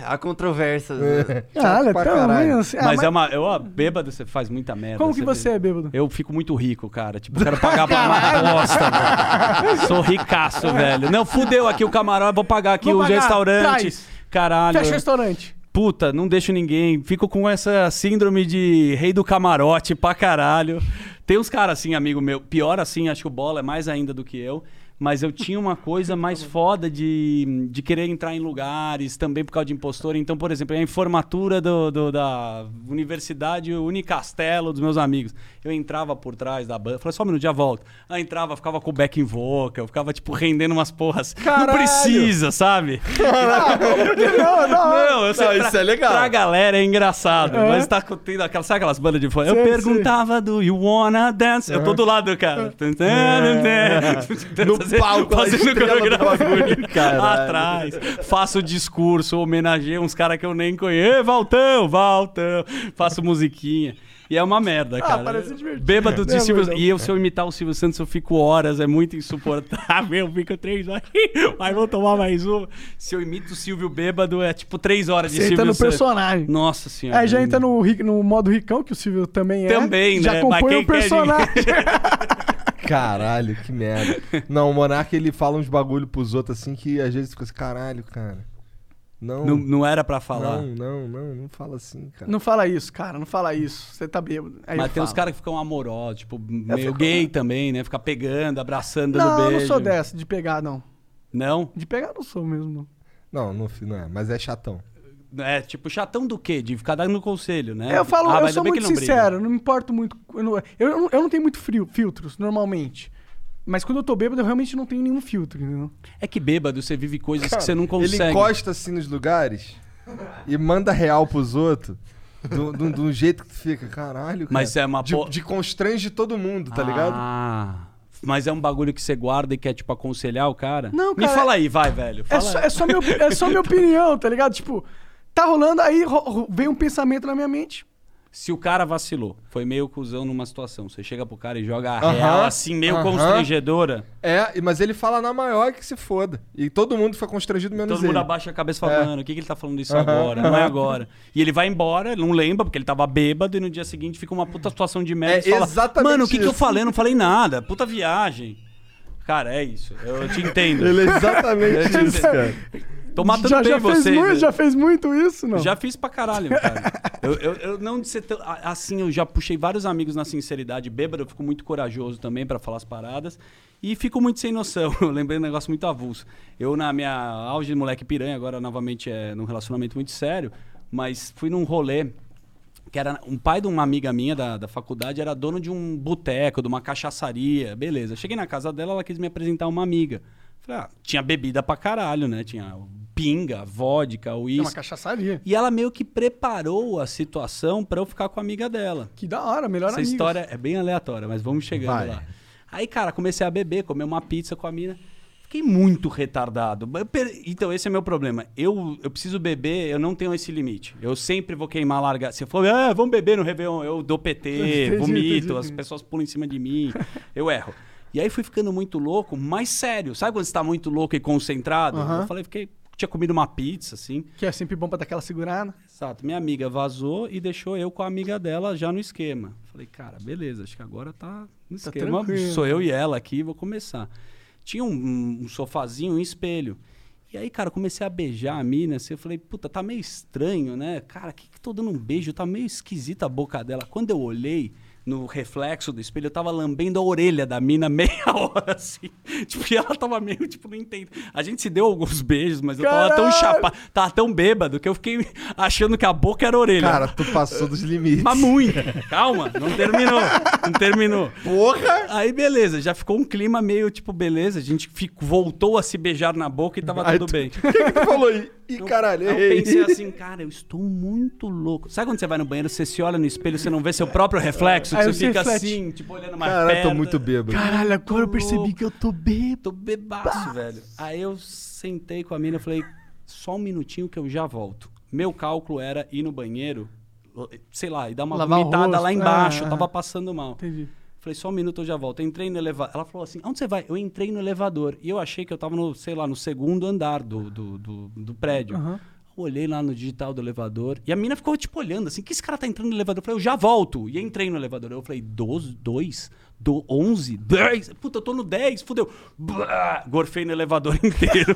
Há 0.05 0.19
controvérsias. 0.19 0.99
Ah, 1.57 1.79
olha, 1.81 1.93
pra 1.95 2.05
tão 2.05 2.15
caralho. 2.17 2.51
ruim 2.51 2.61
assim. 2.61 2.77
Ah, 2.77 2.85
Mas 2.85 3.03
é 3.03 3.09
uma. 3.09 3.27
Eu, 3.29 3.43
ó, 3.43 3.59
bêbado, 3.59 4.13
você 4.13 4.27
faz 4.27 4.51
muita 4.51 4.77
merda. 4.77 4.99
Como 4.99 5.15
que 5.15 5.23
você 5.23 5.51
é 5.51 5.59
bêbado? 5.59 5.89
Eu 5.91 6.07
fico 6.11 6.35
muito 6.35 6.55
rico, 6.55 6.91
cara. 6.91 7.19
Tipo, 7.19 7.41
eu 7.41 7.45
quero 7.45 7.57
pagar 7.61 7.89
pra 7.89 8.05
uma 8.05 8.19
aposta, 8.19 8.79
velho. 8.91 9.87
Sou 9.87 10.01
ricaço, 10.03 10.69
velho. 10.75 11.11
Não, 11.11 11.25
fudeu 11.25 11.67
aqui 11.67 11.83
o 11.83 11.89
camarote, 11.89 12.35
vou 12.35 12.45
pagar 12.45 12.75
aqui 12.75 12.93
Vou 12.93 12.97
o 13.01 13.03
pagar, 13.05 13.15
restaurante. 13.15 13.63
traz. 13.81 14.07
Caralho. 14.31 14.79
Fecha 14.79 14.91
o 14.91 14.95
restaurante. 14.95 15.57
Puta, 15.73 16.13
não 16.13 16.29
deixo 16.29 16.53
ninguém. 16.53 17.03
Fico 17.03 17.27
com 17.27 17.49
essa 17.49 17.91
síndrome 17.91 18.45
de 18.45 18.95
rei 18.97 19.15
do 19.15 19.25
camarote 19.25 19.95
pra 19.95 20.15
caralho. 20.15 20.81
Tem 21.27 21.39
uns 21.39 21.49
caras 21.49 21.79
assim, 21.79 21.95
amigo 21.95 22.21
meu. 22.21 22.39
Pior 22.39 22.79
assim, 22.79 23.09
acho 23.09 23.23
que 23.23 23.27
o 23.29 23.31
Bola 23.31 23.61
é 23.61 23.63
mais 23.63 23.89
ainda 23.89 24.13
do 24.13 24.23
que 24.23 24.37
eu. 24.39 24.63
Mas 24.99 25.23
eu 25.23 25.33
tinha 25.33 25.59
uma 25.59 25.75
coisa 25.77 26.15
mais 26.15 26.43
foda 26.45 26.89
de, 26.91 27.69
de 27.71 27.83
querer 27.83 28.09
entrar 28.09 28.35
em 28.35 28.39
lugares, 28.39 29.17
também 29.17 29.45
por 29.45 29.53
causa 29.53 29.67
de 29.67 29.73
impostor. 29.73 30.15
Então, 30.17 30.37
por 30.37 30.51
exemplo, 30.53 30.77
a 30.77 30.87
formatura 30.87 31.61
do, 31.61 31.91
do- 31.91 32.13
da 32.13 32.67
Universidade 32.89 33.73
Unicastelo 33.75 34.73
dos 34.73 34.81
meus 34.81 34.97
amigos. 34.97 35.35
Eu 35.65 35.73
entrava 35.73 36.15
por 36.15 36.37
trás 36.37 36.67
da 36.67 36.79
banda, 36.79 36.99
falei, 36.99 37.15
só 37.15 37.23
um 37.23 37.27
minuto, 37.27 37.41
já 37.41 37.51
volto. 37.51 37.87
Aí 38.07 38.21
entrava, 38.21 38.55
ficava 38.55 38.79
com 38.83 38.91
o 38.91 38.93
back 38.93 39.19
in 39.19 39.25
vocal, 39.25 39.87
ficava, 39.87 40.13
tipo, 40.13 40.31
rendendo 40.35 40.73
umas 40.73 40.91
porras. 40.91 41.33
Caralho! 41.33 41.69
Não 41.69 41.75
precisa, 41.75 42.51
sabe? 42.51 43.01
Não, 43.19 44.69
não. 44.69 44.91
Não, 44.91 45.27
eu 45.27 45.33
sei, 45.33 45.47
Não, 45.47 45.55
pra, 45.57 45.69
isso 45.69 45.77
é 45.79 45.83
legal. 45.83 46.13
Pra 46.13 46.29
galera 46.29 46.77
é 46.77 46.85
engraçado, 46.85 47.57
mas 47.57 47.87
tá 47.87 48.03
tendo 48.03 48.43
aquela, 48.43 48.63
sabe 48.63 48.77
aquelas 48.77 48.99
bandas 48.99 49.23
de 49.23 49.31
fora? 49.31 49.49
Eu 49.49 49.55
perguntava 49.65 50.39
do 50.39 50.63
You 50.63 50.77
Wanna 50.77 51.33
Dance? 51.33 51.73
Eu 51.73 51.83
tô 51.83 51.95
do 51.95 52.05
lado 52.05 52.31
do 52.31 52.37
cara. 52.37 52.75
No 54.67 54.99
palco, 54.99 55.35
fazendo 55.35 55.73
coreografia 55.73 57.23
atrás. 57.23 57.95
Faço 58.25 58.63
discurso, 58.63 59.39
homenageio 59.39 60.03
uns 60.03 60.15
caras 60.15 60.37
que 60.37 60.45
eu 60.45 60.53
nem 60.53 60.77
conheço. 60.77 61.25
Valtão, 61.25 61.89
Valtão. 61.89 62.67
Faço 62.95 63.23
musiquinha. 63.23 63.97
E 64.31 64.37
é 64.39 64.43
uma 64.43 64.61
merda, 64.61 65.01
cara. 65.01 65.23
parece 65.23 65.55
divertido. 65.55 65.85
Bêbado 65.85 66.25
de 66.25 66.33
Não, 66.35 66.41
Silvio 66.41 66.67
não. 66.67 66.73
E 66.75 66.89
eu, 66.89 66.99
se 66.99 67.11
eu 67.11 67.17
imitar 67.17 67.45
o 67.47 67.53
Silvio 67.53 67.75
Santos, 67.75 67.99
eu 67.99 68.07
fico 68.07 68.37
horas, 68.37 68.81
é 68.81 68.87
muito 68.87 69.15
insuportável. 69.17 70.15
Eu 70.27 70.33
fico 70.33 70.57
três 70.57 70.89
horas. 70.89 71.03
Mas 71.59 71.75
vou 71.75 71.87
tomar 71.87 72.17
mais 72.17 72.47
uma. 72.47 72.69
Se 72.97 73.15
eu 73.15 73.21
imito 73.21 73.53
o 73.53 73.57
Silvio 73.57 73.89
bêbado, 73.89 74.43
é 74.43 74.53
tipo 74.53 74.79
três 74.79 75.09
horas 75.09 75.31
de 75.33 75.39
Você 75.39 75.43
entra 75.45 75.57
Silvio 75.57 75.67
no 75.67 75.75
Santos. 75.75 75.91
personagem. 75.99 76.47
Nossa 76.49 76.89
senhora. 76.89 77.21
Aí 77.21 77.29
já 77.29 77.43
entra 77.43 77.61
no, 77.61 77.81
ri- 77.81 78.03
no 78.03 78.23
modo 78.23 78.51
ricão, 78.51 78.83
que 78.83 78.93
o 78.93 78.95
Silvio 78.97 79.27
também 79.27 79.67
é. 79.67 79.69
Também, 79.69 80.23
já 80.23 80.33
né? 80.35 80.41
compõe 80.41 80.61
Mas 80.63 80.71
quem 80.71 80.79
o 80.83 80.87
personagem. 80.87 81.65
Caralho, 82.87 83.57
que 83.57 83.73
merda. 83.73 84.21
Não, 84.49 84.71
o 84.71 84.75
Monark 84.75 85.15
ele 85.15 85.33
fala 85.33 85.57
uns 85.57 85.69
bagulho 85.69 86.07
pros 86.07 86.35
outros 86.35 86.61
assim 86.61 86.75
que 86.75 87.01
às 87.01 87.15
vezes 87.15 87.31
fica 87.31 87.45
assim, 87.45 87.55
caralho, 87.55 88.03
cara. 88.05 88.39
Não, 89.25 89.45
Não, 89.47 89.57
não 89.57 89.87
era 89.87 90.05
pra 90.05 90.21
falar. 90.21 90.61
não, 90.63 90.75
não, 90.75 91.09
não, 91.09 91.35
não 91.35 91.49
fala 91.49 91.77
assim, 91.77 92.11
cara. 92.11 92.31
Não 92.31 92.39
fala 92.39 92.67
isso, 92.69 92.93
cara, 92.93 93.19
não 93.19 93.27
fala 93.27 93.55
isso. 93.55 93.95
Você 93.95 94.07
tá 94.07 94.21
bêbado. 94.21 94.61
Aí 94.67 94.77
Mas 94.77 94.89
eu 94.89 94.93
tem 94.93 95.03
uns 95.03 95.07
falo. 95.07 95.17
caras 95.17 95.33
que 95.33 95.37
ficam 95.39 95.57
amorosos, 95.59 96.21
tipo, 96.21 96.39
meio 96.39 96.79
fico- 96.89 96.99
gay 96.99 97.27
também, 97.27 97.73
né? 97.73 97.83
Ficar 97.83 98.01
pegando, 98.01 98.61
abraçando, 98.61 99.19
dando 99.19 99.25
Não, 99.29 99.39
eu 99.45 99.49
beijo. 99.51 99.61
não 99.61 99.67
sou 99.67 99.81
dessa, 99.81 100.17
de 100.17 100.27
pegar, 100.27 100.63
não. 100.63 100.83
Não? 101.33 101.71
De 101.75 101.87
pegar 101.87 102.09
eu 102.09 102.15
não 102.15 102.23
sou 102.23 102.45
mesmo, 102.45 102.69
não. 102.71 102.87
Não, 103.33 103.53
não, 103.53 103.69
não 103.83 103.97
é, 103.97 104.07
mas 104.09 104.31
é 104.31 104.39
chatão. 104.39 104.79
É, 105.37 105.61
tipo, 105.63 105.91
chatão 105.91 106.27
do 106.27 106.39
quê? 106.39 106.63
De 106.63 106.77
ficar 106.77 106.95
dando 106.95 107.21
conselho, 107.21 107.75
né? 107.75 107.99
Eu 107.99 108.05
falo, 108.05 108.31
Ah, 108.31 108.37
eu 108.37 108.43
mas 108.43 108.55
sou 108.55 108.63
muito 108.63 108.75
que 108.77 108.81
não 108.83 108.91
briga. 108.91 109.01
sincero, 109.01 109.41
não 109.41 109.51
me 109.51 109.57
importo 109.57 109.93
muito. 109.93 110.17
Eu 110.33 110.43
não, 110.45 110.63
eu, 110.79 110.89
não- 111.01 111.09
eu 111.11 111.23
não 111.23 111.29
tenho 111.29 111.43
muito 111.43 111.59
frio, 111.59 111.89
filtros, 111.91 112.39
normalmente. 112.39 113.11
Mas 113.67 113.83
quando 113.85 113.99
eu 113.99 114.03
tô 114.05 114.15
bêbado, 114.15 114.41
eu 114.41 114.45
realmente 114.45 114.77
não 114.77 114.85
tenho 114.85 115.03
nenhum 115.03 115.21
filtro, 115.21 115.61
entendeu? 115.63 115.91
É 116.21 116.27
que 116.27 116.39
bêbado, 116.39 116.83
você 116.83 116.97
vive 116.97 117.19
coisas 117.19 117.49
que 117.53 117.61
você 117.63 117.75
não 117.75 117.85
Ele 117.85 117.89
consegue. 117.91 118.31
encosta 118.31 118.71
assim 118.73 118.93
nos 118.93 119.09
lugares 119.09 119.75
e 120.47 120.57
manda 120.59 120.93
real 120.93 121.27
pros 121.27 121.55
outros. 121.55 121.97
Do, 122.47 122.73
do, 122.75 122.91
do 122.91 123.11
jeito 123.13 123.43
que 123.43 123.49
tu 123.49 123.55
fica, 123.55 123.87
caralho, 123.87 124.41
cara. 124.41 124.49
Mas 124.51 124.77
é 124.77 124.85
uma 124.85 125.03
de, 125.03 125.15
po- 125.15 125.31
de 125.31 125.41
constrange 125.43 126.11
todo 126.11 126.37
mundo, 126.37 126.71
tá 126.71 126.83
ligado? 126.83 127.15
Ah, 127.17 127.87
mas 128.23 128.47
é 128.47 128.53
um 128.53 128.61
bagulho 128.61 128.93
que 128.93 129.01
você 129.01 129.17
guarda 129.17 129.55
e 129.55 129.57
quer, 129.57 129.73
tipo, 129.73 129.91
aconselhar 129.91 130.51
o 130.51 130.55
cara? 130.55 130.91
Não, 130.93 131.15
Me 131.15 131.25
cara, 131.25 131.29
fala 131.39 131.55
aí, 131.55 131.69
vai, 131.71 131.91
velho. 131.91 132.23
É 132.29 132.41
só, 132.41 132.59
aí. 132.59 132.65
é, 132.67 132.69
só 132.69 132.87
meu, 132.87 133.01
é 133.03 133.31
só 133.31 133.49
minha 133.49 133.61
opinião, 133.63 134.19
tá 134.19 134.29
ligado? 134.29 134.53
Tipo, 134.53 134.85
tá 135.35 135.47
rolando, 135.47 135.81
aí 135.81 136.05
ro- 136.05 136.19
ro- 136.19 136.47
vem 136.51 136.69
um 136.69 136.75
pensamento 136.75 137.27
na 137.27 137.35
minha 137.35 137.49
mente. 137.49 137.87
Se 138.37 138.51
o 138.51 138.59
cara 138.59 138.85
vacilou, 138.85 139.37
foi 139.49 139.65
meio 139.65 139.89
cuzão 139.89 140.25
numa 140.25 140.45
situação, 140.45 140.89
você 140.89 141.05
chega 141.05 141.25
pro 141.25 141.37
cara 141.37 141.57
e 141.57 141.65
joga 141.65 141.93
a 141.93 141.99
Aham, 142.01 142.11
real 142.11 142.43
assim, 142.45 142.75
meio 142.75 142.97
aham. 142.97 143.05
constrangedora, 143.05 144.05
É, 144.21 144.61
mas 144.61 144.81
ele 144.81 144.93
fala 144.93 145.23
na 145.23 145.33
maior 145.33 145.73
que 145.73 145.87
se 145.87 145.95
foda. 145.97 146.43
E 146.53 146.69
todo 146.69 146.99
mundo 146.99 147.17
foi 147.17 147.29
constrangido 147.29 147.77
menos 147.77 147.91
todo 147.95 148.01
ele. 148.01 148.09
mundo 148.09 148.17
abaixa 148.17 148.51
a 148.51 148.53
cabeça 148.53 148.79
e 148.79 148.81
fala, 148.81 148.93
É. 148.95 149.05
mano, 149.05 149.23
o 149.23 149.25
que, 149.25 149.35
que 149.35 149.39
ele 149.39 149.47
tá 149.47 149.55
falando 149.55 149.81
isso 149.81 149.97
Aham, 149.97 150.03
agora? 150.03 150.43
Não 150.43 150.57
é 150.57 150.65
agora. 150.65 151.09
E 151.33 151.41
ele 151.41 151.53
vai 151.53 151.69
embora, 151.69 152.11
ele 152.11 152.23
não 152.23 152.33
lembra, 152.33 152.65
porque 152.65 152.77
ele 152.77 152.85
tava 152.85 153.07
bêbado, 153.07 153.57
e 153.57 153.61
no 153.61 153.71
dia 153.71 153.85
seguinte 153.85 154.19
fica 154.19 154.35
uma 154.35 154.45
puta 154.45 154.69
situação 154.69 155.05
de 155.05 155.15
merda. 155.15 155.37
É 155.37 155.49
e 155.49 155.53
fala, 155.53 155.65
exatamente 155.67 156.11
Mano, 156.11 156.25
o 156.25 156.29
que, 156.29 156.39
que 156.41 156.45
eu 156.45 156.53
falei? 156.53 156.83
Eu 156.83 156.87
não 156.87 156.93
falei 156.93 157.15
nada. 157.15 157.63
Puta 157.63 157.87
viagem. 157.87 158.59
Cara, 159.25 159.55
é 159.55 159.65
isso. 159.65 159.95
Eu 160.05 160.29
te 160.29 160.43
entendo. 160.43 160.87
Ele 160.87 161.01
é 161.01 161.17
exatamente 161.17 161.99
isso, 162.05 162.23
cara. 162.23 162.55
Tô 163.15 163.25
matando 163.25 163.49
já, 163.49 163.63
bem 163.63 163.71
já, 163.71 163.81
fez 163.81 163.99
vocês. 163.99 164.17
muito, 164.17 164.29
né? 164.29 164.35
já 164.35 164.53
fez 164.53 164.75
muito 164.75 165.15
isso, 165.15 165.47
não? 165.47 165.59
Já 165.59 165.77
fiz 165.77 165.95
pra 165.95 166.11
caralho, 166.11 166.51
cara. 166.51 166.93
eu, 167.23 167.35
eu, 167.35 167.53
eu 167.55 167.79
não 167.79 168.01
de 168.01 168.09
ser 168.09 168.23
tão. 168.23 168.39
Assim, 168.43 169.01
eu 169.01 169.11
já 169.11 169.25
puxei 169.25 169.57
vários 169.57 169.87
amigos 169.87 170.17
na 170.17 170.25
sinceridade 170.25 170.91
bêbado, 170.91 171.23
eu 171.23 171.27
fico 171.27 171.43
muito 171.43 171.63
corajoso 171.65 172.19
também 172.19 172.45
pra 172.45 172.59
falar 172.59 172.79
as 172.79 172.85
paradas. 172.85 173.39
E 173.81 173.95
fico 173.95 174.21
muito 174.21 174.41
sem 174.41 174.51
noção. 174.51 174.95
Eu 174.99 175.11
lembrei 175.11 175.39
um 175.39 175.43
negócio 175.43 175.71
muito 175.71 175.87
avulso. 175.87 176.25
Eu, 176.59 176.75
na 176.75 176.91
minha 176.91 177.15
auge 177.15 177.69
de 177.69 177.75
moleque 177.75 178.03
piranha, 178.03 178.35
agora 178.35 178.59
novamente 178.59 179.11
é 179.11 179.35
num 179.35 179.45
relacionamento 179.45 179.95
muito 179.95 180.11
sério, 180.11 180.51
mas 180.91 181.35
fui 181.37 181.51
num 181.51 181.65
rolê 181.65 182.07
que 182.95 182.99
era 183.01 183.21
um 183.27 183.37
pai 183.37 183.61
de 183.61 183.67
uma 183.67 183.83
amiga 183.83 184.13
minha 184.13 184.37
da, 184.37 184.57
da 184.57 184.69
faculdade, 184.69 185.21
era 185.21 185.35
dono 185.35 185.59
de 185.59 185.69
um 185.69 185.97
boteco, 185.99 186.63
de 186.63 186.69
uma 186.69 186.81
cachaçaria, 186.81 187.75
beleza. 187.75 188.15
Cheguei 188.15 188.37
na 188.37 188.47
casa 188.47 188.73
dela, 188.73 188.93
ela 188.93 189.03
quis 189.03 189.19
me 189.19 189.27
apresentar 189.27 189.67
uma 189.67 189.83
amiga. 189.83 190.23
Falei, 190.63 190.83
ah, 190.83 190.89
tinha 191.03 191.21
bebida 191.21 191.61
pra 191.61 191.77
caralho, 191.77 192.29
né? 192.29 192.45
Tinha 192.45 192.79
pinga, 193.13 193.65
vodka, 193.65 194.31
É 194.31 194.33
uma 194.33 194.45
uísque. 194.45 194.77
cachaçaria. 194.77 195.43
E 195.45 195.57
ela 195.57 195.73
meio 195.73 195.91
que 195.91 196.05
preparou 196.05 197.01
a 197.01 197.07
situação 197.09 197.85
pra 197.85 198.01
eu 198.01 198.07
ficar 198.07 198.29
com 198.29 198.39
a 198.39 198.43
amiga 198.45 198.69
dela. 198.69 199.11
Que 199.17 199.27
da 199.27 199.43
hora, 199.43 199.69
melhor 199.69 199.89
Essa 199.91 200.01
história 200.01 200.47
é 200.49 200.57
bem 200.57 200.77
aleatória, 200.77 201.27
mas 201.27 201.43
vamos 201.43 201.65
chegando 201.65 201.97
Vai. 201.97 202.07
lá. 202.07 202.23
Aí, 202.71 202.87
cara, 202.87 203.11
comecei 203.11 203.45
a 203.45 203.51
beber, 203.51 203.83
comer 203.83 204.05
uma 204.05 204.21
pizza 204.21 204.55
com 204.55 204.69
a 204.69 204.73
mina. 204.73 204.97
Fiquei 205.55 205.63
muito 205.63 206.09
retardado. 206.09 206.91
Então, 207.47 207.73
esse 207.73 207.87
é 207.87 207.91
meu 207.91 208.03
problema. 208.03 208.45
Eu, 208.57 208.99
eu 209.01 209.09
preciso 209.09 209.39
beber, 209.39 209.89
eu 209.89 210.01
não 210.01 210.13
tenho 210.13 210.35
esse 210.35 210.51
limite. 210.51 210.97
Eu 211.01 211.15
sempre 211.15 211.55
vou 211.55 211.69
queimar 211.69 212.03
larga. 212.03 212.33
Se 212.33 212.45
for, 212.45 212.67
ah, 212.67 212.93
vamos 212.93 213.13
beber 213.13 213.37
no 213.39 213.45
Réveillon, 213.45 213.85
eu 213.85 214.03
dou 214.03 214.19
PT, 214.19 214.49
Entendi, 214.89 214.97
vomito, 214.97 215.37
entendi. 215.45 215.59
as 215.61 215.71
pessoas 215.71 216.03
pulam 216.03 216.25
em 216.25 216.27
cima 216.27 216.45
de 216.45 216.59
mim, 216.59 216.93
eu 217.37 217.49
erro. 217.49 217.73
E 218.13 218.21
aí 218.21 218.29
fui 218.29 218.43
ficando 218.43 218.73
muito 218.73 218.99
louco, 218.99 219.37
mais 219.37 219.69
sério. 219.69 220.13
Sabe 220.13 220.33
quando 220.33 220.45
você 220.45 220.53
tá 220.53 220.65
muito 220.65 220.91
louco 220.91 221.15
e 221.15 221.21
concentrado? 221.21 221.99
Aham. 221.99 222.23
Eu 222.23 222.27
falei, 222.27 222.43
fiquei. 222.43 222.69
Tinha 222.97 223.09
comido 223.09 223.31
uma 223.31 223.47
pizza, 223.47 223.95
assim. 223.95 224.25
Que 224.37 224.47
é 224.47 224.51
sempre 224.53 224.75
bom 224.75 224.89
pra 224.89 224.99
dar 224.99 225.05
aquela 225.05 225.21
segurada. 225.21 225.73
Exato. 225.89 226.27
Minha 226.27 226.39
amiga 226.39 226.69
vazou 226.69 227.29
e 227.31 227.39
deixou 227.41 227.77
eu 227.77 227.93
com 227.93 228.03
a 228.03 228.07
amiga 228.09 228.41
dela 228.41 228.77
já 228.77 228.91
no 228.93 228.99
esquema. 228.99 229.53
Falei, 229.67 229.87
cara, 229.87 230.17
beleza, 230.21 230.65
acho 230.65 230.77
que 230.77 230.83
agora 230.83 231.13
tá 231.13 231.47
no 231.71 231.79
Tá 231.79 231.91
esquema. 231.91 232.25
Sou 232.53 232.67
eu 232.67 232.83
e 232.83 232.91
ela 232.91 233.17
aqui, 233.17 233.43
vou 233.43 233.55
começar. 233.55 234.09
Tinha 234.65 234.83
um, 234.83 235.43
um 235.43 235.49
sofazinho, 235.49 236.15
um 236.15 236.19
espelho. 236.19 236.79
E 237.33 237.37
aí, 237.37 237.51
cara, 237.51 237.71
comecei 237.71 238.07
a 238.07 238.11
beijar 238.11 238.59
a 238.59 238.65
mina, 238.65 238.97
assim, 238.97 239.15
eu 239.15 239.19
falei, 239.19 239.37
puta, 239.37 239.69
tá 239.69 239.83
meio 239.83 239.99
estranho, 239.99 240.77
né? 240.77 241.01
Cara, 241.01 241.33
que 241.33 241.49
que 241.49 241.61
tô 241.61 241.73
dando 241.73 241.91
um 241.91 241.99
beijo? 241.99 242.33
Tá 242.33 242.47
meio 242.47 242.65
esquisita 242.65 243.27
a 243.27 243.29
boca 243.29 243.63
dela. 243.65 243.83
Quando 243.85 244.11
eu 244.11 244.21
olhei 244.21 244.73
no 245.07 245.27
reflexo 245.27 245.93
do 245.93 246.01
espelho, 246.01 246.27
eu 246.27 246.31
tava 246.31 246.51
lambendo 246.51 246.99
a 246.99 247.03
orelha 247.03 247.45
da 247.45 247.61
mina 247.61 247.89
meia 247.91 248.25
hora, 248.27 248.73
assim. 248.75 249.11
Tipo, 249.47 249.65
e 249.73 249.77
ela 249.77 249.95
tava 249.95 250.19
meio, 250.21 250.47
tipo, 250.49 250.67
não 250.69 250.77
entendo. 250.77 251.09
A 251.33 251.43
gente 251.43 251.61
se 251.61 251.69
deu 251.69 251.85
alguns 251.85 252.23
beijos, 252.23 252.61
mas 252.61 252.79
eu 252.79 252.85
tava 252.85 253.15
tão 253.15 253.31
chapado, 253.33 253.77
tava 253.93 254.11
tão 254.11 254.33
bêbado, 254.33 254.81
que 254.81 254.89
eu 254.89 254.95
fiquei 254.95 255.27
achando 255.57 255.99
que 255.99 256.07
a 256.07 256.13
boca 256.13 256.47
era 256.47 256.57
a 256.57 256.61
orelha. 256.61 256.89
Cara, 256.91 257.09
tu 257.09 257.25
passou 257.27 257.69
dos 257.69 257.83
limites. 257.83 258.23
Mas 258.23 258.39
muito. 258.39 258.75
Calma, 259.11 259.51
não 259.61 259.71
terminou. 259.77 260.21
Não 260.65 260.73
terminou. 260.73 261.31
Porra! 261.43 262.07
Aí, 262.09 262.33
beleza, 262.33 262.81
já 262.81 262.95
ficou 262.95 263.19
um 263.19 263.25
clima 263.25 263.61
meio 263.61 263.91
tipo, 263.91 264.13
beleza, 264.13 264.59
a 264.59 264.63
gente 264.63 264.89
ficou, 264.89 265.29
voltou 265.29 265.77
a 265.77 265.83
se 265.83 265.99
beijar 265.99 266.35
na 266.35 266.49
boca 266.49 266.79
e 266.79 266.83
tava 266.83 267.07
Aí 267.07 267.19
tudo 267.19 267.29
tu- 267.29 267.33
bem. 267.33 267.51
O 267.65 267.73
que, 267.73 267.85
que 267.85 267.93
tu 267.93 268.05
falou 268.07 268.29
aí? 268.29 268.51
Ih, 268.69 268.79
caralho, 268.79 269.25
Eu 269.29 269.37
pensei 269.57 269.81
assim, 269.85 270.11
cara, 270.11 270.43
eu 270.43 270.49
estou 270.49 270.81
muito 270.81 271.49
louco. 271.49 271.89
Sabe 271.91 272.11
quando 272.11 272.19
você 272.19 272.27
vai 272.27 272.39
no 272.39 272.45
banheiro, 272.45 272.69
você 272.69 272.85
se 272.87 273.03
olha 273.03 273.19
no 273.19 273.27
espelho, 273.27 273.59
você 273.59 273.69
não 273.71 273.81
vê 273.81 273.93
seu 273.93 274.07
próprio 274.07 274.41
reflexo, 274.41 274.95
que 274.95 275.01
Aí 275.01 275.07
você 275.07 275.13
você 275.13 275.27
fica 275.29 275.39
reflete. 275.43 275.67
assim, 275.67 275.91
tipo, 275.91 276.15
olhando 276.15 276.37
mais 276.37 276.53
Caralho, 276.53 276.69
perto. 276.75 276.89
tô 276.89 276.95
muito 276.95 277.19
bêbado. 277.19 277.53
Caralho, 277.53 277.93
agora 277.93 278.23
eu 278.25 278.29
percebi 278.29 278.73
que 278.73 278.85
eu 278.85 278.91
tô 278.91 279.13
bêbado. 279.13 279.63
Tô 279.63 279.73
bebaço, 279.73 280.53
velho. 280.55 280.83
Aí 280.99 281.21
eu 281.21 281.37
sentei 281.39 282.25
com 282.25 282.35
a 282.35 282.39
mina 282.39 282.57
e 282.57 282.61
falei, 282.61 282.83
só 283.27 283.57
um 283.57 283.59
minutinho 283.59 284.09
que 284.09 284.19
eu 284.19 284.29
já 284.29 284.47
volto. 284.47 284.91
Meu 285.13 285.33
cálculo 285.33 285.79
era 285.81 286.09
ir 286.11 286.23
no 286.23 286.33
banheiro, 286.33 286.89
sei 287.71 287.89
lá, 287.91 288.11
e 288.11 288.15
dar 288.15 288.25
uma 288.25 288.37
Lavar 288.37 288.59
o 288.59 288.63
vomitada 288.63 288.87
rosto. 288.87 289.03
lá 289.03 289.13
embaixo. 289.13 289.63
Ah, 289.63 289.67
eu 289.67 289.71
tava 289.71 289.89
passando 289.89 290.33
mal. 290.35 290.53
Entendi. 290.53 290.89
Falei, 291.25 291.35
só 291.35 291.49
um 291.49 291.53
minuto 291.53 291.81
eu 291.81 291.87
já 291.87 291.97
volto. 291.97 292.21
Eu 292.21 292.27
entrei 292.27 292.51
no 292.51 292.59
elevador. 292.59 292.95
Ela 292.95 293.05
falou 293.07 293.25
assim: 293.25 293.41
onde 293.43 293.59
você 293.59 293.67
vai? 293.67 293.87
Eu 293.89 293.97
entrei 293.97 294.31
no 294.31 294.39
elevador. 294.39 294.99
E 295.01 295.09
eu 295.09 295.19
achei 295.19 295.47
que 295.47 295.55
eu 295.55 295.57
tava 295.57 295.75
no, 295.75 295.95
sei 295.95 296.15
lá, 296.15 296.27
no 296.27 296.37
segundo 296.37 296.87
andar 296.87 297.23
do, 297.23 297.51
do, 297.51 297.79
do, 297.79 298.09
do 298.15 298.35
prédio. 298.35 298.77
Eu 298.77 299.43
olhei 299.43 299.67
lá 299.67 299.83
no 299.83 299.95
digital 299.95 300.35
do 300.35 300.43
elevador. 300.43 301.01
E 301.07 301.11
a 301.11 301.17
mina 301.17 301.35
ficou, 301.35 301.57
tipo, 301.57 301.79
olhando 301.79 302.09
assim: 302.09 302.21
que 302.21 302.35
esse 302.35 302.43
cara 302.43 302.59
tá 302.59 302.67
entrando 302.67 302.91
no 302.91 302.95
elevador? 302.95 303.23
Eu 303.23 303.25
falei, 303.25 303.37
eu 303.37 303.43
já 303.43 303.57
volto. 303.57 304.07
E 304.07 304.21
entrei 304.21 304.51
no 304.51 304.57
elevador. 304.57 304.93
Eu 304.93 305.01
falei, 305.01 305.23
12, 305.23 305.75
2, 305.77 306.31
do 306.61 306.85
11, 306.87 307.39
10. 307.39 307.95
Puta, 307.95 308.19
eu 308.19 308.23
tô 308.23 308.35
no 308.35 308.45
10, 308.45 308.83
fudeu. 308.83 309.11
Blá, 309.39 310.05
gorfei 310.07 310.45
no 310.45 310.53
elevador 310.53 310.95
inteiro 311.03 311.55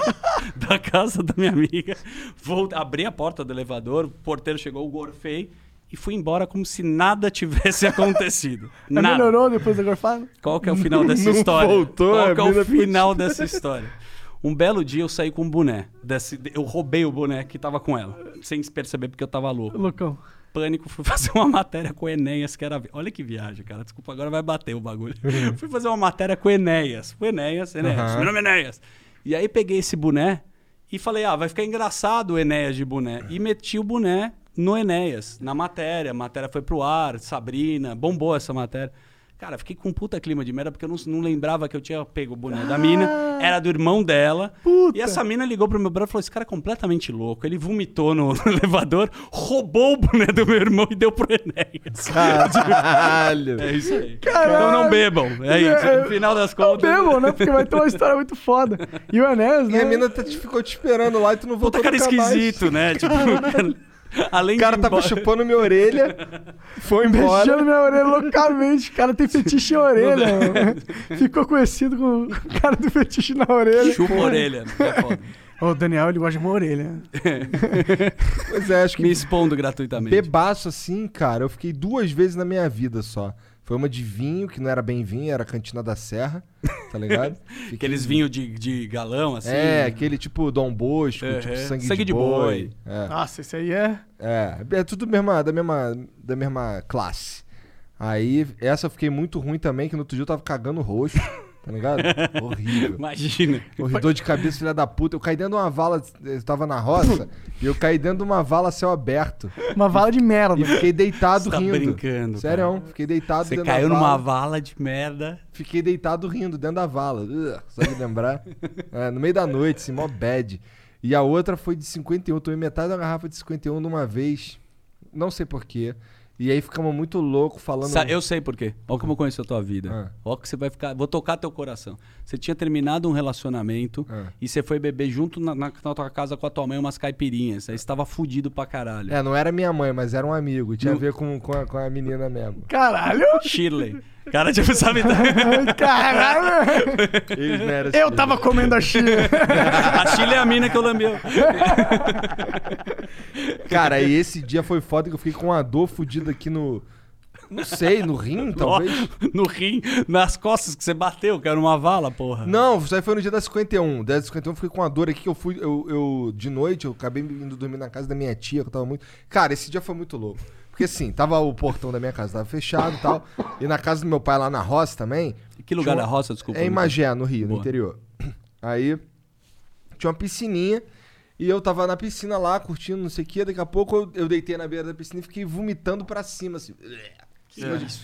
da 0.56 0.78
casa 0.78 1.22
da 1.22 1.34
minha 1.36 1.52
amiga. 1.52 1.94
Voltei, 2.42 2.78
abri 2.78 3.04
a 3.04 3.12
porta 3.12 3.44
do 3.44 3.52
elevador, 3.52 4.06
o 4.06 4.10
porteiro 4.10 4.58
chegou, 4.58 4.88
gorfei. 4.88 5.50
E 5.90 5.96
fui 5.96 6.14
embora 6.14 6.46
como 6.46 6.64
se 6.66 6.82
nada 6.82 7.30
tivesse 7.32 7.86
acontecido. 7.86 8.70
Mas 8.90 9.02
Nada. 9.02 9.16
melhorou 9.16 9.48
depois 9.50 9.76
da 9.76 9.82
gorfada? 9.82 10.28
Qual 10.42 10.60
que 10.60 10.68
é 10.68 10.72
o 10.72 10.76
final 10.76 11.02
dessa 11.06 11.24
Não 11.24 11.32
história? 11.32 11.68
voltou, 11.68 12.12
Qual 12.12 12.28
a 12.30 12.34
que 12.34 12.40
é 12.40 12.44
o 12.44 12.64
final 12.64 13.14
dessa 13.14 13.44
história? 13.44 13.90
Um 14.44 14.54
belo 14.54 14.84
dia 14.84 15.02
eu 15.02 15.08
saí 15.08 15.30
com 15.30 15.42
um 15.42 15.50
boné. 15.50 15.88
Desse- 16.02 16.38
eu 16.54 16.62
roubei 16.62 17.04
o 17.04 17.10
boné 17.10 17.42
que 17.42 17.58
tava 17.58 17.80
com 17.80 17.98
ela. 17.98 18.16
Sem 18.42 18.62
perceber 18.62 19.08
porque 19.08 19.24
eu 19.24 19.28
tava 19.28 19.50
louco. 19.50 19.76
Loucão. 19.78 20.16
Pânico, 20.52 20.88
fui 20.88 21.04
fazer 21.04 21.30
uma 21.34 21.46
matéria 21.48 21.92
com 21.92 22.06
o 22.06 22.08
Enéas, 22.08 22.54
que 22.56 22.64
era. 22.64 22.82
Olha 22.92 23.10
que 23.10 23.22
viagem, 23.22 23.64
cara. 23.64 23.82
Desculpa, 23.82 24.12
agora 24.12 24.30
vai 24.30 24.42
bater 24.42 24.74
o 24.74 24.80
bagulho. 24.80 25.14
fui 25.56 25.68
fazer 25.68 25.88
uma 25.88 25.96
matéria 25.96 26.36
com 26.36 26.48
o 26.48 26.50
Enéas. 26.50 27.16
O 27.20 27.26
Enéas, 27.26 27.74
Enéas. 27.74 27.98
Aham. 27.98 28.16
Meu 28.16 28.24
nome 28.26 28.38
é 28.38 28.40
Enéas. 28.42 28.80
E 29.24 29.34
aí 29.34 29.48
peguei 29.48 29.78
esse 29.78 29.94
boné 29.96 30.42
e 30.90 30.98
falei, 30.98 31.24
ah, 31.24 31.36
vai 31.36 31.48
ficar 31.48 31.64
engraçado 31.64 32.32
o 32.34 32.38
Enéas 32.38 32.76
de 32.76 32.84
boné. 32.84 33.24
E 33.28 33.38
meti 33.38 33.78
o 33.78 33.82
boné 33.84 34.32
no 34.58 34.76
Enéas, 34.76 35.38
na 35.40 35.54
matéria. 35.54 36.10
A 36.10 36.14
matéria 36.14 36.48
foi 36.52 36.60
pro 36.60 36.82
ar, 36.82 37.18
Sabrina, 37.18 37.94
bombou 37.94 38.34
essa 38.36 38.52
matéria. 38.52 38.92
Cara, 39.38 39.56
fiquei 39.56 39.76
com 39.76 39.90
um 39.90 39.92
puta 39.92 40.18
clima 40.18 40.44
de 40.44 40.52
merda, 40.52 40.72
porque 40.72 40.84
eu 40.84 40.88
não, 40.88 40.96
não 41.06 41.20
lembrava 41.20 41.68
que 41.68 41.76
eu 41.76 41.80
tinha 41.80 42.04
pego 42.04 42.32
o 42.34 42.36
boné 42.36 42.64
da 42.64 42.76
mina. 42.76 43.38
Era 43.40 43.60
do 43.60 43.68
irmão 43.68 44.02
dela. 44.02 44.52
Puta. 44.64 44.98
E 44.98 45.00
essa 45.00 45.22
mina 45.22 45.44
ligou 45.46 45.68
pro 45.68 45.78
meu 45.78 45.90
brother 45.90 46.08
e 46.08 46.10
falou: 46.10 46.18
esse 46.20 46.28
cara 46.30 46.42
é 46.42 46.44
completamente 46.44 47.12
louco. 47.12 47.46
Ele 47.46 47.56
vomitou 47.56 48.16
no, 48.16 48.32
no 48.34 48.42
elevador, 48.48 49.08
roubou 49.30 49.92
o 49.92 49.96
boné 49.96 50.26
do 50.26 50.44
meu 50.44 50.56
irmão 50.56 50.88
e 50.90 50.96
deu 50.96 51.12
pro 51.12 51.28
Enéas. 51.32 52.08
Caralho. 52.08 53.60
É 53.62 53.72
isso 53.72 53.94
aí. 53.94 54.16
Caralho. 54.16 54.54
Então 54.54 54.72
não 54.72 54.90
bebam. 54.90 55.26
É 55.44 55.60
isso. 55.60 55.86
É, 55.86 56.02
No 56.02 56.08
final 56.08 56.34
das 56.34 56.52
Não 56.56 56.66
contas. 56.66 56.90
bebam, 56.90 57.20
né? 57.20 57.30
Porque 57.30 57.52
vai 57.52 57.64
ter 57.64 57.76
uma 57.76 57.86
história 57.86 58.16
muito 58.16 58.34
foda. 58.34 58.76
E 59.12 59.20
o 59.20 59.24
Enéas, 59.30 59.68
E 59.68 59.72
né? 59.72 59.82
a 59.82 59.84
mina 59.84 60.08
tá- 60.10 60.24
te- 60.24 60.36
ficou 60.36 60.60
te 60.64 60.74
esperando 60.74 61.20
lá 61.20 61.34
e 61.34 61.36
tu 61.36 61.46
não 61.46 61.56
voltou 61.56 61.80
Puta 61.80 61.92
cara 61.92 61.96
nunca 61.96 62.10
mais. 62.16 62.30
esquisito, 62.34 62.72
né? 62.72 62.96
Tipo, 62.96 63.14
além 64.32 64.56
O 64.56 64.60
cara 64.60 64.76
tava 64.76 64.96
embora- 64.96 65.08
chupando 65.08 65.44
minha 65.44 65.58
orelha, 65.58 66.16
foi 66.78 67.06
embora. 67.06 67.44
Beijando 67.44 67.64
minha 67.64 67.80
orelha 67.82 68.04
loucamente. 68.04 68.90
O 68.90 68.94
cara 68.94 69.14
tem 69.14 69.28
fetiche 69.28 69.74
em 69.74 69.76
orelha. 69.76 70.26
Ficou 71.18 71.46
conhecido 71.46 71.96
com 71.96 72.22
o 72.24 72.60
cara 72.60 72.76
do 72.76 72.90
fetiche 72.90 73.34
na 73.34 73.46
orelha. 73.48 73.92
Chupa 73.92 74.14
a 74.14 74.20
orelha. 74.20 74.64
É 74.78 75.02
foda. 75.02 75.18
O 75.60 75.74
Daniel, 75.74 76.08
ele 76.08 76.20
gosta 76.20 76.38
de 76.38 76.44
uma 76.44 76.50
orelha. 76.54 76.94
Pois 78.48 78.70
é, 78.70 78.82
acho 78.84 78.96
que 78.96 79.02
Me 79.02 79.10
expondo 79.10 79.56
gratuitamente. 79.56 80.10
bebaço 80.10 80.68
assim, 80.68 81.06
cara, 81.08 81.44
eu 81.44 81.48
fiquei 81.48 81.72
duas 81.72 82.10
vezes 82.12 82.36
na 82.36 82.44
minha 82.44 82.68
vida 82.68 83.02
só. 83.02 83.34
Foi 83.68 83.76
uma 83.76 83.86
de 83.86 84.02
vinho, 84.02 84.48
que 84.48 84.62
não 84.62 84.70
era 84.70 84.80
bem 84.80 85.04
vinho, 85.04 85.30
era 85.30 85.42
a 85.42 85.46
Cantina 85.46 85.82
da 85.82 85.94
Serra, 85.94 86.42
tá 86.90 86.98
ligado? 86.98 87.36
Fiquei- 87.68 87.74
Aqueles 87.74 88.06
vinhos 88.06 88.30
de, 88.30 88.48
de 88.48 88.86
galão, 88.86 89.36
assim. 89.36 89.50
É, 89.50 89.84
aquele 89.84 90.16
tipo 90.16 90.50
Dom 90.50 90.72
Bosco, 90.72 91.26
Uhum. 91.26 91.38
tipo 91.38 91.54
sangue, 91.58 91.84
Sangue 91.84 91.98
de, 91.98 92.04
de 92.06 92.12
boi. 92.14 92.30
boi. 92.30 92.70
É. 92.86 93.08
Nossa, 93.08 93.42
esse 93.42 93.54
aí 93.56 93.70
é. 93.70 93.98
É, 94.18 94.56
é 94.70 94.82
tudo 94.84 95.06
mesma, 95.06 95.44
da, 95.44 95.52
mesma, 95.52 95.94
da 96.16 96.34
mesma 96.34 96.82
classe. 96.88 97.42
Aí, 98.00 98.46
essa 98.58 98.86
eu 98.86 98.90
fiquei 98.90 99.10
muito 99.10 99.38
ruim 99.38 99.58
também, 99.58 99.86
que 99.86 99.96
no 99.96 100.00
outro 100.00 100.16
dia 100.16 100.22
eu 100.22 100.26
tava 100.26 100.40
cagando 100.40 100.80
roxo, 100.80 101.18
tá 101.68 101.72
ligado? 101.74 102.00
Horrível. 102.42 102.96
Imagina. 102.96 103.60
Horrível, 103.78 104.00
dor 104.00 104.14
de 104.14 104.22
cabeça, 104.22 104.58
filha 104.58 104.72
da 104.74 104.86
puta. 104.86 105.14
Eu 105.16 105.20
caí 105.20 105.36
dentro 105.36 105.52
de 105.52 105.56
uma 105.56 105.70
vala, 105.70 106.02
eu 106.24 106.42
tava 106.42 106.66
na 106.66 106.80
roça, 106.80 107.28
e 107.60 107.66
eu 107.66 107.74
caí 107.74 107.98
dentro 107.98 108.18
de 108.18 108.22
uma 108.24 108.42
vala 108.42 108.68
a 108.70 108.72
céu 108.72 108.90
aberto. 108.90 109.50
Uma 109.76 109.88
vala 109.88 110.10
de 110.10 110.20
merda. 110.20 110.60
E 110.60 110.64
fiquei 110.64 110.92
deitado 110.92 111.44
Você 111.44 111.50
tá 111.50 111.58
rindo. 111.58 111.72
brincando, 111.78 112.38
Sério, 112.38 112.82
fiquei 112.86 113.06
deitado 113.06 113.44
Você 113.48 113.56
dentro 113.56 113.70
caiu 113.70 113.88
da 113.88 113.94
numa 113.94 114.16
vala. 114.16 114.18
vala 114.40 114.60
de 114.60 114.74
merda. 114.80 115.38
Fiquei 115.52 115.82
deitado 115.82 116.26
rindo 116.28 116.56
dentro 116.56 116.76
da 116.76 116.86
vala. 116.86 117.26
Só 117.68 117.82
de 117.82 117.94
lembrar. 117.94 118.42
É, 118.90 119.10
no 119.10 119.20
meio 119.20 119.34
da 119.34 119.46
noite, 119.46 119.76
assim, 119.76 119.92
mó 119.92 120.08
bad. 120.08 120.60
E 121.02 121.14
a 121.14 121.20
outra 121.22 121.56
foi 121.56 121.76
de 121.76 121.84
51. 121.84 122.36
Eu 122.36 122.40
tomei 122.40 122.56
metade 122.58 122.88
da 122.88 122.96
garrafa 122.96 123.28
de 123.28 123.36
51 123.36 123.80
de 123.80 123.86
uma 123.86 124.06
vez. 124.06 124.58
Não 125.12 125.30
sei 125.30 125.44
porquê. 125.46 125.94
E 126.38 126.50
aí 126.52 126.60
ficamos 126.60 126.94
muito 126.94 127.20
louco 127.20 127.58
falando. 127.58 127.90
Sa- 127.90 128.04
eu 128.04 128.20
sei 128.22 128.40
por 128.40 128.56
quê. 128.56 128.72
Olha 128.86 128.98
como 129.00 129.12
eu 129.12 129.16
conheço 129.16 129.42
a 129.42 129.44
tua 129.44 129.60
vida. 129.62 129.90
Ah. 129.92 130.12
Olha 130.24 130.36
que 130.40 130.48
você 130.48 130.56
vai 130.56 130.70
ficar. 130.70 130.94
Vou 130.94 131.08
tocar 131.08 131.36
teu 131.36 131.50
coração. 131.50 131.96
Você 132.28 132.36
tinha 132.36 132.54
terminado 132.54 133.08
um 133.08 133.12
relacionamento 133.12 134.06
Ah. 134.10 134.26
e 134.38 134.46
você 134.46 134.62
foi 134.62 134.78
beber 134.78 135.08
junto 135.08 135.40
na, 135.40 135.54
na- 135.54 135.72
na 135.82 135.94
tua 135.94 136.10
casa 136.10 136.36
com 136.36 136.46
a 136.46 136.50
tua 136.50 136.66
mãe 136.66 136.76
umas 136.76 136.98
caipirinhas. 136.98 137.70
Aí 137.70 137.78
você 137.78 137.86
tava 137.86 138.04
fudido 138.04 138.50
pra 138.50 138.66
caralho. 138.66 139.10
É, 139.14 139.22
não 139.22 139.34
era 139.34 139.50
minha 139.50 139.72
mãe, 139.72 139.94
mas 139.94 140.12
era 140.12 140.26
um 140.26 140.34
amigo. 140.34 140.76
Tinha 140.76 140.92
No- 140.92 140.98
a 140.98 141.00
ver 141.00 141.14
com, 141.14 141.40
com, 141.40 141.52
a, 141.56 141.64
com 141.64 141.78
a 141.78 141.88
menina 141.88 142.28
mesmo. 142.28 142.64
Caralho! 142.68 143.24
Shirley. 143.42 143.96
Cara, 144.30 144.52
tipo, 144.52 144.74
sabe? 144.74 145.00
Caralho! 145.74 146.68
Eles 147.30 147.60
não 147.60 147.68
eram 147.70 147.90
Eu 147.94 148.10
tava 148.10 148.36
comendo 148.36 148.74
a 148.74 148.80
Chile. 148.82 149.10
a 149.98 150.06
Shirley 150.14 150.34
é 150.34 150.38
a 150.38 150.44
mina 150.44 150.68
que 150.68 150.76
eu 150.76 150.82
lambeu. 150.82 151.12
Cara, 153.70 154.00
e 154.00 154.12
esse 154.12 154.42
dia 154.42 154.62
foi 154.62 154.82
foda 154.82 155.08
que 155.08 155.14
eu 155.14 155.18
fiquei 155.18 155.32
com 155.32 155.46
uma 155.46 155.62
dor 155.62 155.86
fodida 155.86 156.30
aqui 156.30 156.50
no. 156.50 156.82
Não 157.50 157.64
sei, 157.64 158.02
no 158.02 158.14
rim, 158.14 158.52
talvez. 158.56 159.08
no 159.32 159.46
rim, 159.46 159.80
nas 160.06 160.36
costas 160.36 160.74
que 160.74 160.84
você 160.84 160.92
bateu, 160.94 161.40
que 161.40 161.48
era 161.48 161.58
uma 161.58 161.78
vala, 161.78 162.10
porra. 162.10 162.46
Não, 162.46 162.78
isso 162.78 162.94
aí 162.94 163.02
foi 163.02 163.14
no 163.14 163.22
dia 163.22 163.30
da 163.30 163.40
51. 163.40 164.04
Da 164.04 164.20
51 164.20 164.52
eu 164.52 164.54
fiquei 164.54 164.68
com 164.70 164.80
uma 164.80 164.90
dor 164.90 165.08
aqui 165.10 165.22
que 165.22 165.28
eu 165.28 165.34
fui. 165.34 165.56
Eu, 165.60 165.86
eu- 165.88 166.32
de 166.34 166.50
noite, 166.50 166.84
eu 166.86 166.92
acabei 166.92 167.22
indo 167.22 167.56
dormir 167.56 167.76
na 167.78 167.88
casa 167.88 168.06
da 168.06 168.14
minha 168.14 168.34
tia, 168.34 168.62
que 168.62 168.68
eu 168.68 168.72
tava 168.72 168.84
muito. 168.86 169.04
Cara, 169.28 169.52
esse 169.52 169.70
dia 169.70 169.80
foi 169.80 169.94
muito 169.94 170.16
louco. 170.16 170.40
Porque 170.70 170.84
assim, 170.84 171.10
tava 171.10 171.38
o 171.40 171.52
portão 171.52 171.90
da 171.90 171.98
minha 171.98 172.12
casa, 172.12 172.34
tava 172.34 172.44
fechado 172.44 172.96
e 172.96 173.00
tal. 173.00 173.24
E 173.60 173.66
na 173.66 173.78
casa 173.78 174.02
do 174.02 174.06
meu 174.06 174.20
pai 174.20 174.38
lá 174.38 174.48
na 174.48 174.60
roça 174.62 174.96
também. 174.96 175.34
Que 175.66 175.74
lugar 175.74 175.92
tinha 175.94 176.02
da 176.02 176.08
uma- 176.08 176.16
roça, 176.16 176.32
desculpa? 176.34 176.60
É 176.60 176.64
em 176.66 176.70
Magé, 176.70 177.12
no 177.14 177.24
Rio, 177.24 177.48
no 177.48 177.56
interior. 177.56 177.98
Aí 178.62 178.96
tinha 179.98 180.10
uma 180.10 180.14
piscininha. 180.16 180.82
E 181.40 181.48
eu 181.48 181.60
tava 181.60 181.86
na 181.86 181.96
piscina 181.96 182.36
lá, 182.36 182.58
curtindo, 182.58 183.00
não 183.02 183.08
sei 183.08 183.22
o 183.24 183.26
que. 183.26 183.44
Daqui 183.44 183.60
a 183.60 183.66
pouco 183.66 183.94
eu, 183.96 184.10
eu 184.14 184.28
deitei 184.28 184.56
na 184.56 184.66
beira 184.66 184.84
da 184.84 184.94
piscina 184.94 185.20
e 185.20 185.22
fiquei 185.22 185.44
vomitando 185.44 186.04
pra 186.04 186.22
cima, 186.22 186.56
assim. 186.56 186.74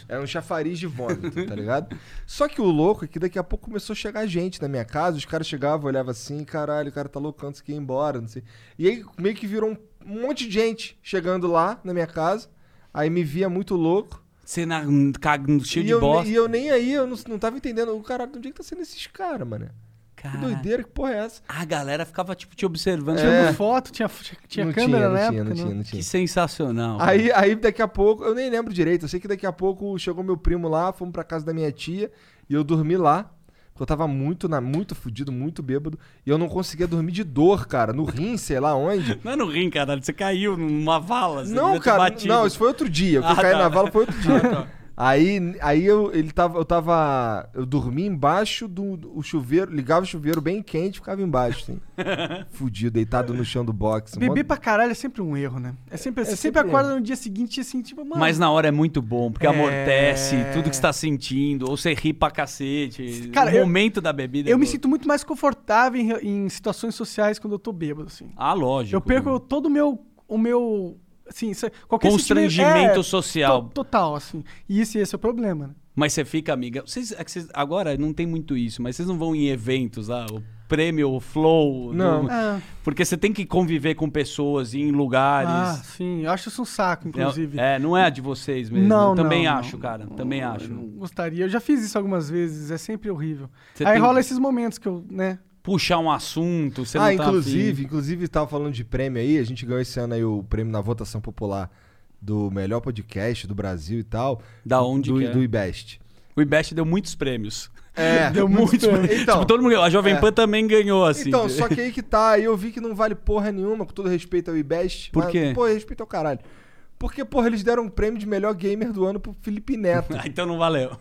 Era 0.08 0.22
um 0.22 0.26
chafariz 0.26 0.78
de 0.78 0.86
vômito, 0.86 1.46
tá 1.46 1.54
ligado? 1.54 1.96
Só 2.26 2.48
que 2.48 2.60
o 2.60 2.64
louco 2.64 3.04
é 3.04 3.08
que 3.08 3.18
daqui 3.18 3.38
a 3.38 3.44
pouco 3.44 3.66
começou 3.66 3.94
a 3.94 3.96
chegar 3.96 4.26
gente 4.26 4.60
na 4.60 4.68
minha 4.68 4.84
casa, 4.84 5.16
os 5.16 5.24
caras 5.24 5.46
chegavam, 5.46 5.86
olhavam 5.86 6.10
assim, 6.10 6.44
caralho, 6.44 6.88
o 6.88 6.92
cara 6.92 7.08
tá 7.08 7.20
loucão, 7.20 7.52
você 7.52 7.62
quer 7.62 7.72
ir 7.72 7.76
embora, 7.76 8.20
não 8.20 8.28
sei. 8.28 8.42
E 8.78 8.88
aí 8.88 9.04
meio 9.18 9.34
que 9.34 9.46
virou 9.46 9.70
um 9.70 9.76
monte 10.04 10.46
de 10.46 10.52
gente 10.52 10.98
chegando 11.02 11.46
lá 11.46 11.80
na 11.84 11.92
minha 11.92 12.06
casa, 12.06 12.48
aí 12.92 13.08
me 13.10 13.22
via 13.22 13.48
muito 13.48 13.74
louco. 13.74 14.22
Você 14.44 14.66
na, 14.66 14.82
caga 15.20 15.46
cheio 15.60 15.82
e 15.82 15.86
de 15.86 15.92
eu, 15.92 16.00
bosta. 16.00 16.30
E 16.30 16.34
eu 16.34 16.46
nem 16.46 16.70
aí, 16.70 16.92
eu 16.92 17.06
não, 17.06 17.16
não 17.28 17.38
tava 17.38 17.56
entendendo, 17.56 17.96
o 17.96 18.02
cara, 18.02 18.26
de 18.26 18.38
onde 18.38 18.48
é 18.48 18.50
que 18.50 18.58
tá 18.58 18.62
sendo 18.62 18.82
esses 18.82 19.06
caras, 19.06 19.48
mano? 19.48 19.70
Que 20.24 20.30
Cara, 20.30 20.40
doideira, 20.40 20.82
que 20.82 20.88
porra 20.88 21.12
é 21.12 21.18
essa? 21.18 21.42
A 21.46 21.64
galera 21.66 22.06
ficava, 22.06 22.34
tipo, 22.34 22.56
te 22.56 22.64
observando. 22.64 23.18
Tirando 23.18 23.48
É. 23.48 23.52
foto, 23.52 23.92
tinha, 23.92 24.08
tinha, 24.08 24.38
tinha 24.48 24.64
não 24.64 24.72
câmera 24.72 24.98
tinha, 24.98 25.08
na 25.10 25.14
não 25.14 25.18
época. 25.18 25.32
tinha, 25.32 25.44
não 25.44 25.50
não? 25.50 25.54
tinha, 25.56 25.74
não 25.76 25.82
Que 25.82 25.90
tinha. 25.90 26.02
sensacional. 26.02 26.96
Aí, 26.98 27.30
aí 27.32 27.54
daqui 27.54 27.82
a 27.82 27.88
pouco, 27.88 28.24
eu 28.24 28.34
nem 28.34 28.48
lembro 28.48 28.72
direito, 28.72 29.04
eu 29.04 29.08
sei 29.08 29.20
que 29.20 29.28
daqui 29.28 29.44
a 29.46 29.52
pouco 29.52 29.98
chegou 29.98 30.24
meu 30.24 30.36
primo 30.38 30.66
lá, 30.66 30.92
fomos 30.94 31.12
pra 31.12 31.24
casa 31.24 31.44
da 31.44 31.52
minha 31.52 31.70
tia 31.70 32.10
e 32.48 32.54
eu 32.54 32.64
dormi 32.64 32.96
lá. 32.96 33.30
Porque 33.72 33.82
eu 33.82 33.86
tava 33.88 34.06
muito, 34.06 34.48
na, 34.48 34.60
muito 34.60 34.94
fudido, 34.94 35.32
muito 35.32 35.60
bêbado. 35.60 35.98
E 36.24 36.30
eu 36.30 36.38
não 36.38 36.48
conseguia 36.48 36.86
dormir 36.86 37.10
de 37.10 37.24
dor, 37.24 37.66
cara. 37.66 37.92
No 37.92 38.04
rim, 38.04 38.36
sei 38.36 38.60
lá 38.60 38.72
onde. 38.76 39.18
Não 39.24 39.32
é 39.32 39.36
no 39.36 39.46
rim, 39.46 39.68
caralho. 39.68 40.00
Você 40.00 40.12
caiu 40.12 40.56
numa 40.56 41.00
vala. 41.00 41.44
Você 41.44 41.52
não, 41.52 41.76
cara. 41.80 42.14
Não, 42.24 42.46
isso 42.46 42.56
foi 42.56 42.68
outro 42.68 42.88
dia. 42.88 43.18
O 43.18 43.22
que 43.24 43.28
Ah, 43.28 43.32
eu 43.32 43.36
caí 43.36 43.52
tá. 43.52 43.58
na 43.58 43.68
vala 43.68 43.90
foi 43.90 44.02
outro 44.02 44.16
dia. 44.20 44.36
Ah, 44.46 44.48
tá. 44.62 44.68
Aí, 44.96 45.56
aí 45.60 45.84
eu, 45.84 46.14
ele 46.14 46.30
tava, 46.30 46.56
eu 46.58 46.64
tava. 46.64 47.48
Eu 47.52 47.66
dormi 47.66 48.06
embaixo 48.06 48.68
do, 48.68 48.96
do- 48.96 49.18
o 49.18 49.22
chuveiro, 49.22 49.74
ligava 49.74 50.02
o 50.04 50.06
chuveiro 50.06 50.40
bem 50.40 50.62
quente 50.62 50.94
e 50.94 50.98
ficava 50.98 51.20
embaixo, 51.20 51.62
assim. 51.62 51.80
Fudido, 52.52 52.92
deitado 52.92 53.34
no 53.34 53.44
chão 53.44 53.64
do 53.64 53.72
box. 53.72 54.16
Beber 54.16 54.44
pra 54.44 54.56
caralho 54.56 54.92
é 54.92 54.94
sempre 54.94 55.20
um 55.20 55.36
erro, 55.36 55.58
né? 55.58 55.74
É 55.90 55.96
sempre, 55.96 56.24
você 56.24 56.36
sempre 56.36 56.60
sempre 56.60 56.70
acorda 56.70 56.94
no 56.94 57.00
dia 57.00 57.16
seguinte 57.16 57.60
assim, 57.60 57.82
tipo, 57.82 58.04
mano. 58.04 58.20
Mas 58.20 58.38
na 58.38 58.50
hora 58.50 58.68
é 58.68 58.70
muito 58.70 59.02
bom, 59.02 59.32
porque 59.32 59.46
É. 59.46 59.50
amortece 59.50 60.36
tudo 60.52 60.70
que 60.70 60.76
você 60.76 60.82
tá 60.82 60.92
sentindo, 60.92 61.68
ou 61.68 61.76
você 61.76 61.92
ri 61.94 62.12
pra 62.12 62.30
cacete. 62.30 63.30
Cara, 63.32 63.50
o 63.50 63.54
eu- 63.54 63.66
momento 63.66 64.00
da 64.00 64.12
bebida. 64.12 64.48
é 64.48 64.52
eu 64.52 64.58
me 64.58 64.64
bom. 64.64 64.70
sinto 64.70 64.88
muito 64.88 65.08
mais 65.08 65.24
confortável 65.24 66.00
em, 66.22 66.44
em 66.44 66.48
situações 66.48 66.94
sociais 66.94 67.38
quando 67.38 67.54
eu 67.54 67.58
tô 67.58 67.72
bêbado, 67.72 68.06
assim. 68.06 68.30
Ah, 68.36 68.52
lógico. 68.52 68.96
Eu 68.96 69.00
perco 69.00 69.40
todo 69.40 69.66
o 69.66 69.70
meu. 69.70 70.00
O 70.26 70.38
meu 70.38 70.96
assim, 71.28 71.50
isso- 71.50 71.70
qualquer 71.88 72.10
Constrangimento 72.10 73.00
é, 73.00 73.02
social. 73.02 73.62
to- 73.64 73.70
total, 73.74 74.14
assim. 74.16 74.42
E 74.68 74.80
esse, 74.80 74.98
esse 74.98 75.14
é 75.14 75.16
o 75.16 75.18
problema, 75.18 75.68
né? 75.68 75.74
Mas 75.96 76.12
você 76.12 76.24
fica 76.24 76.52
amiga. 76.52 76.82
Vocês, 76.84 77.12
é 77.12 77.22
que 77.22 77.30
vocês- 77.30 77.48
agora 77.54 77.96
não 77.96 78.12
tem 78.12 78.26
muito 78.26 78.56
isso, 78.56 78.82
mas 78.82 78.96
vocês 78.96 79.06
não 79.06 79.16
vão 79.16 79.32
em 79.34 79.46
eventos 79.46 80.08
lá, 80.08 80.26
o 80.28 80.42
prêmio, 80.66 81.08
o 81.12 81.20
flow. 81.20 81.94
Não. 81.94 82.24
do- 82.24 82.30
É. 82.32 82.60
Porque 82.82 83.04
você 83.04 83.16
tem 83.16 83.32
que 83.32 83.46
conviver 83.46 83.94
com 83.94 84.10
pessoas, 84.10 84.74
em 84.74 84.90
lugares. 84.90 85.50
Ah, 85.50 85.82
sim. 85.84 86.22
Eu 86.24 86.32
acho 86.32 86.48
isso 86.48 86.62
um 86.62 86.64
saco, 86.64 87.06
inclusive. 87.06 87.60
É, 87.60 87.78
não 87.78 87.96
é 87.96 88.06
a 88.06 88.10
de 88.10 88.20
vocês 88.20 88.68
mesmo. 88.70 88.88
Não, 88.88 89.10
Eu 89.10 89.14
também 89.14 89.44
não, 89.44 89.52
acho, 89.54 89.74
não. 89.76 89.80
cara. 89.80 90.06
Também 90.16 90.42
acho. 90.42 90.72
Não 90.74 90.82
gostaria. 90.98 91.44
Eu 91.44 91.48
já 91.48 91.60
fiz 91.60 91.84
isso 91.84 91.96
algumas 91.96 92.28
vezes, 92.28 92.72
é 92.72 92.76
sempre 92.78 93.08
horrível. 93.08 93.48
Você 93.72 93.84
Aí 93.84 93.92
tem- 93.92 94.02
rola 94.02 94.18
esses 94.18 94.38
momentos 94.38 94.78
que 94.78 94.88
eu, 94.88 95.04
né? 95.08 95.38
Puxar 95.64 95.98
um 95.98 96.10
assunto, 96.10 96.84
você 96.84 96.98
ah, 96.98 97.08
não 97.08 97.16
tá 97.16 97.24
inclusive, 97.24 97.72
afim. 97.72 97.82
inclusive, 97.84 98.28
tava 98.28 98.46
falando 98.46 98.74
de 98.74 98.84
prêmio 98.84 99.20
aí, 99.20 99.38
a 99.38 99.42
gente 99.42 99.64
ganhou 99.64 99.80
esse 99.80 99.98
ano 99.98 100.12
aí 100.12 100.22
o 100.22 100.44
prêmio 100.44 100.70
na 100.70 100.82
votação 100.82 101.22
popular 101.22 101.70
do 102.20 102.50
melhor 102.50 102.82
podcast 102.82 103.46
do 103.46 103.54
Brasil 103.54 103.98
e 103.98 104.04
tal. 104.04 104.42
Da 104.62 104.82
onde 104.82 105.10
do, 105.10 105.18
que 105.18 105.24
é? 105.24 105.30
do 105.30 105.42
IBEST. 105.42 106.00
O 106.36 106.42
IBEST 106.42 106.74
deu 106.74 106.84
muitos 106.84 107.14
prêmios. 107.14 107.70
É, 107.96 108.28
Deu 108.32 108.46
muitos 108.46 108.86
prêmios. 108.86 109.22
Então, 109.22 109.36
Tipo, 109.36 109.46
todo 109.46 109.62
mundo. 109.62 109.80
A 109.80 109.88
Jovem 109.88 110.14
é. 110.14 110.20
Pan 110.20 110.32
também 110.32 110.66
ganhou, 110.66 111.04
assim. 111.04 111.28
Então, 111.28 111.48
só 111.48 111.66
que 111.66 111.80
aí 111.80 111.92
que 111.92 112.02
tá, 112.02 112.32
aí 112.32 112.44
eu 112.44 112.56
vi 112.56 112.70
que 112.70 112.80
não 112.80 112.94
vale 112.94 113.14
porra 113.14 113.50
nenhuma, 113.50 113.86
com 113.86 113.92
todo 113.92 114.08
respeito 114.08 114.50
ao 114.50 114.56
IBEST. 114.56 115.12
Por 115.12 115.24
mas, 115.24 115.32
quê? 115.32 115.52
Pô, 115.54 115.64
respeito 115.64 116.02
ao 116.02 116.06
caralho. 116.06 116.40
Porque, 117.04 117.22
porra, 117.22 117.48
eles 117.48 117.62
deram 117.62 117.82
um 117.82 117.88
prêmio 117.90 118.18
de 118.18 118.26
melhor 118.26 118.54
gamer 118.54 118.90
do 118.90 119.04
ano 119.04 119.20
pro 119.20 119.36
Felipe 119.42 119.76
Neto. 119.76 120.14
Ah, 120.16 120.22
então 120.24 120.46
não 120.46 120.56
valeu. 120.56 120.92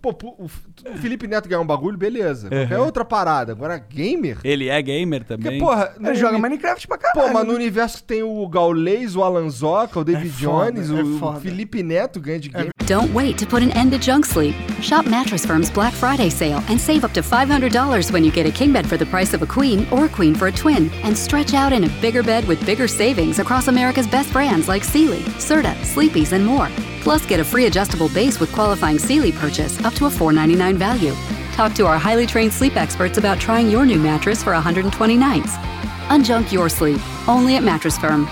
Pô, 0.00 0.10
o, 0.38 0.44
o 0.44 0.96
Felipe 0.98 1.26
Neto 1.26 1.48
ganhar 1.48 1.60
um 1.60 1.66
bagulho, 1.66 1.98
beleza. 1.98 2.48
Qualquer 2.48 2.78
outra 2.78 3.04
parada. 3.04 3.50
Agora, 3.52 3.76
gamer? 3.78 4.38
Ele 4.44 4.68
é 4.68 4.80
gamer 4.80 5.24
Porque, 5.24 5.42
também. 5.42 5.58
porra... 5.58 5.92
Ele 5.98 6.14
joga 6.14 6.34
uni- 6.34 6.42
Minecraft 6.42 6.86
pra 6.86 6.96
caralho. 6.98 7.26
Pô, 7.28 7.34
mas 7.34 7.46
no 7.46 7.52
universo 7.54 8.02
tem 8.04 8.22
o 8.22 8.46
Gaules, 8.48 9.16
o 9.16 9.24
Alanzoca, 9.24 9.98
o 9.98 10.04
David 10.04 10.28
É 10.28 10.44
foda, 10.46 10.72
Jones, 10.72 10.90
é 10.90 11.02
o, 11.02 11.18
foda. 11.18 11.40
Felipe 11.40 11.82
Neto 11.82 12.20
ganha 12.20 12.38
de 12.38 12.48
game. 12.48 12.70
Don't 12.86 13.12
wait 13.14 13.36
to 13.38 13.46
put 13.46 13.62
an 13.62 13.70
end 13.78 13.90
to 13.90 13.98
junk 14.02 14.26
sleep. 14.26 14.54
Shop 14.80 15.08
Mattress 15.08 15.44
Firm's 15.44 15.70
Black 15.70 15.94
Friday 15.94 16.28
sale 16.30 16.60
and 16.68 16.78
save 16.78 17.04
up 17.04 17.12
to 17.12 17.22
$500 17.22 18.10
when 18.12 18.24
you 18.24 18.30
get 18.32 18.46
a 18.46 18.52
king 18.52 18.72
bed 18.72 18.86
for 18.86 18.96
the 18.96 19.06
price 19.06 19.32
of 19.34 19.42
a 19.42 19.46
queen 19.46 19.86
or 19.90 20.06
a 20.06 20.08
queen 20.08 20.34
for 20.34 20.46
a 20.48 20.52
twin. 20.52 20.90
And 21.04 21.16
stretch 21.16 21.54
out 21.54 21.72
in 21.72 21.84
a 21.84 21.88
bigger 22.00 22.22
bed 22.22 22.46
with 22.48 22.64
bigger 22.66 22.88
savings 22.88 23.38
across 23.38 23.68
America's 23.68 24.06
best 24.08 24.32
brands 24.32 24.66
like 24.68 24.82
Sealy, 24.84 25.22
Serta, 25.40 25.74
Sleepy's, 25.84 26.32
and 26.32 26.44
more. 26.44 26.68
Plus, 27.02 27.26
get 27.26 27.40
a 27.40 27.44
free 27.44 27.66
adjustable 27.66 28.08
base 28.08 28.40
with 28.40 28.52
qualifying 28.52 28.98
Sealy 28.98 29.32
purchase 29.32 29.82
up 29.84 29.94
to 29.94 30.06
a 30.06 30.10
499 30.10 30.76
value. 30.76 31.14
Talk 31.52 31.74
to 31.74 31.86
our 31.86 31.98
highly 31.98 32.26
trained 32.26 32.52
sleep 32.52 32.76
experts 32.76 33.18
about 33.18 33.40
trying 33.40 33.70
your 33.70 33.84
new 33.84 33.98
mattress 33.98 34.42
for 34.42 34.52
120 34.52 35.16
nights. 35.16 35.56
Unjunk 36.08 36.52
your 36.52 36.68
sleep, 36.68 37.00
only 37.28 37.56
at 37.56 37.62
Mattress 37.62 37.98
Firm. 37.98 38.26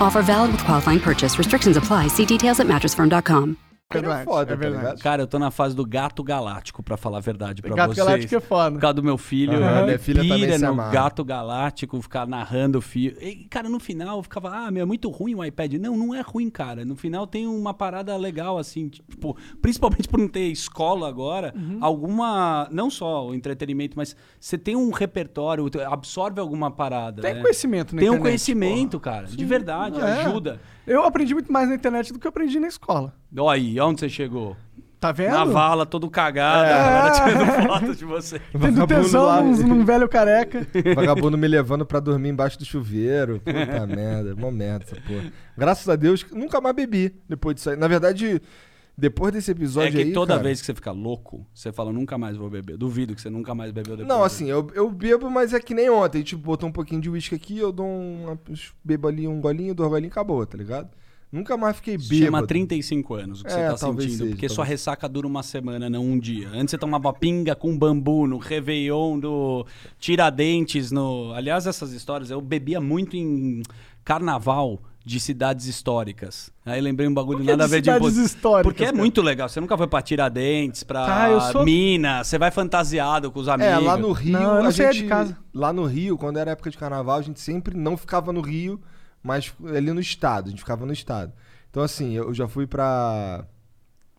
Offer 0.00 0.22
valid 0.22 0.52
with 0.52 0.64
qualifying 0.64 1.00
purchase. 1.00 1.38
Restrictions 1.38 1.76
apply. 1.76 2.08
See 2.08 2.26
details 2.26 2.60
at 2.60 2.66
mattressfirm.com. 2.66 3.69
verdade, 3.98 4.22
é 4.22 4.24
foda, 4.24 4.42
é 4.42 4.54
tá 4.54 4.60
verdade. 4.60 4.82
ligado? 4.84 5.02
Cara, 5.02 5.22
eu 5.22 5.26
tô 5.26 5.38
na 5.38 5.50
fase 5.50 5.74
do 5.74 5.84
gato 5.84 6.22
galáctico, 6.22 6.80
pra 6.82 6.96
falar 6.96 7.18
a 7.18 7.20
verdade 7.20 7.60
pra 7.60 7.74
Gato 7.74 7.88
vocês. 7.92 8.06
Galáctico 8.06 8.34
é 8.36 8.40
foda. 8.40 8.70
Por 8.76 8.80
causa 8.80 8.94
do 8.94 9.02
meu 9.02 9.18
filho. 9.18 9.54
Ele 9.54 9.82
minha 9.84 9.98
filha 9.98 10.22
pira 10.22 10.58
no 10.58 10.76
gato 10.92 11.24
galáctico, 11.24 12.00
ficar 12.00 12.26
narrando 12.26 12.78
o 12.78 12.80
fio. 12.80 13.16
E, 13.20 13.46
cara, 13.50 13.68
no 13.68 13.80
final 13.80 14.18
eu 14.18 14.22
ficava, 14.22 14.50
ah, 14.50 14.70
meu, 14.70 14.82
é 14.82 14.86
muito 14.86 15.10
ruim 15.10 15.34
o 15.34 15.44
iPad. 15.44 15.74
Não, 15.74 15.96
não 15.96 16.14
é 16.14 16.20
ruim, 16.20 16.48
cara. 16.48 16.84
No 16.84 16.94
final 16.94 17.26
tem 17.26 17.48
uma 17.48 17.74
parada 17.74 18.16
legal, 18.16 18.58
assim, 18.58 18.88
tipo, 18.88 19.36
principalmente 19.60 20.08
por 20.08 20.20
não 20.20 20.28
ter 20.28 20.46
escola 20.48 21.08
agora, 21.08 21.52
Uhum. 21.56 21.78
alguma. 21.80 22.68
Não 22.70 22.88
só 22.90 23.26
o 23.26 23.34
entretenimento, 23.34 23.96
mas 23.96 24.14
você 24.38 24.56
tem 24.56 24.76
um 24.76 24.90
repertório, 24.92 25.68
absorve 25.90 26.40
alguma 26.40 26.70
parada. 26.70 27.22
Tem 27.22 27.34
né? 27.34 27.40
conhecimento 27.40 27.94
na 27.96 28.00
Tem 28.00 28.08
um 28.08 28.12
internet, 28.14 28.22
conhecimento, 28.22 29.00
cara. 29.00 29.26
De 29.26 29.44
verdade, 29.44 29.98
É. 30.00 30.04
ajuda. 30.04 30.60
Eu 30.92 31.04
aprendi 31.04 31.34
muito 31.34 31.52
mais 31.52 31.68
na 31.68 31.74
internet 31.76 32.12
do 32.12 32.18
que 32.18 32.26
eu 32.26 32.30
aprendi 32.30 32.58
na 32.58 32.66
escola. 32.66 33.14
Olha 33.38 33.54
aí, 33.56 33.80
onde 33.80 34.00
você 34.00 34.08
chegou? 34.08 34.56
Tá 34.98 35.12
vendo? 35.12 35.30
Na 35.32 35.44
vala, 35.44 35.86
todo 35.86 36.10
cagado, 36.10 36.64
É. 36.64 36.72
a 36.72 36.76
galera 36.76 37.10
tirando 37.14 37.68
foto 37.68 37.94
de 37.96 38.04
você. 38.04 38.38
Tendo 38.52 38.58
Vagabundo 38.60 38.86
tesão 38.88 39.24
lá. 39.24 39.40
num, 39.40 39.56
num 39.56 39.84
velho 39.84 40.08
careca. 40.08 40.66
Vagabundo 40.94 41.38
me 41.38 41.46
levando 41.48 41.86
pra 41.86 42.00
dormir 42.00 42.28
embaixo 42.30 42.58
do 42.58 42.64
chuveiro. 42.64 43.40
Puta 43.40 43.86
merda, 43.86 44.34
mó 44.36 44.50
merda 44.50 44.84
essa 44.84 44.96
porra. 44.96 45.32
Graças 45.56 45.88
a 45.88 45.94
Deus, 45.96 46.26
nunca 46.32 46.60
mais 46.60 46.74
bebi 46.74 47.14
depois 47.28 47.54
disso 47.54 47.70
aí. 47.70 47.76
Na 47.76 47.86
verdade, 47.88 48.42
depois 49.00 49.32
desse 49.32 49.50
É 49.50 49.52
episódio 49.52 49.92
que 49.92 49.98
aí. 50.02 50.12
toda 50.12 50.34
cara- 50.34 50.42
vez 50.42 50.60
que 50.60 50.66
você 50.66 50.74
fica 50.74 50.92
louco, 50.92 51.46
você 51.54 51.72
fala, 51.72 51.92
nunca 51.92 52.18
mais 52.18 52.36
vou 52.36 52.50
beber. 52.50 52.76
Duvido 52.76 53.14
que 53.14 53.20
você 53.20 53.30
nunca 53.30 53.54
mais 53.54 53.72
bebeu 53.72 53.96
depois. 53.96 54.08
Não, 54.08 54.22
assim, 54.22 54.48
eu, 54.48 54.68
eu 54.74 54.90
bebo, 54.90 55.30
mas 55.30 55.52
é 55.54 55.58
que 55.60 55.74
nem 55.74 55.88
ontem. 55.90 56.18
Gente 56.18 56.36
botou 56.36 56.68
um 56.68 56.72
pouquinho 56.72 57.00
de 57.00 57.08
uísque 57.10 57.34
aqui, 57.34 57.58
eu 57.58 57.72
dou 57.72 57.86
um. 57.86 58.36
Bebo 58.84 59.08
ali 59.08 59.26
um 59.26 59.40
golinho, 59.40 59.74
dois 59.74 59.88
golinhos, 59.88 60.12
acabou, 60.12 60.44
tá 60.46 60.56
ligado? 60.58 60.88
Nunca 61.32 61.56
mais 61.56 61.76
fiquei 61.76 61.96
bêbado. 61.96 62.16
chama 62.24 62.46
35 62.46 63.14
anos 63.14 63.40
o 63.40 63.44
que 63.44 63.50
É, 63.52 63.54
você 63.54 63.60
tá 63.62 63.76
sentindo. 63.76 64.10
seja, 64.10 64.26
porque 64.26 64.48
sua 64.48 64.56
talvez. 64.56 64.70
ressaca 64.80 65.08
dura 65.08 65.28
uma 65.28 65.44
semana, 65.44 65.88
não 65.88 66.04
um 66.04 66.18
dia. 66.18 66.48
Antes 66.48 66.72
você 66.72 66.78
tomava 66.78 67.12
pinga 67.12 67.54
com 67.54 67.78
bambu 67.78 68.26
no 68.26 68.36
Réveillon 68.36 69.18
do 69.20 69.64
Tiradentes. 70.00 70.90
no 70.90 71.32
Aliás, 71.32 71.68
essas 71.68 71.92
histórias, 71.92 72.30
eu 72.30 72.40
bebia 72.40 72.80
muito 72.80 73.16
em 73.16 73.62
carnaval 74.04 74.80
de 75.10 75.18
cidades 75.18 75.66
históricas. 75.66 76.52
Aí 76.64 76.80
lembrei 76.80 77.08
um 77.08 77.12
bagulho 77.12 77.42
nada 77.42 77.64
a 77.64 77.66
de 77.66 77.72
ver 77.72 77.80
de 77.80 77.90
cidades 77.90 78.16
históricas, 78.16 78.62
Porque 78.62 78.84
é 78.84 78.92
muito 78.92 79.20
legal. 79.20 79.48
Você 79.48 79.60
nunca 79.60 79.76
foi 79.76 79.88
pra 79.88 80.00
Tiradentes, 80.00 80.84
pra 80.84 81.26
Ah, 81.36 81.50
sou- 81.50 81.64
Minas, 81.64 82.28
você 82.28 82.38
vai 82.38 82.52
fantasiado 82.52 83.28
com 83.32 83.40
os 83.40 83.48
amigos. 83.48 83.72
É, 83.72 83.78
lá 83.78 83.96
no 83.96 84.12
Rio. 84.12 84.32
Não, 84.32 84.56
eu 84.58 84.62
não 84.62 84.68
a 84.68 84.72
saía 84.72 84.92
de 84.92 84.98
gente, 85.00 85.08
casa. 85.08 85.36
Lá 85.52 85.72
no 85.72 85.84
Rio, 85.84 86.16
quando 86.16 86.36
era 86.38 86.52
época 86.52 86.70
de 86.70 86.78
carnaval, 86.78 87.18
a 87.18 87.22
gente 87.22 87.40
sempre 87.40 87.76
não 87.76 87.96
ficava 87.96 88.32
no 88.32 88.40
Rio, 88.40 88.80
mas 89.20 89.52
ali 89.66 89.92
no 89.92 90.00
estado. 90.00 90.46
A 90.46 90.50
gente 90.50 90.60
ficava 90.60 90.86
no 90.86 90.92
estado. 90.92 91.32
Então, 91.70 91.82
assim, 91.82 92.12
eu 92.12 92.32
já 92.32 92.46
fui 92.46 92.68
pra. 92.68 93.44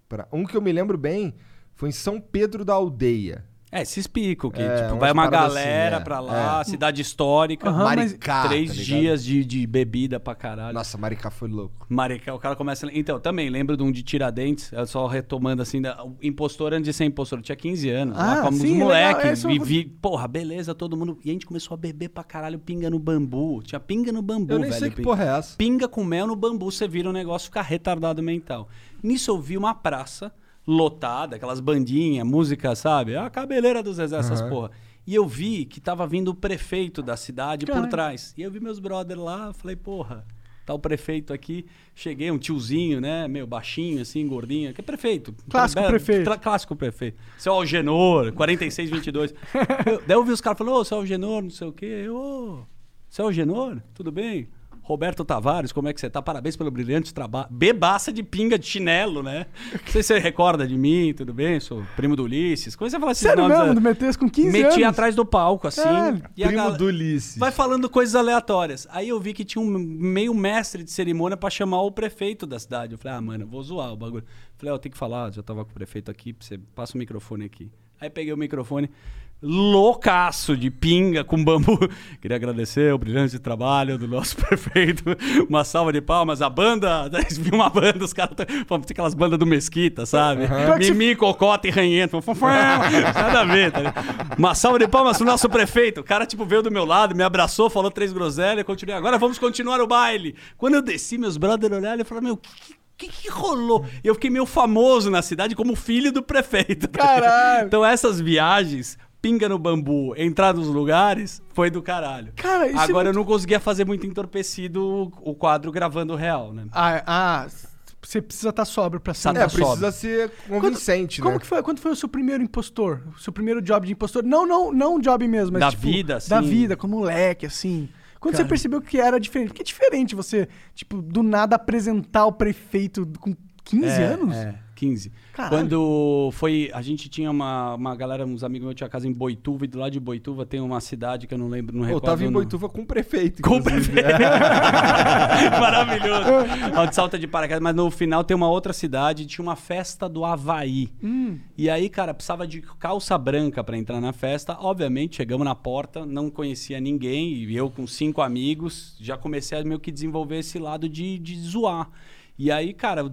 pra... 0.10 0.28
Um 0.34 0.44
que 0.46 0.58
eu 0.58 0.62
me 0.62 0.74
lembro 0.74 0.98
bem 0.98 1.34
foi 1.74 1.88
em 1.88 1.94
São 1.94 2.20
Pedro 2.20 2.66
da 2.66 2.74
Aldeia. 2.74 3.46
É, 3.72 3.84
esses 3.84 4.06
picos 4.06 4.52
que, 4.52 4.62
É, 4.62 4.76
tipo, 4.76 4.90
umas 4.90 5.00
vai 5.00 5.12
uma 5.14 5.24
paradas 5.30 5.54
galera 5.54 5.96
assim, 5.96 6.02
é. 6.02 6.04
pra 6.04 6.20
lá, 6.20 6.60
É. 6.60 6.64
cidade 6.66 7.02
histórica, 7.02 7.70
Aham, 7.70 7.84
mas- 7.86 7.96
Maricá. 7.96 8.48
três 8.50 8.68
tá 8.70 8.74
ligado? 8.76 9.00
dias 9.00 9.24
de, 9.24 9.46
de 9.46 9.66
bebida 9.66 10.20
pra 10.20 10.36
caralho. 10.36 10.74
Nossa, 10.74 10.98
Maricá 10.98 11.32
foi 11.32 11.48
louco. 11.48 11.86
Maricá, 11.88 12.34
o 12.34 12.40
cara 12.40 12.54
começa. 12.56 12.86
a- 12.86 12.90
Então, 12.94 13.18
também 13.20 13.50
lembro 13.50 13.78
de 13.78 13.84
um 13.84 13.90
de 13.90 14.04
Tiradentes, 14.04 14.72
eu 14.74 14.86
só 14.86 15.08
retomando 15.08 15.62
assim, 15.62 15.82
da... 15.82 16.04
o 16.04 16.18
impostor 16.22 16.74
antes 16.74 16.84
de 16.86 16.92
ser 16.94 17.06
impostor, 17.06 17.40
eu 17.40 17.44
tinha 17.44 17.56
15 17.56 17.90
anos. 17.90 18.18
Ah, 18.18 18.36
lá 18.36 18.42
como 18.42 18.58
sim, 18.58 18.64
os 18.64 18.72
legal, 18.74 18.88
moleques. 18.90 19.46
é 19.46 19.52
E 19.52 19.58
uma- 19.58 19.66
vi, 19.66 19.86
porra, 19.86 20.28
beleza, 20.28 20.76
todo 20.76 20.98
mundo. 20.98 21.18
E 21.24 21.30
a 21.30 21.34
gente 21.34 21.46
começou 21.46 21.74
a 21.76 21.78
beber 21.78 22.10
pra 22.10 22.26
caralho 22.26 22.60
pinga 22.60 22.90
no 22.90 23.00
bambu. 23.00 23.62
Tinha 23.64 23.80
pinga 23.80 24.12
no 24.12 24.22
bambu, 24.22 24.52
Eu 24.54 24.60
nem 24.60 24.70
velho. 24.70 24.80
sei 24.82 24.90
que 24.90 24.98
pinga. 24.98 25.08
porra 25.08 25.24
é 25.24 25.38
essa. 25.38 25.56
Pinga 25.56 25.88
com 25.88 26.04
mel 26.04 26.28
no 26.28 26.36
bambu, 26.36 26.70
você 26.70 26.90
vira 26.90 27.10
um 27.10 27.14
negócio 27.14 27.46
ficar 27.46 27.62
retardado 27.62 28.22
mental. 28.22 28.68
Nisso 29.02 29.32
eu 29.32 29.40
vi 29.40 29.58
uma 29.58 29.74
praça 29.74 30.30
lotada, 30.66 31.36
aquelas 31.36 31.60
bandinhas, 31.60 32.26
música, 32.26 32.76
sabe? 32.76 33.16
A 33.16 33.30
cabeleira 33.30 33.82
do 33.82 33.94
Zezé, 33.94 34.18
essas 34.18 34.42
porra. 34.50 34.72
E 35.06 35.16
eu 35.16 35.28
vi 35.28 35.66
que 35.66 35.82
tava 35.82 36.06
vindo 36.06 36.28
o 36.30 36.36
prefeito 36.36 37.02
da 37.02 37.18
cidade 37.18 37.66
por 37.66 37.88
trás. 37.90 38.34
E 38.38 38.44
eu 38.44 38.52
vi 38.52 38.60
meus 38.60 38.78
brother 38.80 39.20
lá, 39.20 39.52
falei, 39.52 39.76
porra, 39.76 40.24
tá 40.64 40.74
o 40.76 40.80
prefeito 40.80 41.34
aqui. 41.34 41.66
Cheguei, 41.96 42.30
um 42.30 42.38
tiozinho, 42.38 43.02
né? 43.02 43.28
Meio 43.28 43.48
baixinho, 43.48 44.02
assim, 44.02 44.28
gordinho. 44.28 44.72
Que 44.74 44.82
é 44.82 44.84
prefeito. 44.84 45.34
Clássico 45.50 45.82
prefeito. 45.88 46.24
clá- 46.26 46.38
clássico 46.38 46.76
prefeito. 46.76 47.18
Seu 47.38 47.54
Algenor, 47.54 48.32
4622. 48.34 49.34
Eu- 49.88 50.02
Daí 50.06 50.16
eu 50.16 50.24
vi 50.24 50.32
os 50.32 50.40
caras 50.42 50.60
falando, 50.60 50.76
ô, 50.76 50.84
seu 50.86 50.98
Algenor, 51.00 51.42
não 51.42 51.50
sei 51.50 51.68
o 51.68 51.74
quê. 51.74 52.04
Eu, 52.06 52.16
ô, 52.16 52.60
seu 53.10 53.26
Algenor, 53.26 53.82
tudo 53.96 54.12
bem? 54.12 54.48
Roberto 54.84 55.24
Tavares, 55.24 55.72
como 55.72 55.88
é 55.88 55.94
que 55.94 56.02
você 56.02 56.10
tá? 56.10 56.22
Parabéns 56.22 56.58
pelo 56.58 56.72
brilhante 56.72 57.14
trabalho. 57.14 57.48
Bebaça 57.52 58.12
de 58.12 58.24
pinga 58.24 58.58
de 58.58 58.66
chinelo, 58.66 59.22
né? 59.22 59.46
Não 59.72 59.80
sei 59.92 60.02
se 60.04 60.08
você 60.08 60.20
recorda 60.20 60.68
de 60.68 60.76
mim, 60.78 61.14
tudo 61.16 61.34
bem? 61.34 61.60
Sou 61.60 61.84
primo 61.96 62.16
do 62.16 62.24
Ulisses. 62.24 62.76
Comecei 62.76 62.98
a 62.98 63.00
falar 63.00 63.12
esses 63.14 63.22
Sério 63.22 63.44
nomes. 63.44 63.58
mesmo? 63.58 63.70
né? 63.70 63.76
Do 63.76 63.82
Meteus 63.82 64.18
com 64.18 64.28
15 64.30 64.50
Meti 64.52 64.76
anos? 64.84 64.84
atrás 64.88 65.16
do 65.16 65.26
palco, 65.26 65.68
assim. 65.68 65.84
Caralho. 65.84 66.24
e 66.36 66.44
a 66.44 66.48
Primo 66.48 66.64
gal- 66.64 66.78
do 66.78 66.86
Ulisses. 66.86 67.38
Vai 67.38 67.52
falando 67.52 67.88
coisas 67.90 68.16
aleatórias. 68.16 68.88
Aí 68.92 69.08
eu 69.08 69.20
vi 69.20 69.34
que 69.34 69.46
tinha 69.46 69.62
um 69.64 69.70
meio 69.70 70.34
mestre 70.34 70.84
de 70.84 70.92
cerimônia 70.92 71.38
pra 71.38 71.50
chamar 71.50 71.82
o 71.84 71.92
prefeito 71.92 72.46
da 72.48 72.60
cidade. 72.60 72.94
Eu 72.94 72.98
falei, 72.98 73.18
ah, 73.18 73.22
mano, 73.22 73.44
eu 73.44 73.48
vou 73.48 73.62
zoar 73.62 73.94
o 73.94 73.96
bagulho. 73.98 74.24
Falei, 74.58 74.74
ó, 74.74 74.78
tem 74.78 74.92
que 74.92 74.98
falar, 74.98 75.32
já 75.32 75.44
tava 75.44 75.64
com 75.64 75.72
o 75.72 75.74
prefeito 75.74 76.10
aqui, 76.12 76.36
você 76.40 76.58
passa 76.58 76.96
o 76.96 76.98
microfone 76.98 77.46
aqui. 77.46 77.72
Aí 78.00 78.10
peguei 78.10 78.34
o 78.34 78.38
microfone, 78.38 78.90
loucaço 79.42 80.56
de 80.56 80.70
pinga 80.70 81.24
com 81.24 81.44
bambu. 81.44 81.80
Queria 82.22 82.38
agradecer 82.38 82.94
o 82.94 82.98
brilhante 82.98 83.40
trabalho 83.40 83.98
do 83.98 84.08
nosso 84.08 84.38
prefeito. 84.38 85.04
Uma 85.50 85.64
salva 85.64 85.92
de 85.92 86.02
palmas. 86.02 86.42
A 86.42 86.50
banda, 86.50 87.10
viram 87.40 87.58
uma 87.58 87.70
banda, 87.70 88.04
os 88.04 88.14
caras 88.14 88.36
falando 88.68 88.86
aquelas 88.90 89.14
bandas 89.14 89.40
do 89.40 89.46
Mesquita, 89.46 90.06
sabe? 90.06 90.44
Mimi, 90.80 91.16
Cocota 91.16 91.68
e 91.68 91.72
Ranhento. 91.72 92.22
Nada 92.42 93.42
a 93.42 93.46
ver, 93.46 93.72
tá? 93.72 93.94
Uma 94.38 94.54
salva 94.54 94.78
de 94.78 94.88
palmas 94.88 95.18
pro 95.18 95.26
nosso 95.26 95.50
prefeito. 95.50 96.02
O 96.02 96.04
cara, 96.04 96.26
tipo, 96.26 96.46
veio 96.46 96.62
do 96.62 96.72
meu 96.72 96.86
lado, 96.86 97.16
me 97.16 97.24
abraçou, 97.24 97.70
falou 97.70 97.90
três 97.90 98.14
groselhas, 98.14 98.64
continuei. 98.64 98.96
Agora 98.96 99.18
vamos 99.18 99.40
continuar 99.40 99.82
o 99.82 99.88
baile. 99.88 100.36
Quando 100.58 100.76
eu 100.76 100.82
desci, 100.82 101.18
meus 101.18 101.38
brothers 101.38 101.74
olharam 101.74 102.02
e 102.02 102.04
falaram, 102.04 102.28
meu, 102.28 102.36
o 102.36 102.40
que, 102.98 103.08
que, 103.08 103.24
que 103.24 103.30
rolou? 103.30 103.86
Eu 104.04 104.14
fiquei 104.14 104.30
meio 104.30 104.46
famoso 104.46 105.10
na 105.10 105.24
cidade 105.24 105.56
como 105.56 105.76
filho 105.76 106.12
do 106.12 106.22
prefeito. 106.22 106.88
Caralho. 106.90 107.66
Então 107.66 107.84
essas 107.84 108.22
viagens, 108.22 108.98
pinga 109.22 109.48
no 109.48 109.60
bambu, 109.60 110.14
entrar 110.18 110.54
nos 110.54 110.68
lugares, 110.68 111.42
foi 111.54 111.70
do 111.70 111.82
caralho. 111.82 112.34
Cara, 112.36 112.68
isso 112.68 112.78
é 112.80 112.84
Agora 112.84 113.10
eu 113.10 113.14
muito- 113.14 113.28
não 113.28 113.34
conseguia 113.34 113.60
fazer 113.60 113.86
muito 113.86 114.06
entorpecido 114.08 115.12
o- 115.22 115.36
quadro 115.36 115.72
gravando 115.72 116.16
real, 116.16 116.54
né? 116.54 116.66
Ah, 116.72 117.04
ah, 117.06 117.48
você 118.02 118.20
precisa 118.22 118.50
estar 118.50 118.66
sóbrio 118.66 119.00
pra 119.00 119.14
ser. 119.14 119.32
Tá 119.34 119.42
É, 119.42 119.48
precisa 119.48 119.92
ser 119.92 120.32
convincente, 120.50 121.22
Como 121.22 121.36
né? 121.36 121.40
que 121.40 121.46
foi? 121.46 121.62
Quando 121.62 121.80
foi 121.80 121.92
o 121.92 121.96
seu 121.96 122.10
primeiro 122.10 122.42
impostor? 122.44 123.02
O 123.16 123.20
seu 123.20 123.32
primeiro 123.32 123.62
job 123.62 123.86
de 123.86 123.94
impostor? 123.94 124.24
Não, 124.24 124.46
não, 124.48 124.72
não 124.72 125.00
job 125.00 125.28
mesmo, 125.28 125.54
mas 125.54 125.60
Da 125.62 125.70
tipo, 125.70 125.84
vida, 125.84 126.18
Da 126.28 126.40
assim. 126.40 126.50
vida, 126.50 126.76
como 126.76 126.98
moleque, 126.98 127.46
assim. 127.46 127.90
Quando 128.20 128.36
você 128.36 128.42
Cara. 128.44 128.50
percebeu 128.50 128.82
que 128.82 129.00
era 129.00 129.20
diferente? 129.20 129.48
Porque 129.50 129.62
é 129.62 129.66
diferente 129.66 130.16
você, 130.16 130.48
tipo, 130.76 131.02
do 131.02 131.24
nada 131.24 131.56
apresentar 131.56 132.26
o 132.26 132.32
prefeito 132.32 133.08
com 133.20 133.36
15 133.64 133.88
É, 134.02 134.06
anos? 134.06 134.36
É, 134.36 134.56
15. 134.82 135.12
Caralho. 135.34 135.56
Quando 135.56 136.30
foi. 136.34 136.72
A 136.74 136.82
gente 136.82 137.08
tinha 137.08 137.30
uma, 137.30 137.76
uma 137.76 137.96
galera, 137.96 138.26
uns 138.26 138.44
amigos 138.44 138.66
meus 138.66 138.76
tinha 138.76 138.90
casa 138.90 139.08
em 139.08 139.14
Boituva, 139.14 139.66
e 139.66 139.68
do 139.68 139.78
lado 139.78 139.92
de 139.92 140.00
Boituva 140.00 140.44
tem 140.44 140.60
uma 140.60 140.82
cidade 140.82 141.28
que 141.28 141.34
eu 141.36 141.38
não 141.38 141.48
lembro, 141.48 141.76
não 141.76 141.84
Eu 141.84 141.88
recordo. 141.96 142.06
tava 142.06 142.26
em. 142.26 142.32
Boituva 142.32 142.68
com 142.68 142.82
o 142.82 142.86
prefeito. 142.86 143.44
Com 143.44 143.58
o 143.58 143.64
prefeito. 143.64 144.08
Maravilhoso. 145.60 146.30
Onde 146.80 146.96
salta 146.96 147.20
de 147.20 147.28
paraquedas. 147.28 147.62
Mas 147.62 147.76
no 147.76 147.92
final 147.92 148.24
tem 148.24 148.36
uma 148.36 148.50
outra 148.50 148.74
cidade, 148.74 149.28
tinha 149.28 149.44
uma 149.44 149.56
festa 149.56 150.10
do 150.10 150.26
Havaí. 150.26 150.90
E 151.56 151.70
aí, 151.70 151.88
cara, 151.88 152.12
precisava 152.12 152.48
de 152.48 152.62
calça 152.62 153.16
branca 153.20 153.64
pra 153.64 153.78
entrar 153.78 154.02
na 154.02 154.12
festa. 154.14 154.58
Obviamente, 154.60 155.18
chegamos 155.18 155.46
na 155.46 155.54
porta, 155.54 156.08
não 156.08 156.32
conhecia 156.32 156.80
ninguém. 156.80 157.34
E 157.34 157.56
eu 157.56 157.70
com 157.70 157.86
cinco 157.86 158.20
amigos, 158.22 158.98
já 159.00 159.16
comecei 159.16 159.60
a 159.60 159.64
meio 159.64 159.80
que 159.80 159.92
desenvolver 159.92 160.40
esse 160.40 160.58
lado 160.58 160.90
de, 160.90 161.20
de 161.20 161.40
zoar. 161.40 161.88
E 162.36 162.52
aí, 162.52 162.74
cara, 162.74 163.02
eu 163.02 163.12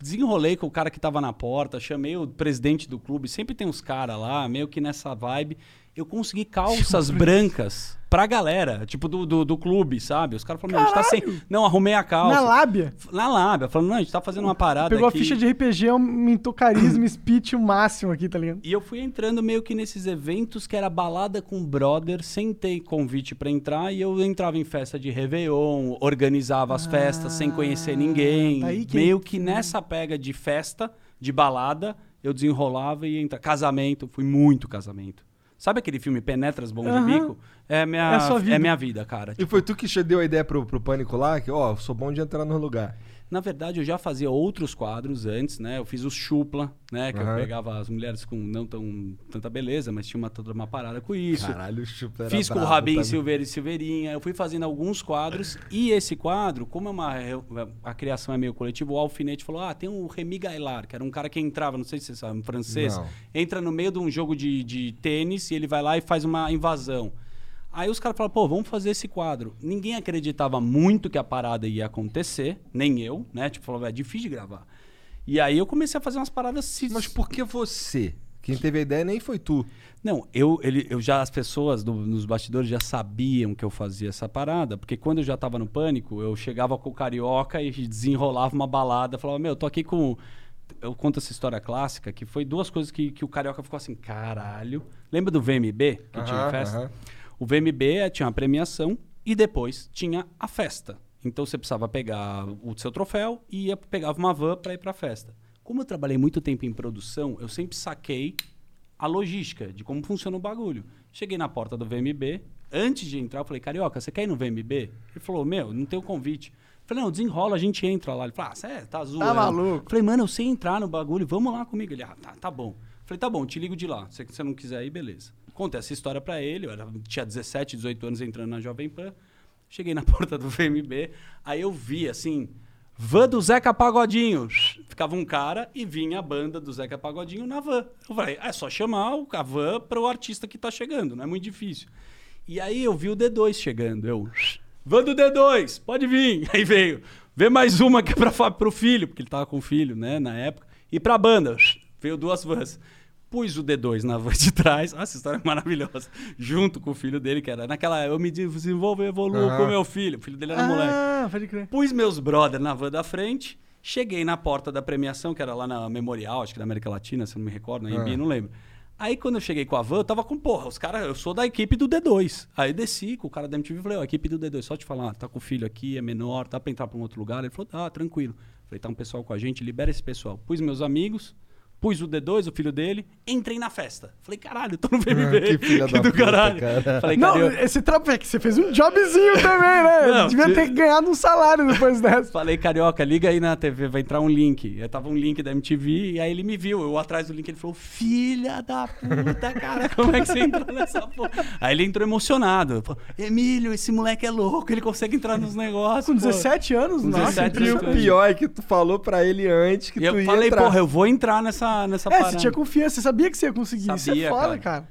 desenrolei 0.00 0.56
com 0.56 0.66
o 0.66 0.70
cara 0.70 0.90
que 0.90 1.00
tava 1.00 1.20
na 1.20 1.32
porta, 1.32 1.80
chamei 1.80 2.16
o 2.16 2.26
presidente 2.26 2.88
do 2.88 2.98
clube. 2.98 3.28
Sempre 3.28 3.54
tem 3.54 3.66
uns 3.66 3.80
caras 3.80 4.18
lá, 4.18 4.48
meio 4.48 4.68
que 4.68 4.80
nessa 4.80 5.14
vibe. 5.14 5.58
Eu 5.98 6.06
consegui 6.06 6.44
calças 6.44 7.10
brancas 7.10 7.98
pra 8.08 8.24
galera, 8.24 8.86
tipo 8.86 9.08
do, 9.08 9.26
do, 9.26 9.44
do 9.44 9.58
clube, 9.58 9.98
sabe? 10.00 10.36
Os 10.36 10.44
caras 10.44 10.62
falaram, 10.62 10.78
não, 10.78 10.84
a 10.84 10.88
gente 10.88 10.94
tá 10.94 11.02
sem. 11.02 11.42
Não, 11.50 11.64
arrumei 11.64 11.92
a 11.92 12.04
calça. 12.04 12.36
Na 12.36 12.40
lábia? 12.40 12.94
Na 13.12 13.28
lábia. 13.28 13.68
Falando, 13.68 13.88
não, 13.88 13.96
a 13.96 13.98
gente 13.98 14.12
tá 14.12 14.20
fazendo 14.20 14.44
uma 14.44 14.54
parada 14.54 14.90
Pegou 14.90 15.08
aqui. 15.08 15.18
a 15.18 15.20
ficha 15.20 15.36
de 15.36 15.44
RPG, 15.50 15.88
aumentou 15.88 16.52
carisma, 16.52 17.06
speech 17.08 17.56
o 17.56 17.58
máximo 17.60 18.12
aqui, 18.12 18.28
tá 18.28 18.38
ligado? 18.38 18.60
E 18.62 18.70
eu 18.72 18.80
fui 18.80 19.00
entrando 19.00 19.42
meio 19.42 19.60
que 19.60 19.74
nesses 19.74 20.06
eventos 20.06 20.68
que 20.68 20.76
era 20.76 20.88
balada 20.88 21.42
com 21.42 21.64
brother, 21.66 22.22
sem 22.22 22.54
ter 22.54 22.78
convite 22.80 23.34
pra 23.34 23.50
entrar, 23.50 23.92
e 23.92 24.00
eu 24.00 24.22
entrava 24.22 24.56
em 24.56 24.64
festa 24.64 25.00
de 25.00 25.10
Réveillon, 25.10 25.96
organizava 26.00 26.76
as 26.76 26.86
festas 26.86 27.32
sem 27.32 27.50
conhecer 27.50 27.96
ninguém. 27.96 28.60
daí 28.60 28.84
que- 28.86 28.94
Meio 28.96 29.18
que 29.18 29.38
nessa 29.40 29.82
pega 29.82 30.16
de 30.16 30.32
festa, 30.32 30.90
de 31.20 31.32
balada, 31.32 31.96
eu 32.22 32.32
desenrolava 32.32 33.06
e 33.06 33.14
ia 33.16 33.20
entrar. 33.20 33.40
Casamento, 33.40 34.08
fui 34.12 34.22
muito 34.24 34.68
casamento. 34.68 35.26
Sabe 35.58 35.80
aquele 35.80 35.98
filme 35.98 36.20
Penetras 36.20 36.70
Bom 36.70 36.84
de 36.84 36.88
Aham. 36.90 37.04
Bico? 37.04 37.38
É 37.68 37.84
minha, 37.84 38.12
É 38.12 38.14
a 38.14 38.20
sua 38.20 38.38
vida. 38.38 38.54
é 38.54 38.58
minha 38.60 38.76
vida, 38.76 39.04
cara. 39.04 39.34
E 39.36 39.44
foi 39.44 39.60
tu 39.60 39.74
que 39.74 39.88
deu 40.04 40.20
a 40.20 40.24
ideia 40.24 40.44
pro, 40.44 40.64
pro 40.64 40.80
Pânico 40.80 41.16
lá, 41.16 41.40
que, 41.40 41.50
ó, 41.50 41.74
sou 41.74 41.94
bom 41.94 42.12
de 42.12 42.20
entrar 42.20 42.44
no 42.44 42.56
lugar. 42.56 42.96
Na 43.30 43.40
verdade, 43.40 43.80
eu 43.80 43.84
já 43.84 43.98
fazia 43.98 44.30
outros 44.30 44.74
quadros 44.74 45.26
antes, 45.26 45.58
né? 45.58 45.78
Eu 45.78 45.84
fiz 45.84 46.02
o 46.04 46.10
Chupla, 46.10 46.74
né? 46.90 47.12
Que 47.12 47.18
Aham. 47.18 47.32
eu 47.32 47.36
pegava 47.36 47.78
as 47.78 47.88
mulheres 47.88 48.24
com 48.24 48.36
não 48.36 48.66
tão 48.66 49.16
tanta 49.30 49.50
beleza, 49.50 49.92
mas 49.92 50.06
tinha 50.06 50.18
uma, 50.18 50.30
toda 50.30 50.52
uma 50.52 50.66
parada 50.66 51.00
com 51.00 51.14
isso. 51.14 51.46
Caralho, 51.46 51.82
o 51.82 51.86
Chupa 51.86 52.24
era 52.24 52.30
Fiz 52.30 52.48
com 52.48 52.58
o 52.58 52.64
Rabin 52.64 52.92
também. 52.92 53.04
Silveira 53.04 53.42
e 53.42 53.46
Silveirinha. 53.46 54.12
Eu 54.12 54.20
fui 54.20 54.32
fazendo 54.32 54.62
alguns 54.62 55.02
quadros. 55.02 55.58
E 55.70 55.90
esse 55.90 56.16
quadro, 56.16 56.64
como 56.64 56.88
é 56.88 56.90
uma, 56.90 57.14
a 57.84 57.92
criação 57.92 58.34
é 58.34 58.38
meio 58.38 58.54
coletiva, 58.54 58.92
o 58.92 58.98
Alfinete 58.98 59.44
falou: 59.44 59.60
Ah, 59.60 59.74
tem 59.74 59.88
o 59.88 60.06
Remy 60.06 60.38
Gaillard, 60.38 60.88
que 60.88 60.94
era 60.94 61.04
um 61.04 61.10
cara 61.10 61.28
que 61.28 61.38
entrava, 61.38 61.76
não 61.76 61.84
sei 61.84 61.98
se 61.98 62.06
você 62.06 62.16
sabe, 62.16 62.38
um 62.38 62.42
francês. 62.42 62.96
Não. 62.96 63.06
Entra 63.34 63.60
no 63.60 63.70
meio 63.70 63.90
de 63.90 63.98
um 63.98 64.10
jogo 64.10 64.34
de, 64.34 64.64
de 64.64 64.92
tênis 65.02 65.50
e 65.50 65.54
ele 65.54 65.66
vai 65.66 65.82
lá 65.82 65.98
e 65.98 66.00
faz 66.00 66.24
uma 66.24 66.50
invasão. 66.50 67.12
Aí 67.78 67.88
os 67.88 68.00
caras 68.00 68.16
falaram, 68.16 68.34
pô, 68.34 68.48
vamos 68.48 68.66
fazer 68.66 68.90
esse 68.90 69.06
quadro. 69.06 69.54
Ninguém 69.62 69.94
acreditava 69.94 70.60
muito 70.60 71.08
que 71.08 71.16
a 71.16 71.22
parada 71.22 71.68
ia 71.68 71.86
acontecer, 71.86 72.58
nem 72.74 73.00
eu, 73.02 73.24
né? 73.32 73.48
Tipo, 73.48 73.64
falou, 73.66 73.86
é 73.86 73.92
difícil 73.92 74.28
de 74.28 74.34
gravar. 74.34 74.66
E 75.24 75.38
aí 75.38 75.56
eu 75.56 75.64
comecei 75.64 75.96
a 75.96 76.00
fazer 76.00 76.18
umas 76.18 76.28
paradas... 76.28 76.64
se- 76.64 76.88
Mas 76.88 77.06
por 77.06 77.28
que 77.28 77.44
você? 77.44 78.16
Quem 78.42 78.56
teve 78.58 78.80
a 78.80 78.82
ideia 78.82 79.04
nem 79.04 79.20
foi 79.20 79.38
tu. 79.38 79.64
Não, 80.02 80.26
eu, 80.34 80.58
ele, 80.64 80.88
eu 80.90 81.00
já, 81.00 81.20
as 81.22 81.30
pessoas 81.30 81.84
do- 81.84 81.94
nos 81.94 82.24
bastidores 82.24 82.68
já 82.68 82.80
sabiam 82.80 83.54
que 83.54 83.64
eu 83.64 83.70
fazia 83.70 84.08
essa 84.08 84.28
parada, 84.28 84.76
porque 84.76 84.96
quando 84.96 85.18
eu 85.18 85.24
já 85.24 85.36
tava 85.36 85.56
no 85.56 85.66
pânico, 85.68 86.20
eu 86.20 86.34
chegava 86.34 86.76
com 86.76 86.90
o 86.90 86.92
carioca 86.94 87.62
e 87.62 87.70
desenrolava 87.70 88.56
uma 88.56 88.66
balada, 88.66 89.18
falava, 89.18 89.38
meu, 89.38 89.54
tô 89.54 89.66
aqui 89.66 89.84
com. 89.84 90.16
Eu 90.82 90.94
conto 90.96 91.18
essa 91.20 91.30
história 91.30 91.60
clássica, 91.60 92.12
que 92.12 92.26
foi 92.26 92.44
duas 92.44 92.70
coisas 92.70 92.90
que, 92.90 93.12
que 93.12 93.24
o 93.24 93.28
carioca 93.28 93.62
ficou 93.62 93.76
assim, 93.76 93.94
caralho. 93.94 94.82
Lembra 95.12 95.30
do 95.30 95.40
VMB, 95.40 95.96
que 96.12 96.22
tinha 96.22 96.40
Aham, 96.40 96.50
festa? 96.50 96.78
aham. 96.78 96.90
O 97.38 97.46
VMB 97.46 97.82
é, 97.98 98.10
tinha 98.10 98.26
uma 98.26 98.32
premiação 98.32 98.98
e 99.24 99.34
depois 99.34 99.88
tinha 99.92 100.26
a 100.38 100.48
festa. 100.48 100.98
Então 101.24 101.44
você 101.44 101.58
precisava 101.58 101.88
pegar 101.88 102.46
o 102.62 102.76
seu 102.76 102.90
troféu 102.90 103.42
e 103.48 103.66
ia, 103.66 103.76
pegava 103.76 104.18
uma 104.18 104.32
van 104.32 104.56
para 104.56 104.74
ir 104.74 104.78
para 104.78 104.90
a 104.90 104.94
festa. 104.94 105.34
Como 105.62 105.80
eu 105.80 105.84
trabalhei 105.84 106.16
muito 106.16 106.40
tempo 106.40 106.64
em 106.64 106.72
produção, 106.72 107.36
eu 107.40 107.48
sempre 107.48 107.76
saquei 107.76 108.34
a 108.98 109.06
logística 109.06 109.72
de 109.72 109.84
como 109.84 110.02
funciona 110.02 110.36
o 110.36 110.40
bagulho. 110.40 110.84
Cheguei 111.12 111.38
na 111.38 111.48
porta 111.48 111.76
do 111.76 111.84
VMB, 111.84 112.42
antes 112.72 113.08
de 113.08 113.18
entrar, 113.18 113.40
eu 113.40 113.44
falei, 113.44 113.60
Carioca, 113.60 114.00
você 114.00 114.10
quer 114.10 114.22
ir 114.22 114.26
no 114.26 114.36
VMB? 114.36 114.72
Ele 114.72 115.20
falou, 115.20 115.44
meu, 115.44 115.72
não 115.72 115.84
tem 115.84 115.98
o 115.98 116.02
convite. 116.02 116.50
Eu 116.50 116.56
falei, 116.86 117.04
não, 117.04 117.10
desenrola, 117.10 117.56
a 117.56 117.58
gente 117.58 117.86
entra 117.86 118.14
lá. 118.14 118.24
Ele 118.24 118.32
falou, 118.32 118.52
ah, 118.52 118.54
você 118.54 118.86
tá 118.86 119.04
zoando. 119.04 119.34
maluco? 119.34 119.84
Eu 119.84 119.90
falei, 119.90 120.02
mano, 120.02 120.22
eu 120.22 120.28
sei 120.28 120.46
entrar 120.46 120.80
no 120.80 120.88
bagulho, 120.88 121.26
vamos 121.26 121.52
lá 121.52 121.64
comigo. 121.64 121.92
Ele, 121.92 122.02
ah, 122.02 122.16
tá, 122.20 122.32
tá 122.34 122.50
bom. 122.50 122.70
Eu 122.70 123.04
falei, 123.04 123.18
tá 123.18 123.28
bom, 123.28 123.44
te 123.44 123.58
ligo 123.58 123.76
de 123.76 123.86
lá. 123.86 124.08
Se 124.10 124.24
você 124.24 124.42
não 124.42 124.54
quiser 124.54 124.84
ir, 124.84 124.90
beleza. 124.90 125.32
Contei 125.58 125.80
essa 125.80 125.92
história 125.92 126.20
pra 126.20 126.40
ele, 126.40 126.66
eu 126.66 126.70
era, 126.70 126.86
tinha 127.08 127.26
17, 127.26 127.74
18 127.74 128.06
anos 128.06 128.20
entrando 128.20 128.48
na 128.50 128.60
Jovem 128.60 128.88
Pan. 128.88 129.12
Cheguei 129.68 129.92
na 129.92 130.04
porta 130.06 130.38
do 130.38 130.48
VMB, 130.48 131.10
aí 131.44 131.62
eu 131.62 131.72
vi, 131.72 132.08
assim, 132.08 132.48
van 132.96 133.28
do 133.28 133.40
Zeca 133.40 133.74
Pagodinho. 133.74 134.46
Ficava 134.88 135.16
um 135.16 135.24
cara 135.24 135.68
e 135.74 135.84
vinha 135.84 136.20
a 136.20 136.22
banda 136.22 136.60
do 136.60 136.72
Zeca 136.72 136.96
Pagodinho 136.96 137.44
na 137.44 137.58
van. 137.58 137.84
Eu 138.08 138.14
falei, 138.14 138.38
é 138.40 138.52
só 138.52 138.70
chamar 138.70 139.14
a 139.32 139.42
van 139.42 139.80
para 139.80 140.00
o 140.00 140.06
artista 140.06 140.46
que 140.46 140.56
tá 140.56 140.70
chegando, 140.70 141.16
não 141.16 141.24
é 141.24 141.26
muito 141.26 141.42
difícil. 141.42 141.88
E 142.46 142.60
aí 142.60 142.84
eu 142.84 142.94
vi 142.96 143.10
o 143.10 143.16
D2 143.16 143.54
chegando, 143.54 144.06
eu... 144.06 144.28
Van 144.86 145.02
do 145.02 145.12
D2, 145.14 145.82
pode 145.84 146.06
vir. 146.06 146.48
Aí 146.54 146.64
veio, 146.64 147.02
vê 147.36 147.50
mais 147.50 147.78
uma 147.80 148.00
que 148.02 148.12
é 148.12 148.14
pra, 148.14 148.30
fa- 148.30 148.50
pro 148.50 148.70
filho, 148.70 149.06
porque 149.08 149.20
ele 149.20 149.28
tava 149.28 149.44
com 149.44 149.58
o 149.58 149.60
filho, 149.60 149.94
né, 149.94 150.18
na 150.20 150.34
época. 150.34 150.66
E 150.90 150.98
pra 150.98 151.18
banda, 151.18 151.56
veio 152.00 152.16
duas 152.16 152.42
vans. 152.44 152.80
Pus 153.30 153.58
o 153.58 153.62
D2 153.64 154.04
na 154.04 154.16
van 154.16 154.30
de 154.32 154.50
trás, 154.50 154.94
Ah, 154.94 155.02
essa 155.02 155.16
história 155.16 155.38
é 155.38 155.46
maravilhosa, 155.46 156.08
junto 156.38 156.80
com 156.80 156.90
o 156.92 156.94
filho 156.94 157.20
dele, 157.20 157.42
que 157.42 157.50
era 157.50 157.66
naquela, 157.66 158.06
eu 158.06 158.18
me 158.18 158.30
desenvolvo 158.30 159.02
e 159.02 159.06
evoluo 159.08 159.48
Aham. 159.48 159.56
com 159.58 159.66
meu 159.66 159.84
filho, 159.84 160.18
o 160.18 160.22
filho 160.22 160.36
dele 160.36 160.52
era 160.52 160.66
moleque. 160.66 160.92
Ah, 160.94 161.28
pode 161.30 161.46
crer. 161.46 161.66
Pus 161.66 161.92
meus 161.92 162.18
brother 162.18 162.58
na 162.58 162.72
van 162.72 162.90
da 162.90 163.02
frente, 163.04 163.58
cheguei 163.82 164.24
na 164.24 164.36
porta 164.36 164.72
da 164.72 164.80
premiação, 164.80 165.34
que 165.34 165.42
era 165.42 165.54
lá 165.54 165.66
na 165.66 165.88
Memorial, 165.90 166.42
acho 166.42 166.54
que 166.54 166.58
da 166.58 166.64
América 166.64 166.88
Latina, 166.88 167.26
se 167.26 167.36
não 167.38 167.44
me 167.44 167.50
recordo, 167.50 167.88
na 167.88 167.90
Ah. 167.90 168.00
Embi, 168.02 168.16
não 168.16 168.24
lembro. 168.26 168.50
Aí 168.98 169.16
quando 169.16 169.36
eu 169.36 169.40
cheguei 169.40 169.64
com 169.64 169.76
a 169.76 169.82
van, 169.82 169.98
eu 169.98 170.04
tava 170.04 170.24
com, 170.24 170.36
porra, 170.36 170.66
os 170.66 170.76
caras, 170.78 171.06
eu 171.06 171.14
sou 171.14 171.32
da 171.32 171.46
equipe 171.46 171.76
do 171.76 171.86
D2. 171.88 172.48
Aí 172.56 172.72
desci 172.72 173.16
com 173.16 173.28
o 173.28 173.30
cara 173.30 173.46
da 173.46 173.56
MTV 173.56 173.78
e 173.78 173.82
falei, 173.82 173.98
ó, 173.98 174.02
equipe 174.02 174.28
do 174.28 174.38
D2, 174.38 174.62
só 174.62 174.76
te 174.76 174.84
falar, 174.84 175.14
tá 175.14 175.28
com 175.28 175.38
o 175.38 175.40
filho 175.40 175.64
aqui, 175.66 175.96
é 175.96 176.02
menor, 176.02 176.48
tá 176.48 176.58
pra 176.58 176.70
entrar 176.70 176.88
pra 176.88 176.98
um 176.98 177.02
outro 177.02 177.20
lugar. 177.20 177.40
Ele 177.44 177.50
falou, 177.50 177.66
tá, 177.66 177.88
tranquilo. 177.90 178.34
Falei, 178.66 178.80
tá 178.80 178.88
um 178.88 178.94
pessoal 178.94 179.22
com 179.22 179.32
a 179.32 179.38
gente, 179.38 179.62
libera 179.62 179.88
esse 179.90 180.02
pessoal. 180.02 180.36
Pus 180.44 180.60
meus 180.60 180.82
amigos, 180.82 181.36
pus 181.80 182.00
o 182.02 182.08
D2, 182.08 182.48
o 182.48 182.52
filho 182.52 182.72
dele, 182.72 183.06
entrei 183.26 183.58
na 183.58 183.70
festa. 183.70 184.12
Falei, 184.22 184.36
caralho, 184.38 184.74
eu 184.74 184.78
tô 184.78 184.88
no 184.90 184.98
VMB. 185.00 185.40
que 185.58 185.58
filha 185.66 185.86
da 185.88 185.98
do 186.00 186.10
puta, 186.10 186.24
caralho. 186.24 186.58
cara. 186.60 187.00
Falei, 187.00 187.16
Não, 187.16 187.32
cara, 187.34 187.44
eu- 187.44 187.64
esse 187.64 187.80
trapo 187.82 188.10
é 188.10 188.18
que 188.18 188.26
você 188.26 188.40
fez 188.40 188.58
um 188.58 188.72
jobzinho 188.72 189.34
também, 189.40 189.82
né? 189.84 190.06
Não, 190.08 190.26
Devia 190.28 190.46
se- 190.46 190.54
ter 190.54 190.68
ganhado 190.70 191.08
um 191.08 191.14
salário 191.14 191.66
depois 191.66 192.00
dessa. 192.00 192.32
Falei, 192.32 192.56
carioca, 192.56 193.04
liga 193.04 193.28
aí 193.28 193.38
na 193.38 193.54
TV, 193.54 193.86
vai 193.88 194.00
entrar 194.00 194.20
um 194.20 194.28
link. 194.28 194.76
Eu 194.78 194.88
tava 194.88 195.08
um 195.08 195.16
link 195.16 195.42
da 195.42 195.52
MTV 195.52 196.12
e 196.12 196.20
aí 196.20 196.30
ele 196.30 196.42
me 196.42 196.56
viu. 196.56 196.80
Eu 196.82 196.98
atrás 196.98 197.28
do 197.28 197.32
link, 197.32 197.48
ele 197.48 197.56
falou: 197.58 197.74
Filha 197.74 198.60
da 198.62 198.88
puta, 198.88 199.52
cara, 199.52 199.88
como 199.94 200.14
é 200.16 200.20
que 200.20 200.26
você 200.26 200.40
entrou 200.40 200.66
nessa 200.74 201.02
porra? 201.06 201.44
Aí 201.60 201.74
ele 201.74 201.84
entrou 201.84 202.06
emocionado. 202.06 202.82
Falou, 202.82 203.00
Emílio, 203.18 203.72
esse 203.72 203.92
moleque 203.92 204.26
é 204.26 204.30
louco, 204.30 204.72
ele 204.72 204.80
consegue 204.80 205.14
entrar 205.16 205.38
nos 205.38 205.54
negócios. 205.54 206.06
Com 206.06 206.14
pô." 206.20 206.26
17 206.26 206.74
anos, 206.74 207.02
Com 207.02 207.08
nossa. 207.08 207.48
17 207.48 207.62
E 207.62 207.72
o 207.72 207.78
anos. 207.78 207.94
pior 208.02 208.30
é 208.30 208.34
que 208.34 208.48
tu 208.48 208.62
falou 208.62 208.98
pra 208.98 209.24
ele 209.24 209.46
antes 209.48 209.90
que 209.90 210.00
E 210.00 210.04
eu 210.04 210.14
tu 210.14 210.20
ia 210.20 210.24
falei, 210.26 210.48
entrar. 210.48 210.62
porra, 210.62 210.78
eu 210.78 210.86
vou 210.86 211.06
entrar 211.06 211.42
nessa, 211.42 211.67
nessa 211.88 212.08
É, 212.08 212.12
parada. 212.12 212.30
você 212.32 212.36
tinha 212.38 212.52
confiança, 212.52 212.96
você 212.96 213.02
sabia 213.02 213.30
que 213.30 213.36
você 213.38 213.46
ia 213.46 213.52
conseguir. 213.52 213.82
Isso 213.82 213.90
é 213.92 213.98
Sabia, 213.98 214.28
foda, 214.30 214.58
cara. 214.58 214.58
cara. 214.58 214.88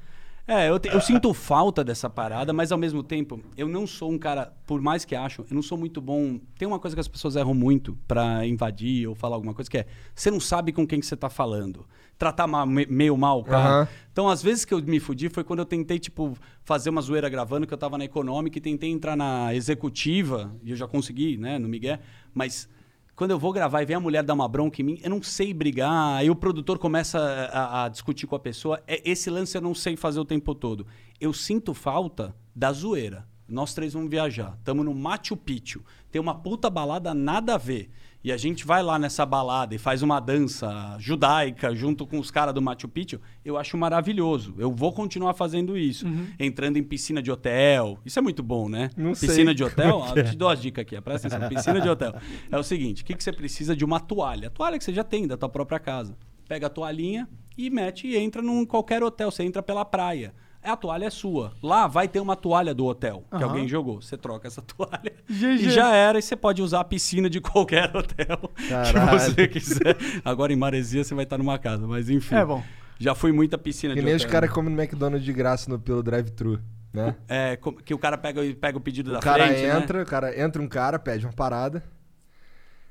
É, 0.50 0.70
eu, 0.70 0.80
te- 0.80 0.88
eu 0.88 1.02
sinto 1.02 1.34
falta 1.34 1.84
dessa 1.84 2.10
parada, 2.10 2.54
mas 2.54 2.72
ao 2.72 2.78
mesmo 2.78 3.04
tempo, 3.04 3.42
eu 3.58 3.68
não 3.68 3.86
sou 3.86 4.10
um 4.14 4.18
cara, 4.18 4.54
por 4.66 4.82
mais 4.82 5.04
que 5.04 5.14
acho, 5.14 5.42
eu 5.42 5.54
não 5.54 5.62
sou 5.62 5.78
muito 5.78 6.00
bom. 6.00 6.40
Tem 6.58 6.66
uma 6.66 6.80
coisa 6.80 6.96
que 6.96 7.02
as 7.02 7.08
pessoas 7.08 7.36
erram 7.36 7.54
muito 7.54 7.98
pra 8.08 8.46
invadir 8.48 9.08
ou 9.10 9.14
falar 9.14 9.36
alguma 9.36 9.54
coisa, 9.54 9.70
que 9.70 9.78
é, 9.80 9.86
você 10.16 10.32
não 10.32 10.40
sabe 10.40 10.72
com 10.72 10.88
quem 10.88 11.02
que 11.02 11.06
você 11.06 11.18
tá 11.18 11.30
falando. 11.30 11.86
Tratar 12.18 12.48
ma- 12.48 12.66
me- 12.66 12.86
meio 12.90 13.18
mal 13.18 13.42
o 13.42 13.44
cara. 13.44 13.70
Aham. 13.82 13.88
Então, 14.14 14.30
às 14.30 14.42
vezes 14.42 14.64
que 14.64 14.74
eu 14.74 14.82
me 14.82 15.02
fudi 15.02 15.28
foi 15.28 15.44
quando 15.44 15.60
eu 15.60 15.66
tentei, 15.66 16.00
tipo, 16.00 16.34
fazer 16.64 16.92
uma 16.92 17.02
zoeira 17.02 17.28
gravando, 17.28 17.68
que 17.68 17.74
eu 17.74 17.78
tava 17.78 17.98
na 17.98 18.06
econômica 18.06 18.58
e 18.58 18.62
tentei 18.62 18.90
entrar 18.90 19.18
na 19.18 19.54
executiva, 19.54 20.56
e 20.64 20.72
eu 20.72 20.78
já 20.78 20.88
consegui, 20.88 21.36
né, 21.38 21.60
no 21.60 21.68
Miguel, 21.68 22.00
mas 22.34 22.70
quando 23.18 23.32
eu 23.32 23.40
vou 23.40 23.52
gravar 23.52 23.82
e 23.82 23.86
vem 23.86 23.96
a 23.96 24.00
mulher 24.00 24.24
dar 24.24 24.36
uma 24.36 24.48
bronca 24.48 24.80
em 24.80 24.86
mim, 24.86 25.00
eu 25.02 25.10
não 25.10 25.24
sei 25.24 25.52
brigar, 25.52 26.18
aí 26.18 26.30
o 26.30 26.36
produtor 26.36 26.78
começa 26.78 27.20
a, 27.52 27.86
a 27.86 27.90
discutir 27.90 28.28
com 28.28 28.36
a 28.36 28.40
pessoa. 28.40 28.80
É, 28.86 29.02
esse 29.04 29.28
lance 29.32 29.58
eu 29.58 29.62
não 29.62 29.74
sei 29.74 29.98
fazer 29.98 30.20
o 30.20 30.24
tempo 30.24 30.54
todo. 30.54 30.86
Eu 31.20 31.34
sinto 31.34 31.74
falta 31.74 32.36
da 32.56 32.72
zoeira. 32.72 33.28
Nós 33.50 33.74
três 33.74 33.94
vamos 33.94 34.12
viajar. 34.12 34.56
Estamos 34.60 34.86
no 34.86 34.94
Machu 34.94 35.36
Picchu. 35.36 35.84
Tem 36.12 36.22
uma 36.22 36.36
puta 36.36 36.70
balada 36.70 37.12
nada 37.16 37.56
a 37.56 37.58
ver. 37.58 37.90
E 38.28 38.32
a 38.34 38.36
gente 38.36 38.66
vai 38.68 38.84
lá 38.84 39.00
nessa 39.00 39.26
balada 39.26 39.74
e 39.74 39.78
faz 39.78 40.04
uma 40.04 40.20
dança 40.20 40.98
judaica 41.00 41.74
junto 41.74 42.06
com 42.06 42.20
os 42.20 42.30
caras 42.30 42.54
do 42.54 42.62
Machu 42.62 42.90
Picchu. 42.90 43.22
Eu 43.46 43.58
acho 43.58 43.78
maravilhoso. 43.78 44.54
Eu 44.58 44.70
vou 44.70 44.92
continuar 44.92 45.34
fazendo 45.34 45.78
isso. 45.78 46.06
Entrando 46.38 46.76
em 46.76 46.84
piscina 46.84 47.22
de 47.22 47.32
hotel. 47.32 47.98
Isso 48.06 48.20
é 48.20 48.22
muito 48.22 48.44
bom, 48.44 48.68
né? 48.68 48.90
Não 48.98 49.16
sei 49.16 49.30
piscina 49.30 49.56
de 49.56 49.64
hotel. 49.64 50.04
é 50.14 50.20
é. 50.20 50.22
Ah, 50.24 50.24
te 50.26 50.36
dou 50.36 50.50
as 50.50 50.62
dicas 50.62 50.82
aqui, 50.82 51.00
presta 51.00 51.30
atenção. 51.30 51.48
Piscina 51.48 51.80
de 51.80 51.88
hotel. 51.88 52.16
É 52.52 52.58
o 52.58 52.64
seguinte: 52.64 53.02
o 53.02 53.06
que, 53.06 53.14
que 53.14 53.24
você 53.24 53.32
precisa 53.32 53.74
de 53.74 53.86
uma 53.86 53.98
toalha? 53.98 54.50
A 54.50 54.52
toalha 54.52 54.78
que 54.78 54.84
você 54.84 54.94
já 54.94 55.06
tem 55.06 55.26
da 55.26 55.38
tua 55.38 55.48
própria 55.48 55.80
casa. 55.80 56.14
Pega 56.50 56.68
a 56.68 56.70
toalhinha 56.70 57.30
e 57.58 57.70
mete 57.70 58.08
e 58.08 58.18
entra 58.18 58.42
num 58.42 58.66
qualquer 58.66 59.02
hotel. 59.02 59.32
Você 59.32 59.44
entra 59.44 59.64
pela 59.64 59.86
praia. 59.86 60.34
A 60.68 60.76
toalha 60.76 61.06
é 61.06 61.10
sua. 61.10 61.54
Lá 61.64 61.88
vai 61.88 62.08
ter 62.08 62.20
uma 62.20 62.36
toalha 62.36 62.74
do 62.74 62.86
hotel 62.86 63.24
que 63.36 63.44
alguém 63.44 63.68
jogou. 63.68 64.02
Você 64.02 64.18
troca 64.18 64.48
essa 64.48 64.62
toalha 64.64 65.14
GG. 65.30 65.44
e 65.68 65.70
já 65.70 65.94
era. 65.96 66.20
E 66.20 66.22
você 66.22 66.36
pode 66.36 66.62
usar 66.62 66.82
a 66.82 66.84
piscina 66.84 67.30
de 67.30 67.40
qualquer 67.42 67.86
hotel 67.96 68.38
que 68.56 68.68
Caralho. 68.70 69.20
você 69.20 69.48
quiser. 69.48 69.96
Agora 70.26 70.52
em 70.52 70.56
Maresia 70.56 71.04
você 71.04 71.16
vai 71.16 71.24
estar 71.24 71.38
numa 71.38 71.58
casa, 71.58 71.88
mas 71.88 72.10
enfim. 72.10 72.36
É 72.36 72.46
bom. 72.46 72.64
Já 73.00 73.14
fui 73.14 73.32
muita 73.32 73.58
piscina 73.58 73.94
Que 73.94 74.00
de 74.00 74.06
nem 74.06 74.16
os 74.16 74.24
hotel. 74.24 74.32
caras 74.32 74.50
comem 74.52 74.74
no 74.74 74.82
McDonald's 74.82 75.24
de 75.24 75.32
graça 75.32 75.70
no, 75.70 75.78
pelo 75.80 76.02
drive-thru, 76.02 76.60
né? 76.92 77.16
É, 77.28 77.58
que 77.86 77.94
o 77.94 77.98
cara 78.00 78.18
pega, 78.18 78.42
pega 78.60 78.78
o 78.78 78.82
pedido 78.82 79.12
da 79.12 79.20
O 79.20 79.22
cara 79.22 79.46
frente, 79.46 79.62
né? 79.62 79.78
entra, 79.78 80.02
o 80.02 80.06
cara 80.06 80.42
entra 80.42 80.62
um 80.62 80.68
cara, 80.68 80.98
pede 80.98 81.26
uma 81.26 81.34
parada. 81.34 81.84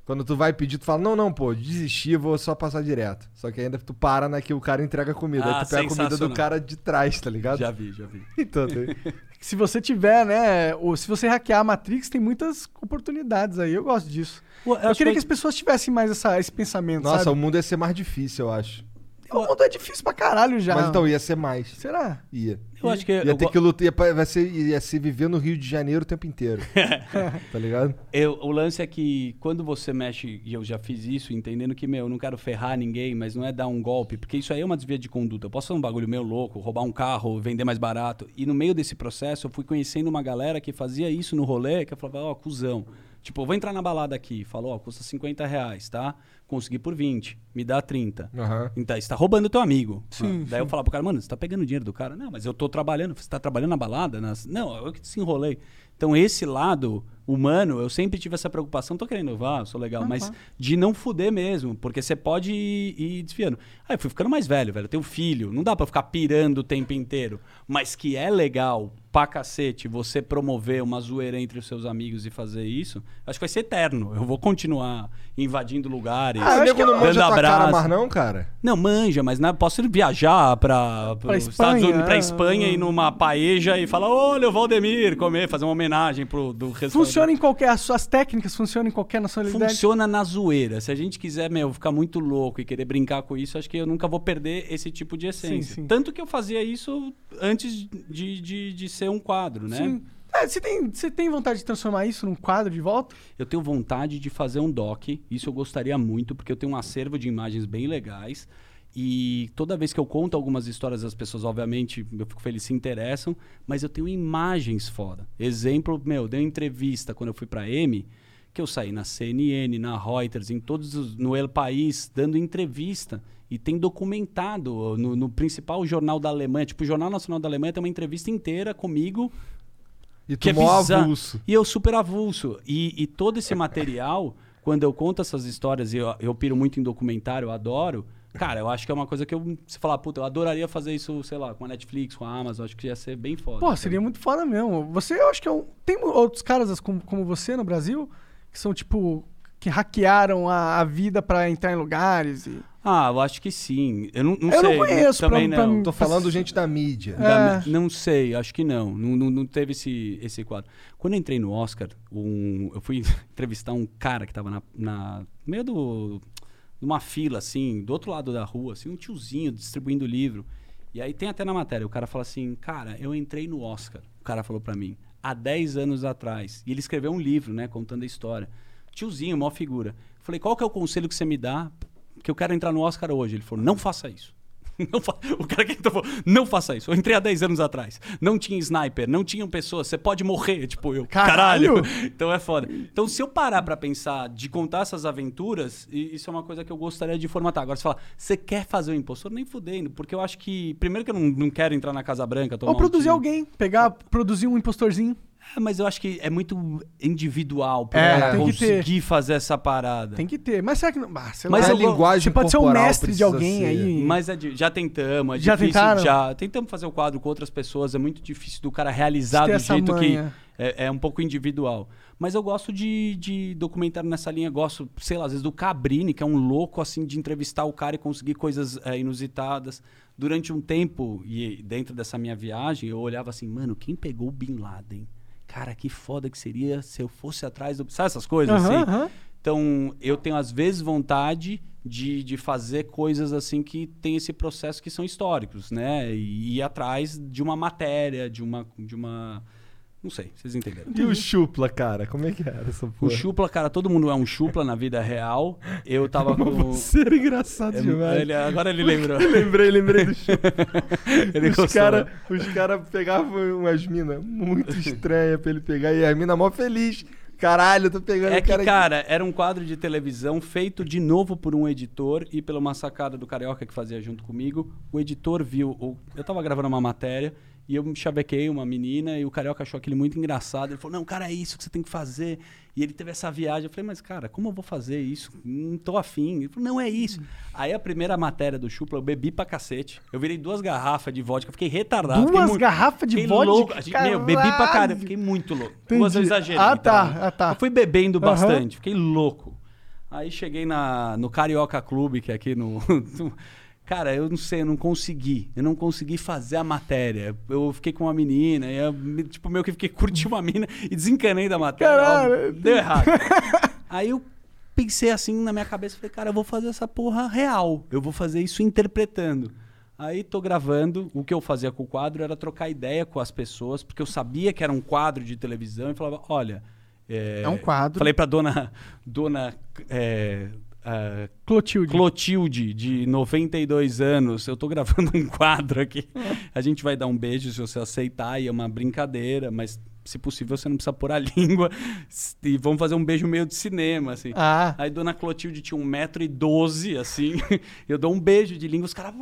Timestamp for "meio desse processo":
38.55-39.47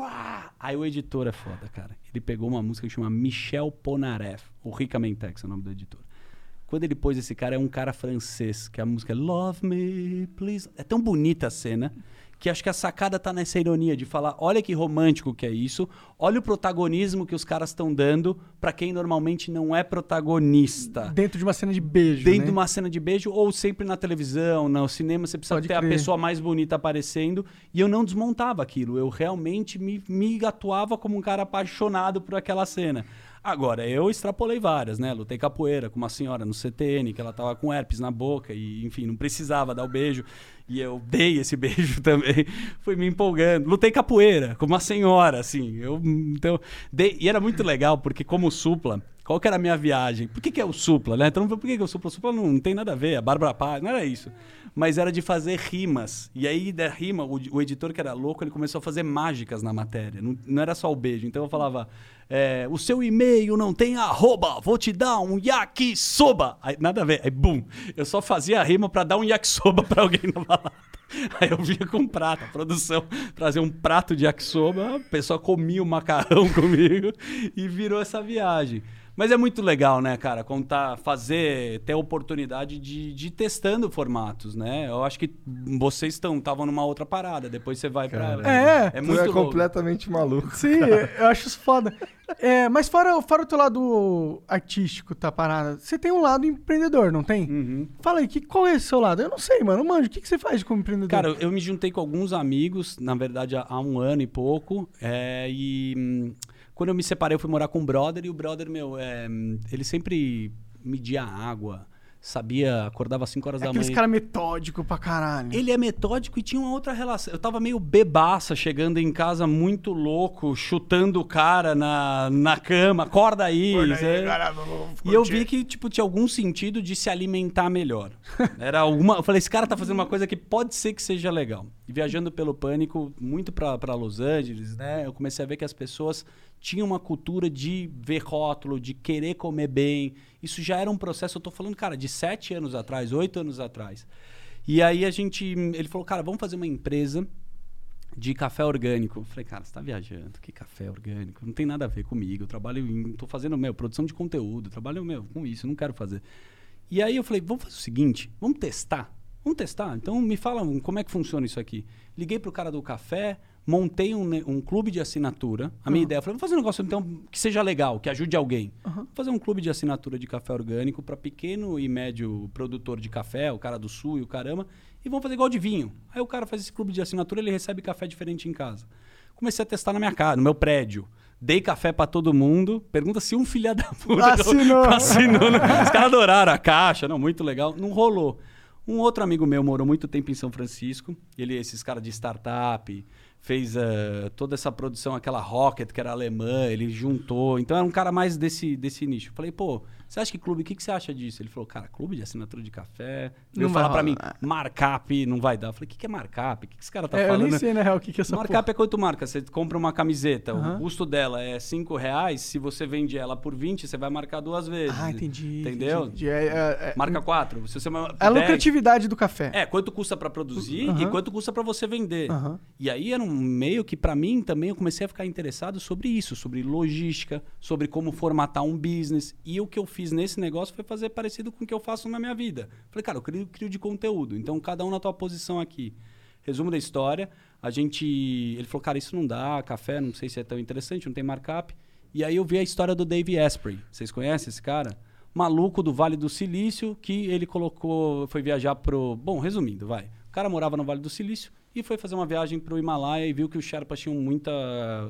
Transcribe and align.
Aí 0.60 0.76
o 0.76 0.84
editor 0.84 1.26
é 1.26 1.32
foda, 1.32 1.66
cara. 1.72 1.96
Ele 2.12 2.20
pegou 2.20 2.46
uma 2.46 2.62
música 2.62 2.86
que 2.86 2.92
chama 2.92 3.08
Michel 3.08 3.72
Ponareff, 3.72 4.44
o 4.62 4.70
Rica 4.70 4.98
Mentex 4.98 5.42
é 5.42 5.46
o 5.46 5.50
nome 5.50 5.62
do 5.62 5.70
editor. 5.70 6.03
Quando 6.74 6.82
ele 6.82 6.96
pôs 6.96 7.16
esse 7.16 7.36
cara, 7.36 7.54
é 7.54 7.58
um 7.58 7.68
cara 7.68 7.92
francês, 7.92 8.66
que 8.66 8.80
a 8.80 8.84
música 8.84 9.12
é 9.12 9.14
Love 9.14 9.64
Me, 9.64 10.26
Please. 10.34 10.68
É 10.76 10.82
tão 10.82 11.00
bonita 11.00 11.46
a 11.46 11.50
cena 11.50 11.94
que 12.36 12.50
acho 12.50 12.64
que 12.64 12.68
a 12.68 12.72
sacada 12.72 13.16
tá 13.16 13.32
nessa 13.32 13.60
ironia 13.60 13.96
de 13.96 14.04
falar: 14.04 14.34
olha 14.40 14.60
que 14.60 14.74
romântico 14.74 15.32
que 15.32 15.46
é 15.46 15.50
isso, 15.50 15.88
olha 16.18 16.40
o 16.40 16.42
protagonismo 16.42 17.24
que 17.24 17.32
os 17.32 17.44
caras 17.44 17.70
estão 17.70 17.94
dando 17.94 18.36
pra 18.60 18.72
quem 18.72 18.92
normalmente 18.92 19.52
não 19.52 19.74
é 19.74 19.84
protagonista. 19.84 21.12
Dentro 21.14 21.38
de 21.38 21.44
uma 21.44 21.52
cena 21.52 21.72
de 21.72 21.80
beijo. 21.80 22.24
Dentro 22.24 22.40
né? 22.40 22.44
de 22.46 22.50
uma 22.50 22.66
cena 22.66 22.90
de 22.90 22.98
beijo, 22.98 23.30
ou 23.30 23.52
sempre 23.52 23.86
na 23.86 23.96
televisão, 23.96 24.68
no 24.68 24.88
cinema, 24.88 25.28
você 25.28 25.38
precisa 25.38 25.54
Pode 25.54 25.68
ter 25.68 25.78
crer. 25.78 25.86
a 25.86 25.92
pessoa 25.92 26.16
mais 26.16 26.40
bonita 26.40 26.74
aparecendo. 26.74 27.46
E 27.72 27.78
eu 27.78 27.86
não 27.86 28.04
desmontava 28.04 28.64
aquilo. 28.64 28.98
Eu 28.98 29.08
realmente 29.10 29.78
me, 29.78 30.02
me 30.08 30.44
atuava 30.44 30.98
como 30.98 31.16
um 31.16 31.20
cara 31.20 31.44
apaixonado 31.44 32.20
por 32.20 32.34
aquela 32.34 32.66
cena. 32.66 33.06
Agora, 33.46 33.86
eu 33.86 34.08
extrapolei 34.08 34.58
várias, 34.58 34.98
né? 34.98 35.12
Lutei 35.12 35.36
capoeira 35.36 35.90
com 35.90 35.96
uma 35.98 36.08
senhora 36.08 36.46
no 36.46 36.54
CTN, 36.54 37.12
que 37.12 37.20
ela 37.20 37.30
tava 37.30 37.54
com 37.54 37.70
herpes 37.70 38.00
na 38.00 38.10
boca 38.10 38.54
e, 38.54 38.82
enfim, 38.86 39.04
não 39.04 39.14
precisava 39.14 39.74
dar 39.74 39.84
o 39.84 39.88
beijo. 39.88 40.24
E 40.66 40.80
eu 40.80 40.98
dei 41.06 41.38
esse 41.38 41.54
beijo 41.54 42.00
também. 42.00 42.46
Fui 42.80 42.96
me 42.96 43.06
empolgando. 43.06 43.68
Lutei 43.68 43.90
capoeira 43.90 44.54
com 44.54 44.64
uma 44.64 44.80
senhora, 44.80 45.40
assim. 45.40 45.76
Eu, 45.76 46.00
então, 46.02 46.58
dei- 46.90 47.18
e 47.20 47.28
era 47.28 47.38
muito 47.38 47.62
legal, 47.62 47.98
porque 47.98 48.24
como 48.24 48.50
supla, 48.50 49.02
qual 49.24 49.40
que 49.40 49.48
era 49.48 49.56
a 49.56 49.58
minha 49.58 49.76
viagem? 49.76 50.28
Por 50.28 50.42
que, 50.42 50.50
que 50.50 50.60
é 50.60 50.64
o 50.64 50.72
supla, 50.72 51.16
né? 51.16 51.28
Então, 51.28 51.48
por 51.48 51.58
que, 51.58 51.76
que 51.76 51.80
é 51.80 51.84
o 51.84 51.88
supla? 51.88 52.08
O 52.08 52.10
supla 52.10 52.30
não, 52.30 52.60
tem 52.60 52.74
nada 52.74 52.92
a 52.92 52.94
ver, 52.94 53.16
a 53.16 53.22
Bárbara 53.22 53.54
Paz, 53.54 53.82
não 53.82 53.88
era 53.88 54.04
isso. 54.04 54.30
Mas 54.74 54.98
era 54.98 55.10
de 55.10 55.22
fazer 55.22 55.58
rimas. 55.58 56.30
E 56.34 56.46
aí, 56.46 56.70
da 56.70 56.88
rima, 56.88 57.24
o, 57.24 57.40
o 57.52 57.62
editor 57.62 57.92
que 57.92 58.00
era 58.00 58.12
louco, 58.12 58.44
ele 58.44 58.50
começou 58.50 58.80
a 58.80 58.82
fazer 58.82 59.02
mágicas 59.02 59.62
na 59.62 59.72
matéria. 59.72 60.20
Não, 60.20 60.36
não 60.44 60.60
era 60.60 60.74
só 60.74 60.92
o 60.92 60.96
beijo. 60.96 61.26
Então 61.26 61.44
eu 61.44 61.48
falava, 61.48 61.88
é, 62.28 62.66
o 62.70 62.76
seu 62.76 63.02
e-mail 63.02 63.56
não 63.56 63.72
tem 63.72 63.96
arroba, 63.96 64.60
vou 64.60 64.76
te 64.76 64.92
dar 64.92 65.20
um 65.20 65.38
yakisoba. 65.38 66.58
Aí, 66.60 66.76
nada 66.78 67.00
a 67.00 67.04
ver. 67.04 67.22
Aí, 67.24 67.30
bum. 67.30 67.64
Eu 67.96 68.04
só 68.04 68.20
fazia 68.20 68.60
a 68.60 68.64
rima 68.64 68.90
pra 68.90 69.04
dar 69.04 69.16
um 69.16 69.24
yakisoba 69.24 69.82
pra 69.84 70.02
alguém 70.02 70.20
na 70.34 70.44
balada. 70.44 70.72
Aí 71.40 71.50
eu 71.50 71.58
vinha 71.58 71.86
com 71.86 71.98
um 71.98 72.08
prato, 72.08 72.44
a 72.44 72.48
produção 72.48 73.04
trazia 73.34 73.62
um 73.62 73.70
prato 73.70 74.16
de 74.16 74.24
yakisoba, 74.24 74.96
a 74.96 75.00
pessoa 75.00 75.38
comia 75.38 75.82
o 75.82 75.86
macarrão 75.86 76.48
comigo 76.52 77.12
e 77.56 77.68
virou 77.68 78.00
essa 78.00 78.22
viagem. 78.22 78.82
Mas 79.16 79.30
é 79.30 79.36
muito 79.36 79.62
legal, 79.62 80.00
né, 80.00 80.16
cara, 80.16 80.42
contar, 80.42 80.96
fazer, 80.98 81.80
ter 81.80 81.92
a 81.92 81.96
oportunidade 81.96 82.78
de, 82.78 83.12
de 83.12 83.28
ir 83.28 83.30
testando 83.30 83.90
formatos, 83.90 84.54
né? 84.54 84.88
Eu 84.88 85.04
acho 85.04 85.18
que 85.18 85.30
vocês 85.78 86.14
estão 86.14 86.38
estavam 86.38 86.66
numa 86.66 86.84
outra 86.84 87.06
parada, 87.06 87.48
depois 87.48 87.78
você 87.78 87.88
vai 87.88 88.08
pra. 88.08 88.38
É. 88.44 88.98
é 88.98 89.00
muito 89.00 89.20
é 89.20 89.24
louco. 89.24 89.44
completamente 89.44 90.10
maluco. 90.10 90.54
Sim, 90.54 90.78
eu 91.18 91.26
acho 91.26 91.46
isso 91.48 91.58
foda. 91.60 91.94
É, 92.38 92.68
mas 92.68 92.88
fora, 92.88 93.20
fora 93.20 93.42
o 93.42 93.46
teu 93.46 93.58
lado 93.58 94.42
artístico, 94.48 95.14
tá 95.14 95.30
parada, 95.30 95.78
você 95.78 95.98
tem 95.98 96.10
um 96.10 96.22
lado 96.22 96.46
empreendedor, 96.46 97.12
não 97.12 97.22
tem? 97.22 97.48
Uhum. 97.48 97.88
Fala 98.00 98.20
aí, 98.20 98.28
que, 98.28 98.40
qual 98.40 98.66
é 98.66 98.74
esse 98.74 98.86
seu 98.86 98.98
lado? 98.98 99.20
Eu 99.20 99.28
não 99.28 99.38
sei, 99.38 99.60
mano. 99.60 99.84
Manjo, 99.84 100.06
o 100.06 100.10
que, 100.10 100.20
que 100.20 100.28
você 100.28 100.38
faz 100.38 100.62
como 100.62 100.80
empreendedor? 100.80 101.10
Cara, 101.10 101.36
eu 101.38 101.52
me 101.52 101.60
juntei 101.60 101.90
com 101.90 102.00
alguns 102.00 102.32
amigos, 102.32 102.98
na 102.98 103.14
verdade, 103.14 103.56
há 103.56 103.64
há 103.68 103.80
um 103.80 103.98
ano 103.98 104.22
e 104.22 104.26
pouco. 104.26 104.88
é, 105.00 105.48
e 105.50 105.94
hum, 105.96 106.34
quando 106.74 106.88
eu 106.88 106.94
me 106.94 107.02
separei, 107.02 107.34
eu 107.34 107.38
fui 107.38 107.50
morar 107.50 107.68
com 107.68 107.78
um 107.80 107.84
brother. 107.86 108.24
E 108.24 108.30
o 108.30 108.34
brother, 108.34 108.68
meu, 108.68 108.98
é, 108.98 109.26
ele 109.72 109.84
sempre 109.84 110.52
media 110.84 111.22
a 111.22 111.26
água, 111.48 111.86
sabia, 112.20 112.86
acordava 112.86 113.24
às 113.24 113.30
5 113.30 113.46
horas 113.48 113.60
É 113.60 113.64
da 113.64 113.70
aqueles 113.70 113.88
manhã. 113.88 113.94
caras 113.94 114.10
metódicos 114.10 114.86
pra 114.86 114.96
caralho. 114.98 115.50
Ele 115.52 115.70
é 115.70 115.76
metódico 115.78 116.38
e 116.38 116.42
tinha 116.42 116.60
uma 116.60 116.70
outra 116.72 116.92
relação. 116.94 117.32
Eu 117.32 117.38
tava 117.38 117.60
meio 117.60 117.78
bebaça, 117.78 118.56
chegando 118.56 118.98
em 118.98 119.12
casa 119.12 119.46
muito 119.46 119.92
louco, 119.92 120.56
chutando 120.56 121.20
o 121.20 121.24
cara 121.24 121.74
na, 121.74 122.30
na 122.30 122.56
cama, 122.58 123.02
acorda 123.04 123.44
aí. 123.44 123.74
Zé. 123.94 124.24
e 125.04 125.12
eu 125.12 125.22
vi 125.22 125.44
que, 125.44 125.62
tipo, 125.64 125.88
tinha 125.90 126.02
algum 126.02 126.26
sentido 126.26 126.80
de 126.82 126.96
se 126.96 127.08
alimentar 127.10 127.68
melhor. 127.70 128.10
Era 128.58 128.80
alguma. 128.80 129.16
Eu 129.16 129.22
falei, 129.22 129.38
esse 129.38 129.50
cara 129.50 129.66
tá 129.66 129.76
fazendo 129.76 129.94
uma 129.98 130.06
coisa 130.06 130.26
que 130.26 130.36
pode 130.36 130.74
ser 130.74 130.94
que 130.94 131.02
seja 131.02 131.30
legal. 131.30 131.66
E 131.86 131.92
viajando 131.92 132.32
pelo 132.32 132.54
pânico, 132.54 133.12
muito 133.20 133.52
pra, 133.52 133.76
pra 133.76 133.94
Los 133.94 134.18
Angeles, 134.18 134.76
né? 134.76 135.04
Eu 135.06 135.12
comecei 135.12 135.44
a 135.44 135.48
ver 135.48 135.56
que 135.58 135.64
as 135.64 135.74
pessoas 135.74 136.24
tinham 136.64 136.86
uma 136.86 136.98
cultura 136.98 137.50
de 137.50 137.90
ver 137.94 138.22
rótulo, 138.22 138.80
de 138.80 138.94
querer 138.94 139.34
comer 139.34 139.68
bem. 139.68 140.14
Isso 140.42 140.62
já 140.62 140.78
era 140.78 140.90
um 140.90 140.96
processo, 140.96 141.36
eu 141.36 141.42
tô 141.42 141.50
falando, 141.50 141.76
cara, 141.76 141.94
de 141.94 142.08
sete 142.08 142.54
anos 142.54 142.74
atrás, 142.74 143.12
oito 143.12 143.38
anos 143.38 143.60
atrás. 143.60 144.06
E 144.66 144.80
aí 144.80 145.04
a 145.04 145.10
gente. 145.10 145.44
Ele 145.44 145.86
falou, 145.88 146.06
cara, 146.06 146.22
vamos 146.22 146.40
fazer 146.40 146.56
uma 146.56 146.66
empresa 146.66 147.28
de 148.16 148.32
café 148.32 148.64
orgânico. 148.64 149.20
Eu 149.20 149.24
falei, 149.24 149.44
cara, 149.44 149.62
você 149.62 149.74
tá 149.74 149.82
viajando, 149.82 150.40
que 150.40 150.50
café 150.50 150.90
orgânico? 150.90 151.44
Não 151.44 151.52
tem 151.52 151.66
nada 151.66 151.84
a 151.84 151.88
ver 151.88 152.02
comigo. 152.02 152.44
Eu 152.44 152.48
trabalho 152.48 152.78
em. 152.78 153.12
tô 153.12 153.26
fazendo, 153.26 153.58
meu, 153.58 153.74
produção 153.74 154.06
de 154.06 154.14
conteúdo, 154.14 154.70
trabalho, 154.70 155.04
meu, 155.04 155.24
com 155.34 155.46
isso, 155.46 155.66
não 155.66 155.74
quero 155.74 155.92
fazer. 155.92 156.22
E 156.90 157.02
aí 157.02 157.14
eu 157.14 157.22
falei, 157.22 157.42
vamos 157.42 157.64
fazer 157.64 157.76
o 157.76 157.78
seguinte, 157.78 158.30
vamos 158.40 158.58
testar. 158.58 159.14
Vamos 159.44 159.58
testar. 159.58 159.94
Então 159.98 160.18
me 160.18 160.38
fala 160.38 160.62
como 160.80 160.98
é 160.98 161.04
que 161.04 161.10
funciona 161.10 161.44
isso 161.44 161.60
aqui. 161.60 161.84
Liguei 162.16 162.38
pro 162.38 162.50
cara 162.50 162.72
do 162.72 162.80
café, 162.80 163.38
montei 163.66 164.14
um, 164.14 164.28
um 164.46 164.60
clube 164.60 164.90
de 164.90 165.00
assinatura. 165.00 165.72
A 165.84 165.90
minha 165.90 166.02
ideia 166.02 166.20
foi, 166.20 166.32
vamos 166.32 166.40
fazer 166.40 166.54
um 166.54 166.58
negócio 166.58 166.82
então 166.82 167.02
que 167.30 167.38
seja 167.38 167.62
legal, 167.62 167.98
que 167.98 168.10
ajude 168.10 168.36
alguém. 168.36 168.72
Vamos 168.84 169.08
fazer 169.14 169.30
um 169.30 169.38
clube 169.38 169.62
de 169.62 169.70
assinatura 169.70 170.18
de 170.18 170.26
café 170.26 170.52
orgânico 170.52 171.02
para 171.02 171.16
pequeno 171.16 171.78
e 171.78 171.88
médio 171.88 172.50
produtor 172.52 173.00
de 173.00 173.08
café, 173.08 173.50
o 173.50 173.58
cara 173.58 173.78
do 173.78 173.88
sul 173.88 174.18
e 174.18 174.22
o 174.22 174.26
caramba, 174.26 174.66
e 175.04 175.08
vamos 175.08 175.22
fazer 175.22 175.34
igual 175.34 175.48
de 175.48 175.58
vinho. 175.58 175.92
Aí 176.12 176.20
o 176.20 176.26
cara 176.26 176.46
faz 176.46 176.62
esse 176.62 176.72
clube 176.72 176.92
de 176.92 177.00
assinatura, 177.00 177.40
ele 177.40 177.50
recebe 177.50 177.80
café 177.80 178.06
diferente 178.06 178.48
em 178.48 178.52
casa. 178.52 178.86
Comecei 179.34 179.62
a 179.62 179.66
testar 179.66 179.92
na 179.92 179.98
minha 179.98 180.12
casa, 180.12 180.36
no 180.36 180.42
meu 180.42 180.54
prédio. 180.54 181.08
Dei 181.40 181.60
café 181.60 181.92
pra 181.92 182.06
todo 182.06 182.32
mundo. 182.32 182.80
Pergunta 182.92 183.20
se 183.20 183.34
um 183.34 183.44
filha 183.44 183.74
da 183.74 183.84
puta 183.84 184.24
Assinou. 184.32 184.84
assinou. 184.88 185.50
né? 185.50 185.58
Os 185.82 185.90
caras 185.90 186.06
adoraram 186.06 186.52
a 186.52 186.58
caixa, 186.58 187.08
não, 187.08 187.18
muito 187.18 187.42
legal. 187.42 187.74
Não 187.76 187.90
rolou. 187.90 188.38
Um 188.86 188.98
outro 188.98 189.24
amigo 189.24 189.46
meu 189.46 189.62
morou 189.62 189.86
muito 189.86 190.06
tempo 190.06 190.30
em 190.30 190.34
São 190.34 190.50
Francisco. 190.52 191.16
Ele, 191.36 191.54
esses 191.56 191.82
caras 191.82 192.02
de 192.02 192.10
startup, 192.10 193.04
fez 193.44 193.76
eh, 193.76 194.30
toda 194.34 194.54
essa 194.54 194.72
produção, 194.72 195.14
aquela 195.14 195.38
Rocket 195.38 195.92
que 195.92 196.00
era 196.00 196.10
alemã, 196.10 196.64
ele 196.64 196.88
juntou. 196.88 197.58
Então 197.58 197.76
era 197.76 197.84
um 197.84 197.90
cara 197.90 198.10
mais 198.10 198.38
desse, 198.38 198.74
desse 198.74 199.06
nicho. 199.06 199.32
Falei, 199.34 199.52
pô, 199.52 199.82
você 200.08 200.20
acha 200.20 200.30
que 200.32 200.38
clube, 200.38 200.62
o 200.62 200.64
que, 200.64 200.74
que 200.74 200.82
você 200.82 200.90
acha 200.90 201.12
disso? 201.12 201.42
Ele 201.42 201.48
falou, 201.48 201.66
cara, 201.66 201.88
clube 201.88 202.16
de 202.16 202.22
assinatura 202.22 202.62
de 202.62 202.70
café. 202.70 203.32
Ele 203.54 203.68
falar 203.68 203.88
vai 203.88 203.92
pra 203.92 204.02
mim, 204.02 204.14
markup 204.40 205.26
não 205.26 205.40
vai 205.40 205.58
dar. 205.58 205.68
Eu 205.68 205.72
falei, 205.72 205.86
o 205.86 205.90
que, 205.90 205.98
que 205.98 206.06
é 206.06 206.08
markup? 206.08 206.64
O 206.64 206.68
que, 206.68 206.76
que 206.76 206.82
esse 206.82 206.92
cara 206.92 207.08
tá 207.08 207.18
É, 207.18 207.24
eu 207.24 207.26
falando? 207.28 207.50
nem 207.50 207.58
sei, 207.58 207.74
na 207.74 207.82
real, 207.82 207.96
o 207.96 208.00
que, 208.00 208.12
que 208.12 208.20
é 208.20 208.22
essa 208.22 208.36
Markup 208.36 208.54
porra. 208.56 208.70
é 208.70 208.74
quanto 208.74 208.96
marca? 208.96 209.26
Você 209.26 209.42
compra 209.42 209.76
uma 209.76 209.92
camiseta, 209.92 210.54
o 210.54 210.78
custo 210.78 211.04
dela 211.04 211.42
é 211.42 211.58
5 211.58 211.96
reais. 211.96 212.40
Se 212.42 212.58
você 212.58 212.86
vende 212.86 213.18
ela 213.18 213.36
por 213.36 213.54
20, 213.54 213.86
você 213.88 213.96
vai 213.96 214.08
marcar 214.08 214.40
duas 214.40 214.68
vezes. 214.68 214.96
Ah, 214.98 215.10
entendi. 215.10 215.60
Entendeu? 215.62 216.04
entendi. 216.04 216.28
É, 216.28 216.46
é, 216.46 216.48
é, 216.90 216.94
Marca 216.96 217.20
4. 217.20 217.66
Se 217.68 217.80
você 217.80 217.88
é 217.88 217.92
a 218.20 218.30
10, 218.30 218.42
lucratividade 218.42 219.08
do 219.08 219.16
café. 219.16 219.50
É, 219.52 219.66
quanto 219.66 219.90
custa 219.90 220.16
pra 220.16 220.30
produzir 220.30 220.88
e 220.98 221.06
quanto 221.06 221.30
custa 221.32 221.52
pra 221.52 221.62
você 221.62 221.86
vender. 221.86 222.28
E 222.78 222.88
aí 222.88 223.12
era 223.12 223.22
um 223.22 223.33
meio 223.34 223.84
que 223.84 223.96
pra 223.96 224.14
mim 224.14 224.40
também 224.42 224.70
eu 224.70 224.76
comecei 224.76 225.04
a 225.04 225.08
ficar 225.08 225.26
interessado 225.26 225.80
sobre 225.80 226.08
isso, 226.08 226.36
sobre 226.36 226.62
logística, 226.62 227.42
sobre 227.60 227.88
como 227.88 228.12
formatar 228.12 228.62
um 228.62 228.76
business. 228.76 229.34
E 229.44 229.60
o 229.60 229.66
que 229.66 229.78
eu 229.78 229.84
fiz 229.84 230.12
nesse 230.12 230.40
negócio 230.40 230.74
foi 230.74 230.84
fazer 230.84 231.10
parecido 231.10 231.50
com 231.52 231.64
o 231.64 231.66
que 231.66 231.74
eu 231.74 231.80
faço 231.80 232.08
na 232.08 232.18
minha 232.18 232.34
vida. 232.34 232.68
Falei, 232.90 233.02
cara, 233.02 233.18
eu 233.18 233.22
crio, 233.22 233.46
crio 233.46 233.68
de 233.68 233.78
conteúdo. 233.78 234.36
Então 234.36 234.58
cada 234.60 234.84
um 234.84 234.90
na 234.90 235.00
tua 235.00 235.12
posição 235.12 235.60
aqui. 235.60 235.92
Resumo 236.42 236.70
da 236.70 236.78
história, 236.78 237.30
a 237.60 237.70
gente, 237.70 238.04
ele 238.58 238.64
falou, 238.64 238.82
cara, 238.82 238.98
isso 238.98 239.16
não 239.16 239.26
dá, 239.26 239.62
café, 239.62 240.00
não 240.00 240.12
sei 240.12 240.28
se 240.28 240.38
é 240.38 240.44
tão 240.44 240.58
interessante, 240.58 241.06
não 241.06 241.14
tem 241.14 241.24
markup. 241.24 241.74
E 242.12 242.22
aí 242.22 242.36
eu 242.36 242.44
vi 242.44 242.58
a 242.58 242.62
história 242.62 242.94
do 242.94 243.04
Dave 243.04 243.38
Asprey. 243.38 243.78
Vocês 243.90 244.12
conhecem 244.12 244.50
esse 244.50 244.62
cara? 244.62 244.96
Maluco 245.32 245.82
do 245.82 245.92
Vale 245.92 246.16
do 246.16 246.28
Silício, 246.28 246.96
que 247.02 247.26
ele 247.26 247.46
colocou, 247.46 248.28
foi 248.28 248.40
viajar 248.40 248.76
pro, 248.76 249.16
bom, 249.16 249.40
resumindo, 249.40 249.86
vai. 249.86 250.04
O 250.28 250.32
cara 250.32 250.48
morava 250.48 250.76
no 250.76 250.84
Vale 250.84 251.00
do 251.00 251.10
Silício 251.10 251.50
e 251.74 251.82
foi 251.82 251.96
fazer 251.98 252.14
uma 252.14 252.26
viagem 252.26 252.58
pro 252.58 252.78
Himalaia 252.78 253.26
e 253.26 253.32
viu 253.32 253.48
que 253.48 253.58
os 253.58 253.64
Sherpas 253.64 254.00
tinham 254.00 254.14
muita 254.20 254.50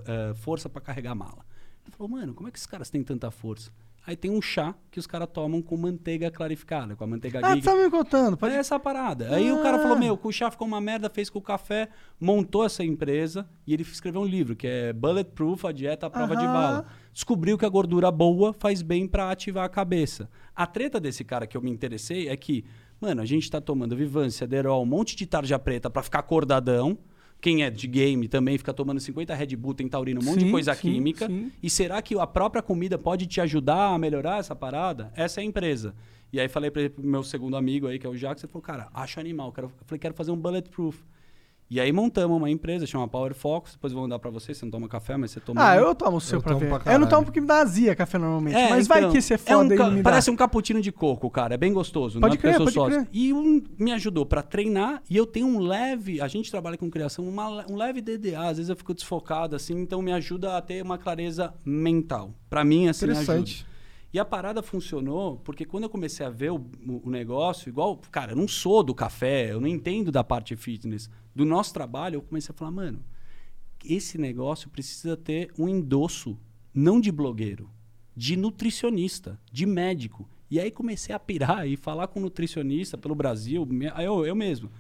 eh, 0.06 0.32
força 0.36 0.68
para 0.68 0.80
carregar 0.80 1.12
a 1.12 1.14
mala. 1.14 1.44
Ele 1.86 1.94
falou, 1.96 2.10
mano, 2.10 2.32
como 2.34 2.48
é 2.48 2.50
que 2.50 2.56
esses 2.58 2.66
caras 2.66 2.88
têm 2.90 3.02
tanta 3.02 3.30
força? 3.30 3.70
Aí 4.06 4.14
tem 4.16 4.30
um 4.30 4.40
chá 4.42 4.74
que 4.90 4.98
os 4.98 5.06
caras 5.06 5.26
tomam 5.32 5.62
com 5.62 5.78
manteiga 5.78 6.30
clarificada, 6.30 6.94
com 6.94 7.04
a 7.04 7.06
manteiga 7.06 7.38
Ah, 7.42 7.58
tá 7.58 7.74
me 7.74 7.88
contando. 7.90 8.36
Pode... 8.36 8.54
É 8.54 8.58
essa 8.58 8.78
parada. 8.78 9.34
Aí 9.34 9.50
o 9.50 9.62
cara 9.62 9.78
falou, 9.78 9.96
Ah. 9.96 9.98
meu, 9.98 10.20
o 10.22 10.32
chá 10.32 10.50
ficou 10.50 10.66
uma 10.68 10.78
merda, 10.78 11.08
fez 11.08 11.30
com 11.30 11.38
o 11.38 11.42
café, 11.42 11.88
montou 12.20 12.64
essa 12.66 12.84
empresa 12.84 13.48
e 13.66 13.72
ele 13.72 13.82
escreveu 13.82 14.20
um 14.20 14.26
livro 14.26 14.54
que 14.54 14.66
é 14.66 14.92
Bulletproof, 14.92 15.64
a 15.66 15.72
dieta 15.72 16.06
à 16.06 16.10
prova 16.10 16.36
de 16.36 16.44
Aham. 16.44 16.52
bala. 16.52 16.86
Descobriu 17.14 17.56
que 17.56 17.64
a 17.64 17.68
gordura 17.68 18.10
boa 18.10 18.52
faz 18.52 18.82
bem 18.82 19.08
pra 19.08 19.30
ativar 19.30 19.64
a 19.64 19.68
cabeça. 19.70 20.28
A 20.54 20.66
treta 20.66 21.00
desse 21.00 21.24
cara 21.24 21.46
que 21.46 21.56
eu 21.56 21.62
me 21.62 21.70
interessei 21.70 22.28
é 22.28 22.36
que, 22.36 22.62
mano, 23.04 23.20
a 23.20 23.26
gente 23.26 23.50
tá 23.50 23.60
tomando 23.60 23.94
Vivância, 23.94 24.46
Derol, 24.46 24.82
um 24.82 24.86
monte 24.86 25.14
de 25.14 25.26
tarja 25.26 25.58
preta 25.58 25.90
pra 25.90 26.02
ficar 26.02 26.20
acordadão. 26.20 26.96
Quem 27.40 27.62
é 27.62 27.68
de 27.70 27.86
game 27.86 28.26
também 28.26 28.56
fica 28.56 28.72
tomando 28.72 28.98
50 28.98 29.34
Red 29.34 29.54
Bull, 29.56 29.74
tem 29.74 29.86
taurino, 29.86 30.22
um 30.22 30.24
monte 30.24 30.40
Sim, 30.40 30.46
de 30.46 30.50
coisa 30.50 30.74
sim, 30.74 30.80
química. 30.80 31.26
sim. 31.26 31.52
E 31.62 31.68
será 31.68 32.00
que 32.00 32.18
a 32.18 32.26
própria 32.26 32.62
comida 32.62 32.96
pode 32.96 33.26
te 33.26 33.38
ajudar 33.42 33.94
a 33.94 33.98
melhorar 33.98 34.38
essa 34.38 34.56
parada? 34.56 35.12
Essa 35.14 35.40
é 35.40 35.42
a 35.42 35.44
empresa. 35.44 35.94
E 36.32 36.40
aí 36.40 36.48
falei 36.48 36.70
para 36.70 36.90
meu 36.98 37.22
segundo 37.22 37.56
amigo 37.56 37.86
aí, 37.86 37.98
que 37.98 38.06
é 38.06 38.08
o 38.08 38.16
Jacques, 38.16 38.42
ele 38.42 38.50
falou, 38.50 38.62
cara, 38.62 38.88
acho 38.94 39.20
animal. 39.20 39.52
Quero, 39.52 39.66
eu 39.66 39.72
falei, 39.84 39.98
quero 39.98 40.14
fazer 40.14 40.30
um 40.30 40.36
bulletproof. 40.36 40.98
E 41.70 41.80
aí 41.80 41.90
montamos 41.90 42.36
uma 42.36 42.50
empresa, 42.50 42.86
chama 42.86 43.08
Power 43.08 43.34
Fox. 43.34 43.72
Depois 43.72 43.92
eu 43.92 43.94
vou 43.98 44.04
mandar 44.04 44.18
para 44.18 44.30
você, 44.30 44.52
você 44.54 44.64
não 44.66 44.70
toma 44.70 44.86
café, 44.86 45.16
mas 45.16 45.30
você 45.30 45.40
toma... 45.40 45.60
Ah, 45.62 45.74
um. 45.74 45.78
eu 45.80 45.94
tomo 45.94 46.18
o 46.18 46.20
seu 46.20 46.38
Eu 46.38 46.42
pra 46.42 46.52
tomo 46.52 46.60
ver. 46.60 46.78
pra 46.82 46.92
eu 46.92 46.98
não 46.98 47.08
tomo 47.08 47.24
porque 47.24 47.40
me 47.40 47.46
dá 47.46 47.60
azia 47.60 47.96
café 47.96 48.18
normalmente. 48.18 48.54
É, 48.54 48.68
mas 48.70 48.86
vai 48.86 48.98
então, 49.00 49.10
que 49.10 49.18
esse 49.18 49.32
é 49.32 49.36
é 49.36 49.38
foda 49.38 49.74
um 49.74 49.76
ca- 49.76 49.90
me 49.90 49.96
dá. 49.96 50.02
Parece 50.10 50.30
um 50.30 50.36
cappuccino 50.36 50.80
de 50.80 50.92
coco, 50.92 51.28
cara. 51.30 51.54
É 51.54 51.56
bem 51.56 51.72
gostoso. 51.72 52.20
Pode 52.20 52.34
não 52.34 52.38
é 52.38 52.40
crer, 52.42 52.58
pode 52.58 52.72
sócio. 52.72 52.92
crer. 53.04 53.08
E 53.12 53.32
um, 53.32 53.62
me 53.78 53.92
ajudou 53.92 54.26
pra 54.26 54.42
treinar. 54.42 55.02
E 55.08 55.16
eu 55.16 55.24
tenho 55.26 55.46
um 55.46 55.58
leve... 55.58 56.20
A 56.20 56.28
gente 56.28 56.50
trabalha 56.50 56.76
com 56.76 56.88
criação, 56.90 57.26
uma 57.26 57.48
um 57.68 57.76
leve 57.76 58.00
DDA. 58.02 58.42
Às 58.48 58.58
vezes 58.58 58.68
eu 58.68 58.76
fico 58.76 58.92
desfocado, 58.94 59.56
assim. 59.56 59.74
Então 59.80 60.00
me 60.02 60.12
ajuda 60.12 60.56
a 60.56 60.60
ter 60.62 60.82
uma 60.82 60.98
clareza 60.98 61.52
mental. 61.64 62.32
Pra 62.48 62.62
mim, 62.62 62.88
assim, 62.88 63.06
ajuda. 63.06 63.22
Interessante. 63.22 63.66
E 64.12 64.18
a 64.18 64.24
parada 64.24 64.62
funcionou 64.62 65.38
porque 65.42 65.64
quando 65.64 65.84
eu 65.84 65.90
comecei 65.90 66.24
a 66.24 66.30
ver 66.30 66.52
o, 66.52 66.56
o- 66.86 67.02
o 67.06 67.10
negócio, 67.10 67.68
igual, 67.68 67.98
cara, 68.12 68.30
eu 68.32 68.36
não 68.36 68.46
sou 68.46 68.82
do 68.84 68.94
café, 68.94 69.50
eu 69.50 69.60
não 69.60 69.66
entendo 69.66 70.12
da 70.12 70.22
parte 70.22 70.54
fitness. 70.54 71.10
Do 71.34 71.44
nosso 71.44 71.72
trabalho, 71.72 72.16
eu 72.16 72.22
comecei 72.22 72.52
a 72.54 72.56
falar, 72.56 72.70
mano, 72.70 73.02
esse 73.84 74.16
negócio 74.18 74.70
precisa 74.70 75.16
ter 75.16 75.52
um 75.58 75.68
endosso, 75.68 76.38
não 76.72 77.00
de 77.00 77.10
blogueiro, 77.12 77.68
de 78.16 78.36
nutricionista, 78.36 79.38
de 79.52 79.66
médico. 79.66 80.28
E 80.50 80.60
aí 80.60 80.70
comecei 80.70 81.14
a 81.14 81.18
pirar 81.18 81.66
e 81.66 81.76
falar 81.76 82.06
com 82.08 82.20
nutricionista 82.20 82.96
pelo 82.96 83.14
Brasil, 83.14 83.66
eu, 84.02 84.24
eu 84.24 84.34
mesmo. 84.34 84.70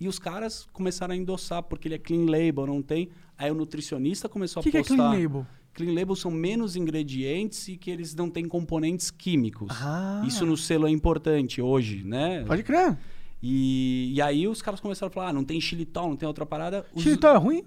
E 0.00 0.08
os 0.08 0.18
caras 0.18 0.66
começaram 0.72 1.14
a 1.14 1.16
endossar, 1.16 1.62
porque 1.62 1.88
ele 1.88 1.94
é 1.94 1.98
clean 1.98 2.26
label, 2.26 2.66
não 2.66 2.82
tem. 2.82 3.10
Aí 3.36 3.50
o 3.50 3.54
nutricionista 3.54 4.28
começou 4.28 4.60
O 4.60 4.62
que, 4.62 4.68
a 4.68 4.72
que 4.72 4.76
é 4.78 4.80
postar. 4.80 4.96
clean 4.96 5.10
label? 5.10 5.46
Clean 5.72 5.92
label 5.92 6.14
são 6.14 6.30
menos 6.30 6.76
ingredientes 6.76 7.66
e 7.68 7.76
que 7.76 7.90
eles 7.90 8.14
não 8.14 8.30
têm 8.30 8.46
componentes 8.46 9.10
químicos. 9.10 9.68
Ah. 9.80 10.22
Isso 10.26 10.46
no 10.46 10.56
selo 10.56 10.86
é 10.86 10.90
importante 10.90 11.60
hoje, 11.60 12.04
né? 12.04 12.44
Pode 12.44 12.62
crer. 12.62 12.96
E, 13.46 14.12
e 14.14 14.22
aí 14.22 14.48
os 14.48 14.62
caras 14.62 14.80
começaram 14.80 15.10
a 15.10 15.12
falar, 15.12 15.28
ah, 15.28 15.32
não 15.34 15.44
tem 15.44 15.60
xilitol, 15.60 16.08
não 16.08 16.16
tem 16.16 16.26
outra 16.26 16.46
parada. 16.46 16.86
Os- 16.94 17.02
Xilitol 17.02 17.34
é 17.34 17.36
ruim? 17.36 17.64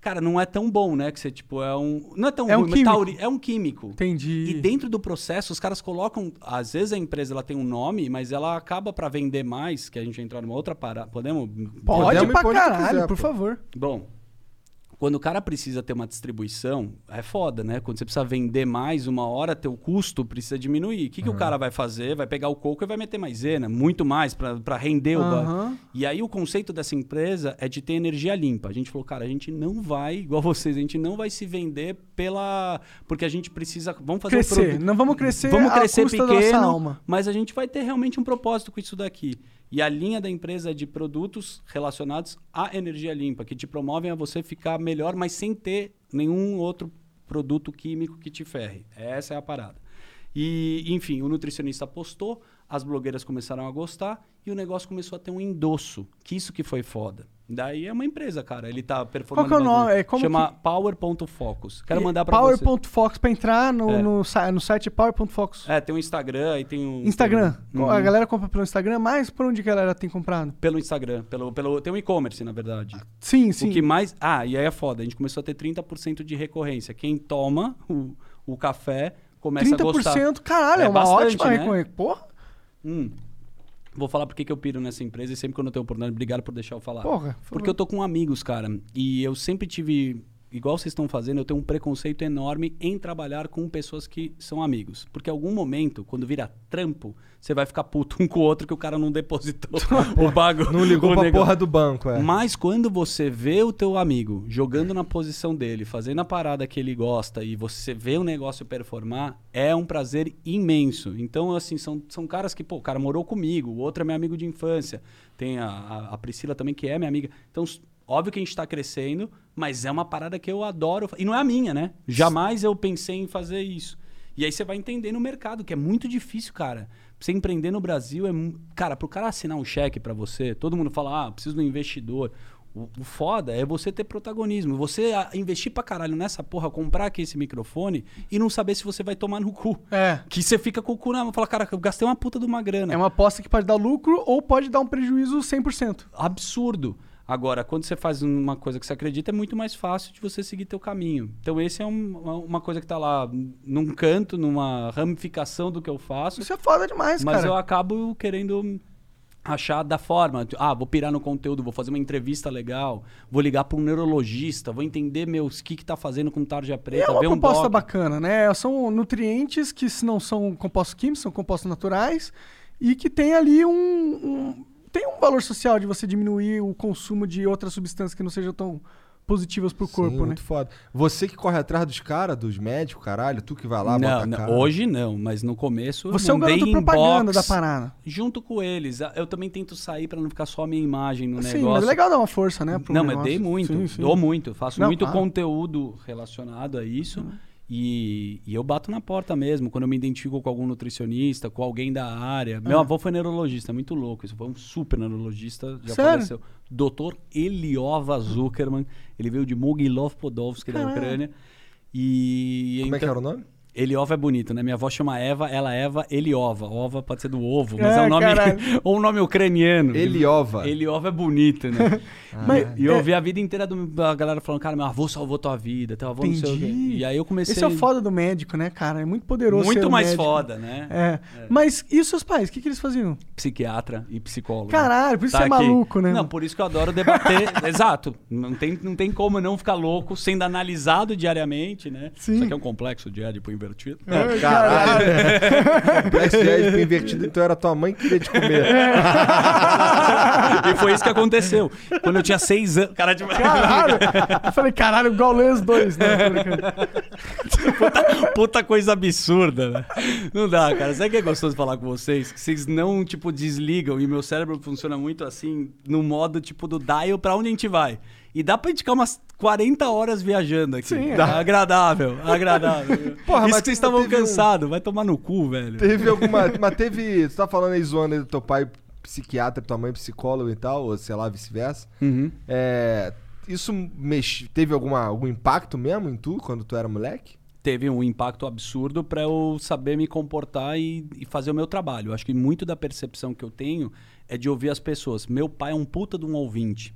Cara, 0.00 0.20
não 0.20 0.40
é 0.40 0.46
tão 0.46 0.68
bom, 0.70 0.96
né? 0.96 1.12
Que 1.12 1.20
você, 1.20 1.30
tipo, 1.30 1.62
é 1.62 1.76
um... 1.76 2.12
Não 2.16 2.28
é 2.28 2.32
tão 2.32 2.48
É 2.50 2.56
um 2.56 2.62
ruim, 2.62 2.70
mas 2.70 2.78
químico. 2.80 2.92
tauri- 2.96 3.16
é 3.20 3.28
um 3.28 3.38
químico. 3.38 3.86
Entendi. 3.90 4.46
E 4.48 4.54
dentro 4.54 4.88
do 4.88 4.98
processo, 4.98 5.52
os 5.52 5.60
caras 5.60 5.80
colocam... 5.82 6.32
Às 6.40 6.72
vezes 6.72 6.92
a 6.94 6.98
empresa 6.98 7.34
ela 7.34 7.42
tem 7.42 7.54
um 7.56 7.62
nome, 7.62 8.08
mas 8.08 8.32
ela 8.32 8.56
acaba 8.56 8.92
para 8.94 9.08
vender 9.10 9.44
mais, 9.44 9.88
que 9.90 9.98
a 9.98 10.04
gente 10.04 10.20
entrar 10.20 10.40
numa 10.40 10.54
outra 10.54 10.74
parada. 10.74 11.06
Podemos? 11.10 11.48
Pode 11.84 12.02
Podemos 12.16 12.32
pra 12.32 12.42
pode 12.42 12.58
caralho, 12.58 12.86
quiser, 12.88 13.06
por 13.06 13.16
pô. 13.16 13.22
favor. 13.22 13.60
Bom, 13.76 14.08
quando 15.00 15.14
o 15.14 15.18
cara 15.20 15.40
precisa 15.40 15.82
ter 15.82 15.94
uma 15.94 16.06
distribuição, 16.06 16.92
é 17.08 17.22
foda, 17.22 17.64
né? 17.64 17.80
Quando 17.80 17.96
você 17.98 18.04
precisa 18.04 18.22
vender 18.22 18.66
mais, 18.66 19.06
uma 19.06 19.26
hora 19.26 19.56
teu 19.56 19.74
custo 19.74 20.26
precisa 20.26 20.58
diminuir. 20.58 21.06
O 21.06 21.10
que, 21.10 21.22
que 21.22 21.28
o 21.30 21.34
cara 21.34 21.56
vai 21.56 21.70
fazer? 21.70 22.14
Vai 22.14 22.26
pegar 22.26 22.50
o 22.50 22.54
coco 22.54 22.84
e 22.84 22.86
vai 22.86 22.98
meter 22.98 23.16
maisena, 23.16 23.66
muito 23.66 24.04
mais, 24.04 24.34
para 24.34 24.76
render 24.76 25.16
o... 25.16 25.20
ba- 25.20 25.40
Aham. 25.40 25.78
E 25.94 26.04
aí 26.04 26.22
o 26.22 26.28
conceito 26.28 26.70
dessa 26.70 26.94
empresa 26.94 27.56
é 27.58 27.66
de 27.66 27.80
ter 27.80 27.94
energia 27.94 28.34
limpa. 28.36 28.68
A 28.68 28.72
gente 28.74 28.90
falou, 28.90 29.02
cara, 29.02 29.24
a 29.24 29.28
gente 29.28 29.50
não 29.50 29.80
vai, 29.80 30.16
igual 30.16 30.42
vocês, 30.42 30.76
a 30.76 30.80
gente 30.80 30.98
não 30.98 31.16
vai 31.16 31.30
se 31.30 31.46
vender 31.46 31.96
pela... 32.14 32.78
Porque 33.08 33.24
a 33.24 33.28
gente 33.30 33.50
precisa... 33.50 33.96
Vamos 34.04 34.20
fazer 34.20 34.36
um 34.36 34.38
Crescer. 34.40 34.54
produto- 34.66 34.84
Não 34.84 34.94
vamos 34.94 35.16
crescer 35.16 35.48
Vamos 35.48 35.72
crescer 35.72 36.02
pequeno, 36.10 36.96
mas 37.06 37.26
a 37.26 37.32
gente 37.32 37.54
vai 37.54 37.66
ter 37.66 37.80
realmente 37.84 38.20
um 38.20 38.22
propósito 38.22 38.70
com 38.70 38.78
isso 38.78 38.94
daqui. 38.94 39.34
E 39.70 39.80
a 39.80 39.88
linha 39.88 40.20
da 40.20 40.28
empresa 40.28 40.72
é 40.72 40.74
de 40.74 40.86
produtos 40.86 41.62
relacionados 41.66 42.36
à 42.52 42.76
energia 42.76 43.14
limpa, 43.14 43.44
que 43.44 43.54
te 43.54 43.66
promovem 43.66 44.10
a 44.10 44.14
você 44.14 44.42
ficar 44.42 44.78
melhor, 44.78 45.14
mas 45.14 45.32
sem 45.32 45.54
ter 45.54 45.94
nenhum 46.12 46.58
outro 46.58 46.92
produto 47.26 47.70
químico 47.70 48.18
que 48.18 48.30
te 48.30 48.44
ferre. 48.44 48.84
Essa 48.96 49.34
é 49.34 49.36
a 49.36 49.42
parada. 49.42 49.80
E, 50.34 50.84
enfim, 50.88 51.22
o 51.22 51.28
nutricionista 51.28 51.84
apostou, 51.84 52.42
as 52.68 52.82
blogueiras 52.82 53.22
começaram 53.22 53.66
a 53.66 53.70
gostar 53.70 54.26
e 54.44 54.50
o 54.50 54.54
negócio 54.54 54.88
começou 54.88 55.16
a 55.16 55.18
ter 55.18 55.30
um 55.30 55.40
endosso. 55.40 56.06
Que 56.24 56.34
isso 56.34 56.52
que 56.52 56.64
foi 56.64 56.82
foda. 56.82 57.28
Daí 57.52 57.86
é 57.86 57.92
uma 57.92 58.04
empresa, 58.04 58.44
cara. 58.44 58.68
Ele 58.68 58.80
tá 58.82 59.04
performando. 59.04 59.48
Qual 59.48 59.60
que 59.60 59.66
é 59.66 59.68
o 59.68 59.72
nome? 59.72 59.92
É, 59.92 60.04
como 60.04 60.22
Chama 60.22 60.48
que- 60.52 60.54
Power.focus. 60.62 61.82
Quero 61.82 62.00
mandar 62.02 62.24
pra 62.24 62.40
você. 62.40 62.62
Power.fox 62.62 63.18
pra 63.18 63.28
entrar 63.30 63.72
no, 63.72 63.90
É. 63.90 64.00
no, 64.00 64.22
no 64.52 64.60
site 64.60 64.88
Power.fox. 64.90 65.68
É, 65.68 65.80
tem 65.80 65.94
um 65.94 65.98
Instagram 65.98 66.60
e 66.60 66.64
tem 66.64 66.86
um. 66.86 67.02
Instagram. 67.04 67.54
Uhum. 67.74 67.90
A 67.90 68.00
galera 68.00 68.26
compra 68.26 68.48
pelo 68.48 68.62
Instagram, 68.62 68.98
mas 69.00 69.30
por 69.30 69.46
onde 69.46 69.60
a 69.60 69.64
galera 69.64 69.94
tem 69.94 70.08
comprado? 70.08 70.52
Pelo 70.60 70.78
Instagram. 70.78 71.24
Pelo, 71.24 71.52
pelo, 71.52 71.80
tem 71.80 71.92
um 71.92 71.96
e-commerce, 71.96 72.44
na 72.44 72.52
verdade. 72.52 72.96
Sim, 73.18 73.50
sim. 73.50 73.68
O 73.68 73.72
que 73.72 73.82
mais. 73.82 74.14
Ah, 74.20 74.46
e 74.46 74.56
aí 74.56 74.64
é 74.64 74.70
foda. 74.70 75.02
A 75.02 75.04
gente 75.04 75.16
começou 75.16 75.40
a 75.40 75.44
ter 75.44 75.54
30% 75.54 76.22
de 76.22 76.36
recorrência. 76.36 76.94
Quem 76.94 77.18
toma 77.18 77.74
o, 77.88 78.14
o 78.46 78.56
café 78.56 79.14
começa 79.40 79.74
a 79.74 79.78
gostar. 79.78 80.14
30%, 80.14 80.40
caralho, 80.40 80.82
é, 80.82 80.84
É 80.84 80.88
uma 80.88 81.00
bastante, 81.00 81.34
ótima 81.36 81.50
né? 81.50 81.56
recorrência. 81.58 81.92
Porra, 81.96 82.30
Hum. 82.84 83.10
Vou 83.94 84.08
falar 84.08 84.26
porque 84.26 84.44
que 84.44 84.52
eu 84.52 84.56
piro 84.56 84.80
nessa 84.80 85.02
empresa 85.02 85.32
e 85.32 85.36
sempre 85.36 85.54
quando 85.54 85.66
eu 85.66 85.72
tenho 85.72 85.82
oportunidade, 85.82 86.12
obrigado 86.12 86.42
por 86.42 86.52
deixar 86.52 86.76
eu 86.76 86.80
falar. 86.80 87.02
porra. 87.02 87.58
Porque 87.58 87.68
eu 87.68 87.74
tô 87.74 87.86
com 87.86 88.02
amigos, 88.02 88.42
cara. 88.42 88.68
E 88.94 89.22
eu 89.22 89.34
sempre 89.34 89.66
tive, 89.66 90.24
igual 90.50 90.76
vocês 90.76 90.90
estão 90.90 91.08
fazendo, 91.08 91.38
eu 91.38 91.44
tenho 91.44 91.60
um 91.60 91.62
preconceito 91.62 92.22
enorme 92.22 92.76
em 92.80 92.98
trabalhar 92.98 93.48
com 93.48 93.68
pessoas 93.68 94.06
que 94.06 94.34
são 94.38 94.62
amigos. 94.62 95.06
Porque 95.12 95.30
em 95.30 95.32
algum 95.32 95.52
momento, 95.52 96.04
quando 96.04 96.26
vira 96.26 96.52
trampo, 96.68 97.14
você 97.40 97.54
vai 97.54 97.64
ficar 97.64 97.84
puto 97.84 98.22
um 98.22 98.28
com 98.28 98.40
o 98.40 98.42
outro 98.42 98.66
que 98.66 98.74
o 98.74 98.76
cara 98.76 98.98
não 98.98 99.10
depositou 99.10 99.80
o 100.18 100.30
bagulho. 100.30 100.70
Não 100.70 100.84
ligou 100.84 101.12
pra 101.12 101.22
negócio. 101.22 101.44
porra 101.44 101.56
do 101.56 101.66
banco, 101.66 102.10
é. 102.10 102.20
Mas 102.20 102.54
quando 102.54 102.90
você 102.90 103.30
vê 103.30 103.62
o 103.62 103.72
teu 103.72 103.96
amigo 103.96 104.44
jogando 104.48 104.92
na 104.92 105.02
posição 105.02 105.54
dele, 105.54 105.84
fazendo 105.84 106.20
a 106.20 106.24
parada 106.24 106.66
que 106.66 106.78
ele 106.78 106.94
gosta 106.94 107.42
e 107.42 107.56
você 107.56 107.94
vê 107.94 108.18
o 108.18 108.24
negócio 108.24 108.66
performar, 108.66 109.40
é 109.52 109.74
um 109.74 109.84
prazer 109.84 110.34
imenso. 110.44 111.14
Então, 111.16 111.54
assim, 111.54 111.78
são, 111.78 112.02
são 112.08 112.26
caras 112.26 112.52
que, 112.52 112.62
pô, 112.62 112.76
o 112.76 112.82
cara 112.82 112.98
morou 112.98 113.24
comigo, 113.24 113.70
o 113.70 113.78
outro 113.78 114.02
é 114.02 114.04
meu 114.04 114.16
amigo 114.16 114.36
de 114.36 114.44
infância. 114.44 115.02
Tem 115.36 115.58
a, 115.58 115.66
a, 115.66 116.14
a 116.14 116.18
Priscila 116.18 116.54
também, 116.54 116.74
que 116.74 116.86
é 116.86 116.98
minha 116.98 117.08
amiga. 117.08 117.30
Então, 117.50 117.64
óbvio 118.10 118.32
que 118.32 118.38
a 118.38 118.42
gente 118.44 118.56
tá 118.56 118.66
crescendo, 118.66 119.30
mas 119.54 119.84
é 119.84 119.90
uma 119.90 120.04
parada 120.04 120.38
que 120.38 120.50
eu 120.50 120.64
adoro. 120.64 121.08
E 121.16 121.24
não 121.24 121.34
é 121.34 121.38
a 121.38 121.44
minha, 121.44 121.72
né? 121.72 121.92
Jamais 122.08 122.64
eu 122.64 122.74
pensei 122.74 123.16
em 123.16 123.28
fazer 123.28 123.62
isso. 123.62 123.96
E 124.36 124.44
aí 124.44 124.50
você 124.50 124.64
vai 124.64 124.76
entender 124.76 125.12
no 125.12 125.20
mercado, 125.20 125.64
que 125.64 125.72
é 125.72 125.76
muito 125.76 126.08
difícil, 126.08 126.52
cara. 126.52 126.88
Pra 127.18 127.26
Você 127.26 127.32
empreender 127.32 127.70
no 127.70 127.80
Brasil 127.80 128.26
é. 128.26 128.30
Cara, 128.74 128.96
pro 128.96 129.06
cara 129.06 129.28
assinar 129.28 129.56
um 129.56 129.64
cheque 129.64 130.00
pra 130.00 130.14
você, 130.14 130.54
todo 130.54 130.76
mundo 130.76 130.90
fala, 130.90 131.26
ah, 131.26 131.32
preciso 131.32 131.54
de 131.56 131.62
um 131.62 131.64
investidor. 131.64 132.32
O, 132.74 132.88
o 133.00 133.04
foda 133.04 133.52
é 133.52 133.64
você 133.64 133.90
ter 133.90 134.04
protagonismo. 134.04 134.76
Você 134.76 135.12
ah, 135.12 135.28
investir 135.34 135.72
pra 135.72 135.82
caralho 135.82 136.16
nessa 136.16 136.42
porra, 136.42 136.70
comprar 136.70 137.06
aqui 137.06 137.22
esse 137.22 137.36
microfone 137.36 138.04
e 138.30 138.38
não 138.38 138.48
saber 138.48 138.74
se 138.76 138.84
você 138.84 139.02
vai 139.02 139.14
tomar 139.14 139.40
no 139.40 139.52
cu. 139.52 139.76
É. 139.90 140.20
Que 140.28 140.42
você 140.42 140.56
fica 140.56 140.80
com 140.80 140.92
o 140.92 140.96
cu 140.96 141.12
na 141.12 141.24
mão. 141.24 141.32
Fala, 141.32 141.46
cara, 141.46 141.68
eu 141.70 141.78
gastei 141.78 142.06
uma 142.06 142.16
puta 142.16 142.38
de 142.38 142.46
uma 142.46 142.62
grana. 142.62 142.92
É 142.94 142.96
uma 142.96 143.08
aposta 143.08 143.42
que 143.42 143.48
pode 143.48 143.66
dar 143.66 143.74
lucro 143.74 144.22
ou 144.24 144.40
pode 144.40 144.68
dar 144.68 144.80
um 144.80 144.86
prejuízo 144.86 145.38
100%. 145.40 146.06
absurdo. 146.12 146.96
Agora, 147.30 147.62
quando 147.62 147.84
você 147.84 147.94
faz 147.94 148.22
uma 148.22 148.56
coisa 148.56 148.80
que 148.80 148.84
você 148.84 148.92
acredita, 148.92 149.30
é 149.30 149.32
muito 149.32 149.54
mais 149.54 149.72
fácil 149.72 150.12
de 150.12 150.20
você 150.20 150.42
seguir 150.42 150.64
teu 150.64 150.80
caminho. 150.80 151.30
Então, 151.40 151.60
esse 151.60 151.80
é 151.80 151.86
um- 151.86 152.42
uma, 152.44 152.60
coisa 152.60 152.80
que 152.80 152.86
tá 152.86 152.98
lá 152.98 153.30
num 153.64 153.86
canto, 153.94 154.36
numa 154.36 154.90
ramificação 154.90 155.70
do 155.70 155.80
que 155.80 155.88
eu 155.88 155.96
faço. 155.96 156.40
Isso 156.40 156.52
é 156.52 156.56
foda 156.56 156.88
demais, 156.88 157.22
mas 157.22 157.36
cara. 157.36 157.46
eu 157.46 157.54
acabo 157.54 158.16
querendo 158.16 158.80
achar 159.44 159.82
da 159.84 159.96
forma. 159.96 160.44
Ah, 160.58 160.74
vou 160.74 160.86
pirar 160.88 161.12
no 161.12 161.20
conteúdo, 161.20 161.62
vou 161.62 161.72
fazer 161.72 161.90
uma 161.90 161.98
entrevista 161.98 162.50
legal, 162.50 163.04
vou 163.30 163.40
ligar 163.40 163.62
para 163.64 163.78
um 163.78 163.80
neurologista, 163.80 164.72
vou 164.72 164.82
entender 164.82 165.24
meus 165.26 165.60
o 165.60 165.64
que 165.64 165.76
que 165.76 165.84
tá 165.84 165.96
fazendo 165.96 166.30
com 166.32 166.44
tarja 166.44 166.76
preta, 166.76 167.04
é 167.06 167.10
uma 167.10 167.20
ver 167.20 167.28
um 167.28 167.30
composta 167.34 167.62
doc. 167.62 167.72
bacana, 167.72 168.18
né? 168.20 168.52
São 168.54 168.90
nutrientes 168.90 169.70
que 169.72 169.88
se 169.88 170.04
não 170.04 170.18
são 170.18 170.54
compostos 170.56 170.94
químicos, 170.94 171.20
são 171.22 171.30
compostos 171.32 171.70
naturais 171.70 172.32
e 172.80 172.94
que 172.94 173.08
tem 173.08 173.34
ali 173.34 173.64
um, 173.64 173.70
um- 173.72 174.64
tem 174.92 175.06
um 175.06 175.20
valor 175.20 175.42
social 175.42 175.78
de 175.78 175.86
você 175.86 176.06
diminuir 176.06 176.60
o 176.60 176.74
consumo 176.74 177.26
de 177.26 177.46
outras 177.46 177.72
substâncias 177.72 178.14
que 178.14 178.22
não 178.22 178.30
sejam 178.30 178.52
tão 178.52 178.80
positivas 179.26 179.72
pro 179.72 179.86
corpo, 179.86 180.10
Sim, 180.16 180.20
né? 180.22 180.26
muito 180.26 180.42
foda. 180.42 180.68
Você 180.92 181.28
que 181.28 181.36
corre 181.36 181.56
atrás 181.56 181.86
dos 181.86 182.00
caras, 182.00 182.36
dos 182.36 182.58
médicos, 182.58 183.04
caralho, 183.04 183.40
tu 183.40 183.54
que 183.54 183.64
vai 183.64 183.80
lá, 183.84 183.96
Não, 183.96 184.08
bota 184.10 184.26
não, 184.26 184.36
cara. 184.38 184.50
hoje 184.52 184.86
não, 184.86 185.16
mas 185.16 185.44
no 185.44 185.54
começo 185.54 186.08
eu 186.08 186.12
Você 186.12 186.32
é 186.32 186.34
mandei 186.34 186.58
garoto 186.58 186.72
propaganda 186.72 187.30
da 187.32 187.42
parada. 187.44 187.94
junto 188.04 188.42
com 188.42 188.60
eles. 188.60 189.00
Ah, 189.00 189.12
Eu 189.14 189.28
também 189.28 189.48
tento 189.48 189.76
sair 189.76 190.08
para 190.08 190.20
não 190.20 190.28
ficar 190.28 190.46
só 190.46 190.64
a 190.64 190.66
minha 190.66 190.82
imagem 190.82 191.28
no 191.28 191.40
Sim, 191.44 191.58
negócio. 191.58 191.70
mas 191.74 191.84
é 191.84 191.86
legal 191.86 192.10
dar 192.10 192.18
uma 192.18 192.26
força, 192.26 192.64
né? 192.64 192.80
pro 192.80 192.92
Não, 192.92 193.02
mas 193.04 193.10
negócio. 193.10 193.30
dei 193.30 193.38
muito, 193.38 193.72
Sim, 193.72 193.86
sim. 193.86 194.02
dou 194.02 194.16
muito, 194.16 194.52
faço 194.52 194.80
Não, 194.80 194.88
muito 194.88 195.04
ah. 195.04 195.12
conteúdo 195.12 195.96
relacionado 196.04 196.76
a 196.76 196.84
isso. 196.84 197.24
E, 197.72 198.42
e 198.44 198.52
eu 198.52 198.64
bato 198.64 198.90
na 198.90 199.00
porta 199.00 199.36
mesmo, 199.36 199.70
quando 199.70 199.82
eu 199.82 199.88
me 199.88 199.94
identifico 199.94 200.42
com 200.42 200.48
algum 200.48 200.66
nutricionista, 200.66 201.48
com 201.48 201.62
alguém 201.62 201.92
da 201.92 202.04
área. 202.18 202.60
Meu 202.60 202.78
Ah. 202.78 202.80
avô 202.80 202.98
foi 202.98 203.12
neurologista, 203.12 203.72
muito 203.72 203.94
louco. 203.94 204.26
Isso 204.26 204.34
foi 204.34 204.48
um 204.48 204.54
super 204.56 204.98
neurologista, 204.98 205.78
já 205.84 205.94
Sério? 205.94 206.10
faleceu. 206.12 206.40
Doutor 206.68 207.16
Eliova 207.32 208.18
Zuckerman. 208.18 208.84
Ele 209.16 209.30
veio 209.30 209.46
de 209.46 209.54
Mogilov 209.54 210.14
Podolsky, 210.16 210.72
da. 210.72 210.88
Ucrânia. 210.88 211.30
E 211.94 212.80
Como 212.82 212.94
é 212.96 212.98
que 212.98 213.04
então- 213.04 213.10
era 213.10 213.18
o 213.18 213.22
nome? 213.22 213.44
Eliova 213.74 214.14
é 214.14 214.16
bonito, 214.16 214.52
né? 214.52 214.62
Minha 214.62 214.74
avó 214.74 214.90
chama 214.90 215.18
Eva, 215.18 215.48
ela 215.48 215.72
Eva 215.72 216.06
Eliova. 216.10 216.66
Ova 216.66 217.02
pode 217.02 217.22
ser 217.22 217.28
do 217.28 217.42
ovo, 217.42 217.76
mas 217.78 217.96
É, 217.96 217.98
é 217.98 218.02
um 218.02 218.08
nome, 218.08 218.26
caralho. 218.26 218.58
ou 218.82 218.96
um 218.98 219.00
nome 219.00 219.20
ucraniano. 219.20 219.96
Eliova. 219.96 220.68
Eliova 220.68 221.08
é 221.08 221.10
bonito, 221.10 221.68
né? 221.70 222.00
Mas, 222.46 222.64
E 222.78 222.84
eu 222.84 222.94
é, 222.94 222.96
ouvi 222.96 223.12
a 223.12 223.18
vida 223.18 223.40
inteira 223.40 223.66
do- 223.66 223.88
da 223.88 224.14
galera 224.14 224.40
falando, 224.40 224.60
cara, 224.60 224.76
meu 224.76 224.86
avô 224.86 225.08
salvou 225.08 225.36
tua 225.36 225.56
vida, 225.56 225.96
teu 225.96 226.08
avô 226.08 226.24
não 226.24 226.32
sei 226.32 226.54
o 226.54 226.56
quê. 226.58 226.64
Entendi. 226.64 226.96
E 226.98 227.04
aí 227.04 227.16
eu 227.16 227.24
comecei... 227.24 227.52
esse 227.54 227.64
é 227.64 227.66
o 227.66 227.72
foda 227.72 228.00
do 228.00 228.08
médico, 228.08 228.56
né, 228.56 228.70
cara? 228.70 229.00
É 229.00 229.04
muito 229.04 229.26
poderoso 229.26 229.64
Muito 229.64 229.90
mais 229.90 230.06
médico. 230.10 230.22
foda, 230.22 230.56
né? 230.56 230.86
É. 230.90 231.18
Mas 231.48 231.84
e 231.90 231.98
os 232.00 232.06
seus 232.06 232.22
pais? 232.22 232.48
O 232.48 232.52
que, 232.52 232.60
que 232.60 232.68
eles 232.68 232.78
faziam? 232.78 233.18
Psiquiatra 233.34 234.06
e 234.08 234.20
psicólogo. 234.20 234.70
Caralho, 234.70 235.18
por 235.18 235.24
isso 235.24 235.32
Tá 235.32 235.38
você 235.38 235.52
é 235.52 235.56
aqui. 235.56 235.66
maluco, 235.66 236.00
né? 236.00 236.12
Não, 236.12 236.24
por 236.24 236.44
isso 236.44 236.54
que 236.54 236.62
eu 236.62 236.66
adoro 236.66 236.92
debater. 236.92 237.48
Exato. 237.66 238.14
Não 238.30 238.54
tem, 238.54 238.78
não 238.80 238.94
tem 238.94 239.10
como 239.10 239.40
não 239.40 239.58
ficar 239.58 239.74
louco 239.74 240.16
sendo 240.16 240.42
analisado 240.42 241.16
diariamente, 241.16 241.90
né? 241.90 242.12
Sim. 242.14 242.34
Isso 242.34 242.44
aqui 242.44 242.52
é 242.52 242.56
um 242.56 242.60
complexo 242.60 243.10
de 243.10 243.24
Édipo 243.24 243.50
invertido. 243.60 243.98
É, 244.06 244.38
Caralho. 244.38 245.04
Complexo 246.04 246.38
de 246.38 246.48
Édipo 246.48 246.78
invertido, 246.78 247.26
então 247.26 247.42
era 247.42 247.54
tua 247.54 247.74
mãe 247.74 247.92
que 247.92 248.02
queria 248.02 248.20
te 248.20 248.30
comer. 248.30 248.66
e 250.70 250.76
foi 250.76 250.92
isso 250.94 251.02
que 251.02 251.10
aconteceu. 251.10 251.70
Quando 252.02 252.16
eu 252.16 252.22
tinha 252.22 252.38
seis 252.38 252.78
anos. 252.78 252.94
Cara, 252.94 253.14
de... 253.14 253.24
Caralho! 253.26 253.98
Eu 254.44 254.52
falei, 254.52 254.72
caralho, 254.72 255.14
Gaules 255.14 255.60
2, 255.60 255.96
né? 255.96 256.06
Puta, 257.78 258.32
puta 258.34 258.64
coisa 258.64 258.92
absurda, 258.92 259.70
né? 259.70 259.84
Não 260.32 260.48
dá, 260.48 260.74
cara. 260.74 260.94
Sabe 260.94 261.08
o 261.08 261.10
que 261.10 261.16
é 261.18 261.22
gostoso 261.22 261.54
falar 261.54 261.76
com 261.76 261.86
vocês? 261.86 262.32
Que 262.32 262.40
vocês 262.40 262.66
não, 262.66 263.04
tipo, 263.04 263.30
desligam 263.30 264.00
e 264.00 264.06
meu 264.06 264.22
cérebro 264.22 264.58
funciona 264.62 264.96
muito 264.96 265.24
assim, 265.24 265.70
no 265.86 266.02
modo, 266.02 266.40
tipo, 266.40 266.66
do 266.66 266.78
dial 266.78 267.18
pra 267.18 267.36
onde 267.36 267.48
a 267.48 267.50
gente 267.50 267.68
vai. 267.68 267.98
E 268.34 268.42
dá 268.42 268.56
pra 268.56 268.70
gente 268.70 268.78
ficar 268.78 268.92
umas 268.92 269.20
40 269.40 269.88
horas 269.90 270.20
viajando 270.22 270.76
aqui. 270.76 270.88
Sim, 270.88 271.10
é. 271.10 271.16
Dá. 271.16 271.38
Agradável, 271.40 272.18
agradável. 272.22 273.16
Porra, 273.26 273.46
Isso 273.46 273.50
mas 273.50 273.60
que 273.60 273.64
vocês 273.64 273.78
estavam 273.78 274.02
teve 274.02 274.14
um- 274.14 274.18
cansados. 274.20 274.68
Vai 274.68 274.80
tomar 274.80 275.02
no 275.02 275.16
cu, 275.16 275.48
velho. 275.48 275.78
Teve 275.78 276.08
alguma. 276.08 276.42
Mas 276.60 276.76
teve. 276.76 277.28
Tu 277.28 277.34
tá 277.34 277.48
falando 277.48 277.72
aí 277.72 277.82
zoando 277.82 278.14
aí 278.14 278.20
do 278.20 278.26
teu 278.26 278.40
pai 278.40 278.70
psiquiatra, 279.02 279.62
tua 279.62 279.78
mãe 279.78 279.92
psicólogo 279.92 280.50
e 280.50 280.54
tal, 280.56 280.84
ou 280.84 280.98
sei 280.98 281.14
lá, 281.14 281.28
vice-versa. 281.28 281.88
Uhum. 282.02 282.30
É. 282.46 283.12
Isso 283.48 283.72
mex... 283.72 284.44
teve 284.54 284.72
alguma, 284.74 285.04
algum 285.04 285.26
impacto 285.26 285.76
mesmo 285.78 286.08
em 286.08 286.16
tu 286.16 286.36
quando 286.36 286.62
tu 286.62 286.76
era 286.76 286.86
moleque? 286.86 287.40
teve 287.62 287.90
um 287.90 288.02
impacto 288.02 288.46
absurdo 288.46 289.04
para 289.04 289.20
eu 289.22 289.58
saber 289.60 289.94
me 289.96 290.06
comportar 290.06 290.78
e, 290.78 291.06
e 291.18 291.26
fazer 291.26 291.50
o 291.50 291.54
meu 291.54 291.66
trabalho. 291.66 292.08
Eu 292.08 292.14
acho 292.14 292.24
que 292.24 292.32
muito 292.32 292.64
da 292.64 292.74
percepção 292.74 293.34
que 293.34 293.44
eu 293.44 293.50
tenho 293.50 293.92
é 294.26 294.38
de 294.38 294.48
ouvir 294.48 294.70
as 294.70 294.78
pessoas. 294.78 295.26
Meu 295.26 295.46
pai 295.46 295.72
é 295.72 295.74
um 295.74 295.84
puta 295.84 296.16
de 296.16 296.24
um 296.24 296.34
ouvinte. 296.34 296.94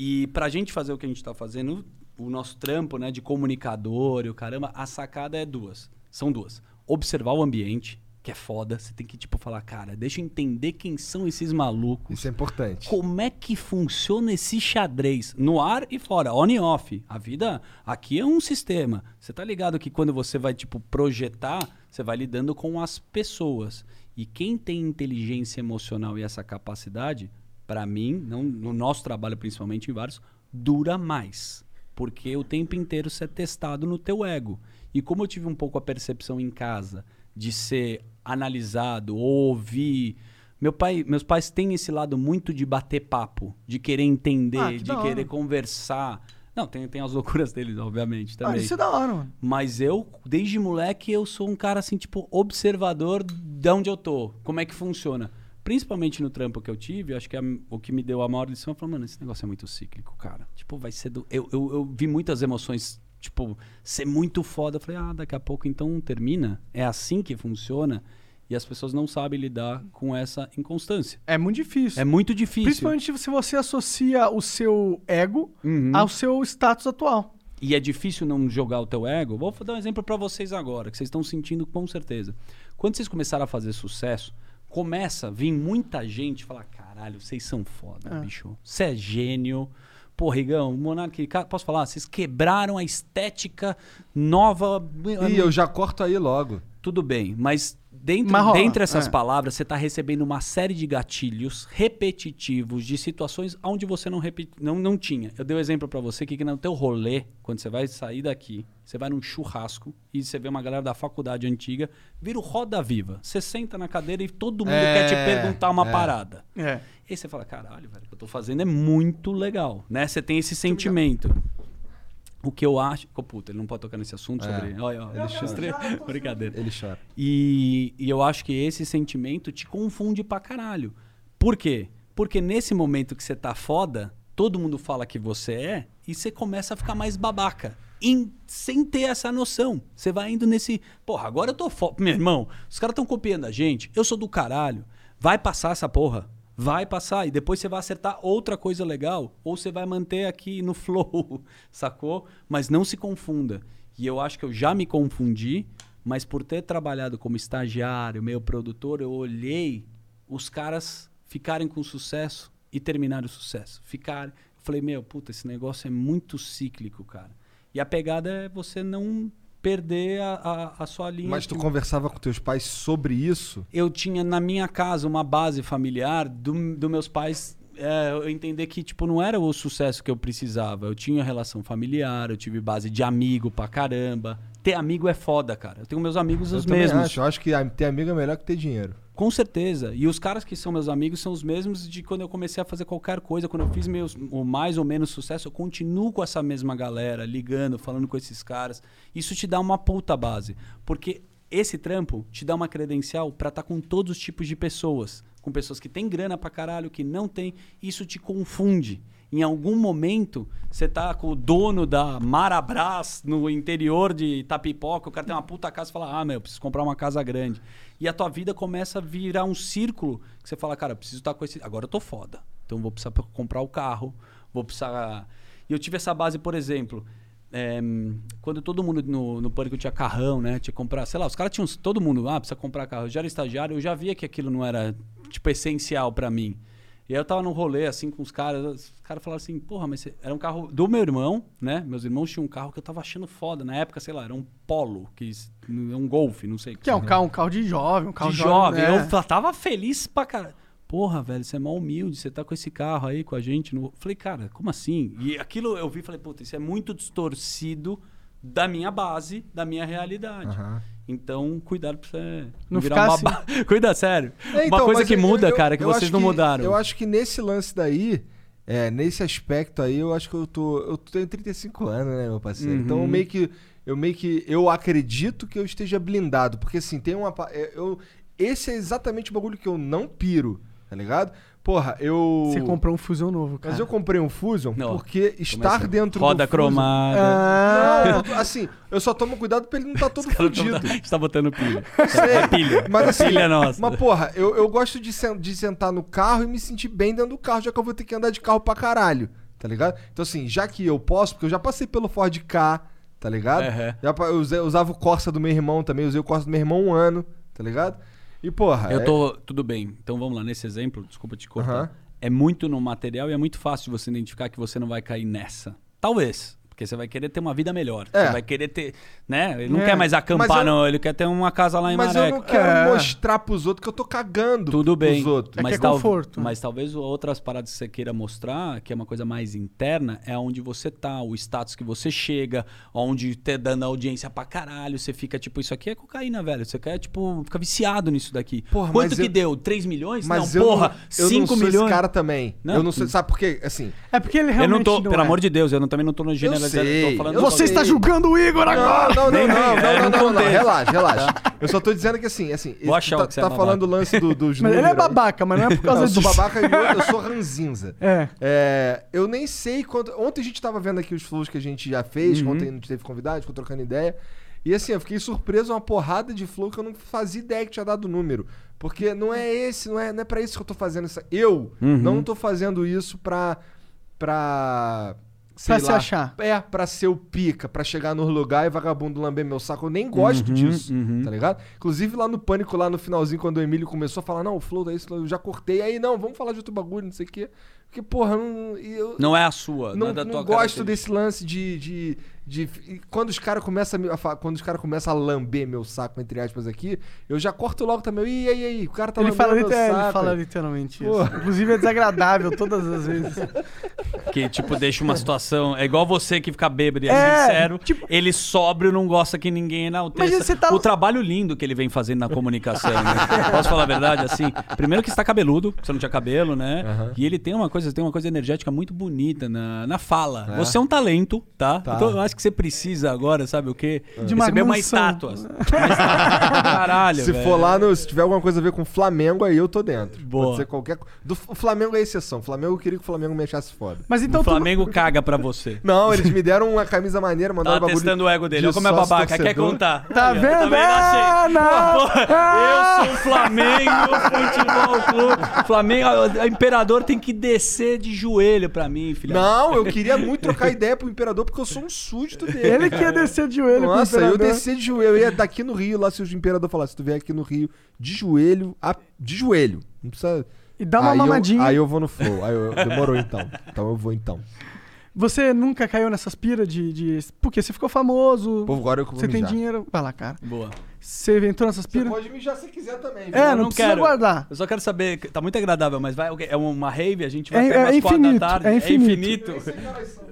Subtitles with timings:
[0.00, 1.84] E pra gente fazer o que a gente tá fazendo,
[2.16, 5.90] o nosso trampo, né, de comunicador e o caramba, a sacada é duas.
[6.08, 6.62] São duas.
[6.86, 8.78] Observar o ambiente, que é foda.
[8.78, 12.16] Você tem que, tipo, falar, cara, deixa eu entender quem são esses malucos.
[12.16, 12.88] Isso é importante.
[12.88, 15.34] Como é que funciona esse xadrez?
[15.36, 17.02] No ar e fora, on e off.
[17.08, 19.02] A vida aqui é um sistema.
[19.18, 23.84] Você tá ligado que quando você vai, tipo, projetar, você vai lidando com as pessoas.
[24.16, 27.28] E quem tem inteligência emocional e essa capacidade,
[27.68, 30.20] pra mim, não, no nosso trabalho principalmente em vários,
[30.52, 31.62] dura mais.
[31.94, 34.58] Porque o tempo inteiro você é testado no teu ego.
[34.94, 37.04] E como eu tive um pouco a percepção em casa
[37.36, 40.16] de ser analisado, ouvir.
[40.60, 44.72] Meu pai, meus pais têm esse lado muito de bater papo, de querer entender, Ah,
[44.72, 46.24] que de querer conversar.
[46.56, 48.62] Não, tem, tem as loucuras deles, obviamente, Ah, também.
[48.62, 49.32] isso é da hora, mano.
[49.40, 54.30] Mas eu, desde moleque, eu sou um cara assim, tipo, observador de onde eu tô,
[54.42, 55.30] como é que funciona.
[55.68, 58.48] Principalmente no trampo que eu tive, acho que a- o que me deu a maior
[58.48, 60.48] lição foi, mano, esse negócio é muito cíclico, cara.
[60.56, 61.26] Tipo, vai ser do.
[61.30, 63.54] Eu, eu, eu vi muitas emoções, tipo,
[63.84, 64.78] ser muito foda.
[64.78, 66.58] Eu falei, ah, daqui a pouco então termina.
[66.72, 68.02] É assim que funciona.
[68.48, 71.20] E as pessoas não sabem lidar com essa inconstância.
[71.26, 72.00] É muito difícil.
[72.00, 72.64] É muito difícil.
[72.64, 75.92] Principalmente se você associa o seu ego Uhum.
[75.94, 77.34] ao seu status atual.
[77.60, 79.36] E é difícil não jogar o teu ego.
[79.36, 82.34] Vou dar um exemplo pra vocês agora, que vocês estão sentindo com certeza.
[82.74, 84.32] Quando vocês começaram a fazer sucesso,
[84.68, 88.20] começa a vir muita gente falar: caralho, vocês são foda, É.
[88.20, 88.56] bicho.
[88.62, 89.68] Você é gênio.
[90.16, 91.86] Pô, Rigão, Monark, ca- posso falar?
[91.86, 93.76] Vocês quebraram a estética
[94.14, 94.84] nova.
[95.30, 96.60] Ih, eu já corto aí logo.
[96.82, 99.10] Tudo bem, mas dentro, dentre essas é.
[99.10, 104.50] palavras, você está recebendo uma série de gatilhos repetitivos de situações onde você não, repi-
[104.60, 105.30] não, não tinha.
[105.36, 108.22] Eu dei um exemplo para você que, que no teu rolê, quando você vai sair
[108.22, 112.42] daqui, você vai num churrasco e você vê uma galera da faculdade antiga, vira o
[112.42, 113.18] roda viva.
[113.22, 115.92] Você senta na cadeira e todo mundo É, quer te perguntar uma é.
[115.92, 116.44] parada.
[116.56, 116.80] É.
[117.08, 120.06] E aí você fala, caralho, velho, o que eu tô fazendo é muito legal, né?
[120.06, 121.34] Você tem esse sentimento.
[122.42, 123.06] O que eu acho...
[123.08, 124.54] Pô, puta, ele não pode tocar nesse assunto É.
[124.54, 124.80] sobre...
[124.80, 125.72] Olha, olha, ele estre-
[126.06, 126.58] Brincadeira.
[126.58, 126.98] Ele chora.
[127.16, 130.94] E, e eu acho que esse sentimento te confunde pra caralho.
[131.38, 131.88] Por quê?
[132.14, 136.30] Porque nesse momento que você tá foda, todo mundo fala que você é, e você
[136.30, 137.76] começa a ficar mais babaca.
[138.00, 139.82] Em- sem ter essa noção.
[139.96, 140.80] Você vai indo nesse.
[141.04, 141.96] Porra, agora eu tô foda.
[141.98, 143.90] Meu irmão, os caras estão copiando a gente.
[143.94, 144.84] Eu sou do caralho.
[145.18, 146.30] Vai passar essa porra.
[146.60, 147.24] Vai passar.
[147.24, 149.38] E depois você vai acertar outra coisa legal.
[149.44, 151.44] Ou você vai manter aqui no flow.
[151.70, 152.26] Sacou?
[152.48, 153.62] Mas não se confunda.
[153.96, 155.64] E eu acho que eu já me confundi.
[156.04, 159.86] Mas por ter trabalhado como estagiário, meio produtor, eu olhei
[160.26, 163.80] os caras ficarem com sucesso e terminarem o sucesso.
[163.84, 164.32] Ficarem.
[164.34, 167.30] Eu falei, meu, puta, esse negócio é muito cíclico, cara.
[167.72, 169.30] E a pegada é você não
[169.62, 170.34] perder a,
[170.78, 171.28] a, a sua linha.
[171.28, 173.66] Mas tu de- conversava com teus pais sobre isso?
[173.72, 178.66] eu tinha na minha casa uma base familiar do, do meus pais é, eu entender
[178.66, 182.60] que tipo não era o sucesso que eu precisava eu tinha relação familiar eu tive
[182.60, 186.58] base de amigo pra caramba ter amigo é foda cara eu tenho meus amigos eu
[186.58, 187.20] os mesmos Acho.
[187.20, 188.94] Eu acho que ter amigo é melhor que ter dinheiro.
[189.18, 189.92] Com certeza.
[189.96, 192.64] E os caras que são meus amigos são os mesmos de quando eu comecei a
[192.64, 193.48] fazer qualquer coisa.
[193.48, 197.26] Quando eu fiz meus, o mais ou menos sucesso, eu continuo com essa mesma galera,
[197.26, 198.80] ligando, falando com esses caras.
[199.12, 200.56] Isso te dá uma puta base.
[200.86, 201.20] Porque
[201.50, 205.24] esse trampo te dá uma credencial pra estar com todos os tipos de pessoas.
[205.42, 207.54] Com pessoas que têm grana pra caralho, que não tem.
[207.82, 209.02] Isso te confunde.
[209.30, 215.12] Em algum momento, você tá com o dono da Marabras no interior de Itapipoca, o
[215.12, 217.60] cara tem uma puta casa e fala: Ah, meu, eu preciso comprar uma casa grande.
[218.00, 221.34] E a tua vida começa a virar um círculo que você fala, cara, preciso estar
[221.34, 221.60] com esse.
[221.62, 222.40] Agora eu tô foda.
[222.64, 224.14] Então vou precisar pra comprar o carro,
[224.52, 225.28] vou precisar.
[225.68, 227.04] E eu tive essa base, por exemplo.
[227.52, 227.80] é,
[228.40, 230.52] quando todo mundo no, no pânico tinha carrão, né?
[230.58, 231.66] Tinha que comprar, sei lá, os caras tinham.
[231.82, 233.06] Todo mundo, ah, precisa comprar carro.
[233.06, 234.94] Eu já era estagiário, eu já via que aquilo não era,
[235.28, 236.56] tipo, essencial pra mim.
[237.08, 238.64] E aí eu tava num rolê, assim, com os caras.
[238.66, 241.82] Os caras falaram assim, porra, mas você- era um carro do meu irmão, né?
[241.86, 243.64] Meus irmãos tinham um carro que eu tava achando foda.
[243.64, 246.76] Na época, sei lá, era um Polo, que s- um Golf, não sei.
[246.76, 248.82] Que é um carro, um carro de jovem, um carro de jovem.
[248.82, 249.04] né?
[249.04, 250.54] Eu fa- tava feliz pra caralho.
[250.86, 253.74] Porra, velho, você é mal humilde, você tá com esse carro aí com a gente.
[253.74, 253.92] No...
[253.98, 255.14] Falei, cara, como assim?
[255.20, 258.00] E aquilo eu vi e falei, puta, isso é muito distorcido
[258.42, 260.56] da minha base, da minha realidade.
[261.08, 263.44] Então, cuidado pra você Não virar ficar babá.
[263.66, 264.30] Cuida, sério.
[264.54, 266.62] É, então, Uma coisa que eu- muda, eu- cara, que vocês não mudaram.
[266.62, 268.22] Eu acho que nesse lance daí,
[268.66, 270.78] é, nesse aspecto aí, eu acho que eu tô.
[270.80, 272.72] Eu tenho 35 anos, né, meu parceiro?
[272.74, 272.80] Uhum.
[272.80, 273.50] Então eu meio que.
[273.86, 274.44] Eu meio que.
[274.46, 276.58] Eu acredito que eu esteja blindado.
[276.58, 277.34] Porque assim, tem uma.
[277.50, 277.98] é, Eu,
[278.38, 280.60] esse é exatamente o bagulho que eu não piro,
[280.90, 281.32] tá ligado?
[281.68, 282.44] Porra, eu.
[282.50, 283.72] Você comprou um Fusion novo, cara.
[283.72, 286.64] Mas eu comprei um Fusion Não, porque estar Começa- dentro Roda do Fusion...
[286.64, 287.18] cromada.
[287.20, 290.76] Ah, Não, assim, eu só tomo cuidado pra ele não estar todo Cara, fudido.
[290.76, 291.84] A gente tá botando pilha.
[292.08, 292.86] Sei, É pilha.
[292.88, 293.78] Mas assim, pilha nossa.
[293.82, 297.14] mas porra, eu, eu gosto de, sen- de sentar no carro e me sentir bem
[297.14, 299.28] dentro do carro, já que eu vou ter que andar de carro pra caralho,
[299.58, 299.94] tá ligado?
[300.10, 302.80] Então assim, já que eu posso, porque eu já passei pelo Ford K,
[303.20, 303.64] tá ligado?
[303.64, 303.94] Aham.
[304.02, 304.14] Já,
[304.56, 306.94] eu usava o Corsa do meu irmão também, usei o Corsa do meu irmão um
[306.94, 307.98] ano, tá ligado?
[308.42, 309.36] E porra, Eu é- tô.
[309.46, 309.96] Tudo bem.
[310.02, 311.72] Então vamos lá, nesse exemplo, desculpa te cortar.
[311.72, 311.90] Aham.
[312.20, 315.00] É muito no material e é muito fácil de você identificar que você não vai
[315.00, 315.76] cair nessa.
[316.00, 316.57] Talvez.
[316.78, 318.06] Porque você vai querer ter uma vida melhor.
[318.12, 318.26] É.
[318.26, 318.94] Você vai querer ter.
[319.28, 319.64] Né?
[319.64, 319.84] Ele não É.
[319.86, 320.86] quer mais acampar, eu- não.
[320.86, 322.84] Ele quer ter uma casa lá em Mas eu não quero É.
[322.92, 325.14] mostrar pros outros que eu tô cagando Tudo bem.
[325.20, 325.54] pros outros.
[325.54, 328.92] É que mas, é tal- conforto, mas talvez outras paradas que você queira mostrar, que
[328.92, 332.64] é uma coisa mais interna, é onde você tá, o status que você chega,
[332.94, 335.00] onde te dando audiência pra caralho.
[335.00, 336.64] Você fica tipo, isso aqui é cocaína, velho.
[336.64, 338.62] Você quer, tipo, ficar viciado nisso daqui.
[338.70, 339.56] Porra, Quanto mas que eu- deu?
[339.56, 340.28] 3 milhões?
[340.28, 340.94] Mas não, eu porra, não,
[341.24, 341.74] eu 5 não sou milhões.
[341.74, 342.54] esse cara também.
[342.62, 342.74] Não.
[342.76, 343.58] Eu não sei, sabe por quê?
[343.64, 345.24] Assim, É porque ele Eu realmente não tô, pelo é.
[345.24, 347.64] amor de Deus, eu não, também não tô no generalizando, sei, tô falando eu Você
[347.64, 349.14] está julgando o Igor agora!
[349.14, 350.50] Não, não, não, Nem não, não, é, não, não, não, contexto.
[350.50, 351.34] relaxa, relaxa.
[351.60, 353.64] Eu só tô dizendo que assim, assim, Vou achar tá, que você é tá babaca.
[353.66, 356.00] falando o lance do, dos Mas ele é números babaca, mas não é por causa
[356.00, 356.22] Não, eu disso.
[356.22, 357.96] sou babaca e eu, eu sou ranzinza.
[358.00, 358.28] É.
[358.40, 360.12] É, eu nem sei quanto.
[360.20, 362.50] Ontem a gente tava vendo aqui os flows que a gente já fez, Uhum.
[362.52, 364.16] ontem a gente teve convidado, ficou trocando ideia.
[364.64, 367.70] E assim, eu fiquei surpreso uma porrada de flow que eu não fazia ideia que
[367.72, 368.46] tinha dado número.
[368.78, 371.20] Porque não é esse, não é, não é pra isso que eu tô fazendo isso.
[371.32, 371.96] Eu Uhum.
[371.98, 373.56] não tô fazendo isso pra.
[374.18, 375.14] pra.
[375.58, 376.34] Sei Pra se lá, achar.
[376.38, 379.86] É, pra ser o pica, pra chegar no lugar e vagabundo lamber meu saco.
[379.86, 380.92] Eu nem gosto Uhum, disso,
[381.24, 381.60] tá ligado?
[381.76, 384.60] Inclusive lá no Pânico, lá no finalzinho, quando o Emílio começou a falar, não, o
[384.60, 385.82] flow da isso, eu já cortei.
[385.82, 387.50] Aí, não, vamos falar de outro bagulho, não sei o quê.
[387.86, 390.84] Porque, porra, não, eu Não é a sua, não, não, é da não tua gosto
[390.84, 391.76] desse lance de...
[391.78, 392.18] de,
[392.48, 396.40] de- quando os caras começam a, quando os caras começam a lamber meu saco, entre
[396.40, 396.98] aspas, aqui,
[397.28, 398.44] eu já corto logo também.
[398.44, 400.00] E aí, aí, o cara tá Ele lambendo fala, meu liter- saco.
[400.04, 401.22] ele fala literalmente Pô.
[401.22, 401.36] isso.
[401.36, 403.34] Inclusive é desagradável todas as vezes.
[404.32, 405.74] Que, tipo, deixa uma situação.
[405.76, 407.78] É igual você que fica bêbado e é, É, sincero.
[407.78, 410.54] tipo- ele sóbrio não gosta que ninguém enalteça.
[410.54, 412.90] Tá- O trabalho lindo que ele vem fazendo na comunicação.
[412.92, 412.98] né?
[413.50, 414.24] Posso falar a verdade?
[414.24, 416.84] Assim, primeiro que está cabeludo, você não tinha cabelo, né?
[417.16, 420.54] E ele tem uma coisa, tem uma coisa energética muito bonita na, na fala.
[420.58, 421.80] Você é um talento, tá?
[421.80, 421.94] Tá.
[421.96, 424.02] Então eu acho que você precisa agora, sabe o quê?
[424.24, 424.98] De uma Receber uma mansão.
[424.98, 425.30] estátua.
[425.30, 426.62] Uma estátua.
[426.62, 427.44] Caralho, Se velho.
[427.44, 430.20] for lá, no, se tiver alguma coisa a ver com Flamengo, aí eu tô dentro.
[430.24, 430.44] Boa.
[430.46, 432.38] Pode ser qualquer do O Flamengo é exceção.
[432.38, 433.98] O Flamengo eu queria que o Flamengo me achasse foda.
[434.08, 435.78] Mas então O tu- Flamengo caga pra você.
[435.84, 438.62] Não, eles me deram uma camisa maneira, mandaram Tá bagulho testando o ego dele.
[438.62, 439.26] de Olha como é babaca.
[439.26, 439.70] Quer torcedor.
[439.70, 440.06] contar?
[440.08, 440.70] Tá Aí, vendo?
[440.70, 441.92] Tá Ah!
[441.94, 442.98] Porra, Ah!
[443.00, 445.66] Eu sou o Flamengo, Futebol Clube.
[445.66, 446.08] Flamengo,
[446.42, 449.34] o imperador tem que descer de joelho pra mim, filha.
[449.34, 451.88] Não, eu queria muito trocar ideia pro Imperador, porque eu sou um
[452.30, 452.68] súdito dele.
[452.68, 455.10] Ele que ia descer de joelho Nossa, eu descer de joelho.
[455.10, 457.42] Eu ia daqui no Rio, lá se o Imperador falasse, se tu vier aqui no
[457.42, 457.68] Rio,
[457.98, 459.80] de joelho, a- de joelho.
[460.02, 460.46] Não precisa...
[460.80, 461.60] E dá uma aí mamadinha.
[461.62, 462.44] Eu, aí eu vou no flow.
[462.44, 463.50] Aí eu, demorou então.
[463.68, 464.38] Então eu vou então.
[465.18, 467.18] Você nunca caiu nessas piras de, de.
[467.40, 468.62] Porque você ficou famoso.
[468.64, 469.50] Pô, agora eu vou Você tem mijar.
[469.50, 469.84] dinheiro.
[469.90, 470.36] Vai lá, cara.
[470.40, 470.70] Boa.
[471.00, 472.08] Você entrou nessas piras?
[472.08, 473.24] pode mijar se quiser também.
[473.32, 474.00] É, Eu não, não precisa quero.
[474.00, 474.46] guardar.
[474.48, 477.66] Eu só quero saber, tá muito agradável, mas vai, é uma rave, a gente vai
[477.66, 478.66] É- até é umas quatro infinito, da tarde.
[478.68, 479.54] é infinito.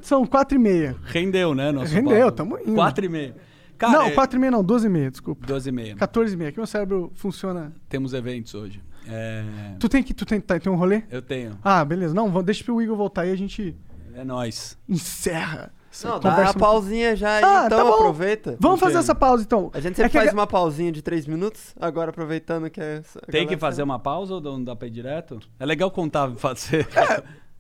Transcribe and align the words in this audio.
São 0.03 0.25
quatro 0.25 0.57
e 0.57 0.59
meia. 0.61 0.95
Rendeu, 1.05 1.53
né, 1.53 1.73
nosso 1.73 1.93
Rendeu, 1.93 2.27
papo? 2.27 2.33
tamo 2.33 2.59
indo. 2.61 2.75
Quatro 2.75 3.05
e 3.05 3.09
meia. 3.09 3.35
Cara, 3.77 3.93
não, 3.93 4.03
é- 4.07 4.11
quatro 4.13 4.39
e 4.39 4.41
meia 4.41 4.51
não, 4.53 4.63
doze 4.63 4.87
e 4.87 4.91
meia, 4.91 5.11
desculpa. 5.11 5.45
12 5.47 5.69
e 5.69 5.73
meia. 5.73 5.97
14 5.97 6.35
e 6.35 6.37
meia. 6.37 6.51
Aqui 6.51 6.59
meu 6.59 6.67
cérebro 6.67 7.11
funciona. 7.17 7.73
Temos 7.89 8.13
eventos 8.15 8.55
hoje. 8.55 8.81
É, 9.09 9.45
Tu 9.79 9.89
tem 9.89 10.03
que. 10.03 10.13
Tu 10.15 10.25
tem, 10.25 10.41
tá, 10.41 10.59
tem 10.59 10.73
um 10.73 10.77
rolê? 10.77 11.03
Eu 11.11 11.23
tenho. 11.23 11.57
Ah, 11.63 11.85
beleza. 11.85 12.13
Não, 12.15 12.43
deixa 12.43 12.65
pro 12.65 12.81
Igor 12.83 12.97
voltar 12.97 13.23
aí 13.23 13.31
e 13.31 13.33
a 13.33 13.37
gente 13.37 13.77
É 14.17 14.25
nóis. 14.25 14.77
encerra. 14.89 15.73
Não, 16.05 16.21
dá 16.21 16.41
uma 16.41 16.53
pausinha 16.55 17.17
já 17.17 17.37
aí, 17.37 17.43
Ah, 17.45 17.63
então 17.67 17.89
tá 17.89 17.95
aproveita. 17.95 18.57
Vamos 18.61 18.79
fazer 18.79 18.99
essa 18.99 19.15
pausa 19.15 19.43
então. 19.43 19.71
A 19.73 19.81
gente 19.81 19.93
É 19.95 20.05
sempre 20.05 20.19
a 20.19 20.21
faz 20.21 20.27
ga- 20.27 20.33
uma 20.39 20.47
pausinha 20.47 20.93
de 20.93 21.01
três 21.01 21.27
minutos, 21.27 21.75
agora 21.81 22.11
aproveitando 22.11 22.69
que 22.69 22.79
é. 22.81 23.03
a 23.23 23.31
Tem 23.33 23.47
que 23.47 23.57
fazer 23.57 23.79
tá- 23.79 23.85
uma 23.85 23.99
pausa 23.99 24.35
ou 24.35 24.41
não 24.43 24.63
dá 24.63 24.77
pra 24.77 24.89
ir 24.89 24.91
direto? 24.91 25.41
É 25.59 25.65
legal 25.65 25.91
contar, 25.91 26.31
fazer. 26.37 26.87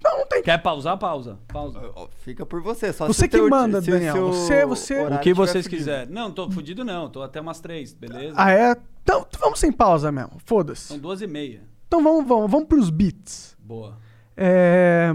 Não, 0.04 0.18
não 0.18 0.26
tem. 0.26 0.42
Quer 0.42 0.58
pausar? 0.62 0.98
Pausa. 0.98 1.38
Pausa. 1.48 1.80
Fica 2.18 2.44
por 2.44 2.60
você, 2.60 2.92
só 2.92 3.06
Você 3.06 3.26
que 3.26 3.38
teu- 3.38 3.48
manda, 3.48 3.80
se 3.80 3.88
o 3.90 3.92
Daniel. 3.94 4.28
Você- 4.32 4.66
você- 4.66 5.02
O 5.06 5.18
que 5.20 5.32
vocês 5.32 5.66
quiserem. 5.66 6.12
Não, 6.12 6.30
tô 6.30 6.50
fudido 6.50 6.84
não. 6.84 7.08
Tô 7.08 7.22
até 7.22 7.40
umas 7.40 7.58
três, 7.60 7.94
beleza? 7.94 8.34
Ah, 8.36 8.52
é? 8.52 8.76
Então 9.02 9.26
vamos 9.40 9.58
sem 9.58 9.72
pausa 9.72 10.12
mesmo. 10.12 10.32
Foda-se. 10.44 10.88
São 10.88 10.98
duas 10.98 11.22
e 11.22 11.26
meia. 11.26 11.62
Então 11.88 12.02
vamos, 12.02 12.26
vamos, 12.28 12.50
vamos 12.50 12.68
pros 12.68 12.90
beats. 12.90 13.56
Boa. 13.58 13.96
É... 14.36 15.14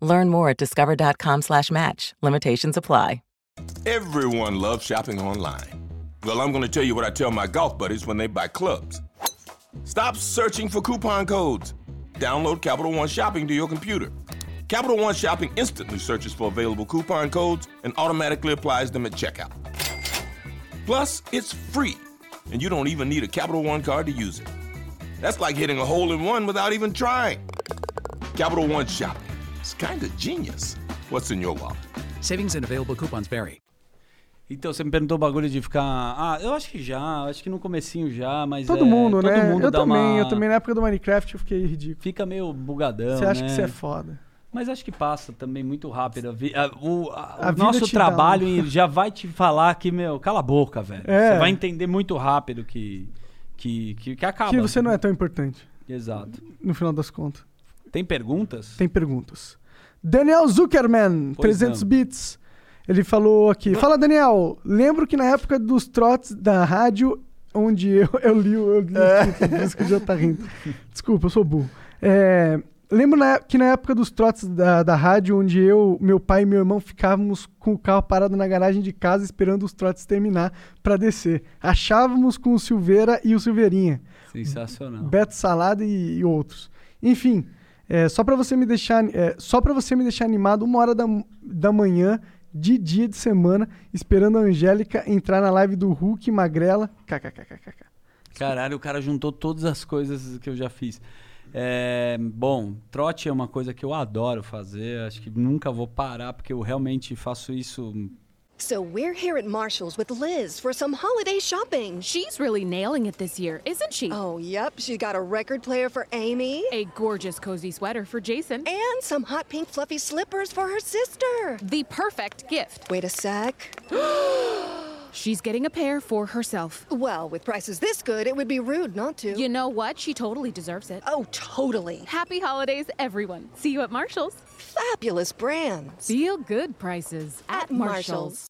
Learn 0.00 0.28
more 0.30 0.50
at 0.50 0.56
discover.com 0.56 1.42
slash 1.42 1.70
match. 1.70 2.14
Limitations 2.22 2.76
apply. 2.76 3.22
Everyone 3.86 4.58
loves 4.58 4.84
shopping 4.84 5.20
online. 5.20 5.88
Well, 6.24 6.40
I'm 6.40 6.52
going 6.52 6.62
to 6.62 6.68
tell 6.68 6.82
you 6.82 6.94
what 6.94 7.04
I 7.04 7.10
tell 7.10 7.30
my 7.30 7.46
golf 7.46 7.78
buddies 7.78 8.06
when 8.06 8.16
they 8.16 8.26
buy 8.26 8.48
clubs. 8.48 9.00
Stop 9.84 10.16
searching 10.16 10.68
for 10.68 10.82
coupon 10.82 11.26
codes. 11.26 11.74
Download 12.14 12.60
Capital 12.60 12.92
One 12.92 13.08
Shopping 13.08 13.48
to 13.48 13.54
your 13.54 13.68
computer. 13.68 14.12
Capital 14.68 14.98
One 14.98 15.14
Shopping 15.14 15.50
instantly 15.56 15.98
searches 15.98 16.32
for 16.34 16.48
available 16.48 16.84
coupon 16.84 17.30
codes 17.30 17.68
and 17.84 17.94
automatically 17.96 18.52
applies 18.52 18.90
them 18.90 19.06
at 19.06 19.12
checkout. 19.12 19.52
Plus, 20.84 21.22
it's 21.32 21.52
free, 21.52 21.96
and 22.52 22.62
you 22.62 22.68
don't 22.68 22.88
even 22.88 23.08
need 23.08 23.24
a 23.24 23.28
Capital 23.28 23.62
One 23.62 23.82
card 23.82 24.06
to 24.06 24.12
use 24.12 24.40
it. 24.40 24.48
That's 25.20 25.40
like 25.40 25.56
hitting 25.56 25.78
a 25.78 25.84
hole 25.84 26.12
in 26.12 26.22
one 26.22 26.46
without 26.46 26.72
even 26.72 26.92
trying. 26.92 27.40
Capital 28.36 28.66
One 28.66 28.86
Shopping. 28.86 29.29
It's 29.70 29.74
kind 29.78 30.02
of 30.02 30.10
genius. 30.16 30.76
What's 31.12 31.30
in 31.30 31.40
your 31.40 31.56
wallet? 31.56 31.78
Savings 32.20 32.56
and 32.56 32.64
available 32.64 32.96
coupons 32.96 33.28
vary. 33.28 33.62
Então, 34.50 34.72
você 34.72 34.82
me 34.82 34.90
perguntou 34.90 35.14
o 35.14 35.18
bagulho 35.18 35.48
de 35.48 35.62
ficar. 35.62 35.80
Ah, 35.84 36.38
eu 36.42 36.52
acho 36.54 36.68
que 36.72 36.82
já, 36.82 37.00
acho 37.26 37.40
que 37.40 37.48
no 37.48 37.60
comecinho 37.60 38.10
já, 38.10 38.44
mas. 38.48 38.66
Todo 38.66 38.84
é, 38.84 38.88
mundo, 38.88 39.20
todo 39.22 39.30
né? 39.30 39.48
Mundo 39.48 39.66
eu 39.66 39.70
dá 39.70 39.78
também, 39.78 39.96
uma- 39.96 40.18
eu 40.18 40.28
também 40.28 40.48
na 40.48 40.56
época 40.56 40.74
do 40.74 40.82
Minecraft 40.82 41.34
eu 41.34 41.38
fiquei 41.38 41.64
ridículo. 41.66 42.02
Fica 42.02 42.26
meio 42.26 42.52
bugadão. 42.52 43.16
Você 43.16 43.24
acha 43.24 43.42
né? 43.42 43.46
que 43.46 43.52
você 43.54 43.62
é 43.62 43.68
foda. 43.68 44.18
Mas 44.52 44.68
acho 44.68 44.84
que 44.84 44.90
passa 44.90 45.32
também 45.32 45.62
muito 45.62 45.88
rápido. 45.88 46.30
A 46.30 46.32
vi- 46.32 46.52
a- 46.52 46.72
o 46.82 47.08
a- 47.12 47.54
o 47.54 47.56
nosso 47.56 47.88
trabalho 47.88 48.66
já 48.66 48.86
vai 48.86 49.12
te 49.12 49.28
falar 49.28 49.72
que, 49.76 49.92
meu, 49.92 50.18
cala 50.18 50.40
a 50.40 50.42
boca, 50.42 50.82
velho. 50.82 51.04
É. 51.06 51.34
Você 51.34 51.38
vai 51.38 51.50
entender 51.50 51.86
muito 51.86 52.16
rápido 52.16 52.64
que, 52.64 53.08
que, 53.56 53.94
que, 53.94 54.16
que 54.16 54.26
acaba. 54.26 54.50
Que 54.50 54.60
você 54.60 54.82
não 54.82 54.90
é 54.90 54.98
tão 54.98 55.12
importante, 55.12 55.64
Exato. 55.88 56.42
no 56.60 56.74
final 56.74 56.92
das 56.92 57.08
contas. 57.08 57.48
Tem 57.92 58.04
perguntas? 58.04 58.76
Tem 58.76 58.88
perguntas. 58.88 59.59
Daniel 60.02 60.46
Zuckerman, 60.48 61.32
Pois 61.36 61.58
300 61.58 61.82
não. 61.82 61.88
bits. 61.88 62.38
Ele 62.88 63.04
falou 63.04 63.50
aqui. 63.50 63.74
Fala, 63.74 63.96
Daniel. 63.98 64.58
Lembro 64.64 65.06
que 65.06 65.16
na 65.16 65.24
época 65.26 65.58
dos 65.58 65.86
trotes 65.86 66.34
da 66.34 66.64
rádio, 66.64 67.20
onde 67.54 67.88
eu, 67.90 68.08
eu 68.22 68.40
li, 68.40 68.56
o- 68.56 68.74
eu 68.74 68.80
li 68.80 68.94
o 68.98 69.32
título, 69.32 69.48
por 69.50 69.60
isso 69.62 69.76
que 69.76 69.82
o 69.82 69.86
Jean 69.86 70.00
tá 70.00 70.14
rindo. 70.14 70.44
Desculpa, 70.90 71.26
eu 71.26 71.30
sou 71.30 71.44
burro. 71.44 71.70
É, 72.02 72.58
lembro 72.90 73.18
na- 73.18 73.38
que 73.38 73.56
na 73.58 73.66
época 73.66 73.94
dos 73.94 74.10
trotes 74.10 74.48
da, 74.48 74.82
da 74.82 74.96
rádio, 74.96 75.38
onde 75.38 75.60
eu, 75.60 75.98
meu 76.00 76.18
pai 76.18 76.42
e 76.42 76.46
meu 76.46 76.58
irmão 76.60 76.80
ficávamos 76.80 77.46
com 77.58 77.74
o 77.74 77.78
carro 77.78 78.02
parado 78.02 78.36
na 78.36 78.48
garagem 78.48 78.82
de 78.82 78.92
casa 78.92 79.22
esperando 79.22 79.62
os 79.64 79.72
trotes 79.72 80.04
terminar 80.06 80.52
pra 80.82 80.96
descer. 80.96 81.42
Achávamos 81.60 82.36
com 82.38 82.54
o 82.54 82.58
Silveira 82.58 83.20
e 83.22 83.34
o 83.36 83.40
Silveirinha. 83.40 84.00
Sensacional. 84.32 85.04
Beto 85.04 85.34
Salada 85.34 85.84
e, 85.84 86.18
e 86.18 86.24
outros. 86.24 86.70
Enfim, 87.02 87.46
é, 87.90 88.08
só 88.08 88.22
para 88.22 88.36
você 88.36 88.54
me 88.54 88.64
deixar, 88.64 89.04
é, 89.12 89.34
só 89.36 89.60
para 89.60 89.74
você 89.74 89.96
me 89.96 90.04
deixar 90.04 90.24
animado 90.24 90.62
uma 90.62 90.78
hora 90.78 90.94
da, 90.94 91.04
da 91.42 91.72
manhã 91.72 92.20
de 92.54 92.78
dia 92.78 93.08
de 93.08 93.16
semana, 93.16 93.68
esperando 93.92 94.38
a 94.38 94.42
Angélica 94.42 95.02
entrar 95.10 95.40
na 95.40 95.50
live 95.50 95.74
do 95.74 95.92
Hulk 95.92 96.30
Magrela. 96.30 96.88
KKKKK. 97.04 97.86
Caralho, 98.38 98.76
o 98.76 98.80
cara 98.80 99.00
juntou 99.00 99.32
todas 99.32 99.64
as 99.64 99.84
coisas 99.84 100.38
que 100.38 100.48
eu 100.48 100.54
já 100.54 100.70
fiz. 100.70 101.02
É, 101.52 102.16
bom, 102.20 102.76
trote 102.92 103.28
é 103.28 103.32
uma 103.32 103.48
coisa 103.48 103.74
que 103.74 103.84
eu 103.84 103.92
adoro 103.92 104.40
fazer. 104.40 105.00
Acho 105.00 105.20
que 105.20 105.28
nunca 105.28 105.72
vou 105.72 105.88
parar, 105.88 106.32
porque 106.32 106.52
eu 106.52 106.60
realmente 106.60 107.16
faço 107.16 107.52
isso. 107.52 107.92
So 108.60 108.82
we're 108.82 109.14
here 109.14 109.38
at 109.38 109.46
Marshall's 109.46 109.96
with 109.96 110.10
Liz 110.10 110.60
for 110.60 110.72
some 110.72 110.92
holiday 110.92 111.38
shopping. 111.38 112.00
She's 112.02 112.38
really 112.38 112.64
nailing 112.64 113.06
it 113.06 113.16
this 113.16 113.40
year, 113.40 113.62
isn't 113.64 113.92
she? 113.92 114.12
Oh, 114.12 114.36
yep. 114.36 114.74
She's 114.76 114.98
got 114.98 115.16
a 115.16 115.20
record 115.20 115.62
player 115.62 115.88
for 115.88 116.06
Amy. 116.12 116.64
A 116.70 116.84
gorgeous 116.94 117.38
cozy 117.38 117.70
sweater 117.70 118.04
for 118.04 118.20
Jason. 118.20 118.62
And 118.68 119.02
some 119.02 119.22
hot 119.24 119.48
pink 119.48 119.68
fluffy 119.68 119.96
slippers 119.96 120.52
for 120.52 120.68
her 120.68 120.78
sister. 120.78 121.58
The 121.62 121.84
perfect 121.84 122.48
gift. 122.48 122.90
Wait 122.90 123.02
a 123.02 123.08
sec. 123.08 123.82
She's 125.12 125.40
getting 125.40 125.66
a 125.66 125.70
pair 125.70 126.00
for 126.00 126.26
herself. 126.26 126.86
Well, 126.90 127.28
with 127.28 127.44
prices 127.44 127.80
this 127.80 128.02
good, 128.02 128.26
it 128.26 128.36
would 128.36 128.46
be 128.46 128.60
rude 128.60 128.94
not 128.94 129.16
to. 129.18 129.36
You 129.36 129.48
know 129.48 129.68
what? 129.68 129.98
She 129.98 130.14
totally 130.14 130.52
deserves 130.52 130.90
it. 130.90 131.02
Oh, 131.06 131.26
totally. 131.32 132.04
Happy 132.06 132.38
holidays, 132.38 132.86
everyone. 132.98 133.48
See 133.56 133.72
you 133.72 133.80
at 133.80 133.90
Marshall's. 133.90 134.34
Fabulous 134.34 135.32
brands. 135.32 136.06
Feel 136.06 136.36
good 136.36 136.78
prices 136.78 137.42
at, 137.48 137.70
Marshall's. 137.70 138.49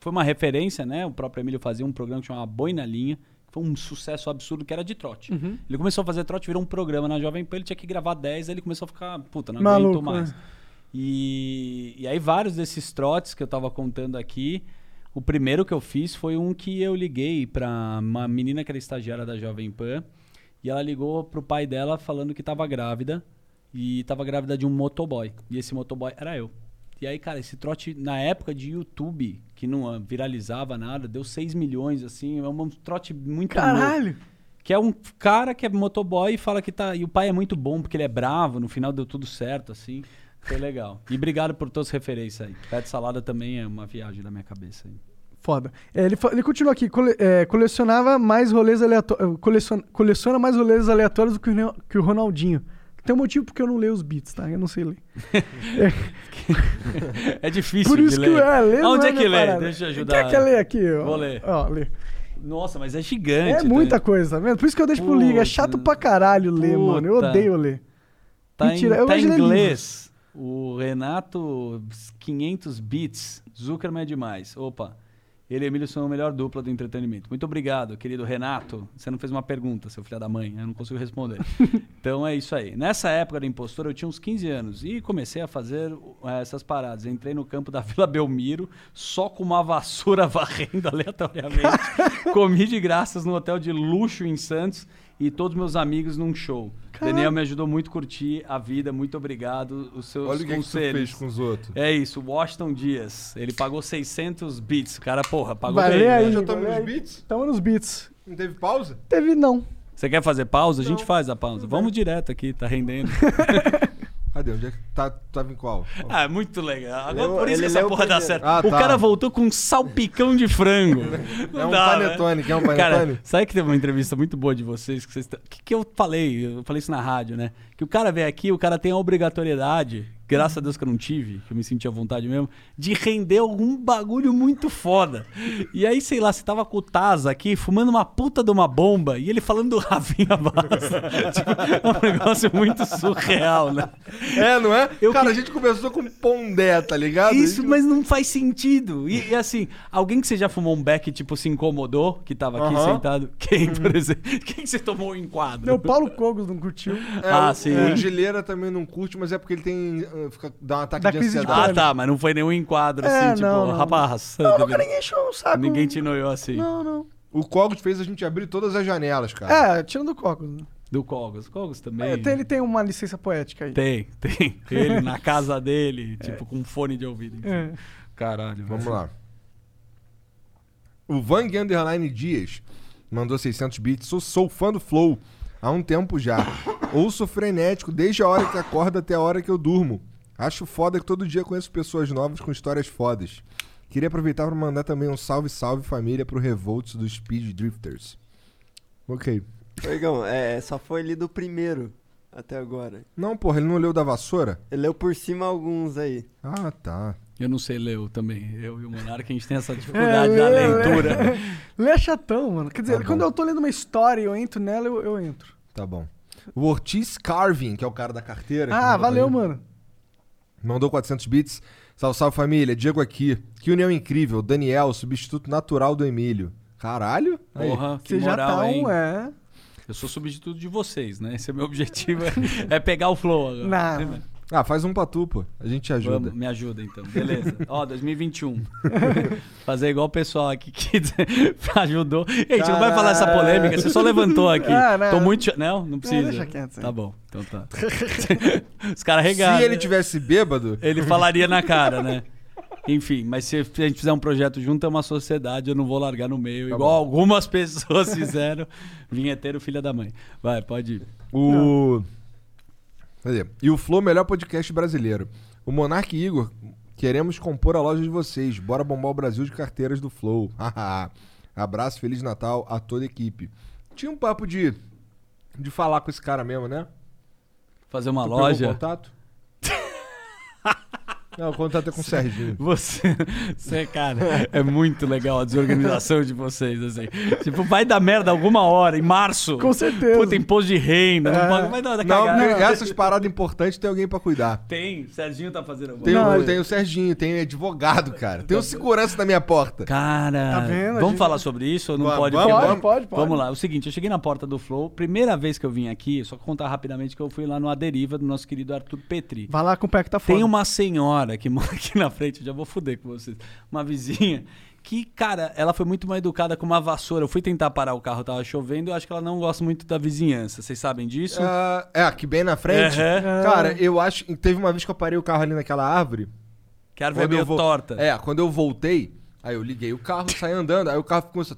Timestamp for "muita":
63.66-63.98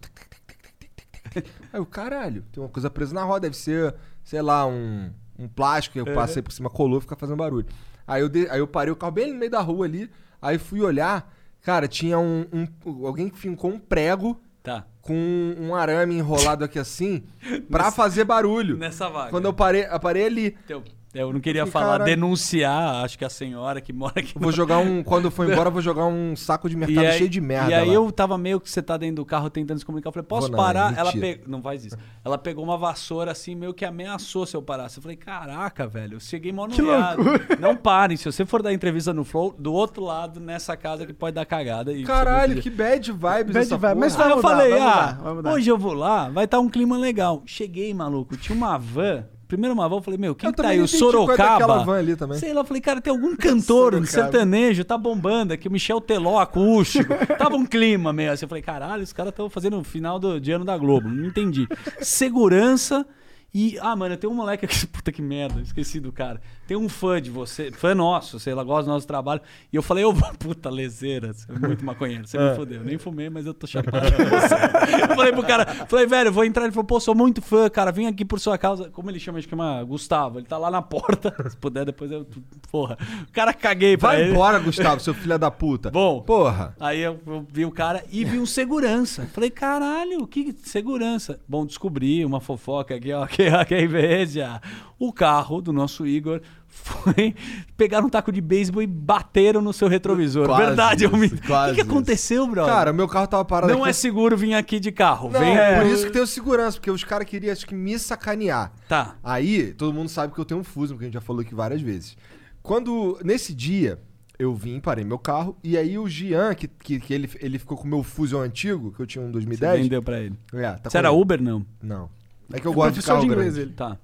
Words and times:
Aí 1.72 1.80
o 1.80 1.86
caralho, 1.86 2.42
tem 2.50 2.60
uma 2.62 2.68
coisa 2.68 2.90
presa 2.90 3.14
na 3.14 3.22
roda, 3.22 3.40
deve 3.40 3.56
ser, 3.56 3.94
sei 4.24 4.42
lá, 4.42 4.66
um, 4.66 5.10
um 5.38 5.46
plástico 5.46 5.92
que 5.92 6.00
eu 6.00 6.14
passei 6.14 6.42
por 6.42 6.50
cima, 6.52 6.68
colou 6.68 6.98
e 6.98 7.02
fica 7.02 7.14
fazendo 7.14 7.36
barulho. 7.36 7.66
Aí 8.10 8.22
eu, 8.22 8.28
de- 8.28 8.48
aí 8.50 8.58
eu 8.58 8.66
parei 8.66 8.92
o 8.92 8.96
carro 8.96 9.12
bem 9.12 9.32
no 9.32 9.38
meio 9.38 9.50
da 9.50 9.60
rua 9.60 9.86
ali, 9.86 10.10
aí 10.42 10.58
fui 10.58 10.80
olhar, 10.80 11.32
cara, 11.62 11.86
tinha 11.86 12.18
um. 12.18 12.44
um- 12.52 13.06
alguém 13.06 13.28
que 13.28 13.38
fincou 13.38 13.70
um 13.70 13.78
prego 13.78 14.40
Tá. 14.62 14.84
com 15.00 15.14
um 15.58 15.74
arame 15.74 16.16
enrolado 16.18 16.64
aqui 16.64 16.78
assim, 16.78 17.22
pra 17.70 17.90
fazer 17.92 18.24
barulho. 18.24 18.76
Nessa 18.76 19.08
vaga. 19.08 19.30
Quando 19.30 19.44
eu 19.44 19.52
parei, 19.52 19.86
eu 19.90 20.00
parei 20.00 20.26
ali. 20.26 20.56
Eu, 20.68 20.82
eu 21.12 21.32
não 21.32 21.40
queria 21.40 21.66
falar, 21.66 21.98
caralho. 21.98 22.04
denunciar, 22.04 23.04
acho 23.04 23.18
que 23.18 23.24
a 23.24 23.30
senhora 23.30 23.80
que 23.80 23.92
mora 23.92 24.20
aqui. 24.20 24.36
Eu 24.36 24.40
Vou 24.40 24.52
jogar 24.52 24.78
um. 24.78 25.02
Quando 25.02 25.24
eu 25.24 25.30
for 25.30 25.50
embora, 25.50 25.68
eu 25.68 25.72
vou 25.72 25.82
jogar 25.82 26.06
um 26.06 26.36
saco 26.36 26.68
de 26.68 26.76
mercado 26.76 27.04
aí- 27.04 27.18
cheio 27.18 27.28
de 27.28 27.40
merda. 27.40 27.70
E 27.70 27.74
aí 27.74 27.88
lá. 27.88 27.94
eu 27.94 28.12
tava 28.12 28.38
meio 28.38 28.60
que 28.60 28.70
você 28.70 28.80
tá 28.80 28.96
dentro 28.96 29.16
do 29.16 29.24
carro 29.24 29.50
tentando 29.50 29.78
se 29.78 29.84
comunicar. 29.84 30.08
Eu 30.08 30.12
falei, 30.12 30.26
posso 30.26 30.50
não, 30.50 30.56
parar? 30.56 30.92
mentira. 30.92 31.00
Ela 31.00 31.12
pegou. 31.12 31.48
Não 31.48 31.62
faz 31.62 31.84
isso. 31.84 31.96
Ela 32.24 32.38
pegou 32.38 32.62
uma 32.62 32.78
vassoura 32.78 33.32
assim, 33.32 33.54
meio 33.54 33.74
que 33.74 33.84
ameaçou 33.84 34.46
se 34.46 34.56
eu 34.56 34.62
parasse. 34.62 34.98
Eu 34.98 35.02
falei, 35.02 35.16
caraca, 35.16 35.86
velho, 35.88 36.14
eu 36.14 36.20
cheguei 36.20 36.52
loucura. 36.52 37.16
Não 37.58 37.74
parem. 37.76 38.16
Se 38.16 38.24
você 38.30 38.46
for 38.46 38.62
dar 38.62 38.72
entrevista 38.72 39.12
no 39.12 39.24
Flow, 39.24 39.54
do 39.58 39.72
outro 39.72 40.04
lado, 40.04 40.38
nessa 40.38 40.76
casa 40.76 41.06
que 41.06 41.12
pode 41.12 41.34
dar 41.34 41.44
cagada. 41.44 41.92
E 41.92 42.04
Caralho, 42.04 42.62
que 42.62 42.70
bad 42.70 43.10
vibes 43.10 43.20
Bad 43.20 43.58
essa 43.58 43.76
vibe, 43.76 43.98
mas. 43.98 44.18
Aí 44.18 44.30
eu 44.30 44.36
mudar, 44.36 44.48
falei, 44.48 44.70
vai 44.70 44.80
ah, 44.80 44.84
mudar, 44.84 45.22
vai 45.22 45.34
mudar. 45.34 45.52
hoje 45.52 45.68
eu 45.70 45.78
vou 45.78 45.92
lá, 45.92 46.28
vai 46.28 46.44
estar 46.44 46.60
um 46.60 46.68
clima 46.68 46.96
legal. 46.96 47.42
Cheguei, 47.46 47.92
maluco, 47.92 48.36
tinha 48.36 48.56
uma 48.56 48.78
van. 48.78 49.24
Primeiro 49.50 49.74
uma 49.74 49.88
van, 49.88 49.96
eu 49.96 50.02
falei, 50.02 50.16
meu, 50.16 50.32
quem 50.32 50.48
Eu 50.48 50.54
que 50.54 50.62
tá 50.62 50.68
aí? 50.68 50.80
O 50.80 50.84
é 50.84 50.86
Sorocaba. 50.86 51.82
van 51.82 51.98
ali 51.98 52.14
também. 52.14 52.38
Sei 52.38 52.54
lá, 52.54 52.60
eu 52.60 52.64
falei, 52.64 52.80
cara, 52.80 53.00
tem 53.00 53.10
algum 53.10 53.34
cantor 53.34 54.00
de 54.00 54.06
Sorocaba. 54.06 54.06
sertanejo, 54.06 54.84
tá 54.84 54.96
bombando 54.96 55.52
aqui, 55.52 55.66
o 55.66 55.72
Michel 55.72 56.00
Teló, 56.00 56.38
acústico. 56.38 57.12
Tava 57.36 57.56
um 57.56 57.66
clima 57.66 58.12
meio 58.12 58.30
assim. 58.30 58.44
Eu 58.44 58.48
falei, 58.48 58.62
caralho, 58.62 59.02
os 59.02 59.12
caras 59.12 59.30
estão 59.30 59.50
fazendo 59.50 59.76
o 59.80 59.82
final 59.82 60.20
do, 60.20 60.40
de 60.40 60.52
ano 60.52 60.64
da 60.64 60.78
Globo. 60.78 61.08
Não 61.08 61.26
entendi. 61.26 61.66
Segurança 62.00 63.04
e. 63.52 63.78
Ah, 63.80 63.94
mano, 63.96 64.16
tem 64.16 64.28
um 64.28 64.34
moleque 64.34 64.64
aqui. 64.64 64.86
Puta 64.88 65.10
que 65.12 65.22
merda, 65.22 65.60
esqueci 65.60 66.00
do 66.00 66.12
cara. 66.12 66.40
Tem 66.66 66.76
um 66.76 66.88
fã 66.88 67.20
de 67.20 67.30
você, 67.30 67.70
fã 67.72 67.94
nosso, 67.94 68.38
sei 68.38 68.54
lá, 68.54 68.62
gosta 68.62 68.84
do 68.84 68.90
nosso 68.92 69.06
trabalho. 69.06 69.40
E 69.72 69.76
eu 69.76 69.82
falei, 69.82 70.04
eu 70.04 70.12
vou. 70.12 70.30
Puta, 70.38 70.70
lezeira, 70.70 71.32
você 71.32 71.50
é 71.50 71.58
muito 71.58 71.84
maconheiro. 71.84 72.26
Você 72.26 72.38
me 72.38 72.54
fodeu. 72.54 72.82
Nem 72.82 72.98
fumei, 72.98 73.28
mas 73.28 73.46
eu 73.46 73.54
tô 73.54 73.66
chapado. 73.66 74.06
Eu 75.00 75.16
falei 75.16 75.32
pro 75.32 75.42
cara, 75.42 75.66
falei, 75.86 76.06
velho, 76.06 76.32
vou 76.32 76.44
entrar. 76.44 76.64
Ele 76.64 76.72
falou, 76.72 76.84
pô, 76.84 77.00
sou 77.00 77.14
muito 77.14 77.40
fã, 77.42 77.68
cara, 77.68 77.90
vim 77.90 78.06
aqui 78.06 78.24
por 78.24 78.38
sua 78.38 78.56
causa. 78.58 78.88
Como 78.90 79.10
ele 79.10 79.18
chama? 79.18 79.38
Acho 79.38 79.46
que 79.46 79.50
chama 79.50 79.82
Gustavo. 79.84 80.38
Ele 80.38 80.46
tá 80.46 80.58
lá 80.58 80.70
na 80.70 80.82
porta. 80.82 81.34
Se 81.48 81.56
puder, 81.56 81.84
depois 81.84 82.10
eu. 82.10 82.26
Porra. 82.70 82.96
O 83.28 83.32
cara 83.32 83.52
caguei 83.52 83.96
pra 83.96 84.10
Vai 84.10 84.22
ele. 84.22 84.30
embora, 84.30 84.58
Gustavo, 84.58 85.00
seu 85.00 85.14
filho 85.14 85.38
da 85.38 85.50
puta. 85.50 85.90
Bom. 85.90 86.22
Porra. 86.22 86.74
Aí 86.78 87.00
eu, 87.00 87.18
eu 87.26 87.46
vi 87.50 87.64
o 87.64 87.70
cara 87.70 88.04
e 88.10 88.24
vi 88.24 88.38
um 88.38 88.46
segurança. 88.46 89.26
Falei, 89.32 89.50
caralho, 89.50 90.26
que 90.26 90.54
segurança. 90.62 91.40
Bom, 91.48 91.64
descobri 91.66 92.24
uma 92.24 92.40
fofoca 92.40 92.94
aqui, 92.94 93.12
ó, 93.12 93.26
que, 93.26 93.39
que 93.66 93.74
é 93.74 93.82
inveja. 93.82 94.60
O 94.98 95.12
carro 95.12 95.60
do 95.62 95.72
nosso 95.72 96.06
Igor 96.06 96.40
foi 96.68 97.34
pegar 97.76 98.00
um 98.04 98.08
taco 98.08 98.30
de 98.30 98.40
beisebol 98.40 98.82
e 98.82 98.86
bateram 98.86 99.60
no 99.60 99.72
seu 99.72 99.88
retrovisor. 99.88 100.46
Quase 100.46 100.66
Verdade, 100.66 101.04
eu 101.04 101.16
me... 101.16 101.26
isso, 101.26 101.36
O 101.36 101.38
que, 101.40 101.46
que 101.46 101.80
isso. 101.80 101.80
aconteceu, 101.90 102.46
brother? 102.46 102.72
Cara, 102.72 102.92
meu 102.92 103.08
carro 103.08 103.26
tava 103.26 103.44
parado 103.44 103.72
não 103.72 103.80
aqui. 103.80 103.90
é 103.90 103.92
seguro 103.92 104.36
vir 104.36 104.54
aqui 104.54 104.78
de 104.78 104.92
carro. 104.92 105.30
Não, 105.30 105.40
Vem 105.40 105.56
por 105.56 105.82
por 105.82 105.86
isso 105.86 106.06
que 106.06 106.12
tem 106.12 106.22
o 106.22 106.26
segurança, 106.26 106.76
porque 106.76 106.90
os 106.90 107.02
caras 107.02 107.26
queriam, 107.26 107.52
acho 107.52 107.66
que, 107.66 107.74
me 107.74 107.98
sacanear. 107.98 108.72
Tá. 108.88 109.16
Aí, 109.24 109.72
todo 109.72 109.92
mundo 109.92 110.08
sabe 110.08 110.32
que 110.34 110.38
eu 110.40 110.44
tenho 110.44 110.60
um 110.60 110.64
Fusion, 110.64 110.96
que 110.96 111.04
a 111.04 111.06
gente 111.06 111.14
já 111.14 111.20
falou 111.20 111.42
aqui 111.42 111.54
várias 111.54 111.80
vezes. 111.80 112.16
Quando, 112.62 113.18
nesse 113.24 113.54
dia, 113.54 113.98
eu 114.38 114.54
vim, 114.54 114.80
parei 114.80 115.04
meu 115.04 115.18
carro, 115.18 115.56
e 115.64 115.76
aí 115.76 115.98
o 115.98 116.06
Gian, 116.08 116.54
que, 116.54 116.68
que, 116.68 117.00
que 117.00 117.12
ele, 117.12 117.28
ele 117.40 117.58
ficou 117.58 117.76
com 117.76 117.84
o 117.84 117.88
meu 117.90 118.02
Fusion 118.02 118.40
antigo, 118.40 118.92
que 118.92 119.00
eu 119.00 119.06
tinha 119.06 119.22
um 119.22 119.28
Você 119.28 119.32
2010. 119.32 119.82
vendeu 119.82 120.02
pra 120.02 120.20
ele. 120.20 120.34
É, 120.52 120.72
tá 120.72 120.88
Você 120.90 120.98
era 120.98 121.08
ele. 121.08 121.16
Uber, 121.20 121.42
não? 121.42 121.64
Não. 121.82 122.08
É 122.52 122.60
que 122.60 122.66
eu 122.66 122.72
gosto 122.72 122.94
de 123.00 123.02
carro 123.06 123.20
de 123.20 123.26
inglês 123.26 123.54
grande. 123.54 123.68
ele. 123.68 123.74
Tá. 123.76 123.98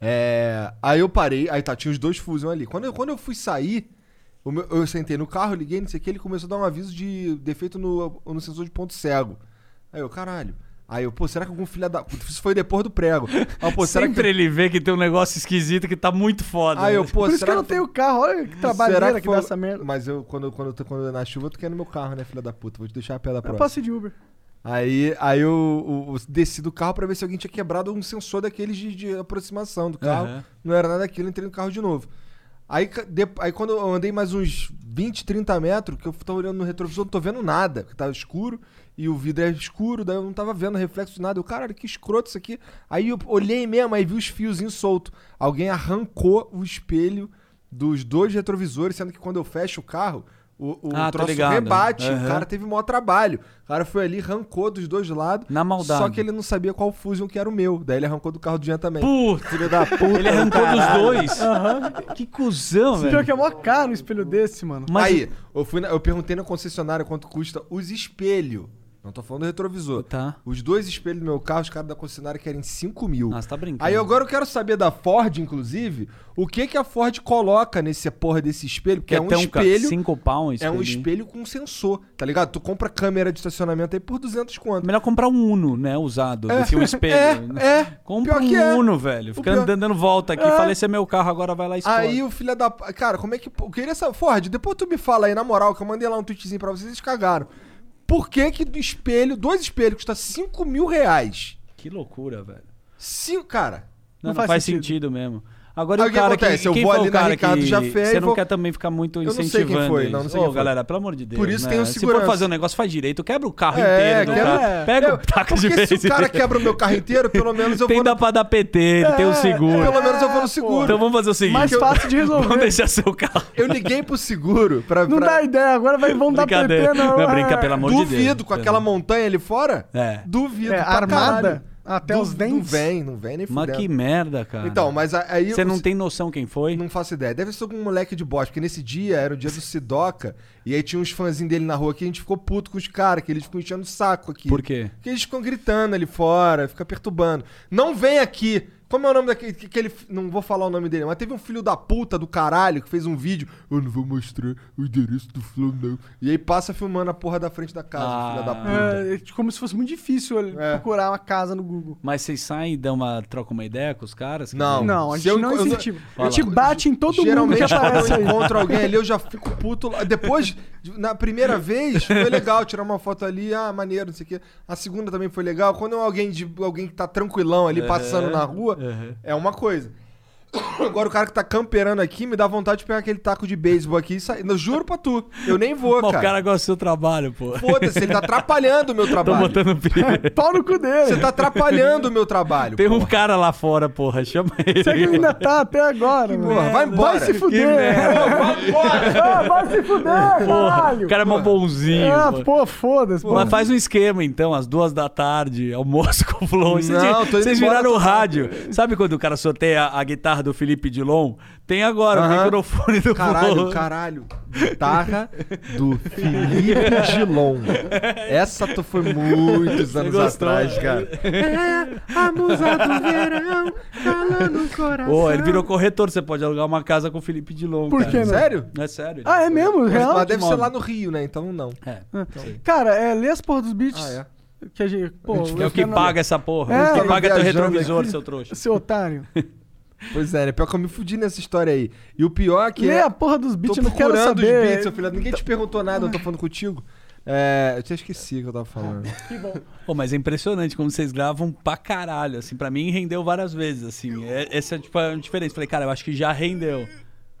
É, 0.00 0.72
aí 0.82 1.00
eu 1.00 1.08
parei, 1.08 1.48
aí 1.48 1.62
tá, 1.62 1.74
tinha 1.74 1.90
os 1.92 1.98
dois 1.98 2.18
Fusion 2.18 2.50
ali. 2.50 2.66
Quando 2.66 2.84
eu, 2.84 2.92
quando 2.92 3.08
eu 3.10 3.16
fui 3.16 3.34
sair, 3.34 3.90
o 4.44 4.50
meu- 4.52 4.66
eu 4.70 4.86
sentei 4.86 5.16
no 5.16 5.26
carro, 5.26 5.54
liguei, 5.54 5.80
não 5.80 5.88
sei 5.88 5.98
o 5.98 6.02
que, 6.02 6.10
ele 6.10 6.18
começou 6.18 6.46
a 6.46 6.50
dar 6.50 6.56
um 6.58 6.64
aviso 6.64 6.94
de 6.94 7.36
defeito 7.36 7.78
no, 7.78 8.20
no 8.26 8.40
sensor 8.40 8.64
de 8.64 8.70
ponto 8.70 8.92
cego. 8.92 9.38
Aí 9.92 10.00
eu, 10.00 10.08
caralho. 10.08 10.54
Aí 10.86 11.04
eu, 11.04 11.12
pô, 11.12 11.26
será 11.26 11.46
que 11.46 11.50
algum 11.50 11.64
filho 11.64 11.88
da. 11.88 12.04
Isso 12.28 12.42
foi 12.42 12.54
depois 12.54 12.84
do 12.84 12.90
prego. 12.90 13.26
Aí 13.30 13.46
eu, 13.62 13.72
pô, 13.72 13.86
será 13.86 14.06
Sempre 14.06 14.22
que. 14.24 14.28
ele 14.28 14.48
vê 14.50 14.68
que 14.68 14.78
tem 14.80 14.92
um 14.92 14.98
negócio 14.98 15.38
esquisito 15.38 15.88
que 15.88 15.96
tá 15.96 16.12
muito 16.12 16.44
foda. 16.44 16.82
Aí 16.82 16.94
eu, 16.94 17.04
né? 17.04 17.10
pô, 17.10 17.20
Por 17.20 17.28
isso 17.28 17.36
que 17.36 17.38
será 17.40 17.52
eu 17.52 17.56
não 17.56 17.64
tenho 17.64 17.88
carro, 17.88 18.20
olha 18.20 18.46
que 18.46 18.56
trabalheira 18.58 19.18
que, 19.18 19.26
foi- 19.26 19.34
dá 19.36 19.40
essa 19.40 19.56
merda. 19.56 19.82
Mas 19.82 20.06
eu, 20.06 20.22
quando, 20.24 20.52
quando, 20.52 20.68
eu 20.68 20.74
tô- 20.74 20.84
quando 20.84 21.06
eu 21.06 21.12
na 21.12 21.24
chuva, 21.24 21.46
eu 21.46 21.50
tô 21.50 21.58
querendo 21.58 21.76
meu 21.76 21.86
carro, 21.86 22.14
né, 22.14 22.24
filha 22.24 22.42
da 22.42 22.52
puta? 22.52 22.76
Vou 22.78 22.86
te 22.86 22.92
deixar 22.92 23.14
a 23.14 23.18
pé 23.18 23.30
da 23.30 23.38
Eu 23.38 23.42
próxima. 23.42 23.58
posso 23.64 23.78
ir 23.78 23.82
de 23.82 23.90
Uber. 23.90 24.12
Aí, 24.66 25.14
aí 25.20 25.40
eu, 25.40 25.84
eu- 26.08 26.14
eu 26.14 26.20
desci 26.26 26.62
do 26.62 26.72
carro 26.72 26.94
pra 26.94 27.06
ver 27.06 27.14
se 27.14 27.22
alguém 27.22 27.36
tinha 27.36 27.50
quebrado 27.50 27.92
um 27.92 28.02
sensor 28.02 28.40
daqueles 28.40 28.76
de, 28.78 28.94
de 28.94 29.14
aproximação 29.16 29.90
do 29.90 29.98
carro. 29.98 30.26
Aham. 30.26 30.44
Não 30.64 30.74
era 30.74 30.88
nada 30.88 31.00
daquilo, 31.00 31.28
entrei 31.28 31.44
no 31.44 31.50
carro 31.52 31.70
de 31.70 31.80
novo. 31.82 32.08
Aí, 32.66 32.86
de- 33.08 33.28
aí 33.40 33.52
quando 33.52 33.70
eu 33.74 33.94
andei 33.94 34.10
mais 34.10 34.32
uns 34.32 34.72
20, 34.82 35.26
30 35.26 35.60
metros, 35.60 35.98
que 36.00 36.06
eu 36.08 36.12
tava 36.14 36.38
olhando 36.38 36.56
no 36.56 36.64
retrovisor, 36.64 37.04
não 37.04 37.10
tô 37.10 37.20
vendo 37.20 37.42
nada, 37.42 37.82
porque 37.82 37.94
tava 37.94 38.10
escuro 38.10 38.58
e 38.96 39.06
o 39.06 39.14
vidro 39.18 39.44
é 39.44 39.50
escuro, 39.50 40.02
daí 40.02 40.16
eu 40.16 40.22
não 40.22 40.32
tava 40.32 40.54
vendo 40.54 40.78
reflexo 40.78 41.14
de 41.16 41.20
nada. 41.20 41.38
Eu, 41.38 41.44
caralho, 41.44 41.74
que 41.74 41.84
escroto 41.84 42.28
isso 42.30 42.38
aqui. 42.38 42.58
Aí 42.88 43.10
eu 43.10 43.18
olhei 43.26 43.66
mesmo, 43.66 43.94
aí 43.94 44.04
vi 44.06 44.14
os 44.14 44.28
fiozinhos 44.28 44.72
soltos. 44.74 45.12
Alguém 45.38 45.68
arrancou 45.68 46.48
o 46.52 46.64
espelho 46.64 47.28
dos 47.70 48.02
dois 48.02 48.32
retrovisores, 48.32 48.96
sendo 48.96 49.12
que 49.12 49.18
quando 49.18 49.36
eu 49.36 49.44
fecho 49.44 49.80
o 49.80 49.84
carro, 49.84 50.24
o, 50.58 50.88
o 50.88 50.90
Ah, 50.94 51.10
troço 51.10 51.28
ligado. 51.30 51.52
rebate. 51.52 52.06
Aham. 52.08 52.24
O 52.24 52.28
cara 52.28 52.44
teve 52.46 52.64
maior 52.64 52.82
trabalho. 52.82 53.40
O 53.64 53.66
cara 53.66 53.84
foi 53.84 54.04
ali, 54.04 54.20
arrancou 54.20 54.70
dos 54.70 54.86
dois 54.86 55.08
lados. 55.08 55.46
Na 55.50 55.64
maldade. 55.64 55.98
Só 56.00 56.08
que 56.08 56.20
ele 56.20 56.30
não 56.30 56.42
sabia 56.42 56.72
qual 56.72 56.92
Fusion 56.92 57.26
que 57.26 57.38
era 57.38 57.48
o 57.48 57.52
meu. 57.52 57.82
Daí 57.84 57.96
ele 57.96 58.06
arrancou 58.06 58.30
do 58.30 58.38
carro 58.38 58.58
do 58.58 58.64
Jean 58.66 58.78
também. 58.78 59.02
Putz, 59.02 59.46
Filho 59.48 59.68
da 59.68 59.84
puta. 59.86 60.04
ele 60.04 60.28
arrancou 60.28 60.60
dos 60.66 60.76
caralho. 60.80 61.02
dois. 61.02 61.38
Que 62.14 62.26
cuzão, 62.26 63.00
Pior 63.00 63.10
velho. 63.10 63.24
que 63.24 63.30
é 63.30 63.34
mó 63.34 63.50
caro 63.50 63.90
um 63.90 63.94
espelho 63.94 64.24
desse, 64.24 64.64
mano. 64.64 64.86
Mas 64.90 65.04
Aí, 65.06 65.30
eu, 65.54 65.64
fui 65.64 65.80
na- 65.80 65.88
eu 65.88 65.98
perguntei 66.00 66.36
na 66.36 66.44
concessionária 66.44 67.04
quanto 67.04 67.26
custa 67.26 67.60
os 67.70 67.90
espelhos. 67.90 68.66
Não 69.04 69.12
tô 69.12 69.22
falando 69.22 69.42
do 69.42 69.46
retrovisor. 69.46 70.02
Tá. 70.02 70.36
Os 70.46 70.62
dois 70.62 70.88
espelhos 70.88 71.20
do 71.20 71.26
meu 71.26 71.38
carro, 71.38 71.60
os 71.60 71.68
caras 71.68 71.86
da 71.86 71.94
concessionária 71.94 72.40
querem 72.40 72.62
5 72.62 73.06
mil. 73.06 73.30
Ah, 73.34 73.42
você 73.42 73.46
tá 73.46 73.54
brincando. 73.54 73.84
Aí 73.84 73.94
agora 73.94 74.24
eu 74.24 74.28
quero 74.28 74.46
saber 74.46 74.78
da 74.78 74.90
Ford, 74.90 75.36
inclusive, 75.36 76.08
o 76.34 76.46
que 76.46 76.66
que 76.66 76.78
a 76.78 76.82
Ford 76.82 77.20
coloca 77.20 77.82
nesse 77.82 78.10
porra 78.10 78.40
desse 78.40 78.64
espelho, 78.64 79.02
porque 79.02 79.14
Que 79.14 79.20
é, 79.22 79.34
é 79.34 79.36
um 79.36 79.40
espelho, 79.40 79.88
cinco 79.90 80.16
pau 80.16 80.48
um 80.48 80.56
é 80.58 80.70
um 80.70 80.80
espelho 80.80 81.26
com 81.26 81.44
sensor, 81.44 82.00
tá 82.16 82.24
ligado? 82.24 82.50
Tu 82.50 82.58
compra 82.60 82.88
câmera 82.88 83.30
de 83.30 83.40
estacionamento 83.40 83.94
aí 83.94 84.00
por 84.00 84.18
200 84.18 84.56
conto. 84.56 84.86
Melhor 84.86 85.00
comprar 85.00 85.28
um 85.28 85.52
Uno, 85.52 85.76
né? 85.76 85.98
Usado, 85.98 86.50
É, 86.50 86.62
do 86.62 86.66
que 86.66 86.74
um 86.74 86.82
espelho. 86.82 87.58
é, 87.58 87.80
é. 87.80 87.84
Compra 88.04 88.38
Pior 88.38 88.48
que 88.48 88.56
um 88.56 88.60
é. 88.60 88.74
Uno, 88.74 88.98
velho. 88.98 89.34
Fica 89.34 89.52
pior- 89.52 89.66
dando 89.66 89.94
volta 89.94 90.32
aqui. 90.32 90.42
É. 90.44 90.56
Falei, 90.56 90.72
esse 90.72 90.84
é 90.86 90.88
meu 90.88 91.06
carro, 91.06 91.28
agora 91.28 91.54
vai 91.54 91.68
lá 91.68 91.76
e 91.76 91.80
explode. 91.80 92.00
Aí 92.06 92.22
o 92.22 92.30
filho 92.30 92.56
da. 92.56 92.70
Cara, 92.70 93.18
como 93.18 93.34
é 93.34 93.38
que. 93.38 93.50
Eu 93.60 93.70
queria 93.70 93.94
saber. 93.94 94.14
Ford, 94.14 94.48
depois 94.48 94.76
tu 94.78 94.86
me 94.88 94.96
fala 94.96 95.26
aí, 95.26 95.34
na 95.34 95.44
moral, 95.44 95.74
que 95.74 95.82
eu 95.82 95.86
mandei 95.86 96.08
lá 96.08 96.16
um 96.16 96.22
tweetzinho 96.24 96.58
pra 96.58 96.70
vocês, 96.70 96.86
eles 96.86 97.02
cagaram. 97.02 97.46
Por 98.06 98.28
que 98.28 98.50
que 98.50 98.64
do 98.64 98.78
espelho, 98.78 99.36
dois 99.36 99.60
espelhos, 99.62 99.94
custa 99.96 100.14
5 100.14 100.64
mil 100.64 100.86
reais? 100.86 101.58
Que 101.76 101.88
loucura, 101.90 102.42
velho. 102.42 102.62
Cinco, 102.98 103.44
cara. 103.44 103.88
Não, 104.22 104.28
Não 104.28 104.30
não 104.30 104.34
faz 104.34 104.46
faz, 104.48 104.64
sentido. 104.64 104.82
sentido. 104.84 105.10
mesmo. 105.10 105.42
Agora 105.76 106.02
Aí 106.02 106.06
o 106.06 106.10
o 106.10 106.12
que 106.12 106.18
cara 106.20 106.34
acontece? 106.34 106.62
que 106.62 106.68
Eu 106.68 106.72
quem 106.72 106.82
vou 106.84 106.92
foi 106.92 107.00
ali 107.00 107.08
o 107.08 107.12
na 107.12 107.18
cara 107.18 107.30
Ricardo 107.32 107.58
que 107.60 107.66
Jafé 107.66 108.02
e 108.02 108.06
você 108.06 108.20
não 108.20 108.26
vou- 108.28 108.34
quer 108.36 108.44
também 108.44 108.70
ficar 108.72 108.90
muito 108.92 109.18
Eu 109.20 109.24
não 109.24 109.32
sei 109.32 109.44
incentivando 109.44 109.78
quem 109.80 109.88
foi, 109.88 110.02
isso. 110.04 110.12
não, 110.12 110.22
não 110.22 110.30
sei 110.30 110.38
Ô, 110.40 110.42
quem 110.44 110.52
foi. 110.52 110.56
galera, 110.62 110.84
pelo 110.84 110.96
amor 111.00 111.16
de 111.16 111.26
Deus, 111.26 111.36
Por 111.40 111.48
isso 111.50 111.64
né? 111.64 111.70
tem 111.72 111.80
o 111.80 111.86
Se 111.86 111.94
segurança. 111.94 112.20
for 112.24 112.30
fazer 112.30 112.44
um 112.44 112.48
negócio, 112.48 112.76
faz 112.76 112.92
direito. 112.92 113.24
Quebra 113.24 113.48
o 113.48 113.52
carro 113.52 113.80
É, 113.80 113.82
inteiro 114.22 114.26
do 114.30 114.34
quebra- 114.34 114.58
cara. 114.58 114.84
Pega 114.86 115.06
É, 115.08 115.12
o 115.14 115.18
taco 115.18 115.54
de 115.56 115.60
Porque 115.68 115.74
vez. 115.86 116.00
se 116.00 116.06
o 116.06 116.10
cara 116.10 116.28
quebra 116.28 116.58
o 116.58 116.60
meu 116.60 116.76
carro 116.76 116.94
inteiro, 116.94 117.28
pelo 117.28 117.52
menos 117.52 117.80
eu 117.80 117.88
Tem 117.88 117.96
vou. 117.96 118.04
dá 118.04 118.12
no- 118.12 118.16
pra 118.16 118.30
dar 118.30 118.44
PT, 118.44 118.78
ele 118.78 119.12
tem 119.14 119.26
o 119.26 119.30
É, 119.30 119.34
seguro. 119.34 119.82
Pelo 119.82 120.02
menos 120.02 120.22
eu 120.22 120.28
vou 120.30 120.42
no 120.42 120.48
seguro. 120.48 120.84
Então 120.84 120.96
vamos 120.98 121.12
fazer 121.12 121.30
o 121.30 121.34
seguinte. 121.34 121.54
Mais 121.58 121.74
fácil 121.74 122.08
de 122.08 122.16
resolver. 122.18 122.46
Vamos 122.46 122.62
deixar 122.62 122.86
seu 122.86 123.12
carro. 123.12 123.42
Eu 123.56 123.66
liguei 123.66 124.00
pro 124.04 124.16
seguro 124.16 124.84
pra. 124.86 125.06
Não 125.08 125.18
pra- 125.18 125.26
dá 125.26 125.42
ideia, 125.42 125.74
agora 125.74 125.98
vai, 125.98 126.14
vão 126.14 126.32
dar 126.32 126.46
Brincadeira. 126.46 126.92
PT, 126.92 126.98
não. 126.98 127.18
Não, 127.18 127.26
brinca, 127.32 127.58
pelo 127.58 127.74
amor 127.74 127.90
de 127.90 127.96
Deus. 127.96 128.08
Duvido 128.10 128.44
com 128.44 128.54
aquela 128.54 128.78
montanha 128.78 129.26
ali 129.26 129.40
fora. 129.40 129.86
É. 129.92 130.20
Duvido. 130.24 130.72
É, 130.72 130.76
pra 130.82 130.92
armada 130.92 131.42
caralho. 131.42 131.62
Até 131.84 132.14
Du- 132.14 132.22
os 132.22 132.32
dentes. 132.34 132.54
Não 132.54 132.62
vem, 132.62 133.04
não 133.04 133.16
vem 133.16 133.36
nem 133.36 133.46
Mas 133.50 133.76
que 133.76 133.86
merda, 133.88 134.44
cara. 134.44 134.66
Então, 134.66 134.90
mas 134.90 135.12
aí. 135.12 135.52
Você 135.52 135.64
não 135.64 135.78
tem 135.78 135.94
noção 135.94 136.30
quem 136.30 136.46
foi? 136.46 136.76
Não 136.76 136.88
faço 136.88 137.14
ideia. 137.14 137.34
Deve 137.34 137.52
ser 137.52 137.64
algum 137.64 137.82
moleque 137.82 138.16
de 138.16 138.24
bosta, 138.24 138.46
porque 138.46 138.60
nesse 138.60 138.82
dia 138.82 139.16
era 139.16 139.34
o 139.34 139.36
dia 139.36 139.50
do 139.50 139.60
Sidoca, 139.60 140.34
e 140.64 140.74
aí 140.74 140.82
tinha 140.82 141.00
uns 141.00 141.10
fãzinhos 141.10 141.50
dele 141.50 141.64
na 141.64 141.74
rua 141.74 141.92
que 141.92 142.04
a 142.04 142.06
gente 142.06 142.20
ficou 142.20 142.36
puto 142.36 142.70
com 142.70 142.78
os 142.78 142.88
caras, 142.88 143.22
que 143.24 143.30
eles 143.30 143.44
ficam 143.44 143.60
enchendo 143.60 143.82
o 143.82 143.86
saco 143.86 144.30
aqui. 144.32 144.48
Por 144.48 144.62
quê? 144.62 144.90
Porque 144.94 145.10
eles 145.10 145.22
ficam 145.22 145.42
gritando 145.42 145.94
ali 145.94 146.06
fora, 146.06 146.66
fica 146.68 146.84
perturbando. 146.84 147.44
Não 147.70 147.94
vem 147.94 148.18
aqui! 148.18 148.68
Como 148.88 149.06
é 149.06 149.10
o 149.10 149.14
nome 149.14 149.26
daquele. 149.28 149.50
Aquele, 149.52 149.92
não 150.08 150.30
vou 150.30 150.40
falar 150.42 150.66
o 150.66 150.70
nome 150.70 150.88
dele, 150.88 151.04
mas 151.04 151.16
teve 151.16 151.32
um 151.32 151.38
filho 151.38 151.62
da 151.62 151.76
puta 151.76 152.18
do 152.18 152.26
caralho 152.26 152.80
que 152.82 152.88
fez 152.88 153.06
um 153.06 153.16
vídeo. 153.16 153.48
Eu 153.70 153.80
não 153.80 153.90
vou 153.90 154.04
mostrar 154.06 154.54
o 154.78 154.82
endereço 154.84 155.28
do 155.32 155.40
Flow, 155.40 155.74
não. 155.82 155.98
E 156.22 156.30
aí 156.30 156.38
passa 156.38 156.72
filmando 156.74 157.10
a 157.10 157.14
porra 157.14 157.38
da 157.40 157.50
frente 157.50 157.74
da 157.74 157.82
casa, 157.82 158.06
Ah. 158.06 158.32
filho 158.34 158.44
da 158.46 158.54
puta. 158.54 158.70
É, 158.70 159.14
é 159.14 159.20
como 159.34 159.50
se 159.50 159.58
fosse 159.58 159.74
muito 159.74 159.88
difícil 159.88 160.38
ele 160.38 160.54
É. 160.58 160.72
procurar 160.72 161.10
uma 161.10 161.18
casa 161.18 161.54
no 161.54 161.62
Google. 161.62 161.98
Mas 162.02 162.22
vocês 162.22 162.40
saem 162.42 162.74
e 162.74 162.76
dão 162.76 162.94
uma, 162.94 163.22
trocam 163.22 163.54
uma 163.54 163.64
ideia 163.64 163.94
com 163.94 164.04
os 164.04 164.14
caras? 164.14 164.52
Não. 164.52 164.84
Não, 164.84 165.12
a 165.12 165.16
Se 165.16 165.24
gente 165.24 165.32
eu 165.32 165.38
não 165.38 165.52
eu- 165.56 165.66
incentiva. 165.66 165.98
A 166.16 166.24
gente 166.30 166.42
lá. 166.42 166.50
bate 166.50 166.88
em 166.88 166.94
todo 166.94 167.16
mundo 167.16 167.22
que 167.24 167.28
Geralmente, 167.30 167.58
quando 167.68 167.72
aparece 167.74 168.12
eu 168.12 168.22
encontro 168.22 168.58
alguém 168.60 168.76
ali, 168.84 168.94
eu 168.94 169.04
já 169.04 169.18
fico 169.18 169.50
puto. 169.56 169.88
lá. 169.88 170.04
Depois, 170.04 170.56
de- 170.82 170.98
na 170.98 171.14
primeira 171.14 171.58
vez, 171.58 172.04
foi 172.04 172.28
legal 172.30 172.64
tirar 172.64 172.82
uma 172.82 172.98
foto 172.98 173.24
ali, 173.24 173.52
ah, 173.54 173.72
maneiro, 173.72 174.06
não 174.06 174.12
sei 174.14 174.24
o 174.24 174.28
quê. 174.28 174.40
A 174.68 174.76
segunda 174.76 175.10
também 175.10 175.28
foi 175.28 175.42
legal. 175.42 175.74
Quando 175.74 175.96
é 175.96 175.98
alguém, 175.98 176.30
de, 176.30 176.48
alguém 176.62 176.86
que 176.86 176.94
tá 176.94 177.08
tranquilão 177.08 177.66
ali, 177.66 177.82
passando 177.82 178.30
na 178.30 178.44
rua, 178.44 178.76
é 179.22 179.34
uma 179.34 179.52
coisa. 179.52 179.90
Agora 180.80 181.08
o 181.08 181.10
cara 181.10 181.26
que 181.26 181.32
tá 181.32 181.42
camperando 181.44 182.00
aqui 182.00 182.26
me 182.26 182.36
dá 182.36 182.46
vontade 182.46 182.78
de 182.80 182.84
pegar 182.84 182.98
aquele 182.98 183.18
taco 183.18 183.46
de 183.46 183.56
beisebol 183.56 183.98
aqui 183.98 184.16
e 184.16 184.20
sair. 184.20 184.44
Eu 184.46 184.56
juro 184.58 184.84
pra 184.84 184.96
tu, 184.96 185.24
eu 185.46 185.56
nem 185.58 185.74
vou, 185.74 185.96
Mas 186.02 186.10
o 186.10 186.12
cara. 186.12 186.22
cara 186.22 186.40
gosta 186.40 186.58
do 186.58 186.60
seu 186.66 186.76
trabalho, 186.76 187.32
pô. 187.32 187.58
Foda-se, 187.58 187.98
ele 187.98 188.12
tá 188.12 188.18
atrapalhando 188.18 188.92
o 188.92 188.94
meu 188.94 189.06
Tô 189.06 189.12
trabalho. 189.12 189.38
botando 189.40 189.76
pilha. 189.80 190.30
Pau 190.34 190.52
no 190.52 190.62
cu 190.64 190.78
dele. 190.78 191.06
Você 191.06 191.16
tá 191.16 191.28
atrapalhando 191.28 192.08
o 192.08 192.10
meu 192.12 192.26
trabalho. 192.26 192.76
Tem 192.76 192.86
um 192.86 192.98
porra. 192.98 193.06
cara 193.06 193.36
lá 193.36 193.52
fora, 193.52 193.88
porra. 193.88 194.24
Chama 194.24 194.50
ele. 194.66 194.82
Você 194.84 194.92
que 194.92 195.04
ainda 195.04 195.34
tá 195.34 195.60
até 195.62 195.80
agora, 195.80 196.36
mano. 196.36 196.54
Porra, 196.54 196.70
vai 196.70 196.86
embora. 196.86 197.18
Vai 197.18 197.20
se 197.20 197.34
fuder. 197.34 197.66
Vai 197.68 198.68
embora. 198.68 199.22
Ah, 199.24 199.42
vai 199.42 199.66
se 199.70 199.82
fuder, 199.82 200.04
caralho. 200.04 201.06
O 201.06 201.08
cara 201.08 201.22
é 201.22 201.24
mó 201.24 201.38
bonzinho. 201.38 202.12
Ah, 202.12 202.32
pô. 202.32 202.42
pô, 202.44 202.66
foda-se. 202.66 203.26
Mas 203.26 203.48
faz 203.50 203.70
um 203.70 203.74
esquema, 203.74 204.22
então, 204.24 204.52
às 204.54 204.66
duas 204.66 204.92
da 204.92 205.08
tarde, 205.08 205.72
almoço 205.74 206.24
com 206.32 206.44
o 206.44 206.48
Flow. 206.48 206.76
Vocês, 206.76 207.02
Não, 207.02 207.26
tô 207.26 207.38
vocês 207.42 207.58
viraram 207.58 207.92
o 207.92 207.96
rádio. 207.96 208.50
Sabe 208.70 208.96
quando 208.96 209.14
o 209.14 209.18
cara 209.18 209.36
sorteia 209.36 209.86
a 209.92 210.04
guitarra 210.04 210.42
do 210.44 210.54
Felipe 210.54 210.88
Dilon? 210.90 211.34
Tem 211.66 211.82
agora 211.82 212.20
o 212.20 212.24
Aham. 212.24 212.44
microfone 212.44 213.00
do 213.00 213.14
Caralho, 213.14 213.54
Flow. 213.54 213.70
caralho. 213.70 214.26
Guitarra 214.50 215.28
do 215.76 215.98
Felipe 215.98 217.02
Gilon. 217.10 217.56
Essa 218.28 218.66
tu 218.68 218.82
foi 218.84 219.02
muitos 219.12 219.96
anos 219.96 220.12
gostou? 220.12 220.48
atrás, 220.48 220.78
cara. 220.78 221.08
É 221.24 222.14
a 222.14 222.30
musa 222.30 222.76
do 222.76 223.02
verão, 223.02 223.72
calando 224.04 224.62
o 224.64 224.68
coração. 224.68 225.12
Pô, 225.12 225.32
ele 225.32 225.42
virou 225.42 225.64
corretor, 225.64 226.10
você 226.10 226.22
pode 226.22 226.44
alugar 226.44 226.66
uma 226.66 226.84
casa 226.84 227.10
com 227.10 227.18
o 227.18 227.22
Felipe 227.22 227.52
Dilon. 227.54 227.88
Por 227.88 228.00
cara. 228.00 228.10
que 228.12 228.18
não? 228.18 228.26
Sério? 228.26 228.66
É 228.78 228.86
sério. 228.86 229.22
Ah, 229.24 229.42
é 229.42 229.50
mesmo? 229.50 229.80
Mas, 229.80 229.92
Real? 229.92 230.14
mas 230.14 230.26
deve 230.26 230.42
ser 230.44 230.54
lá 230.54 230.70
no 230.70 230.78
Rio, 230.78 231.10
né? 231.10 231.24
Então 231.24 231.52
não. 231.52 231.70
É. 231.86 231.98
Cara, 232.62 232.94
é, 232.94 233.14
lê 233.14 233.30
as 233.30 233.40
porra 233.40 233.62
dos 233.62 233.72
beats. 233.72 234.18
Ah, 234.18 234.26
Que 234.74 234.82
a 234.82 234.86
gente, 234.86 235.10
pô, 235.22 235.34
É 235.60 235.66
o 235.66 235.70
que 235.70 235.86
paga 235.86 236.20
essa 236.20 236.38
porra. 236.38 236.74
É, 236.74 236.92
o 236.92 237.02
que 237.02 237.08
paga 237.08 237.28
teu 237.34 237.42
viajando 237.42 237.64
retrovisor, 237.68 238.00
aqui. 238.02 238.10
seu 238.10 238.22
trouxa. 238.22 238.54
Seu 238.54 238.74
otário. 238.74 239.26
Pois 240.12 240.34
é, 240.34 240.46
né? 240.46 240.52
Pior 240.52 240.66
que 240.66 240.74
eu 240.74 240.80
me 240.80 240.88
fudi 240.88 241.16
nessa 241.16 241.40
história 241.40 241.72
aí. 241.72 241.90
E 242.18 242.24
o 242.24 242.30
pior 242.30 242.68
é 242.68 242.72
que. 242.72 242.86
Lê 242.86 242.94
é... 242.94 243.02
a 243.02 243.10
porra 243.10 243.38
dos 243.38 243.54
beats, 243.54 243.78
eu 243.78 243.82
não 243.84 243.90
quero 243.90 244.12
procurando 244.12 244.38
os 244.38 244.44
saber. 244.44 244.66
beats, 244.66 244.82
seu 244.82 244.92
filho. 244.92 245.10
Ninguém 245.10 245.32
te 245.32 245.44
perguntou 245.44 245.82
nada, 245.82 246.06
eu 246.06 246.10
tô 246.10 246.18
falando 246.18 246.38
contigo. 246.38 246.84
É, 247.26 247.72
eu 247.76 247.80
até 247.80 247.94
esqueci 247.94 248.38
o 248.38 248.42
que 248.42 248.48
eu 248.48 248.52
tava 248.52 248.64
falando. 248.66 249.08
Pô, 249.86 249.94
mas 249.94 250.12
é 250.12 250.16
impressionante 250.16 250.76
como 250.76 250.90
vocês 250.90 251.10
gravam 251.10 251.50
pra 251.50 251.76
caralho, 251.76 252.38
assim. 252.38 252.54
Pra 252.54 252.70
mim, 252.70 252.90
rendeu 252.90 253.24
várias 253.24 253.54
vezes, 253.54 253.84
assim. 253.84 254.24
É, 254.26 254.48
essa 254.50 254.74
é, 254.74 254.78
tipo, 254.78 254.98
a 254.98 255.14
diferença. 255.14 255.54
Falei, 255.54 255.66
cara, 255.66 255.86
eu 255.86 255.90
acho 255.90 256.04
que 256.04 256.12
já 256.12 256.32
rendeu. 256.32 256.86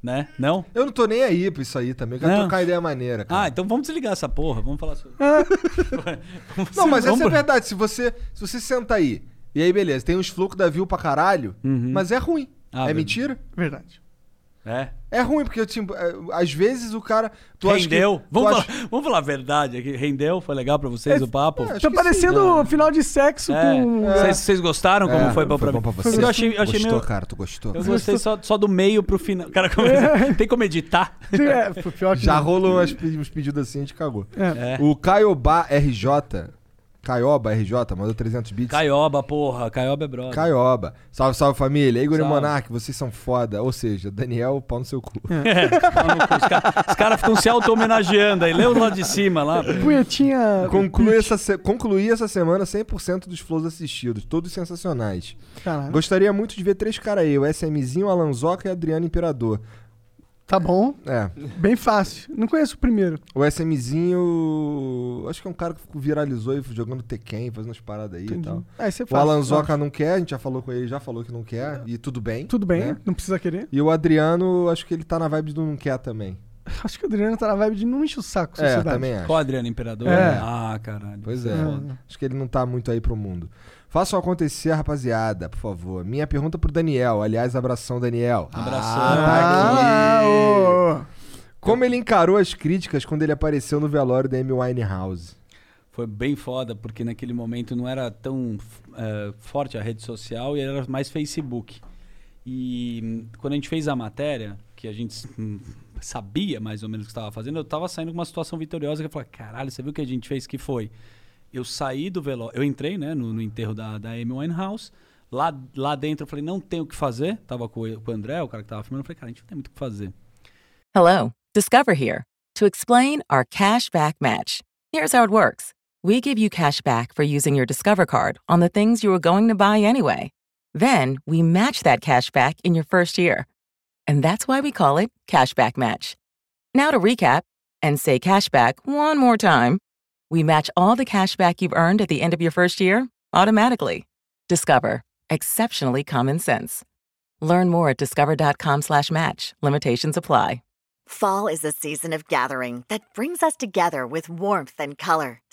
Né? 0.02 0.28
Não? 0.38 0.66
Eu 0.74 0.84
não 0.84 0.92
tô 0.92 1.06
nem 1.06 1.22
aí 1.22 1.50
pra 1.50 1.62
isso 1.62 1.78
aí 1.78 1.94
também. 1.94 2.16
Eu 2.16 2.20
quero 2.20 2.32
Não. 2.32 2.40
trocar 2.40 2.62
ideia 2.62 2.78
maneira, 2.78 3.24
cara. 3.24 3.44
Ah, 3.44 3.48
então 3.48 3.66
vamos 3.66 3.86
desligar 3.86 4.12
essa 4.12 4.28
porra. 4.28 4.60
Vamos 4.60 4.78
falar 4.78 4.96
sobre... 4.96 5.16
Vamos- 6.54 6.76
Não, 6.76 6.86
mas 6.86 7.04
vamos 7.06 7.20
essa 7.20 7.28
é 7.28 7.30
pra- 7.30 7.36
verdade. 7.38 7.66
Se 7.66 7.74
você, 7.74 8.14
se 8.34 8.40
você 8.42 8.60
senta 8.60 8.96
aí, 8.96 9.22
e 9.54 9.62
aí 9.62 9.72
beleza, 9.72 10.04
tem 10.04 10.16
uns 10.16 10.28
flux 10.28 10.56
da 10.56 10.68
view 10.68 10.86
pra 10.86 10.98
caralho, 10.98 11.54
mas 11.62 12.10
é 12.10 12.18
ruim. 12.18 12.48
Ah, 12.72 12.76
é 12.82 12.86
verdade. 12.86 12.94
mentira? 12.96 13.38
Verdade. 13.56 14.04
É. 14.66 14.88
É 15.10 15.20
ruim, 15.20 15.44
porque 15.44 15.64
tipo, 15.66 15.94
é, 15.94 16.14
às 16.32 16.50
vezes 16.50 16.94
o 16.94 17.00
cara. 17.00 17.30
Tu 17.58 17.68
acha 17.68 17.76
que- 17.86 17.94
rendeu? 17.94 18.18
tu 18.20 18.24
vamos, 18.32 18.50
acha- 18.52 18.62
falar, 18.62 18.88
vamos 18.90 19.04
falar 19.04 19.18
a 19.18 19.20
verdade 19.20 19.76
aqui. 19.76 19.94
Rendeu? 19.94 20.40
Foi 20.40 20.54
legal 20.54 20.78
pra 20.78 20.88
vocês 20.88 21.20
É, 21.20 21.24
o 21.24 21.28
papo? 21.28 21.64
é, 21.64 21.66
Tá 21.66 21.78
que 21.78 21.90
parecendo 21.90 22.40
o 22.60 22.64
final 22.64 22.90
de 22.90 23.02
sexo 23.04 23.52
É. 23.52 23.74
com. 23.74 24.06
Vocês 24.06 24.36
vocês 24.38 24.60
gostaram 24.60 25.06
como 25.06 25.20
É, 25.20 25.32
foi, 25.34 25.44
pra, 25.46 25.58
foi 25.58 25.70
pra 25.70 25.80
bom 25.80 25.86
mim? 25.86 25.94
pra 25.94 26.10
você. 26.10 26.18
Eu 26.20 26.26
achei, 26.26 26.56
eu 26.56 26.62
achei 26.62 26.72
gostou, 26.80 26.92
meio... 26.92 27.02
cara, 27.06 27.26
tu 27.26 27.36
gostou. 27.36 27.74
Eu 27.74 27.84
gostei 27.84 28.16
só, 28.16 28.38
só 28.40 28.56
do 28.56 28.66
meio 28.66 29.02
pro 29.02 29.18
final. 29.18 29.50
Cara, 29.50 29.68
como... 29.68 29.86
tem 30.34 30.48
como 30.48 30.64
editar? 30.64 31.14
É, 31.30 31.82
foi 31.82 31.92
pior 31.92 32.16
que 32.16 32.24
Já 32.24 32.38
rolou 32.38 32.80
uns 32.80 33.28
pedidos 33.28 33.58
assim, 33.68 33.80
a 33.80 33.82
gente 33.82 33.92
cagou. 33.94 34.26
É. 34.34 34.76
É. 34.76 34.78
O 34.80 34.96
Caiobá 34.96 35.66
RJ, 35.70 36.08
Caioba 37.04 37.52
RJ, 37.54 37.72
mandou 37.96 38.14
300 38.14 38.50
bits. 38.52 38.70
Caioba, 38.70 39.22
porra. 39.22 39.70
Caioba 39.70 40.04
é 40.04 40.08
brother. 40.08 40.34
Caioba. 40.34 40.94
Salve, 41.12 41.36
salve 41.36 41.58
família. 41.58 42.02
Igor 42.02 42.16
e 42.18 42.20
Salve. 42.22 42.34
Monark, 42.34 42.72
vocês 42.72 42.96
são 42.96 43.10
foda. 43.12 43.62
Ou 43.62 43.70
seja, 43.72 44.10
Daniel, 44.10 44.60
pau 44.66 44.78
no 44.78 44.84
seu 44.84 45.00
cu. 45.00 45.12
É, 45.30 45.66
os 46.36 46.48
caras 46.48 46.96
cara 46.96 47.18
ficam 47.18 47.36
se 47.36 47.48
auto-homenageando 47.48 48.44
aí. 48.44 48.52
O 48.54 48.78
lado 48.78 48.94
de 48.96 49.04
cima 49.04 49.42
lá. 49.42 49.62
Punhetinha. 49.62 50.66
Conclui 50.70 51.16
essa, 51.16 51.36
se- 51.36 51.58
concluí 51.58 52.10
essa 52.10 52.26
semana 52.26 52.64
100% 52.64 53.28
dos 53.28 53.40
flows 53.40 53.64
assistidos, 53.66 54.24
todos 54.24 54.50
sensacionais. 54.52 55.36
Caralho. 55.62 55.92
Gostaria 55.92 56.32
muito 56.32 56.56
de 56.56 56.62
ver 56.64 56.74
três 56.74 56.98
caras 56.98 57.24
aí, 57.24 57.38
o 57.38 57.46
SMzinho, 57.46 58.06
o 58.06 58.10
Alanzoca 58.10 58.66
e 58.66 58.70
o 58.70 58.72
Adriano 58.72 59.04
Imperador. 59.06 59.60
Tá 60.46 60.60
bom. 60.60 60.94
É. 61.06 61.30
Bem 61.58 61.74
fácil. 61.74 62.32
Não 62.36 62.46
conheço 62.46 62.74
o 62.74 62.78
primeiro. 62.78 63.18
O 63.34 63.42
SMzinho. 63.44 65.26
Acho 65.28 65.40
que 65.40 65.48
é 65.48 65.50
um 65.50 65.54
cara 65.54 65.74
que 65.74 65.80
viralizou 65.98 66.56
e 66.56 66.62
jogando 66.70 67.02
Tekken, 67.02 67.50
fazendo 67.50 67.70
as 67.70 67.80
paradas 67.80 68.18
aí 68.18 68.26
Entendi. 68.26 68.40
e 68.40 68.44
tal. 68.44 68.64
Ah, 68.78 68.88
isso 68.88 69.02
é 69.02 69.04
o 69.04 69.06
fácil, 69.06 69.22
Alan 69.30 69.38
eu 69.38 69.42
Zoca 69.42 69.76
não 69.76 69.88
quer, 69.90 70.14
a 70.14 70.18
gente 70.18 70.30
já 70.30 70.38
falou 70.38 70.62
com 70.62 70.70
ele, 70.72 70.86
já 70.86 71.00
falou 71.00 71.24
que 71.24 71.32
não 71.32 71.42
quer. 71.42 71.82
E 71.86 71.96
tudo 71.96 72.20
bem. 72.20 72.46
Tudo 72.46 72.66
bem, 72.66 72.80
né? 72.80 72.96
não 73.04 73.14
precisa 73.14 73.38
querer. 73.38 73.68
E 73.72 73.80
o 73.80 73.90
Adriano, 73.90 74.68
acho 74.68 74.86
que 74.86 74.94
ele 74.94 75.04
tá 75.04 75.18
na 75.18 75.28
vibe 75.28 75.52
do 75.52 75.62
não 75.62 75.76
quer 75.76 75.98
também. 75.98 76.36
Acho 76.82 76.98
que 76.98 77.04
o 77.04 77.08
Adriano 77.08 77.36
tá 77.36 77.46
na 77.48 77.54
vibe 77.54 77.76
de 77.76 77.84
não 77.86 78.02
enche 78.04 78.18
o 78.18 78.22
saco, 78.22 78.54
É, 78.54 78.64
sociedade. 78.64 78.96
também 78.96 79.14
acho. 79.14 79.26
Qual 79.26 79.38
Adriano 79.38 79.68
Imperador? 79.68 80.08
É. 80.08 80.38
Ah, 80.40 80.78
caralho. 80.82 81.20
Pois 81.22 81.44
é. 81.44 81.50
É. 81.50 81.92
Acho 82.08 82.18
que 82.18 82.24
ele 82.24 82.34
não 82.34 82.46
tá 82.46 82.64
muito 82.64 82.90
aí 82.90 83.00
pro 83.00 83.14
mundo. 83.14 83.50
Façam 83.94 84.18
acontecer, 84.18 84.72
rapaziada, 84.72 85.48
por 85.48 85.60
favor. 85.60 86.04
Minha 86.04 86.26
pergunta 86.26 86.58
pro 86.58 86.72
Daniel. 86.72 87.22
Aliás, 87.22 87.54
abração, 87.54 88.00
Daniel. 88.00 88.50
Abração. 88.52 89.00
Ah, 89.00 89.14
tá 89.14 90.18
aqui. 90.18 90.26
Ah. 90.26 91.06
Como 91.60 91.84
ele 91.84 91.94
encarou 91.94 92.36
as 92.36 92.54
críticas 92.54 93.04
quando 93.04 93.22
ele 93.22 93.30
apareceu 93.30 93.78
no 93.78 93.86
velório 93.86 94.28
da 94.28 94.36
Amy 94.36 94.50
Winehouse? 94.50 95.36
Foi 95.92 96.08
bem 96.08 96.34
foda, 96.34 96.74
porque 96.74 97.04
naquele 97.04 97.32
momento 97.32 97.76
não 97.76 97.88
era 97.88 98.10
tão 98.10 98.58
eh, 98.96 99.32
forte 99.38 99.78
a 99.78 99.80
rede 99.80 100.02
social 100.02 100.56
e 100.56 100.60
era 100.60 100.84
mais 100.88 101.08
Facebook. 101.08 101.80
E 102.44 103.00
hum, 103.00 103.26
quando 103.38 103.52
a 103.52 103.54
gente 103.54 103.68
fez 103.68 103.86
a 103.86 103.94
matéria, 103.94 104.58
que 104.74 104.88
a 104.88 104.92
gente 104.92 105.24
hum, 105.38 105.60
sabia 106.00 106.58
mais 106.58 106.82
ou 106.82 106.88
menos 106.88 107.04
o 107.04 107.06
que 107.06 107.12
estava 107.12 107.30
fazendo, 107.30 107.60
eu 107.60 107.64
tava 107.64 107.86
saindo 107.86 108.08
com 108.08 108.18
uma 108.18 108.24
situação 108.24 108.58
vitoriosa 108.58 109.04
que 109.04 109.06
eu 109.06 109.12
falei, 109.12 109.28
caralho, 109.30 109.70
você 109.70 109.82
viu 109.82 109.92
o 109.92 109.94
que 109.94 110.00
a 110.00 110.06
gente 110.06 110.26
fez? 110.26 110.48
Que 110.48 110.58
foi? 110.58 110.90
Eu 111.54 111.64
saí 111.64 112.10
do 112.10 112.20
velório, 112.20 112.58
eu 112.58 112.64
entrei 112.64 112.98
né, 112.98 113.14
no, 113.14 113.32
no 113.32 113.40
enterro 113.40 113.72
da, 113.74 113.96
da 113.96 114.10
Amy 114.10 114.32
Winehouse, 114.32 114.90
lá, 115.30 115.56
lá 115.76 115.94
dentro 115.94 116.24
eu 116.24 116.26
falei, 116.28 116.44
não 116.44 116.58
tem 116.60 116.80
o 116.80 116.86
que 116.86 116.96
fazer, 116.96 117.36
tava 117.46 117.68
com, 117.68 117.82
o- 117.82 118.10
André, 118.10 118.42
o 118.42 118.48
cara 118.48 118.62
que 118.64 118.68
tava 118.68 118.82
filmando, 118.82 119.02
eu 119.02 119.04
falei, 119.04 119.14
cara, 119.14 119.26
a 119.26 119.28
gente 119.28 119.40
não 119.42 119.46
tem 119.46 119.54
muito 119.56 119.68
o 119.68 119.70
que 119.70 119.78
fazer. 119.78 120.12
Hello, 120.96 121.32
Discover 121.54 121.94
here 121.94 122.24
to 122.56 122.66
explain 122.66 123.22
our 123.30 123.44
cash 123.48 123.88
back 123.88 124.16
match. 124.20 124.60
Here's 124.92 125.12
how 125.14 125.22
it 125.22 125.30
works 125.30 125.72
we 126.02 126.20
give 126.20 126.38
you 126.40 126.50
cash 126.50 126.80
back 126.82 127.14
for 127.14 127.22
using 127.22 127.54
your 127.54 127.66
Discover 127.66 128.04
card 128.06 128.38
on 128.48 128.58
the 128.60 128.68
things 128.68 129.04
you 129.04 129.10
were 129.10 129.20
going 129.20 129.46
to 129.48 129.54
buy 129.54 129.78
anyway. 129.78 130.30
Then 130.74 131.18
we 131.24 131.40
match 131.40 131.84
that 131.84 132.00
cash 132.00 132.30
back 132.32 132.56
in 132.64 132.74
your 132.74 132.84
first 132.84 133.16
year. 133.16 133.46
And 134.08 134.22
that's 134.22 134.46
why 134.48 134.60
we 134.60 134.70
call 134.72 134.98
it 134.98 135.10
Cashback 135.28 135.76
Match. 135.78 136.14
Now 136.74 136.90
to 136.90 136.98
recap 137.00 137.42
and 137.80 137.98
say 137.98 138.18
cashback 138.18 138.74
one 138.84 139.16
more 139.18 139.36
time. 139.38 139.78
We 140.30 140.42
match 140.42 140.70
all 140.76 140.96
the 140.96 141.04
cash 141.04 141.36
back 141.36 141.60
you've 141.60 141.72
earned 141.74 142.00
at 142.00 142.08
the 142.08 142.22
end 142.22 142.34
of 142.34 142.40
your 142.40 142.50
first 142.50 142.80
year 142.80 143.08
automatically. 143.32 144.06
Discover. 144.48 145.02
Exceptionally 145.28 146.04
common 146.04 146.38
sense. 146.38 146.84
Learn 147.40 147.68
more 147.68 147.90
at 147.90 147.96
discover.com 147.96 148.82
slash 148.82 149.10
match. 149.10 149.54
Limitations 149.60 150.16
apply. 150.16 150.62
Fall 151.06 151.48
is 151.48 151.64
a 151.64 151.72
season 151.72 152.12
of 152.14 152.28
gathering 152.28 152.84
that 152.88 153.02
brings 153.14 153.42
us 153.42 153.56
together 153.56 154.06
with 154.06 154.28
warmth 154.30 154.74
and 154.78 154.96
color. 154.96 155.40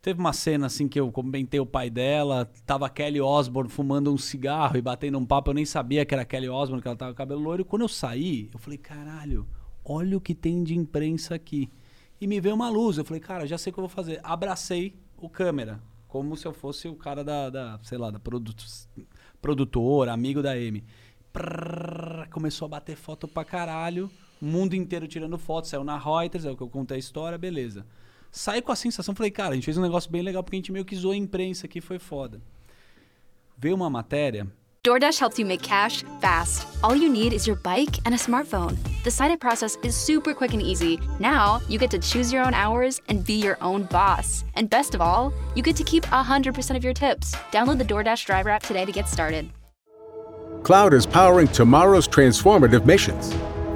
Teve 0.00 0.20
uma 0.20 0.32
cena 0.32 0.66
assim 0.66 0.86
que 0.86 0.98
eu 0.98 1.10
comentei 1.10 1.58
o 1.58 1.66
pai 1.66 1.90
dela, 1.90 2.48
tava 2.64 2.88
Kelly 2.88 3.20
Osbourne 3.20 3.68
fumando 3.68 4.12
um 4.12 4.16
cigarro 4.16 4.76
e 4.76 4.82
batendo 4.82 5.18
um 5.18 5.26
papo, 5.26 5.50
eu 5.50 5.54
nem 5.54 5.64
sabia 5.64 6.04
que 6.06 6.14
era 6.14 6.24
Kelly 6.24 6.48
Osbourne, 6.48 6.80
que 6.80 6.86
ela 6.86 6.96
tava 6.96 7.12
com 7.12 7.18
cabelo 7.18 7.40
loiro. 7.40 7.62
E 7.62 7.64
quando 7.64 7.82
eu 7.82 7.88
saí, 7.88 8.48
eu 8.52 8.60
falei, 8.60 8.78
caralho, 8.78 9.46
olha 9.84 10.16
o 10.16 10.20
que 10.20 10.34
tem 10.34 10.62
de 10.62 10.76
imprensa 10.76 11.34
aqui. 11.34 11.68
E 12.20 12.26
me 12.26 12.40
veio 12.40 12.54
uma 12.54 12.68
luz, 12.68 12.96
eu 12.96 13.04
falei, 13.04 13.20
cara, 13.20 13.46
já 13.46 13.58
sei 13.58 13.70
o 13.70 13.74
que 13.74 13.80
eu 13.80 13.82
vou 13.82 13.88
fazer. 13.88 14.20
Abracei 14.22 14.94
o 15.16 15.28
câmera, 15.28 15.80
como 16.06 16.36
se 16.36 16.46
eu 16.46 16.52
fosse 16.52 16.86
o 16.88 16.94
cara 16.94 17.24
da, 17.24 17.50
da 17.50 17.80
sei 17.82 17.98
lá, 17.98 18.10
da 18.10 18.20
produto, 18.20 18.64
produtora, 19.42 20.12
amigo 20.12 20.42
da. 20.42 20.52
Prrr, 21.32 22.28
começou 22.30 22.66
a 22.66 22.68
bater 22.68 22.96
foto 22.96 23.28
pra 23.28 23.44
caralho, 23.44 24.10
o 24.40 24.46
mundo 24.46 24.74
inteiro 24.74 25.06
tirando 25.06 25.36
foto, 25.36 25.68
saiu 25.68 25.84
na 25.84 25.98
Reuters, 25.98 26.44
é 26.44 26.50
o 26.50 26.56
que 26.56 26.62
eu 26.62 26.68
contei 26.68 26.96
a 26.96 26.98
história, 26.98 27.36
beleza. 27.36 27.84
Saí 28.30 28.60
com 28.62 28.72
a 28.72 28.76
sensação, 28.76 29.14
falei, 29.14 29.30
cara, 29.30 29.52
a 29.52 29.54
gente 29.54 29.64
fez 29.64 29.78
um 29.78 29.82
negócio 29.82 30.10
bem 30.10 30.22
legal 30.22 30.42
porque 30.42 30.56
a 30.56 30.58
gente 30.58 30.72
meio 30.72 30.84
que 30.84 30.96
zoou 30.96 31.12
a 31.12 31.16
imprensa 31.16 31.66
aqui, 31.66 31.80
foi 31.80 31.98
foda. 31.98 32.40
Veio 33.56 33.74
uma 33.74 33.90
matéria 33.90 34.46
DoorDash 34.88 35.18
helps 35.18 35.38
you 35.38 35.44
make 35.44 35.60
cash 35.60 36.02
fast. 36.20 36.66
All 36.82 36.96
you 36.96 37.10
need 37.10 37.34
is 37.34 37.46
your 37.46 37.56
bike 37.56 37.98
and 38.06 38.14
a 38.14 38.16
smartphone. 38.16 38.78
The 39.04 39.10
sign 39.10 39.32
up 39.32 39.38
process 39.38 39.76
is 39.82 39.94
super 39.94 40.32
quick 40.32 40.54
and 40.54 40.62
easy. 40.62 40.98
Now, 41.18 41.60
you 41.68 41.78
get 41.78 41.90
to 41.90 41.98
choose 41.98 42.32
your 42.32 42.42
own 42.42 42.54
hours 42.54 42.98
and 43.08 43.22
be 43.22 43.34
your 43.34 43.58
own 43.60 43.82
boss. 43.82 44.44
And 44.54 44.70
best 44.70 44.94
of 44.94 45.02
all, 45.02 45.34
you 45.54 45.62
get 45.62 45.76
to 45.76 45.84
keep 45.84 46.06
100% 46.06 46.76
of 46.76 46.82
your 46.82 46.94
tips. 46.94 47.34
Download 47.52 47.76
the 47.76 47.84
DoorDash 47.84 48.24
driver 48.24 48.48
app 48.48 48.62
today 48.62 48.86
to 48.86 48.92
get 48.92 49.08
started. 49.08 49.50
Cloud 50.62 50.94
is 50.94 51.04
powering 51.04 51.48
tomorrow's 51.48 52.08
transformative 52.08 52.86
missions. 52.86 53.34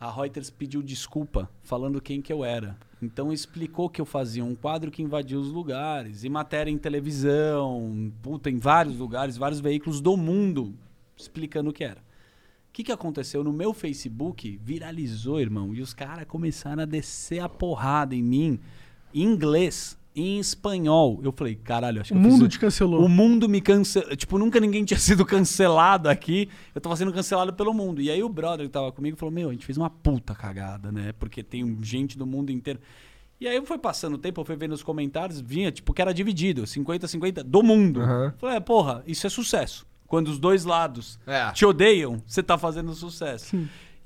A 0.00 0.12
Reuters 0.12 0.48
pediu 0.48 0.80
desculpa 0.80 1.50
falando 1.60 2.00
quem 2.00 2.22
que 2.22 2.32
eu 2.32 2.44
era. 2.44 2.78
Então 3.02 3.32
explicou 3.32 3.90
que 3.90 4.00
eu 4.00 4.06
fazia 4.06 4.44
um 4.44 4.54
quadro 4.54 4.92
que 4.92 5.02
invadia 5.02 5.38
os 5.38 5.50
lugares, 5.50 6.22
e 6.22 6.28
matéria 6.28 6.70
em 6.70 6.78
televisão, 6.78 8.12
puta, 8.22 8.48
em 8.48 8.58
vários 8.58 8.96
lugares, 8.96 9.36
vários 9.36 9.58
veículos 9.58 10.00
do 10.00 10.16
mundo, 10.16 10.72
explicando 11.16 11.70
o 11.70 11.72
que 11.72 11.82
era. 11.82 12.00
O 12.00 12.72
que, 12.72 12.84
que 12.84 12.92
aconteceu? 12.92 13.42
No 13.42 13.52
meu 13.52 13.74
Facebook 13.74 14.60
viralizou, 14.62 15.40
irmão, 15.40 15.74
e 15.74 15.82
os 15.82 15.92
caras 15.92 16.26
começaram 16.28 16.84
a 16.84 16.86
descer 16.86 17.40
a 17.40 17.48
porrada 17.48 18.14
em 18.14 18.22
mim, 18.22 18.60
em 19.12 19.22
inglês, 19.22 19.97
em 20.20 20.38
espanhol. 20.38 21.20
Eu 21.22 21.32
falei, 21.32 21.54
caralho, 21.54 22.00
acho 22.00 22.12
que 22.12 22.18
O 22.18 22.20
mundo 22.20 22.44
um- 22.44 22.48
te 22.48 22.58
cancelou. 22.58 23.04
O 23.04 23.08
mundo 23.08 23.48
me 23.48 23.60
cancelou. 23.60 24.16
Tipo, 24.16 24.38
nunca 24.38 24.58
ninguém 24.60 24.84
tinha 24.84 24.98
sido 25.00 25.24
cancelado 25.24 26.08
aqui. 26.08 26.48
Eu 26.74 26.80
tava 26.80 26.96
sendo 26.96 27.12
cancelado 27.12 27.52
pelo 27.52 27.72
mundo. 27.72 28.00
E 28.02 28.10
aí 28.10 28.22
o 28.22 28.28
brother 28.28 28.66
que 28.66 28.72
tava 28.72 28.90
comigo 28.92 29.16
falou: 29.16 29.32
Meu, 29.32 29.48
a 29.48 29.52
gente 29.52 29.64
fez 29.64 29.78
uma 29.78 29.88
puta 29.90 30.34
cagada, 30.34 30.90
né? 30.92 31.12
Porque 31.18 31.42
tem 31.42 31.78
gente 31.82 32.18
do 32.18 32.26
mundo 32.26 32.50
inteiro. 32.50 32.80
E 33.40 33.46
aí 33.46 33.64
foi 33.64 33.78
passando 33.78 34.14
o 34.14 34.18
tempo, 34.18 34.40
eu 34.40 34.44
fui 34.44 34.56
vendo 34.56 34.72
os 34.72 34.82
comentários, 34.82 35.40
vinha, 35.40 35.70
tipo, 35.70 35.92
que 35.94 36.02
era 36.02 36.12
dividido, 36.12 36.62
50-50 36.64 37.44
do 37.44 37.62
mundo. 37.62 38.00
Aham. 38.00 38.34
Falei, 38.36 38.56
é, 38.56 38.60
porra, 38.60 39.02
isso 39.06 39.26
é 39.26 39.30
sucesso. 39.30 39.86
Quando 40.08 40.26
os 40.28 40.38
dois 40.40 40.64
lados 40.64 41.20
É. 41.26 41.52
te 41.52 41.64
odeiam, 41.64 42.20
você 42.26 42.42
tá 42.42 42.58
fazendo 42.58 42.92
sucesso. 42.94 43.56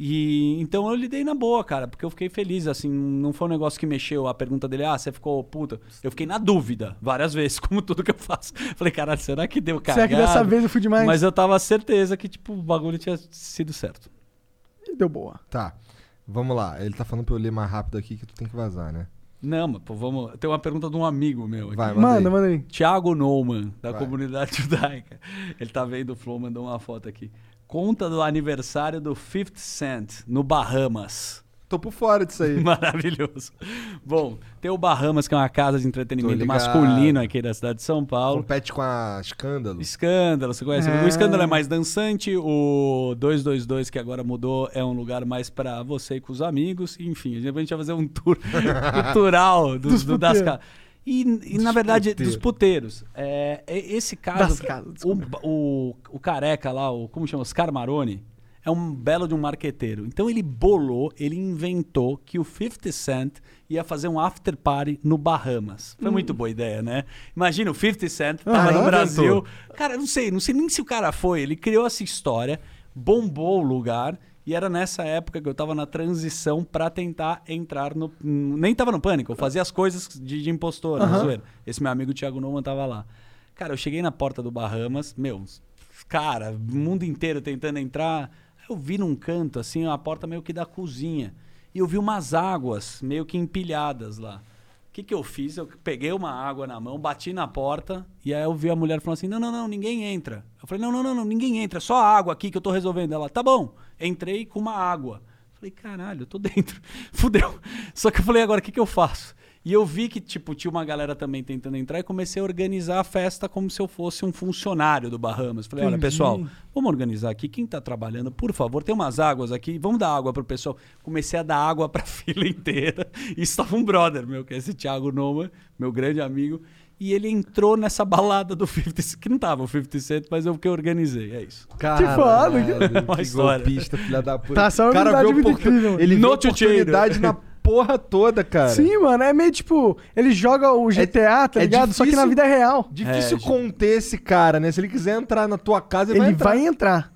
E 0.04 0.60
então 0.60 0.88
eu 0.90 0.96
lidei 0.96 1.22
na 1.22 1.32
boa, 1.32 1.62
cara, 1.62 1.86
porque 1.86 2.04
eu 2.04 2.10
fiquei 2.10 2.28
feliz, 2.28 2.66
assim, 2.66 2.90
não 2.90 3.32
foi 3.32 3.46
um 3.46 3.50
negócio 3.52 3.78
que 3.78 3.86
mexeu 3.86 4.26
a 4.26 4.34
pergunta 4.34 4.66
dele, 4.66 4.84
ah, 4.84 4.98
você 4.98 5.12
ficou 5.12 5.44
puta. 5.44 5.80
Eu 6.02 6.10
fiquei 6.10 6.26
na 6.26 6.38
dúvida 6.38 6.96
várias 7.00 7.32
vezes, 7.32 7.60
como 7.60 7.80
tudo 7.80 8.02
que 8.02 8.10
eu 8.10 8.18
faço. 8.18 8.52
Falei, 8.74 8.92
caralho, 8.92 9.20
será 9.20 9.46
que 9.46 9.60
deu 9.60 9.76
Será 9.76 9.94
cagada? 9.94 10.08
que 10.08 10.16
dessa 10.16 10.42
vez 10.42 10.64
eu 10.64 10.68
fui 10.68 10.80
demais? 10.80 11.06
Mas 11.06 11.22
eu 11.22 11.30
tava 11.30 11.56
certeza 11.60 12.16
que, 12.16 12.28
tipo, 12.28 12.52
o 12.52 12.60
bagulho 12.60 12.98
tinha 12.98 13.16
sido 13.30 13.72
certo. 13.72 14.10
E 14.88 14.96
deu 14.96 15.08
boa. 15.08 15.38
Tá. 15.48 15.72
Vamos 16.26 16.56
lá. 16.56 16.84
Ele 16.84 16.94
tá 16.94 17.04
falando 17.04 17.24
pra 17.24 17.36
eu 17.36 17.38
ler 17.38 17.52
mais 17.52 17.70
rápido 17.70 17.96
aqui 17.96 18.16
que 18.16 18.26
tu 18.26 18.34
tem 18.34 18.48
que 18.48 18.56
vazar, 18.56 18.92
né? 18.92 19.06
Não, 19.40 19.68
mas 19.68 19.82
pô, 19.84 19.94
vamos. 19.94 20.32
Tem 20.40 20.50
uma 20.50 20.58
pergunta 20.58 20.90
de 20.90 20.96
um 20.96 21.04
amigo 21.04 21.46
meu. 21.46 21.68
Aqui. 21.68 21.76
Vai, 21.76 21.94
manda 21.94 22.00
Manda, 22.00 22.28
aí. 22.28 22.32
manda 22.32 22.46
aí. 22.48 22.58
Tiago 22.62 23.14
Nouman, 23.14 23.72
da 23.80 23.92
Vai. 23.92 24.00
comunidade 24.00 24.56
judaica. 24.62 25.20
Ele 25.60 25.70
tá 25.70 25.84
vendo 25.84 26.10
o 26.10 26.16
Flow, 26.16 26.40
mandou 26.40 26.64
uma 26.64 26.78
foto 26.80 27.08
aqui. 27.08 27.30
Conta 27.72 28.10
do 28.10 28.20
aniversário 28.20 29.00
do 29.00 29.14
50 29.16 29.52
Cent 29.54 30.12
no 30.26 30.42
Bahamas. 30.42 31.42
Tô 31.70 31.78
por 31.78 31.90
fora 31.90 32.26
disso 32.26 32.42
aí. 32.42 32.60
Maravilhoso. 32.62 33.50
Bom, 34.04 34.36
tem 34.60 34.70
o 34.70 34.76
Bahamas, 34.76 35.26
que 35.26 35.32
é 35.32 35.38
uma 35.38 35.48
casa 35.48 35.78
de 35.80 35.88
entretenimento 35.88 36.44
masculino 36.44 37.18
aqui 37.18 37.40
da 37.40 37.54
cidade 37.54 37.76
de 37.76 37.82
São 37.82 38.04
Paulo. 38.04 38.42
Compete 38.42 38.70
com 38.74 38.82
a 38.82 39.18
Escândalo. 39.22 39.80
Escândalo, 39.80 40.52
você 40.52 40.66
conhece? 40.66 40.90
É. 40.90 41.02
O 41.02 41.08
Escândalo 41.08 41.42
é 41.42 41.46
mais 41.46 41.66
dançante, 41.66 42.36
o 42.36 43.14
222, 43.16 43.88
que 43.88 43.98
agora 43.98 44.22
mudou, 44.22 44.68
é 44.74 44.84
um 44.84 44.92
lugar 44.92 45.24
mais 45.24 45.48
pra 45.48 45.82
você 45.82 46.16
e 46.16 46.20
com 46.20 46.30
os 46.30 46.42
amigos. 46.42 46.98
Enfim, 47.00 47.38
a 47.38 47.40
gente 47.40 47.52
vai 47.54 47.66
fazer 47.66 47.94
um 47.94 48.06
tour 48.06 48.36
cultural 49.04 49.78
do, 49.78 49.88
Dos 49.88 50.04
do- 50.04 50.18
das 50.18 50.42
casas. 50.42 50.60
E, 51.04 51.22
e, 51.54 51.58
na 51.58 51.72
verdade, 51.72 52.14
dos 52.14 52.36
puteiros. 52.36 53.04
É, 53.14 53.62
é- 53.66 53.78
esse 53.78 54.14
caso. 54.16 54.62
Casas, 54.62 55.02
o, 55.04 55.18
o, 55.42 55.96
o 56.10 56.18
careca 56.20 56.70
lá, 56.70 56.90
o, 56.90 57.08
como 57.08 57.26
chama? 57.26 57.42
Oscar 57.42 57.72
Maroni, 57.72 58.22
é 58.64 58.70
um 58.70 58.94
belo 58.94 59.26
de 59.26 59.34
um 59.34 59.38
marqueteiro. 59.38 60.06
Então 60.06 60.30
ele 60.30 60.42
bolou, 60.42 61.12
ele 61.18 61.36
inventou 61.36 62.16
que 62.18 62.38
o 62.38 62.44
50 62.44 62.92
Cent 62.92 63.34
ia 63.68 63.82
fazer 63.82 64.06
um 64.06 64.20
after 64.20 64.56
party 64.56 65.00
no 65.02 65.18
Bahamas. 65.18 65.96
Foi 65.98 66.08
Hum. 66.08 66.12
muito 66.12 66.32
boa 66.32 66.48
ideia, 66.48 66.80
né? 66.82 67.04
Imagina, 67.34 67.72
o 67.72 67.74
50 67.74 68.08
Cent 68.08 68.40
tava 68.44 68.70
Aham. 68.70 68.78
no 68.78 68.84
Brasil. 68.84 69.44
Cara, 69.74 69.96
não 69.96 70.06
sei, 70.06 70.30
não 70.30 70.38
sei 70.38 70.54
nem 70.54 70.68
se 70.68 70.80
o 70.80 70.84
cara 70.84 71.10
foi. 71.10 71.40
Ele 71.40 71.56
criou 71.56 71.84
essa 71.84 72.04
história, 72.04 72.60
bombou 72.94 73.58
o 73.60 73.62
lugar. 73.66 74.16
E 74.44 74.54
era 74.54 74.68
nessa 74.68 75.04
época 75.04 75.40
que 75.40 75.48
eu 75.48 75.54
tava 75.54 75.74
na 75.74 75.86
transição 75.86 76.64
pra 76.64 76.90
tentar 76.90 77.42
entrar 77.46 77.94
no. 77.94 78.12
Nem 78.20 78.74
tava 78.74 78.90
no 78.90 79.00
pânico, 79.00 79.32
eu 79.32 79.36
fazia 79.36 79.62
as 79.62 79.70
coisas 79.70 80.08
de, 80.08 80.42
de 80.42 80.50
impostor, 80.50 81.00
Aham. 81.00 81.18
zoeira. 81.20 81.42
Esse 81.66 81.82
meu 81.82 81.92
amigo 81.92 82.12
Thiago 82.12 82.40
Noman 82.40 82.62
tava 82.62 82.84
lá. 82.84 83.06
Cara, 83.54 83.72
eu 83.72 83.76
cheguei 83.76 84.02
na 84.02 84.10
porta 84.10 84.42
do 84.42 84.50
Bahamas, 84.50 85.14
meu, 85.16 85.44
cara, 86.08 86.50
o 86.50 86.74
mundo 86.74 87.04
inteiro 87.04 87.40
tentando 87.40 87.78
entrar. 87.78 88.30
Eu 88.68 88.76
vi 88.76 88.96
num 88.98 89.14
canto, 89.14 89.60
assim, 89.60 89.86
a 89.86 89.98
porta 89.98 90.26
meio 90.26 90.42
que 90.42 90.52
da 90.52 90.64
cozinha. 90.64 91.34
E 91.74 91.78
eu 91.78 91.86
vi 91.86 91.98
umas 91.98 92.34
águas 92.34 93.00
meio 93.02 93.24
que 93.24 93.36
empilhadas 93.36 94.18
lá. 94.18 94.42
O 94.92 94.94
que, 94.94 95.02
que 95.02 95.14
eu 95.14 95.22
fiz? 95.22 95.56
Eu 95.56 95.66
peguei 95.82 96.12
uma 96.12 96.30
água 96.30 96.66
na 96.66 96.78
mão, 96.78 96.98
bati 96.98 97.32
na 97.32 97.48
porta, 97.48 98.06
e 98.22 98.34
aí 98.34 98.42
eu 98.42 98.52
vi 98.52 98.68
a 98.68 98.76
mulher 98.76 99.00
falando 99.00 99.14
assim: 99.14 99.26
não, 99.26 99.40
não, 99.40 99.50
não, 99.50 99.66
ninguém 99.66 100.04
entra. 100.04 100.44
Eu 100.60 100.68
falei: 100.68 100.84
não, 100.84 100.92
não, 100.92 101.02
não, 101.02 101.14
não 101.14 101.24
ninguém 101.24 101.60
entra, 101.60 101.80
só 101.80 101.96
a 101.96 102.06
água 102.06 102.34
aqui 102.34 102.50
que 102.50 102.58
eu 102.58 102.60
tô 102.60 102.70
resolvendo. 102.70 103.14
Ela, 103.14 103.30
tá 103.30 103.42
bom. 103.42 103.74
Entrei 103.98 104.44
com 104.44 104.58
uma 104.60 104.74
água. 104.74 105.22
Falei, 105.54 105.70
caralho, 105.70 106.22
eu 106.22 106.26
tô 106.26 106.38
dentro. 106.38 106.78
Fudeu. 107.10 107.58
Só 107.94 108.10
que 108.10 108.20
eu 108.20 108.24
falei, 108.24 108.42
agora 108.42 108.60
o 108.60 108.62
que, 108.62 108.70
que 108.70 108.78
eu 108.78 108.84
faço? 108.84 109.34
E 109.64 109.72
eu 109.72 109.86
vi 109.86 110.08
que, 110.08 110.20
tipo, 110.20 110.56
tinha 110.56 110.70
uma 110.70 110.84
galera 110.84 111.14
também 111.14 111.42
tentando 111.42 111.76
entrar 111.76 112.00
e 112.00 112.02
comecei 112.02 112.40
a 112.40 112.44
organizar 112.44 112.98
a 112.98 113.04
festa 113.04 113.48
como 113.48 113.70
se 113.70 113.80
eu 113.80 113.86
fosse 113.86 114.24
um 114.24 114.32
funcionário 114.32 115.08
do 115.08 115.16
Bahamas. 115.18 115.66
Falei, 115.66 115.84
olha, 115.84 115.98
pessoal, 115.98 116.40
vamos 116.74 116.90
organizar 116.90 117.30
aqui. 117.30 117.48
Quem 117.48 117.64
tá 117.64 117.80
trabalhando, 117.80 118.32
por 118.32 118.52
favor, 118.52 118.82
tem 118.82 118.92
umas 118.92 119.20
águas 119.20 119.52
aqui, 119.52 119.78
vamos 119.78 120.00
dar 120.00 120.08
água 120.08 120.32
pro 120.32 120.42
pessoal. 120.42 120.76
Comecei 121.02 121.38
a 121.38 121.44
dar 121.44 121.58
água 121.58 121.86
pra 121.90 122.02
fila 122.02 122.44
inteira. 122.46 123.06
E 123.36 123.42
estava 123.42 123.76
um 123.76 123.84
brother 123.84 124.26
meu, 124.26 124.44
que 124.44 124.52
é 124.52 124.56
esse 124.56 124.74
Thiago 124.74 125.12
Noma, 125.12 125.48
meu 125.78 125.92
grande 125.92 126.20
amigo. 126.20 126.60
E 126.98 127.12
ele 127.12 127.28
entrou 127.28 127.76
nessa 127.76 128.04
balada 128.04 128.54
do 128.56 128.66
50 128.66 129.00
Cent, 129.02 129.18
que 129.20 129.28
não 129.28 129.38
tava 129.38 129.62
o 129.62 129.68
50 129.68 129.98
Cent, 130.00 130.24
mas 130.30 130.44
eu 130.46 130.56
que 130.58 130.68
organizei, 130.68 131.32
é 131.34 131.42
isso. 131.42 131.66
Que 131.78 132.06
foda, 132.14 132.62
que- 132.62 132.98
Uma 133.06 133.16
que 133.16 133.22
história. 133.22 133.64
golpista, 133.64 133.96
filha 133.96 134.22
da 134.22 134.38
puta. 134.38 134.54
Tá, 134.54 134.68
é 134.76 134.82
uma 134.82 134.90
O 134.90 134.92
cara 134.92 135.20
viu 135.22 135.32
muito 135.32 135.48
oportu- 135.50 135.68
incrível. 135.68 136.00
Ele 136.00 136.14
viu 136.16 136.22
No 136.28 136.36
to 136.36 136.48
oportunidade 136.48 137.18
na 137.20 137.36
porra 137.62 137.96
toda, 137.98 138.42
cara. 138.42 138.70
Sim, 138.70 138.98
mano, 138.98 139.22
é 139.22 139.32
meio 139.32 139.50
tipo, 139.52 139.96
ele 140.16 140.32
joga 140.32 140.72
o 140.72 140.88
GTA, 140.88 141.48
tá 141.48 141.60
é 141.60 141.64
ligado? 141.64 141.92
Só 141.92 142.04
que 142.04 142.10
na 142.16 142.24
difícil- 142.24 142.28
vida 142.30 142.44
real. 142.44 142.88
Difícil 142.90 143.36
É, 143.38 143.40
conter 143.40 143.98
esse 143.98 144.18
cara, 144.18 144.58
né? 144.58 144.72
Se 144.72 144.80
ele 144.80 144.88
quiser 144.88 145.16
entrar 145.20 145.46
na 145.48 145.56
tua 145.58 145.80
casa, 145.80 146.10
ele, 146.12 146.18
Ele 146.20 146.34
vai 146.34 146.56
vai 146.56 146.66
entrar. 146.66 146.98
entrar. 146.98 147.12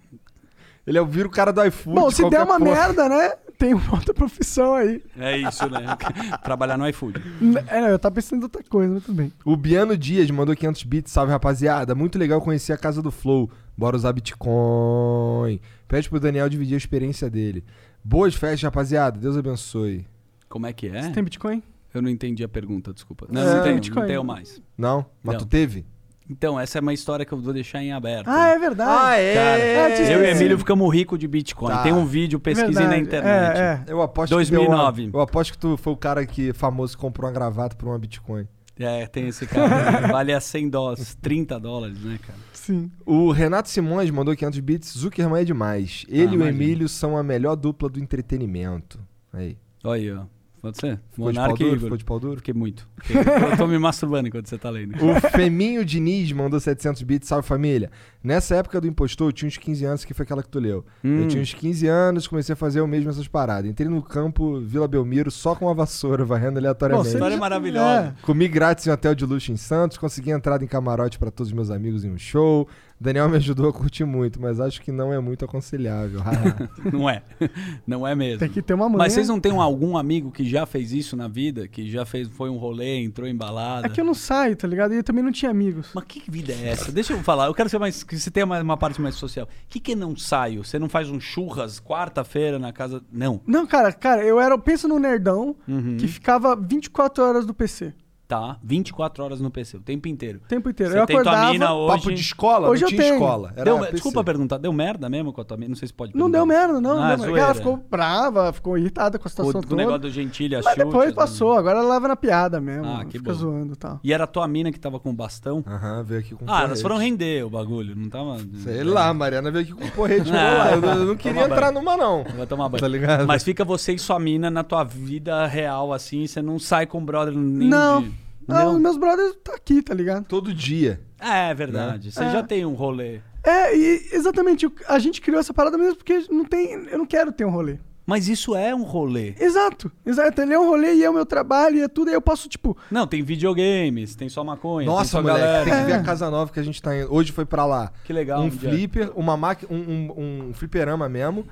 Ele 0.87 0.97
é 0.99 1.01
o 1.01 1.07
vira 1.07 1.27
o 1.27 1.31
cara 1.31 1.53
do 1.53 1.65
iFood. 1.65 1.95
Bom, 2.01 2.11
se 2.11 2.29
der 2.31 2.43
uma 2.45 2.59
porra. 2.59 2.71
merda, 2.71 3.09
né? 3.09 3.33
Tem 3.59 3.73
uma 3.75 3.91
outra 3.95 4.13
profissão 4.15 4.75
aí. 4.75 5.03
É 5.19 5.39
isso, 5.39 5.69
né? 5.69 5.81
Trabalhar 6.45 6.77
no 6.77 6.87
iFood. 6.89 7.21
É, 7.69 7.81
não, 7.81 7.89
eu 7.89 7.99
tava 7.99 8.15
pensando 8.15 8.41
em 8.41 8.43
outra 8.45 8.63
coisa, 8.69 8.93
mas 8.95 9.03
tudo 9.03 9.17
bem. 9.17 9.33
O 9.45 9.57
Biano 9.57 9.97
Dias 9.97 10.31
mandou 10.31 10.55
500 10.55 10.83
bits. 10.85 11.11
Salve, 11.11 11.33
rapaziada. 11.33 11.95
Muito 11.95 12.19
legal 12.19 12.41
conhecer 12.41 12.73
a 12.75 12.77
casa 12.77 13.01
do 13.03 13.11
Flow. 13.11 13.51
Bora 13.77 13.97
usar 13.97 14.13
Bitcoin. 14.13 15.59
Pede 15.89 16.09
pro 16.09 16.21
Daniel 16.21 16.49
dividir 16.49 16.75
a 16.75 16.79
experiência 16.79 17.29
dele. 17.31 17.65
Boas 18.05 18.35
festas, 18.35 18.63
rapaziada. 18.63 19.19
Deus 19.19 19.37
abençoe. 19.37 20.07
Como 20.57 20.67
é 20.67 20.73
que 20.73 20.87
é? 20.89 21.03
Você 21.03 21.11
tem 21.11 21.23
Bitcoin? 21.23 21.63
Eu 21.93 22.01
não 22.03 22.09
entendi 22.11 22.43
a 22.43 22.49
pergunta, 22.49 22.93
desculpa. 22.93 23.27
Não, 23.31 23.41
É, 23.43 23.55
não 23.57 23.63
tenho, 23.63 23.75
Bitcoin. 23.77 24.01
não 24.01 24.07
tenho 24.09 24.25
mais. 24.25 24.61
Não? 24.77 25.07
Mas 25.23 25.35
Não. 25.35 25.41
tu 25.43 25.47
teve? 25.47 25.85
Então, 26.29 26.59
essa 26.59 26.79
é 26.79 26.81
uma 26.81 26.93
história 26.93 27.25
que 27.25 27.33
eu 27.33 27.39
vou 27.39 27.53
deixar 27.53 27.83
em 27.83 27.93
aberto. 27.93 28.27
Ah, 28.29 28.49
é 28.49 28.59
verdade. 28.59 28.91
Ah, 28.93 29.17
é? 29.17 29.35
Cara, 29.35 29.59
É, 29.61 29.95
te 30.07 30.13
eu 30.13 30.25
e. 30.25 30.31
Emílio 30.31 30.59
ficamos 30.59 30.93
ricos 30.93 31.19
de 31.19 31.29
Bitcoin. 31.29 31.71
Tá. 31.71 31.83
Tem 31.85 31.93
um 31.93 32.05
vídeo, 32.05 32.41
pesquisem 32.41 32.73
na 32.75 32.81
Verdade. 32.91 33.03
internet. 33.03 33.57
É, 33.59 33.63
é. 33.89 33.93
Eu 33.93 34.03
aposto 34.03 34.31
2009. 34.33 35.03
que 35.05 35.11
deu 35.11 35.11
uma- 35.13 35.19
eu 35.21 35.23
aposto 35.23 35.53
que 35.53 35.59
tu 35.59 35.77
foi 35.77 35.93
o 35.93 35.97
cara 35.97 36.27
que 36.27 36.53
famoso 36.53 36.97
que 36.97 37.01
comprou 37.01 37.27
uma 37.29 37.33
gravata 37.33 37.77
por 37.77 37.87
uma 37.89 37.99
Bitcoin. 37.99 38.47
É, 38.79 39.07
tem 39.07 39.29
esse 39.29 39.47
cara. 39.47 39.69
vale 40.13 40.33
a 40.35 40.41
100 40.41 40.69
dólares, 40.69 41.15
30 41.23 41.59
dólares, 41.61 41.99
né, 42.03 42.19
cara? 42.27 42.39
Sim. 42.53 42.91
O 43.07 43.31
Renato 43.31 43.69
Simões 43.71 44.11
mandou 44.11 44.35
500 44.37 44.59
bits. 44.59 44.99
Zuckerman 44.99 45.41
é 45.41 45.45
demais. 45.45 46.05
Ele 46.09 46.23
Ah, 46.23 46.25
e 46.25 46.27
o 46.27 46.35
imagina. 46.35 46.49
Emílio 46.65 46.89
são 46.89 47.17
a 47.17 47.23
melhor 47.23 47.55
dupla 47.57 47.89
do 47.89 48.01
entretenimento. 48.01 48.99
Aí. 49.33 49.57
Olha 49.85 50.01
aí, 50.03 50.13
ó. 50.13 50.25
Pode 50.67 50.79
ser? 50.79 51.01
Ficou 51.13 51.31
de 51.33 51.39
Monarca 51.39 51.57
pau 51.59 51.67
e 51.67 51.71
duro? 51.71 51.81
Ficou 51.81 51.97
de 51.97 52.05
pau 52.05 52.21
duro? 52.21 52.37
Fiquei 52.37 52.55
muito. 52.55 52.89
Fiquei- 53.03 53.23
eu 53.53 53.57
tô 53.57 53.67
me 53.67 53.79
masturbando 53.79 54.29
enquanto 54.29 54.49
você 54.49 54.59
tá 54.59 54.71
lendo. 54.71 54.95
O 55.05 55.21
Feminho 55.31 55.85
Diniz 55.85 56.31
mandou 56.33 56.59
700 56.61 57.03
bits. 57.03 57.29
Salve 57.29 57.47
família. 57.47 57.91
Nessa 58.23 58.57
época 58.57 58.81
do 58.81 58.87
impostor, 58.89 59.29
eu 59.29 59.33
tinha 59.33 59.47
uns 59.49 59.57
15 59.57 59.85
anos, 59.85 60.05
que 60.05 60.13
foi 60.13 60.25
aquela 60.25 60.43
que 60.43 60.49
tu 60.49 60.59
leu. 60.59 60.85
Hum. 61.05 61.21
Eu 61.23 61.29
tinha 61.29 61.41
uns 61.43 61.55
15 61.55 61.87
anos, 61.87 62.27
comecei 62.27 62.53
a 62.53 62.57
fazer 62.57 62.81
o 62.81 62.87
mesmo 62.87 63.09
essas 63.11 63.29
paradas. 63.29 63.71
Entrei 63.71 63.89
no 63.89 64.03
campo 64.03 64.61
Vila 64.61 64.89
Belmiro 64.89 65.31
só 65.31 65.55
com 65.55 65.69
a 65.69 65.75
vassoura, 65.75 66.25
varrendo 66.25 66.55
Bom, 66.55 66.59
aleatoriamente. 66.59 67.09
você 67.09 67.15
História 67.17 67.35
já- 67.37 67.41
maravilhosa. 67.41 68.17
Comi 68.23 68.49
grátis 68.49 68.87
em 68.87 68.91
hotel 68.91 69.15
de 69.15 69.25
luxo 69.25 69.53
em 69.53 69.57
Santos, 69.57 69.97
consegui 69.97 70.31
entrada 70.31 70.65
em 70.65 70.67
camarote 70.67 71.19
pra 71.19 71.31
todos 71.31 71.49
os 71.51 71.55
meus 71.55 71.71
amigos 71.71 72.05
em 72.05 72.11
um 72.11 72.19
show. 72.19 72.69
Daniel 72.99 73.29
me 73.29 73.37
ajudou 73.37 73.69
a 73.69 73.73
curtir 73.73 74.05
muito, 74.05 74.41
mas 74.41 74.59
acho 74.59 74.81
que 74.81 74.91
não 74.91 75.13
é 75.13 75.21
muito 75.21 75.45
aconselhável. 75.45 76.21
Não 76.93 77.09
é. 77.11 77.23
Não 77.87 78.07
é 78.07 78.15
mesmo. 78.15 78.39
Tem 78.39 78.49
que 78.49 78.63
ter 78.63 78.75
uma 78.75 78.89
mulher. 78.89 79.05
Mas 79.05 79.13
vocês 79.13 79.29
não 79.29 79.39
têm 79.41 79.53
um- 79.53 79.61
algum 79.61 79.97
amigo 79.97 80.31
que 80.31 80.45
já 80.49 80.65
fez 80.67 80.93
isso 80.93 81.17
na 81.17 81.29
vida? 81.29 81.69
Que 81.69 81.91
já 81.91 82.05
fez, 82.07 82.29
foi 82.29 82.49
um 82.49 82.57
rolê, 82.57 83.03
entrou 83.03 83.27
em 83.29 83.37
balada? 83.37 83.87
É 83.87 83.91
que 83.91 84.01
eu 84.01 84.05
não 84.05 84.15
saio, 84.15 84.57
tá 84.57 84.67
ligado? 84.67 84.95
E 84.95 84.99
eu 84.99 85.05
também 85.05 85.23
não 85.23 85.33
tinha 85.33 85.51
amigos. 85.51 85.91
Mas 85.95 86.05
que 86.05 86.23
vida 86.31 86.53
é 86.53 86.69
essa? 86.69 86.91
Deixa 86.91 87.13
eu 87.13 87.23
falar, 87.23 87.47
eu 87.47 87.55
quero 87.55 87.69
ser 87.69 87.79
mais. 87.79 88.03
Que 88.03 88.19
você 88.19 88.31
tenha 88.31 88.47
uma, 88.47 88.61
uma 88.63 88.77
parte 88.77 89.01
mais 89.01 89.15
social. 89.17 89.47
O 89.47 89.49
que, 89.69 89.79
que 89.81 89.93
é 89.93 89.97
não 89.97 90.17
saio? 90.17 90.65
Você 90.65 90.79
não 90.79 90.89
faz 90.89 91.11
um 91.11 91.21
churras 91.21 91.79
quarta-feira 91.81 92.59
na 92.59 92.73
casa. 92.73 93.03
Não. 93.13 93.41
Não, 93.47 93.67
cara, 93.67 93.93
cara, 93.93 94.25
eu 94.25 94.41
era. 94.41 94.57
Pensa 94.59 94.89
num 94.89 94.99
nerdão 94.99 95.55
Uhum. 95.69 95.97
que 95.99 96.09
ficava 96.09 96.57
24 96.57 97.23
horas 97.23 97.45
do 97.47 97.53
PC. 97.55 97.93
Tá, 98.29 98.59
24 98.61 99.23
horas 99.23 99.41
no 99.41 99.53
PC, 99.53 99.77
o 99.77 99.81
tempo 99.81 100.09
inteiro. 100.09 100.41
O 100.45 100.49
tempo 100.49 100.69
inteiro. 100.69 100.93
Você 100.93 100.99
eu 100.99 101.07
tem 101.07 101.15
tua 101.23 101.31
acordava. 101.31 101.53
mina 101.53 101.73
hoje. 101.73 101.97
Papo 101.97 102.13
de 102.13 102.21
escola? 102.21 102.69
Hoje 102.69 102.83
não 102.83 102.87
eu 102.89 102.91
tinha 102.91 103.03
tenho. 103.03 103.15
escola. 103.15 103.53
Era 103.55 103.65
Deu, 103.65 103.93
desculpa 103.93 104.25
perguntar, 104.25 104.59
deu 104.59 104.73
merda 104.73 105.09
mesmo 105.09 105.33
com 105.33 105.41
a 105.41 105.45
tua 105.45 105.57
mina? 105.57 105.69
Não 105.69 105.77
sei 105.77 105.87
se 105.87 105.95
pode 105.95 106.11
Não 106.13 106.29
perguntar. 106.29 106.39
deu 106.39 106.47
merda, 106.47 106.81
não. 106.81 107.01
Ah, 107.01 107.17
não 107.17 107.25
deu 107.25 107.33
merda. 107.35 107.41
Ela 107.41 107.55
ficou 107.55 107.77
brava, 107.89 108.53
ficou 108.53 108.77
irritada 108.77 109.17
com 109.17 109.25
a 109.25 109.29
O, 109.29 109.31
situação 109.31 109.61
o 109.61 109.63
toda. 109.63 109.77
negócio 109.77 110.01
do 110.01 110.11
gentilha, 110.11 110.61
Mas 110.65 110.75
chute, 110.75 110.85
depois 110.87 111.09
as- 111.11 111.15
passou, 111.15 111.53
agora 111.53 111.79
ela 111.79 111.95
leva 111.95 112.09
na 112.09 112.17
piada 112.17 112.61
mesmo. 112.61 112.85
Ah, 112.85 113.05
que 113.05 113.17
fica 113.19 113.31
bom. 113.31 113.39
zoando 113.39 113.75
e 113.75 113.77
tal. 113.77 114.01
E 114.03 114.13
era 114.13 114.25
a 114.25 114.27
tua 114.27 114.49
mina 114.49 114.73
que 114.73 114.81
tava 114.81 114.99
com 114.99 115.11
o 115.11 115.15
bastão? 115.15 115.63
Aham, 115.65 116.03
veio 116.03 116.21
aqui 116.21 116.35
com 116.35 116.45
Ah, 116.49 116.49
elas 116.49 116.63
porrete. 116.63 116.83
foram 116.83 116.97
render 116.99 117.45
o 117.45 117.51
bagulho, 117.51 117.95
não 117.95 118.09
tava. 118.09 118.39
Sei 118.65 118.83
lá, 118.83 119.15
Mariana 119.15 119.53
veio 119.53 119.65
aqui 119.67 119.73
com 119.73 119.89
porrete. 119.91 120.33
Ah, 120.35 120.73
eu, 120.73 120.81
não- 120.83 120.95
eu 120.95 121.05
não 121.07 121.17
queria 121.17 121.45
entrar 121.45 121.71
banho. 121.71 121.75
numa, 121.75 121.97
não. 121.97 122.25
Vai 122.37 122.45
tomar 122.49 122.69
banho. 122.69 122.81
Tá 122.81 122.89
ligado? 122.89 123.25
Mas 123.25 123.45
fica 123.45 123.65
você 123.65 123.93
e 123.93 123.99
sua 124.01 124.19
mina 124.19 124.51
na 124.51 124.65
tua 124.65 124.83
vida 124.83 125.47
real, 125.47 125.93
assim, 125.93 126.27
você 126.27 126.43
não 126.43 126.59
sai 126.59 126.87
com 126.87 126.99
o 126.99 127.01
brother 127.01 127.33
nem 127.33 127.69
Não. 127.69 128.16
Não, 128.47 128.75
os 128.75 128.81
meus 128.81 128.97
brothers 128.97 129.37
tá 129.43 129.55
aqui, 129.55 129.83
tá 129.83 129.93
ligado? 129.95 130.25
Todo 130.27 130.53
dia. 130.55 131.01
É, 131.21 131.51
é 131.51 131.55
verdade. 131.55 132.13
Você 132.13 132.23
É. 132.25 132.31
já 132.31 132.43
tem 132.43 132.65
um 132.67 132.75
rolê. 132.75 133.21
É, 133.45 133.77
e 133.77 134.09
exatamente, 134.13 134.71
a 134.89 134.99
gente 134.99 135.21
criou 135.21 135.39
essa 135.41 135.55
parada 135.55 135.79
mesmo 135.79 135.97
porque 135.97 136.25
não 136.31 136.45
tem, 136.45 136.73
eu 136.89 136.99
não 136.99 137.07
quero 137.07 137.31
ter 137.33 137.45
um 137.45 137.51
rolê. 137.51 137.79
Mas 138.09 138.29
isso 138.29 138.55
é 138.55 138.73
um 138.73 138.85
rolê. 138.85 139.35
Exato, 139.41 139.91
exato. 140.05 140.41
Ele 140.41 140.55
é 140.55 140.59
um 140.59 140.69
rolê 140.69 140.95
e 140.95 141.03
é 141.05 141.11
o 141.11 141.13
meu 141.15 141.27
trabalho 141.27 141.77
e 141.79 141.83
é 141.83 141.89
tudo. 141.89 142.09
E 142.09 142.15
eu 142.15 142.21
posso, 142.23 142.49
tipo, 142.49 142.77
Não, 142.89 143.05
tem 143.05 143.21
videogames, 143.21 144.15
tem 144.15 144.29
só 144.29 144.45
maconha, 144.45 144.87
tem 144.87 144.95
Nossa, 144.95 145.11
só 145.11 145.21
moleque, 145.23 145.41
galera. 145.41 145.65
tem 145.65 145.75
que 145.75 145.85
ver 145.87 145.93
É. 145.93 145.95
a 145.97 146.03
casa 146.05 146.31
nova 146.31 146.53
que 146.53 146.61
a 146.61 146.63
gente 146.63 146.81
tá 146.81 146.97
indo. 146.97 147.13
Hoje 147.13 147.33
foi 147.33 147.45
pra 147.45 147.65
lá. 147.67 147.91
Que 148.05 148.13
legal. 148.13 148.41
um 148.43 148.47
é? 148.47 148.51
flipper, 148.53 149.11
uma 149.17 149.37
máquina, 149.37 149.73
um, 149.73 149.77
um, 150.17 150.49
um 150.51 150.55
fliperama 150.55 151.09
mesmo, 151.09 151.45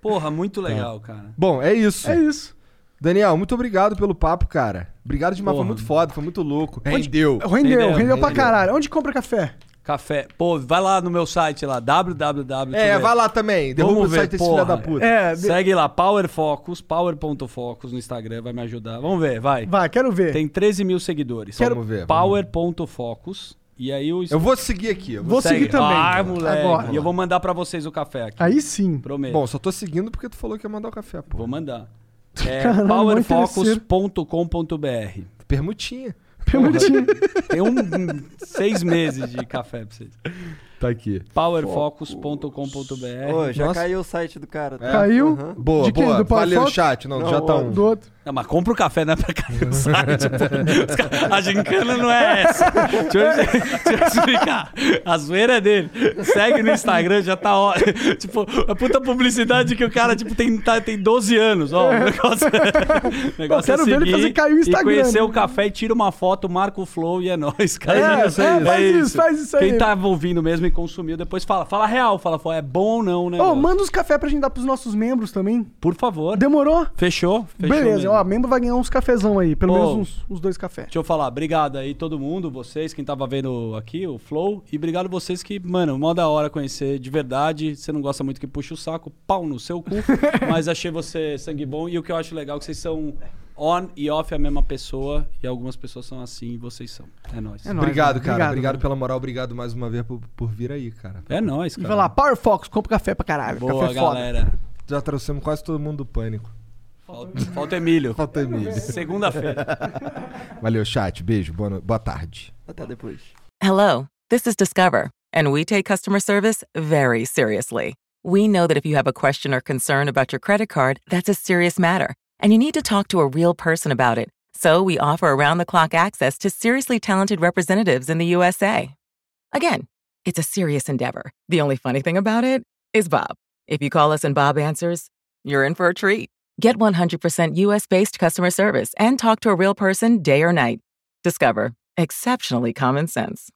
Porra, 0.00 0.30
muito 0.30 0.60
legal, 0.60 1.00
cara. 1.00 1.32
Bom, 1.36 1.62
é 1.62 1.72
isso. 1.74 2.10
É 2.10 2.18
isso. 2.18 2.54
Daniel, 3.00 3.36
muito 3.36 3.54
obrigado 3.54 3.94
pelo 3.96 4.14
papo, 4.14 4.46
cara. 4.46 4.88
Obrigado 5.04 5.34
demais, 5.34 5.54
foi 5.54 5.64
Porra. 5.64 5.66
muito 5.74 5.84
foda, 5.86 6.12
foi 6.14 6.22
muito 6.24 6.42
louco. 6.42 6.80
Rendeu. 6.84 7.38
Rendeu, 7.38 7.92
rendeu 7.94 8.18
pra 8.18 8.28
Rendeu. 8.28 8.44
caralho. 8.44 8.74
Onde 8.74 8.88
compra 8.88 9.12
café? 9.12 9.54
Café. 9.84 10.26
Pô, 10.36 10.58
vai 10.58 10.80
lá 10.80 11.00
no 11.00 11.08
meu 11.10 11.24
site 11.26 11.64
lá, 11.64 11.78
www. 11.78 12.74
É, 12.74 12.96
ver. 12.96 12.98
vai 13.02 13.14
lá 13.14 13.28
também. 13.28 13.72
Derruba 13.72 13.94
Vamos 13.94 14.08
o 14.08 14.10
ver, 14.10 14.16
site 14.20 14.30
desse 14.32 14.42
porra. 14.44 14.54
filho 14.64 14.66
da 14.66 14.78
puta. 14.78 15.04
É, 15.06 15.32
de- 15.34 15.40
Segue 15.42 15.74
lá, 15.74 15.88
Power 15.88 16.26
Focus, 16.28 16.80
power.focus 16.80 17.92
no 17.92 17.98
Instagram, 17.98 18.42
vai 18.42 18.52
me 18.52 18.62
ajudar. 18.62 18.98
Vamos 18.98 19.20
ver, 19.20 19.38
vai. 19.38 19.64
vai, 19.66 19.88
quero 19.88 20.10
ver. 20.10 20.32
Tem 20.32 20.48
13 20.48 20.82
mil 20.82 20.98
seguidores. 20.98 21.56
Quero- 21.56 21.76
Vamos 21.76 21.88
ver, 21.88 22.04
vamos 22.06 22.08
Power.focus. 22.08 23.56
E 23.78 23.92
aí 23.92 24.10
o 24.12 24.24
Eu 24.30 24.40
vou 24.40 24.56
seguir 24.56 24.88
aqui. 24.88 25.14
eu 25.14 25.22
vou- 25.22 25.32
Vou 25.32 25.42
seguir 25.42 25.68
também. 25.68 25.96
Ah, 25.96 26.22
moleque. 26.24 26.60
Agora. 26.62 26.92
E 26.92 26.96
eu 26.96 27.02
vou 27.02 27.12
mandar 27.12 27.38
pra 27.40 27.52
vocês 27.52 27.84
o 27.84 27.92
café 27.92 28.22
aqui. 28.24 28.36
Aí 28.42 28.60
sim. 28.62 28.98
Prometo. 28.98 29.32
Bom, 29.34 29.46
só 29.46 29.58
tô 29.58 29.70
seguindo 29.70 30.10
porque 30.10 30.28
tu 30.28 30.36
falou 30.36 30.58
que 30.58 30.64
ia 30.66 30.70
mandar 30.70 30.88
o 30.88 30.92
café, 30.92 31.20
pô. 31.22 31.38
Vou 31.38 31.46
mandar. 31.46 31.88
É 32.46 32.62
powerfocus.com.br. 32.86 35.20
Permutinha. 35.48 36.14
Permutinha. 36.44 37.04
Tem 37.48 37.60
um, 37.60 37.74
seis 38.38 38.82
meses 38.82 39.30
de 39.30 39.44
café 39.46 39.84
pra 39.84 39.94
vocês. 39.96 40.10
Tá 40.78 40.88
aqui. 40.90 41.22
Powerfocus.com.br. 41.34 43.52
Já 43.52 43.66
Nossa. 43.66 43.80
caiu 43.80 44.00
o 44.00 44.04
site 44.04 44.38
do 44.38 44.46
cara. 44.46 44.78
tá? 44.78 44.92
Caiu? 44.92 45.28
Aham. 45.38 45.54
Boa, 45.58 45.90
boa. 45.90 46.24
Valeu, 46.24 46.60
Fox? 46.62 46.72
chat. 46.72 47.08
Não, 47.08 47.20
Não, 47.20 47.28
já 47.30 47.40
tá 47.40 47.56
um. 47.56 47.70
Do 47.70 47.84
outro. 47.84 48.10
Não, 48.26 48.32
mas 48.32 48.44
compra 48.44 48.72
o 48.72 48.76
café, 48.76 49.04
não 49.04 49.12
é 49.12 49.16
pra 49.16 49.32
cair 49.32 49.64
no 49.64 49.72
site. 49.72 50.26
pô. 50.28 50.96
Caras- 50.96 51.32
A 51.32 51.40
gincana 51.40 51.96
não 51.96 52.10
é 52.10 52.42
essa. 52.42 52.70
Deixa 52.72 53.18
eu, 53.18 53.36
deixa 53.36 54.02
eu 54.02 54.06
explicar. 54.08 54.72
A 55.04 55.16
zoeira 55.16 55.58
é 55.58 55.60
dele. 55.60 55.90
Segue 56.24 56.60
no 56.60 56.72
Instagram, 56.72 57.22
já 57.22 57.36
tá 57.36 57.56
ó. 57.56 57.72
Tipo, 58.18 58.44
a 58.66 58.74
puta 58.74 59.00
publicidade 59.00 59.76
que 59.76 59.84
o 59.84 59.90
cara 59.90 60.16
tipo, 60.16 60.34
tem, 60.34 60.58
tá, 60.58 60.80
tem 60.80 60.98
12 60.98 61.36
anos. 61.36 61.72
Ó, 61.72 61.88
o 61.88 61.92
negócio, 61.92 62.48
o 63.38 63.40
negócio 63.42 63.72
Eu 63.72 63.76
quero 63.78 63.82
é 63.82 63.84
ver 63.84 64.02
ele 64.02 64.10
fazer 64.10 64.32
cair 64.32 64.54
o 64.54 64.58
Instagram, 64.58 64.80
E 64.80 64.84
conhecer 64.96 65.18
né? 65.18 65.22
o 65.22 65.28
café 65.28 65.66
e 65.66 65.70
tira 65.70 65.94
uma 65.94 66.10
foto, 66.10 66.48
marca 66.48 66.80
o 66.80 66.86
flow 66.86 67.22
e 67.22 67.28
é 67.28 67.36
nóis, 67.36 67.78
cara. 67.78 68.22
É, 68.22 68.26
é, 68.26 68.30
faz 68.30 68.96
isso, 68.96 69.16
faz 69.16 69.40
isso 69.40 69.56
aí. 69.56 69.70
Quem 69.70 69.78
tá 69.78 69.96
ouvindo 70.02 70.42
mesmo 70.42 70.66
e 70.66 70.70
consumiu, 70.72 71.16
depois 71.16 71.44
fala. 71.44 71.64
Fala 71.64 71.86
real, 71.86 72.18
fala, 72.18 72.40
é 72.56 72.62
bom 72.62 72.96
ou 72.96 73.02
não, 73.04 73.30
né? 73.30 73.40
Ô, 73.40 73.54
manda 73.54 73.80
os 73.80 73.88
café 73.88 74.18
pra 74.18 74.28
gente 74.28 74.40
dar 74.40 74.50
pros 74.50 74.66
nossos 74.66 74.96
membros 74.96 75.30
também. 75.30 75.64
Por 75.80 75.94
favor. 75.94 76.36
Demorou? 76.36 76.88
Fechou? 76.96 77.46
Fechou 77.56 77.76
Beleza, 77.76 77.96
mesmo. 77.98 78.15
Ó, 78.16 78.24
membro 78.24 78.48
vai 78.48 78.60
ganhar 78.60 78.74
uns 78.74 78.88
cafezão 78.90 79.38
aí, 79.38 79.54
pelo 79.56 79.72
Ô. 79.72 79.76
menos 79.76 79.94
uns, 79.94 80.24
uns 80.28 80.40
dois 80.40 80.56
cafés. 80.56 80.86
Deixa 80.88 80.98
eu 80.98 81.04
falar, 81.04 81.26
obrigado 81.28 81.76
aí 81.76 81.94
todo 81.94 82.18
mundo, 82.18 82.50
vocês, 82.50 82.92
quem 82.92 83.04
tava 83.04 83.26
vendo 83.26 83.74
aqui, 83.76 84.06
o 84.06 84.18
Flow, 84.18 84.62
e 84.72 84.76
obrigado 84.76 85.08
vocês 85.08 85.42
que, 85.42 85.58
mano, 85.60 85.98
mó 85.98 86.12
da 86.14 86.28
hora 86.28 86.50
conhecer 86.50 86.98
de 86.98 87.10
verdade. 87.10 87.76
Você 87.76 87.92
não 87.92 88.00
gosta 88.00 88.22
muito 88.24 88.40
que 88.40 88.46
puxa 88.46 88.74
o 88.74 88.76
saco, 88.76 89.10
pau 89.26 89.46
no 89.46 89.58
seu 89.60 89.82
cu, 89.82 89.90
mas 90.50 90.68
achei 90.68 90.90
você 90.90 91.38
sangue 91.38 91.64
bom. 91.66 91.88
E 91.88 91.98
o 91.98 92.02
que 92.02 92.10
eu 92.12 92.16
acho 92.16 92.34
legal 92.34 92.56
é 92.56 92.58
que 92.58 92.64
vocês 92.64 92.78
são 92.78 93.14
on 93.58 93.88
e 93.96 94.10
off 94.10 94.34
a 94.34 94.38
mesma 94.38 94.62
pessoa, 94.62 95.26
e 95.42 95.46
algumas 95.46 95.76
pessoas 95.76 96.04
são 96.04 96.20
assim 96.20 96.52
e 96.52 96.56
vocês 96.58 96.90
são. 96.90 97.06
É 97.32 97.40
nóis. 97.40 97.64
É 97.64 97.72
nóis, 97.72 97.84
Obrigado, 97.84 98.20
cara. 98.20 98.32
Obrigado, 98.32 98.50
Obrigado, 98.50 98.78
pela 98.78 98.94
moral. 98.96 99.16
Obrigado 99.16 99.54
mais 99.54 99.72
uma 99.72 99.88
vez 99.88 100.04
por, 100.04 100.20
por 100.36 100.48
vir 100.50 100.70
aí, 100.72 100.90
cara. 100.90 101.22
É 101.28 101.40
nóis, 101.40 101.72
E 101.72 101.76
cara. 101.76 101.88
vai 101.88 101.96
lá, 101.96 102.08
Power 102.08 102.36
Fox, 102.36 102.68
compra 102.68 102.90
café 102.90 103.14
pra 103.14 103.24
caralho. 103.24 103.58
Boa, 103.58 103.72
café 103.80 103.94
foda. 103.94 104.00
galera. 104.14 104.52
Já 104.86 105.00
trouxemos 105.00 105.42
quase 105.42 105.64
todo 105.64 105.80
mundo 105.80 105.98
do 105.98 106.06
pânico. 106.06 106.48
Falta, 107.06 107.40
falta 107.54 107.76
Emílio. 107.76 108.14
Falta 108.14 108.40
Emílio. 108.40 108.72
Segunda-feira. 108.80 110.58
Valeu, 110.60 110.84
chat. 110.84 111.22
Beijo. 111.22 111.52
Boa, 111.54 111.70
no- 111.70 111.80
boa 111.80 111.98
tarde. 111.98 112.52
Até 112.68 112.86
depois. 112.86 113.20
Hello, 113.62 114.08
this 114.28 114.46
is 114.46 114.56
Discover, 114.56 115.10
and 115.32 115.52
we 115.52 115.64
take 115.64 115.84
customer 115.86 116.18
service 116.18 116.64
very 116.74 117.24
seriously. 117.24 117.94
We 118.24 118.48
know 118.48 118.66
that 118.66 118.76
if 118.76 118.84
you 118.84 118.96
have 118.96 119.06
a 119.06 119.12
question 119.12 119.54
or 119.54 119.60
concern 119.60 120.08
about 120.08 120.32
your 120.32 120.40
credit 120.40 120.68
card, 120.68 120.98
that's 121.08 121.28
a 121.28 121.34
serious 121.34 121.78
matter, 121.78 122.14
and 122.40 122.52
you 122.52 122.58
need 122.58 122.74
to 122.74 122.82
talk 122.82 123.06
to 123.08 123.20
a 123.20 123.26
real 123.26 123.54
person 123.54 123.92
about 123.92 124.18
it. 124.18 124.28
So 124.54 124.82
we 124.82 124.98
offer 124.98 125.28
around 125.28 125.58
the 125.58 125.64
clock 125.64 125.94
access 125.94 126.36
to 126.38 126.50
seriously 126.50 126.98
talented 126.98 127.40
representatives 127.40 128.10
in 128.10 128.18
the 128.18 128.26
USA. 128.26 128.94
Again, 129.52 129.86
it's 130.24 130.40
a 130.40 130.42
serious 130.42 130.88
endeavor. 130.88 131.30
The 131.48 131.60
only 131.60 131.76
funny 131.76 132.00
thing 132.00 132.16
about 132.16 132.42
it 132.42 132.64
is 132.92 133.08
Bob. 133.08 133.36
If 133.68 133.80
you 133.80 133.90
call 133.90 134.10
us 134.12 134.24
and 134.24 134.34
Bob 134.34 134.58
answers, 134.58 135.08
you're 135.44 135.64
in 135.64 135.74
for 135.76 135.86
a 135.88 135.94
treat. 135.94 136.30
Get 136.60 136.78
100% 136.78 137.56
US 137.56 137.86
based 137.86 138.18
customer 138.18 138.50
service 138.50 138.94
and 138.98 139.18
talk 139.18 139.40
to 139.40 139.50
a 139.50 139.54
real 139.54 139.74
person 139.74 140.22
day 140.22 140.42
or 140.42 140.52
night. 140.52 140.80
Discover 141.22 141.74
exceptionally 141.98 142.72
common 142.72 143.08
sense. 143.08 143.42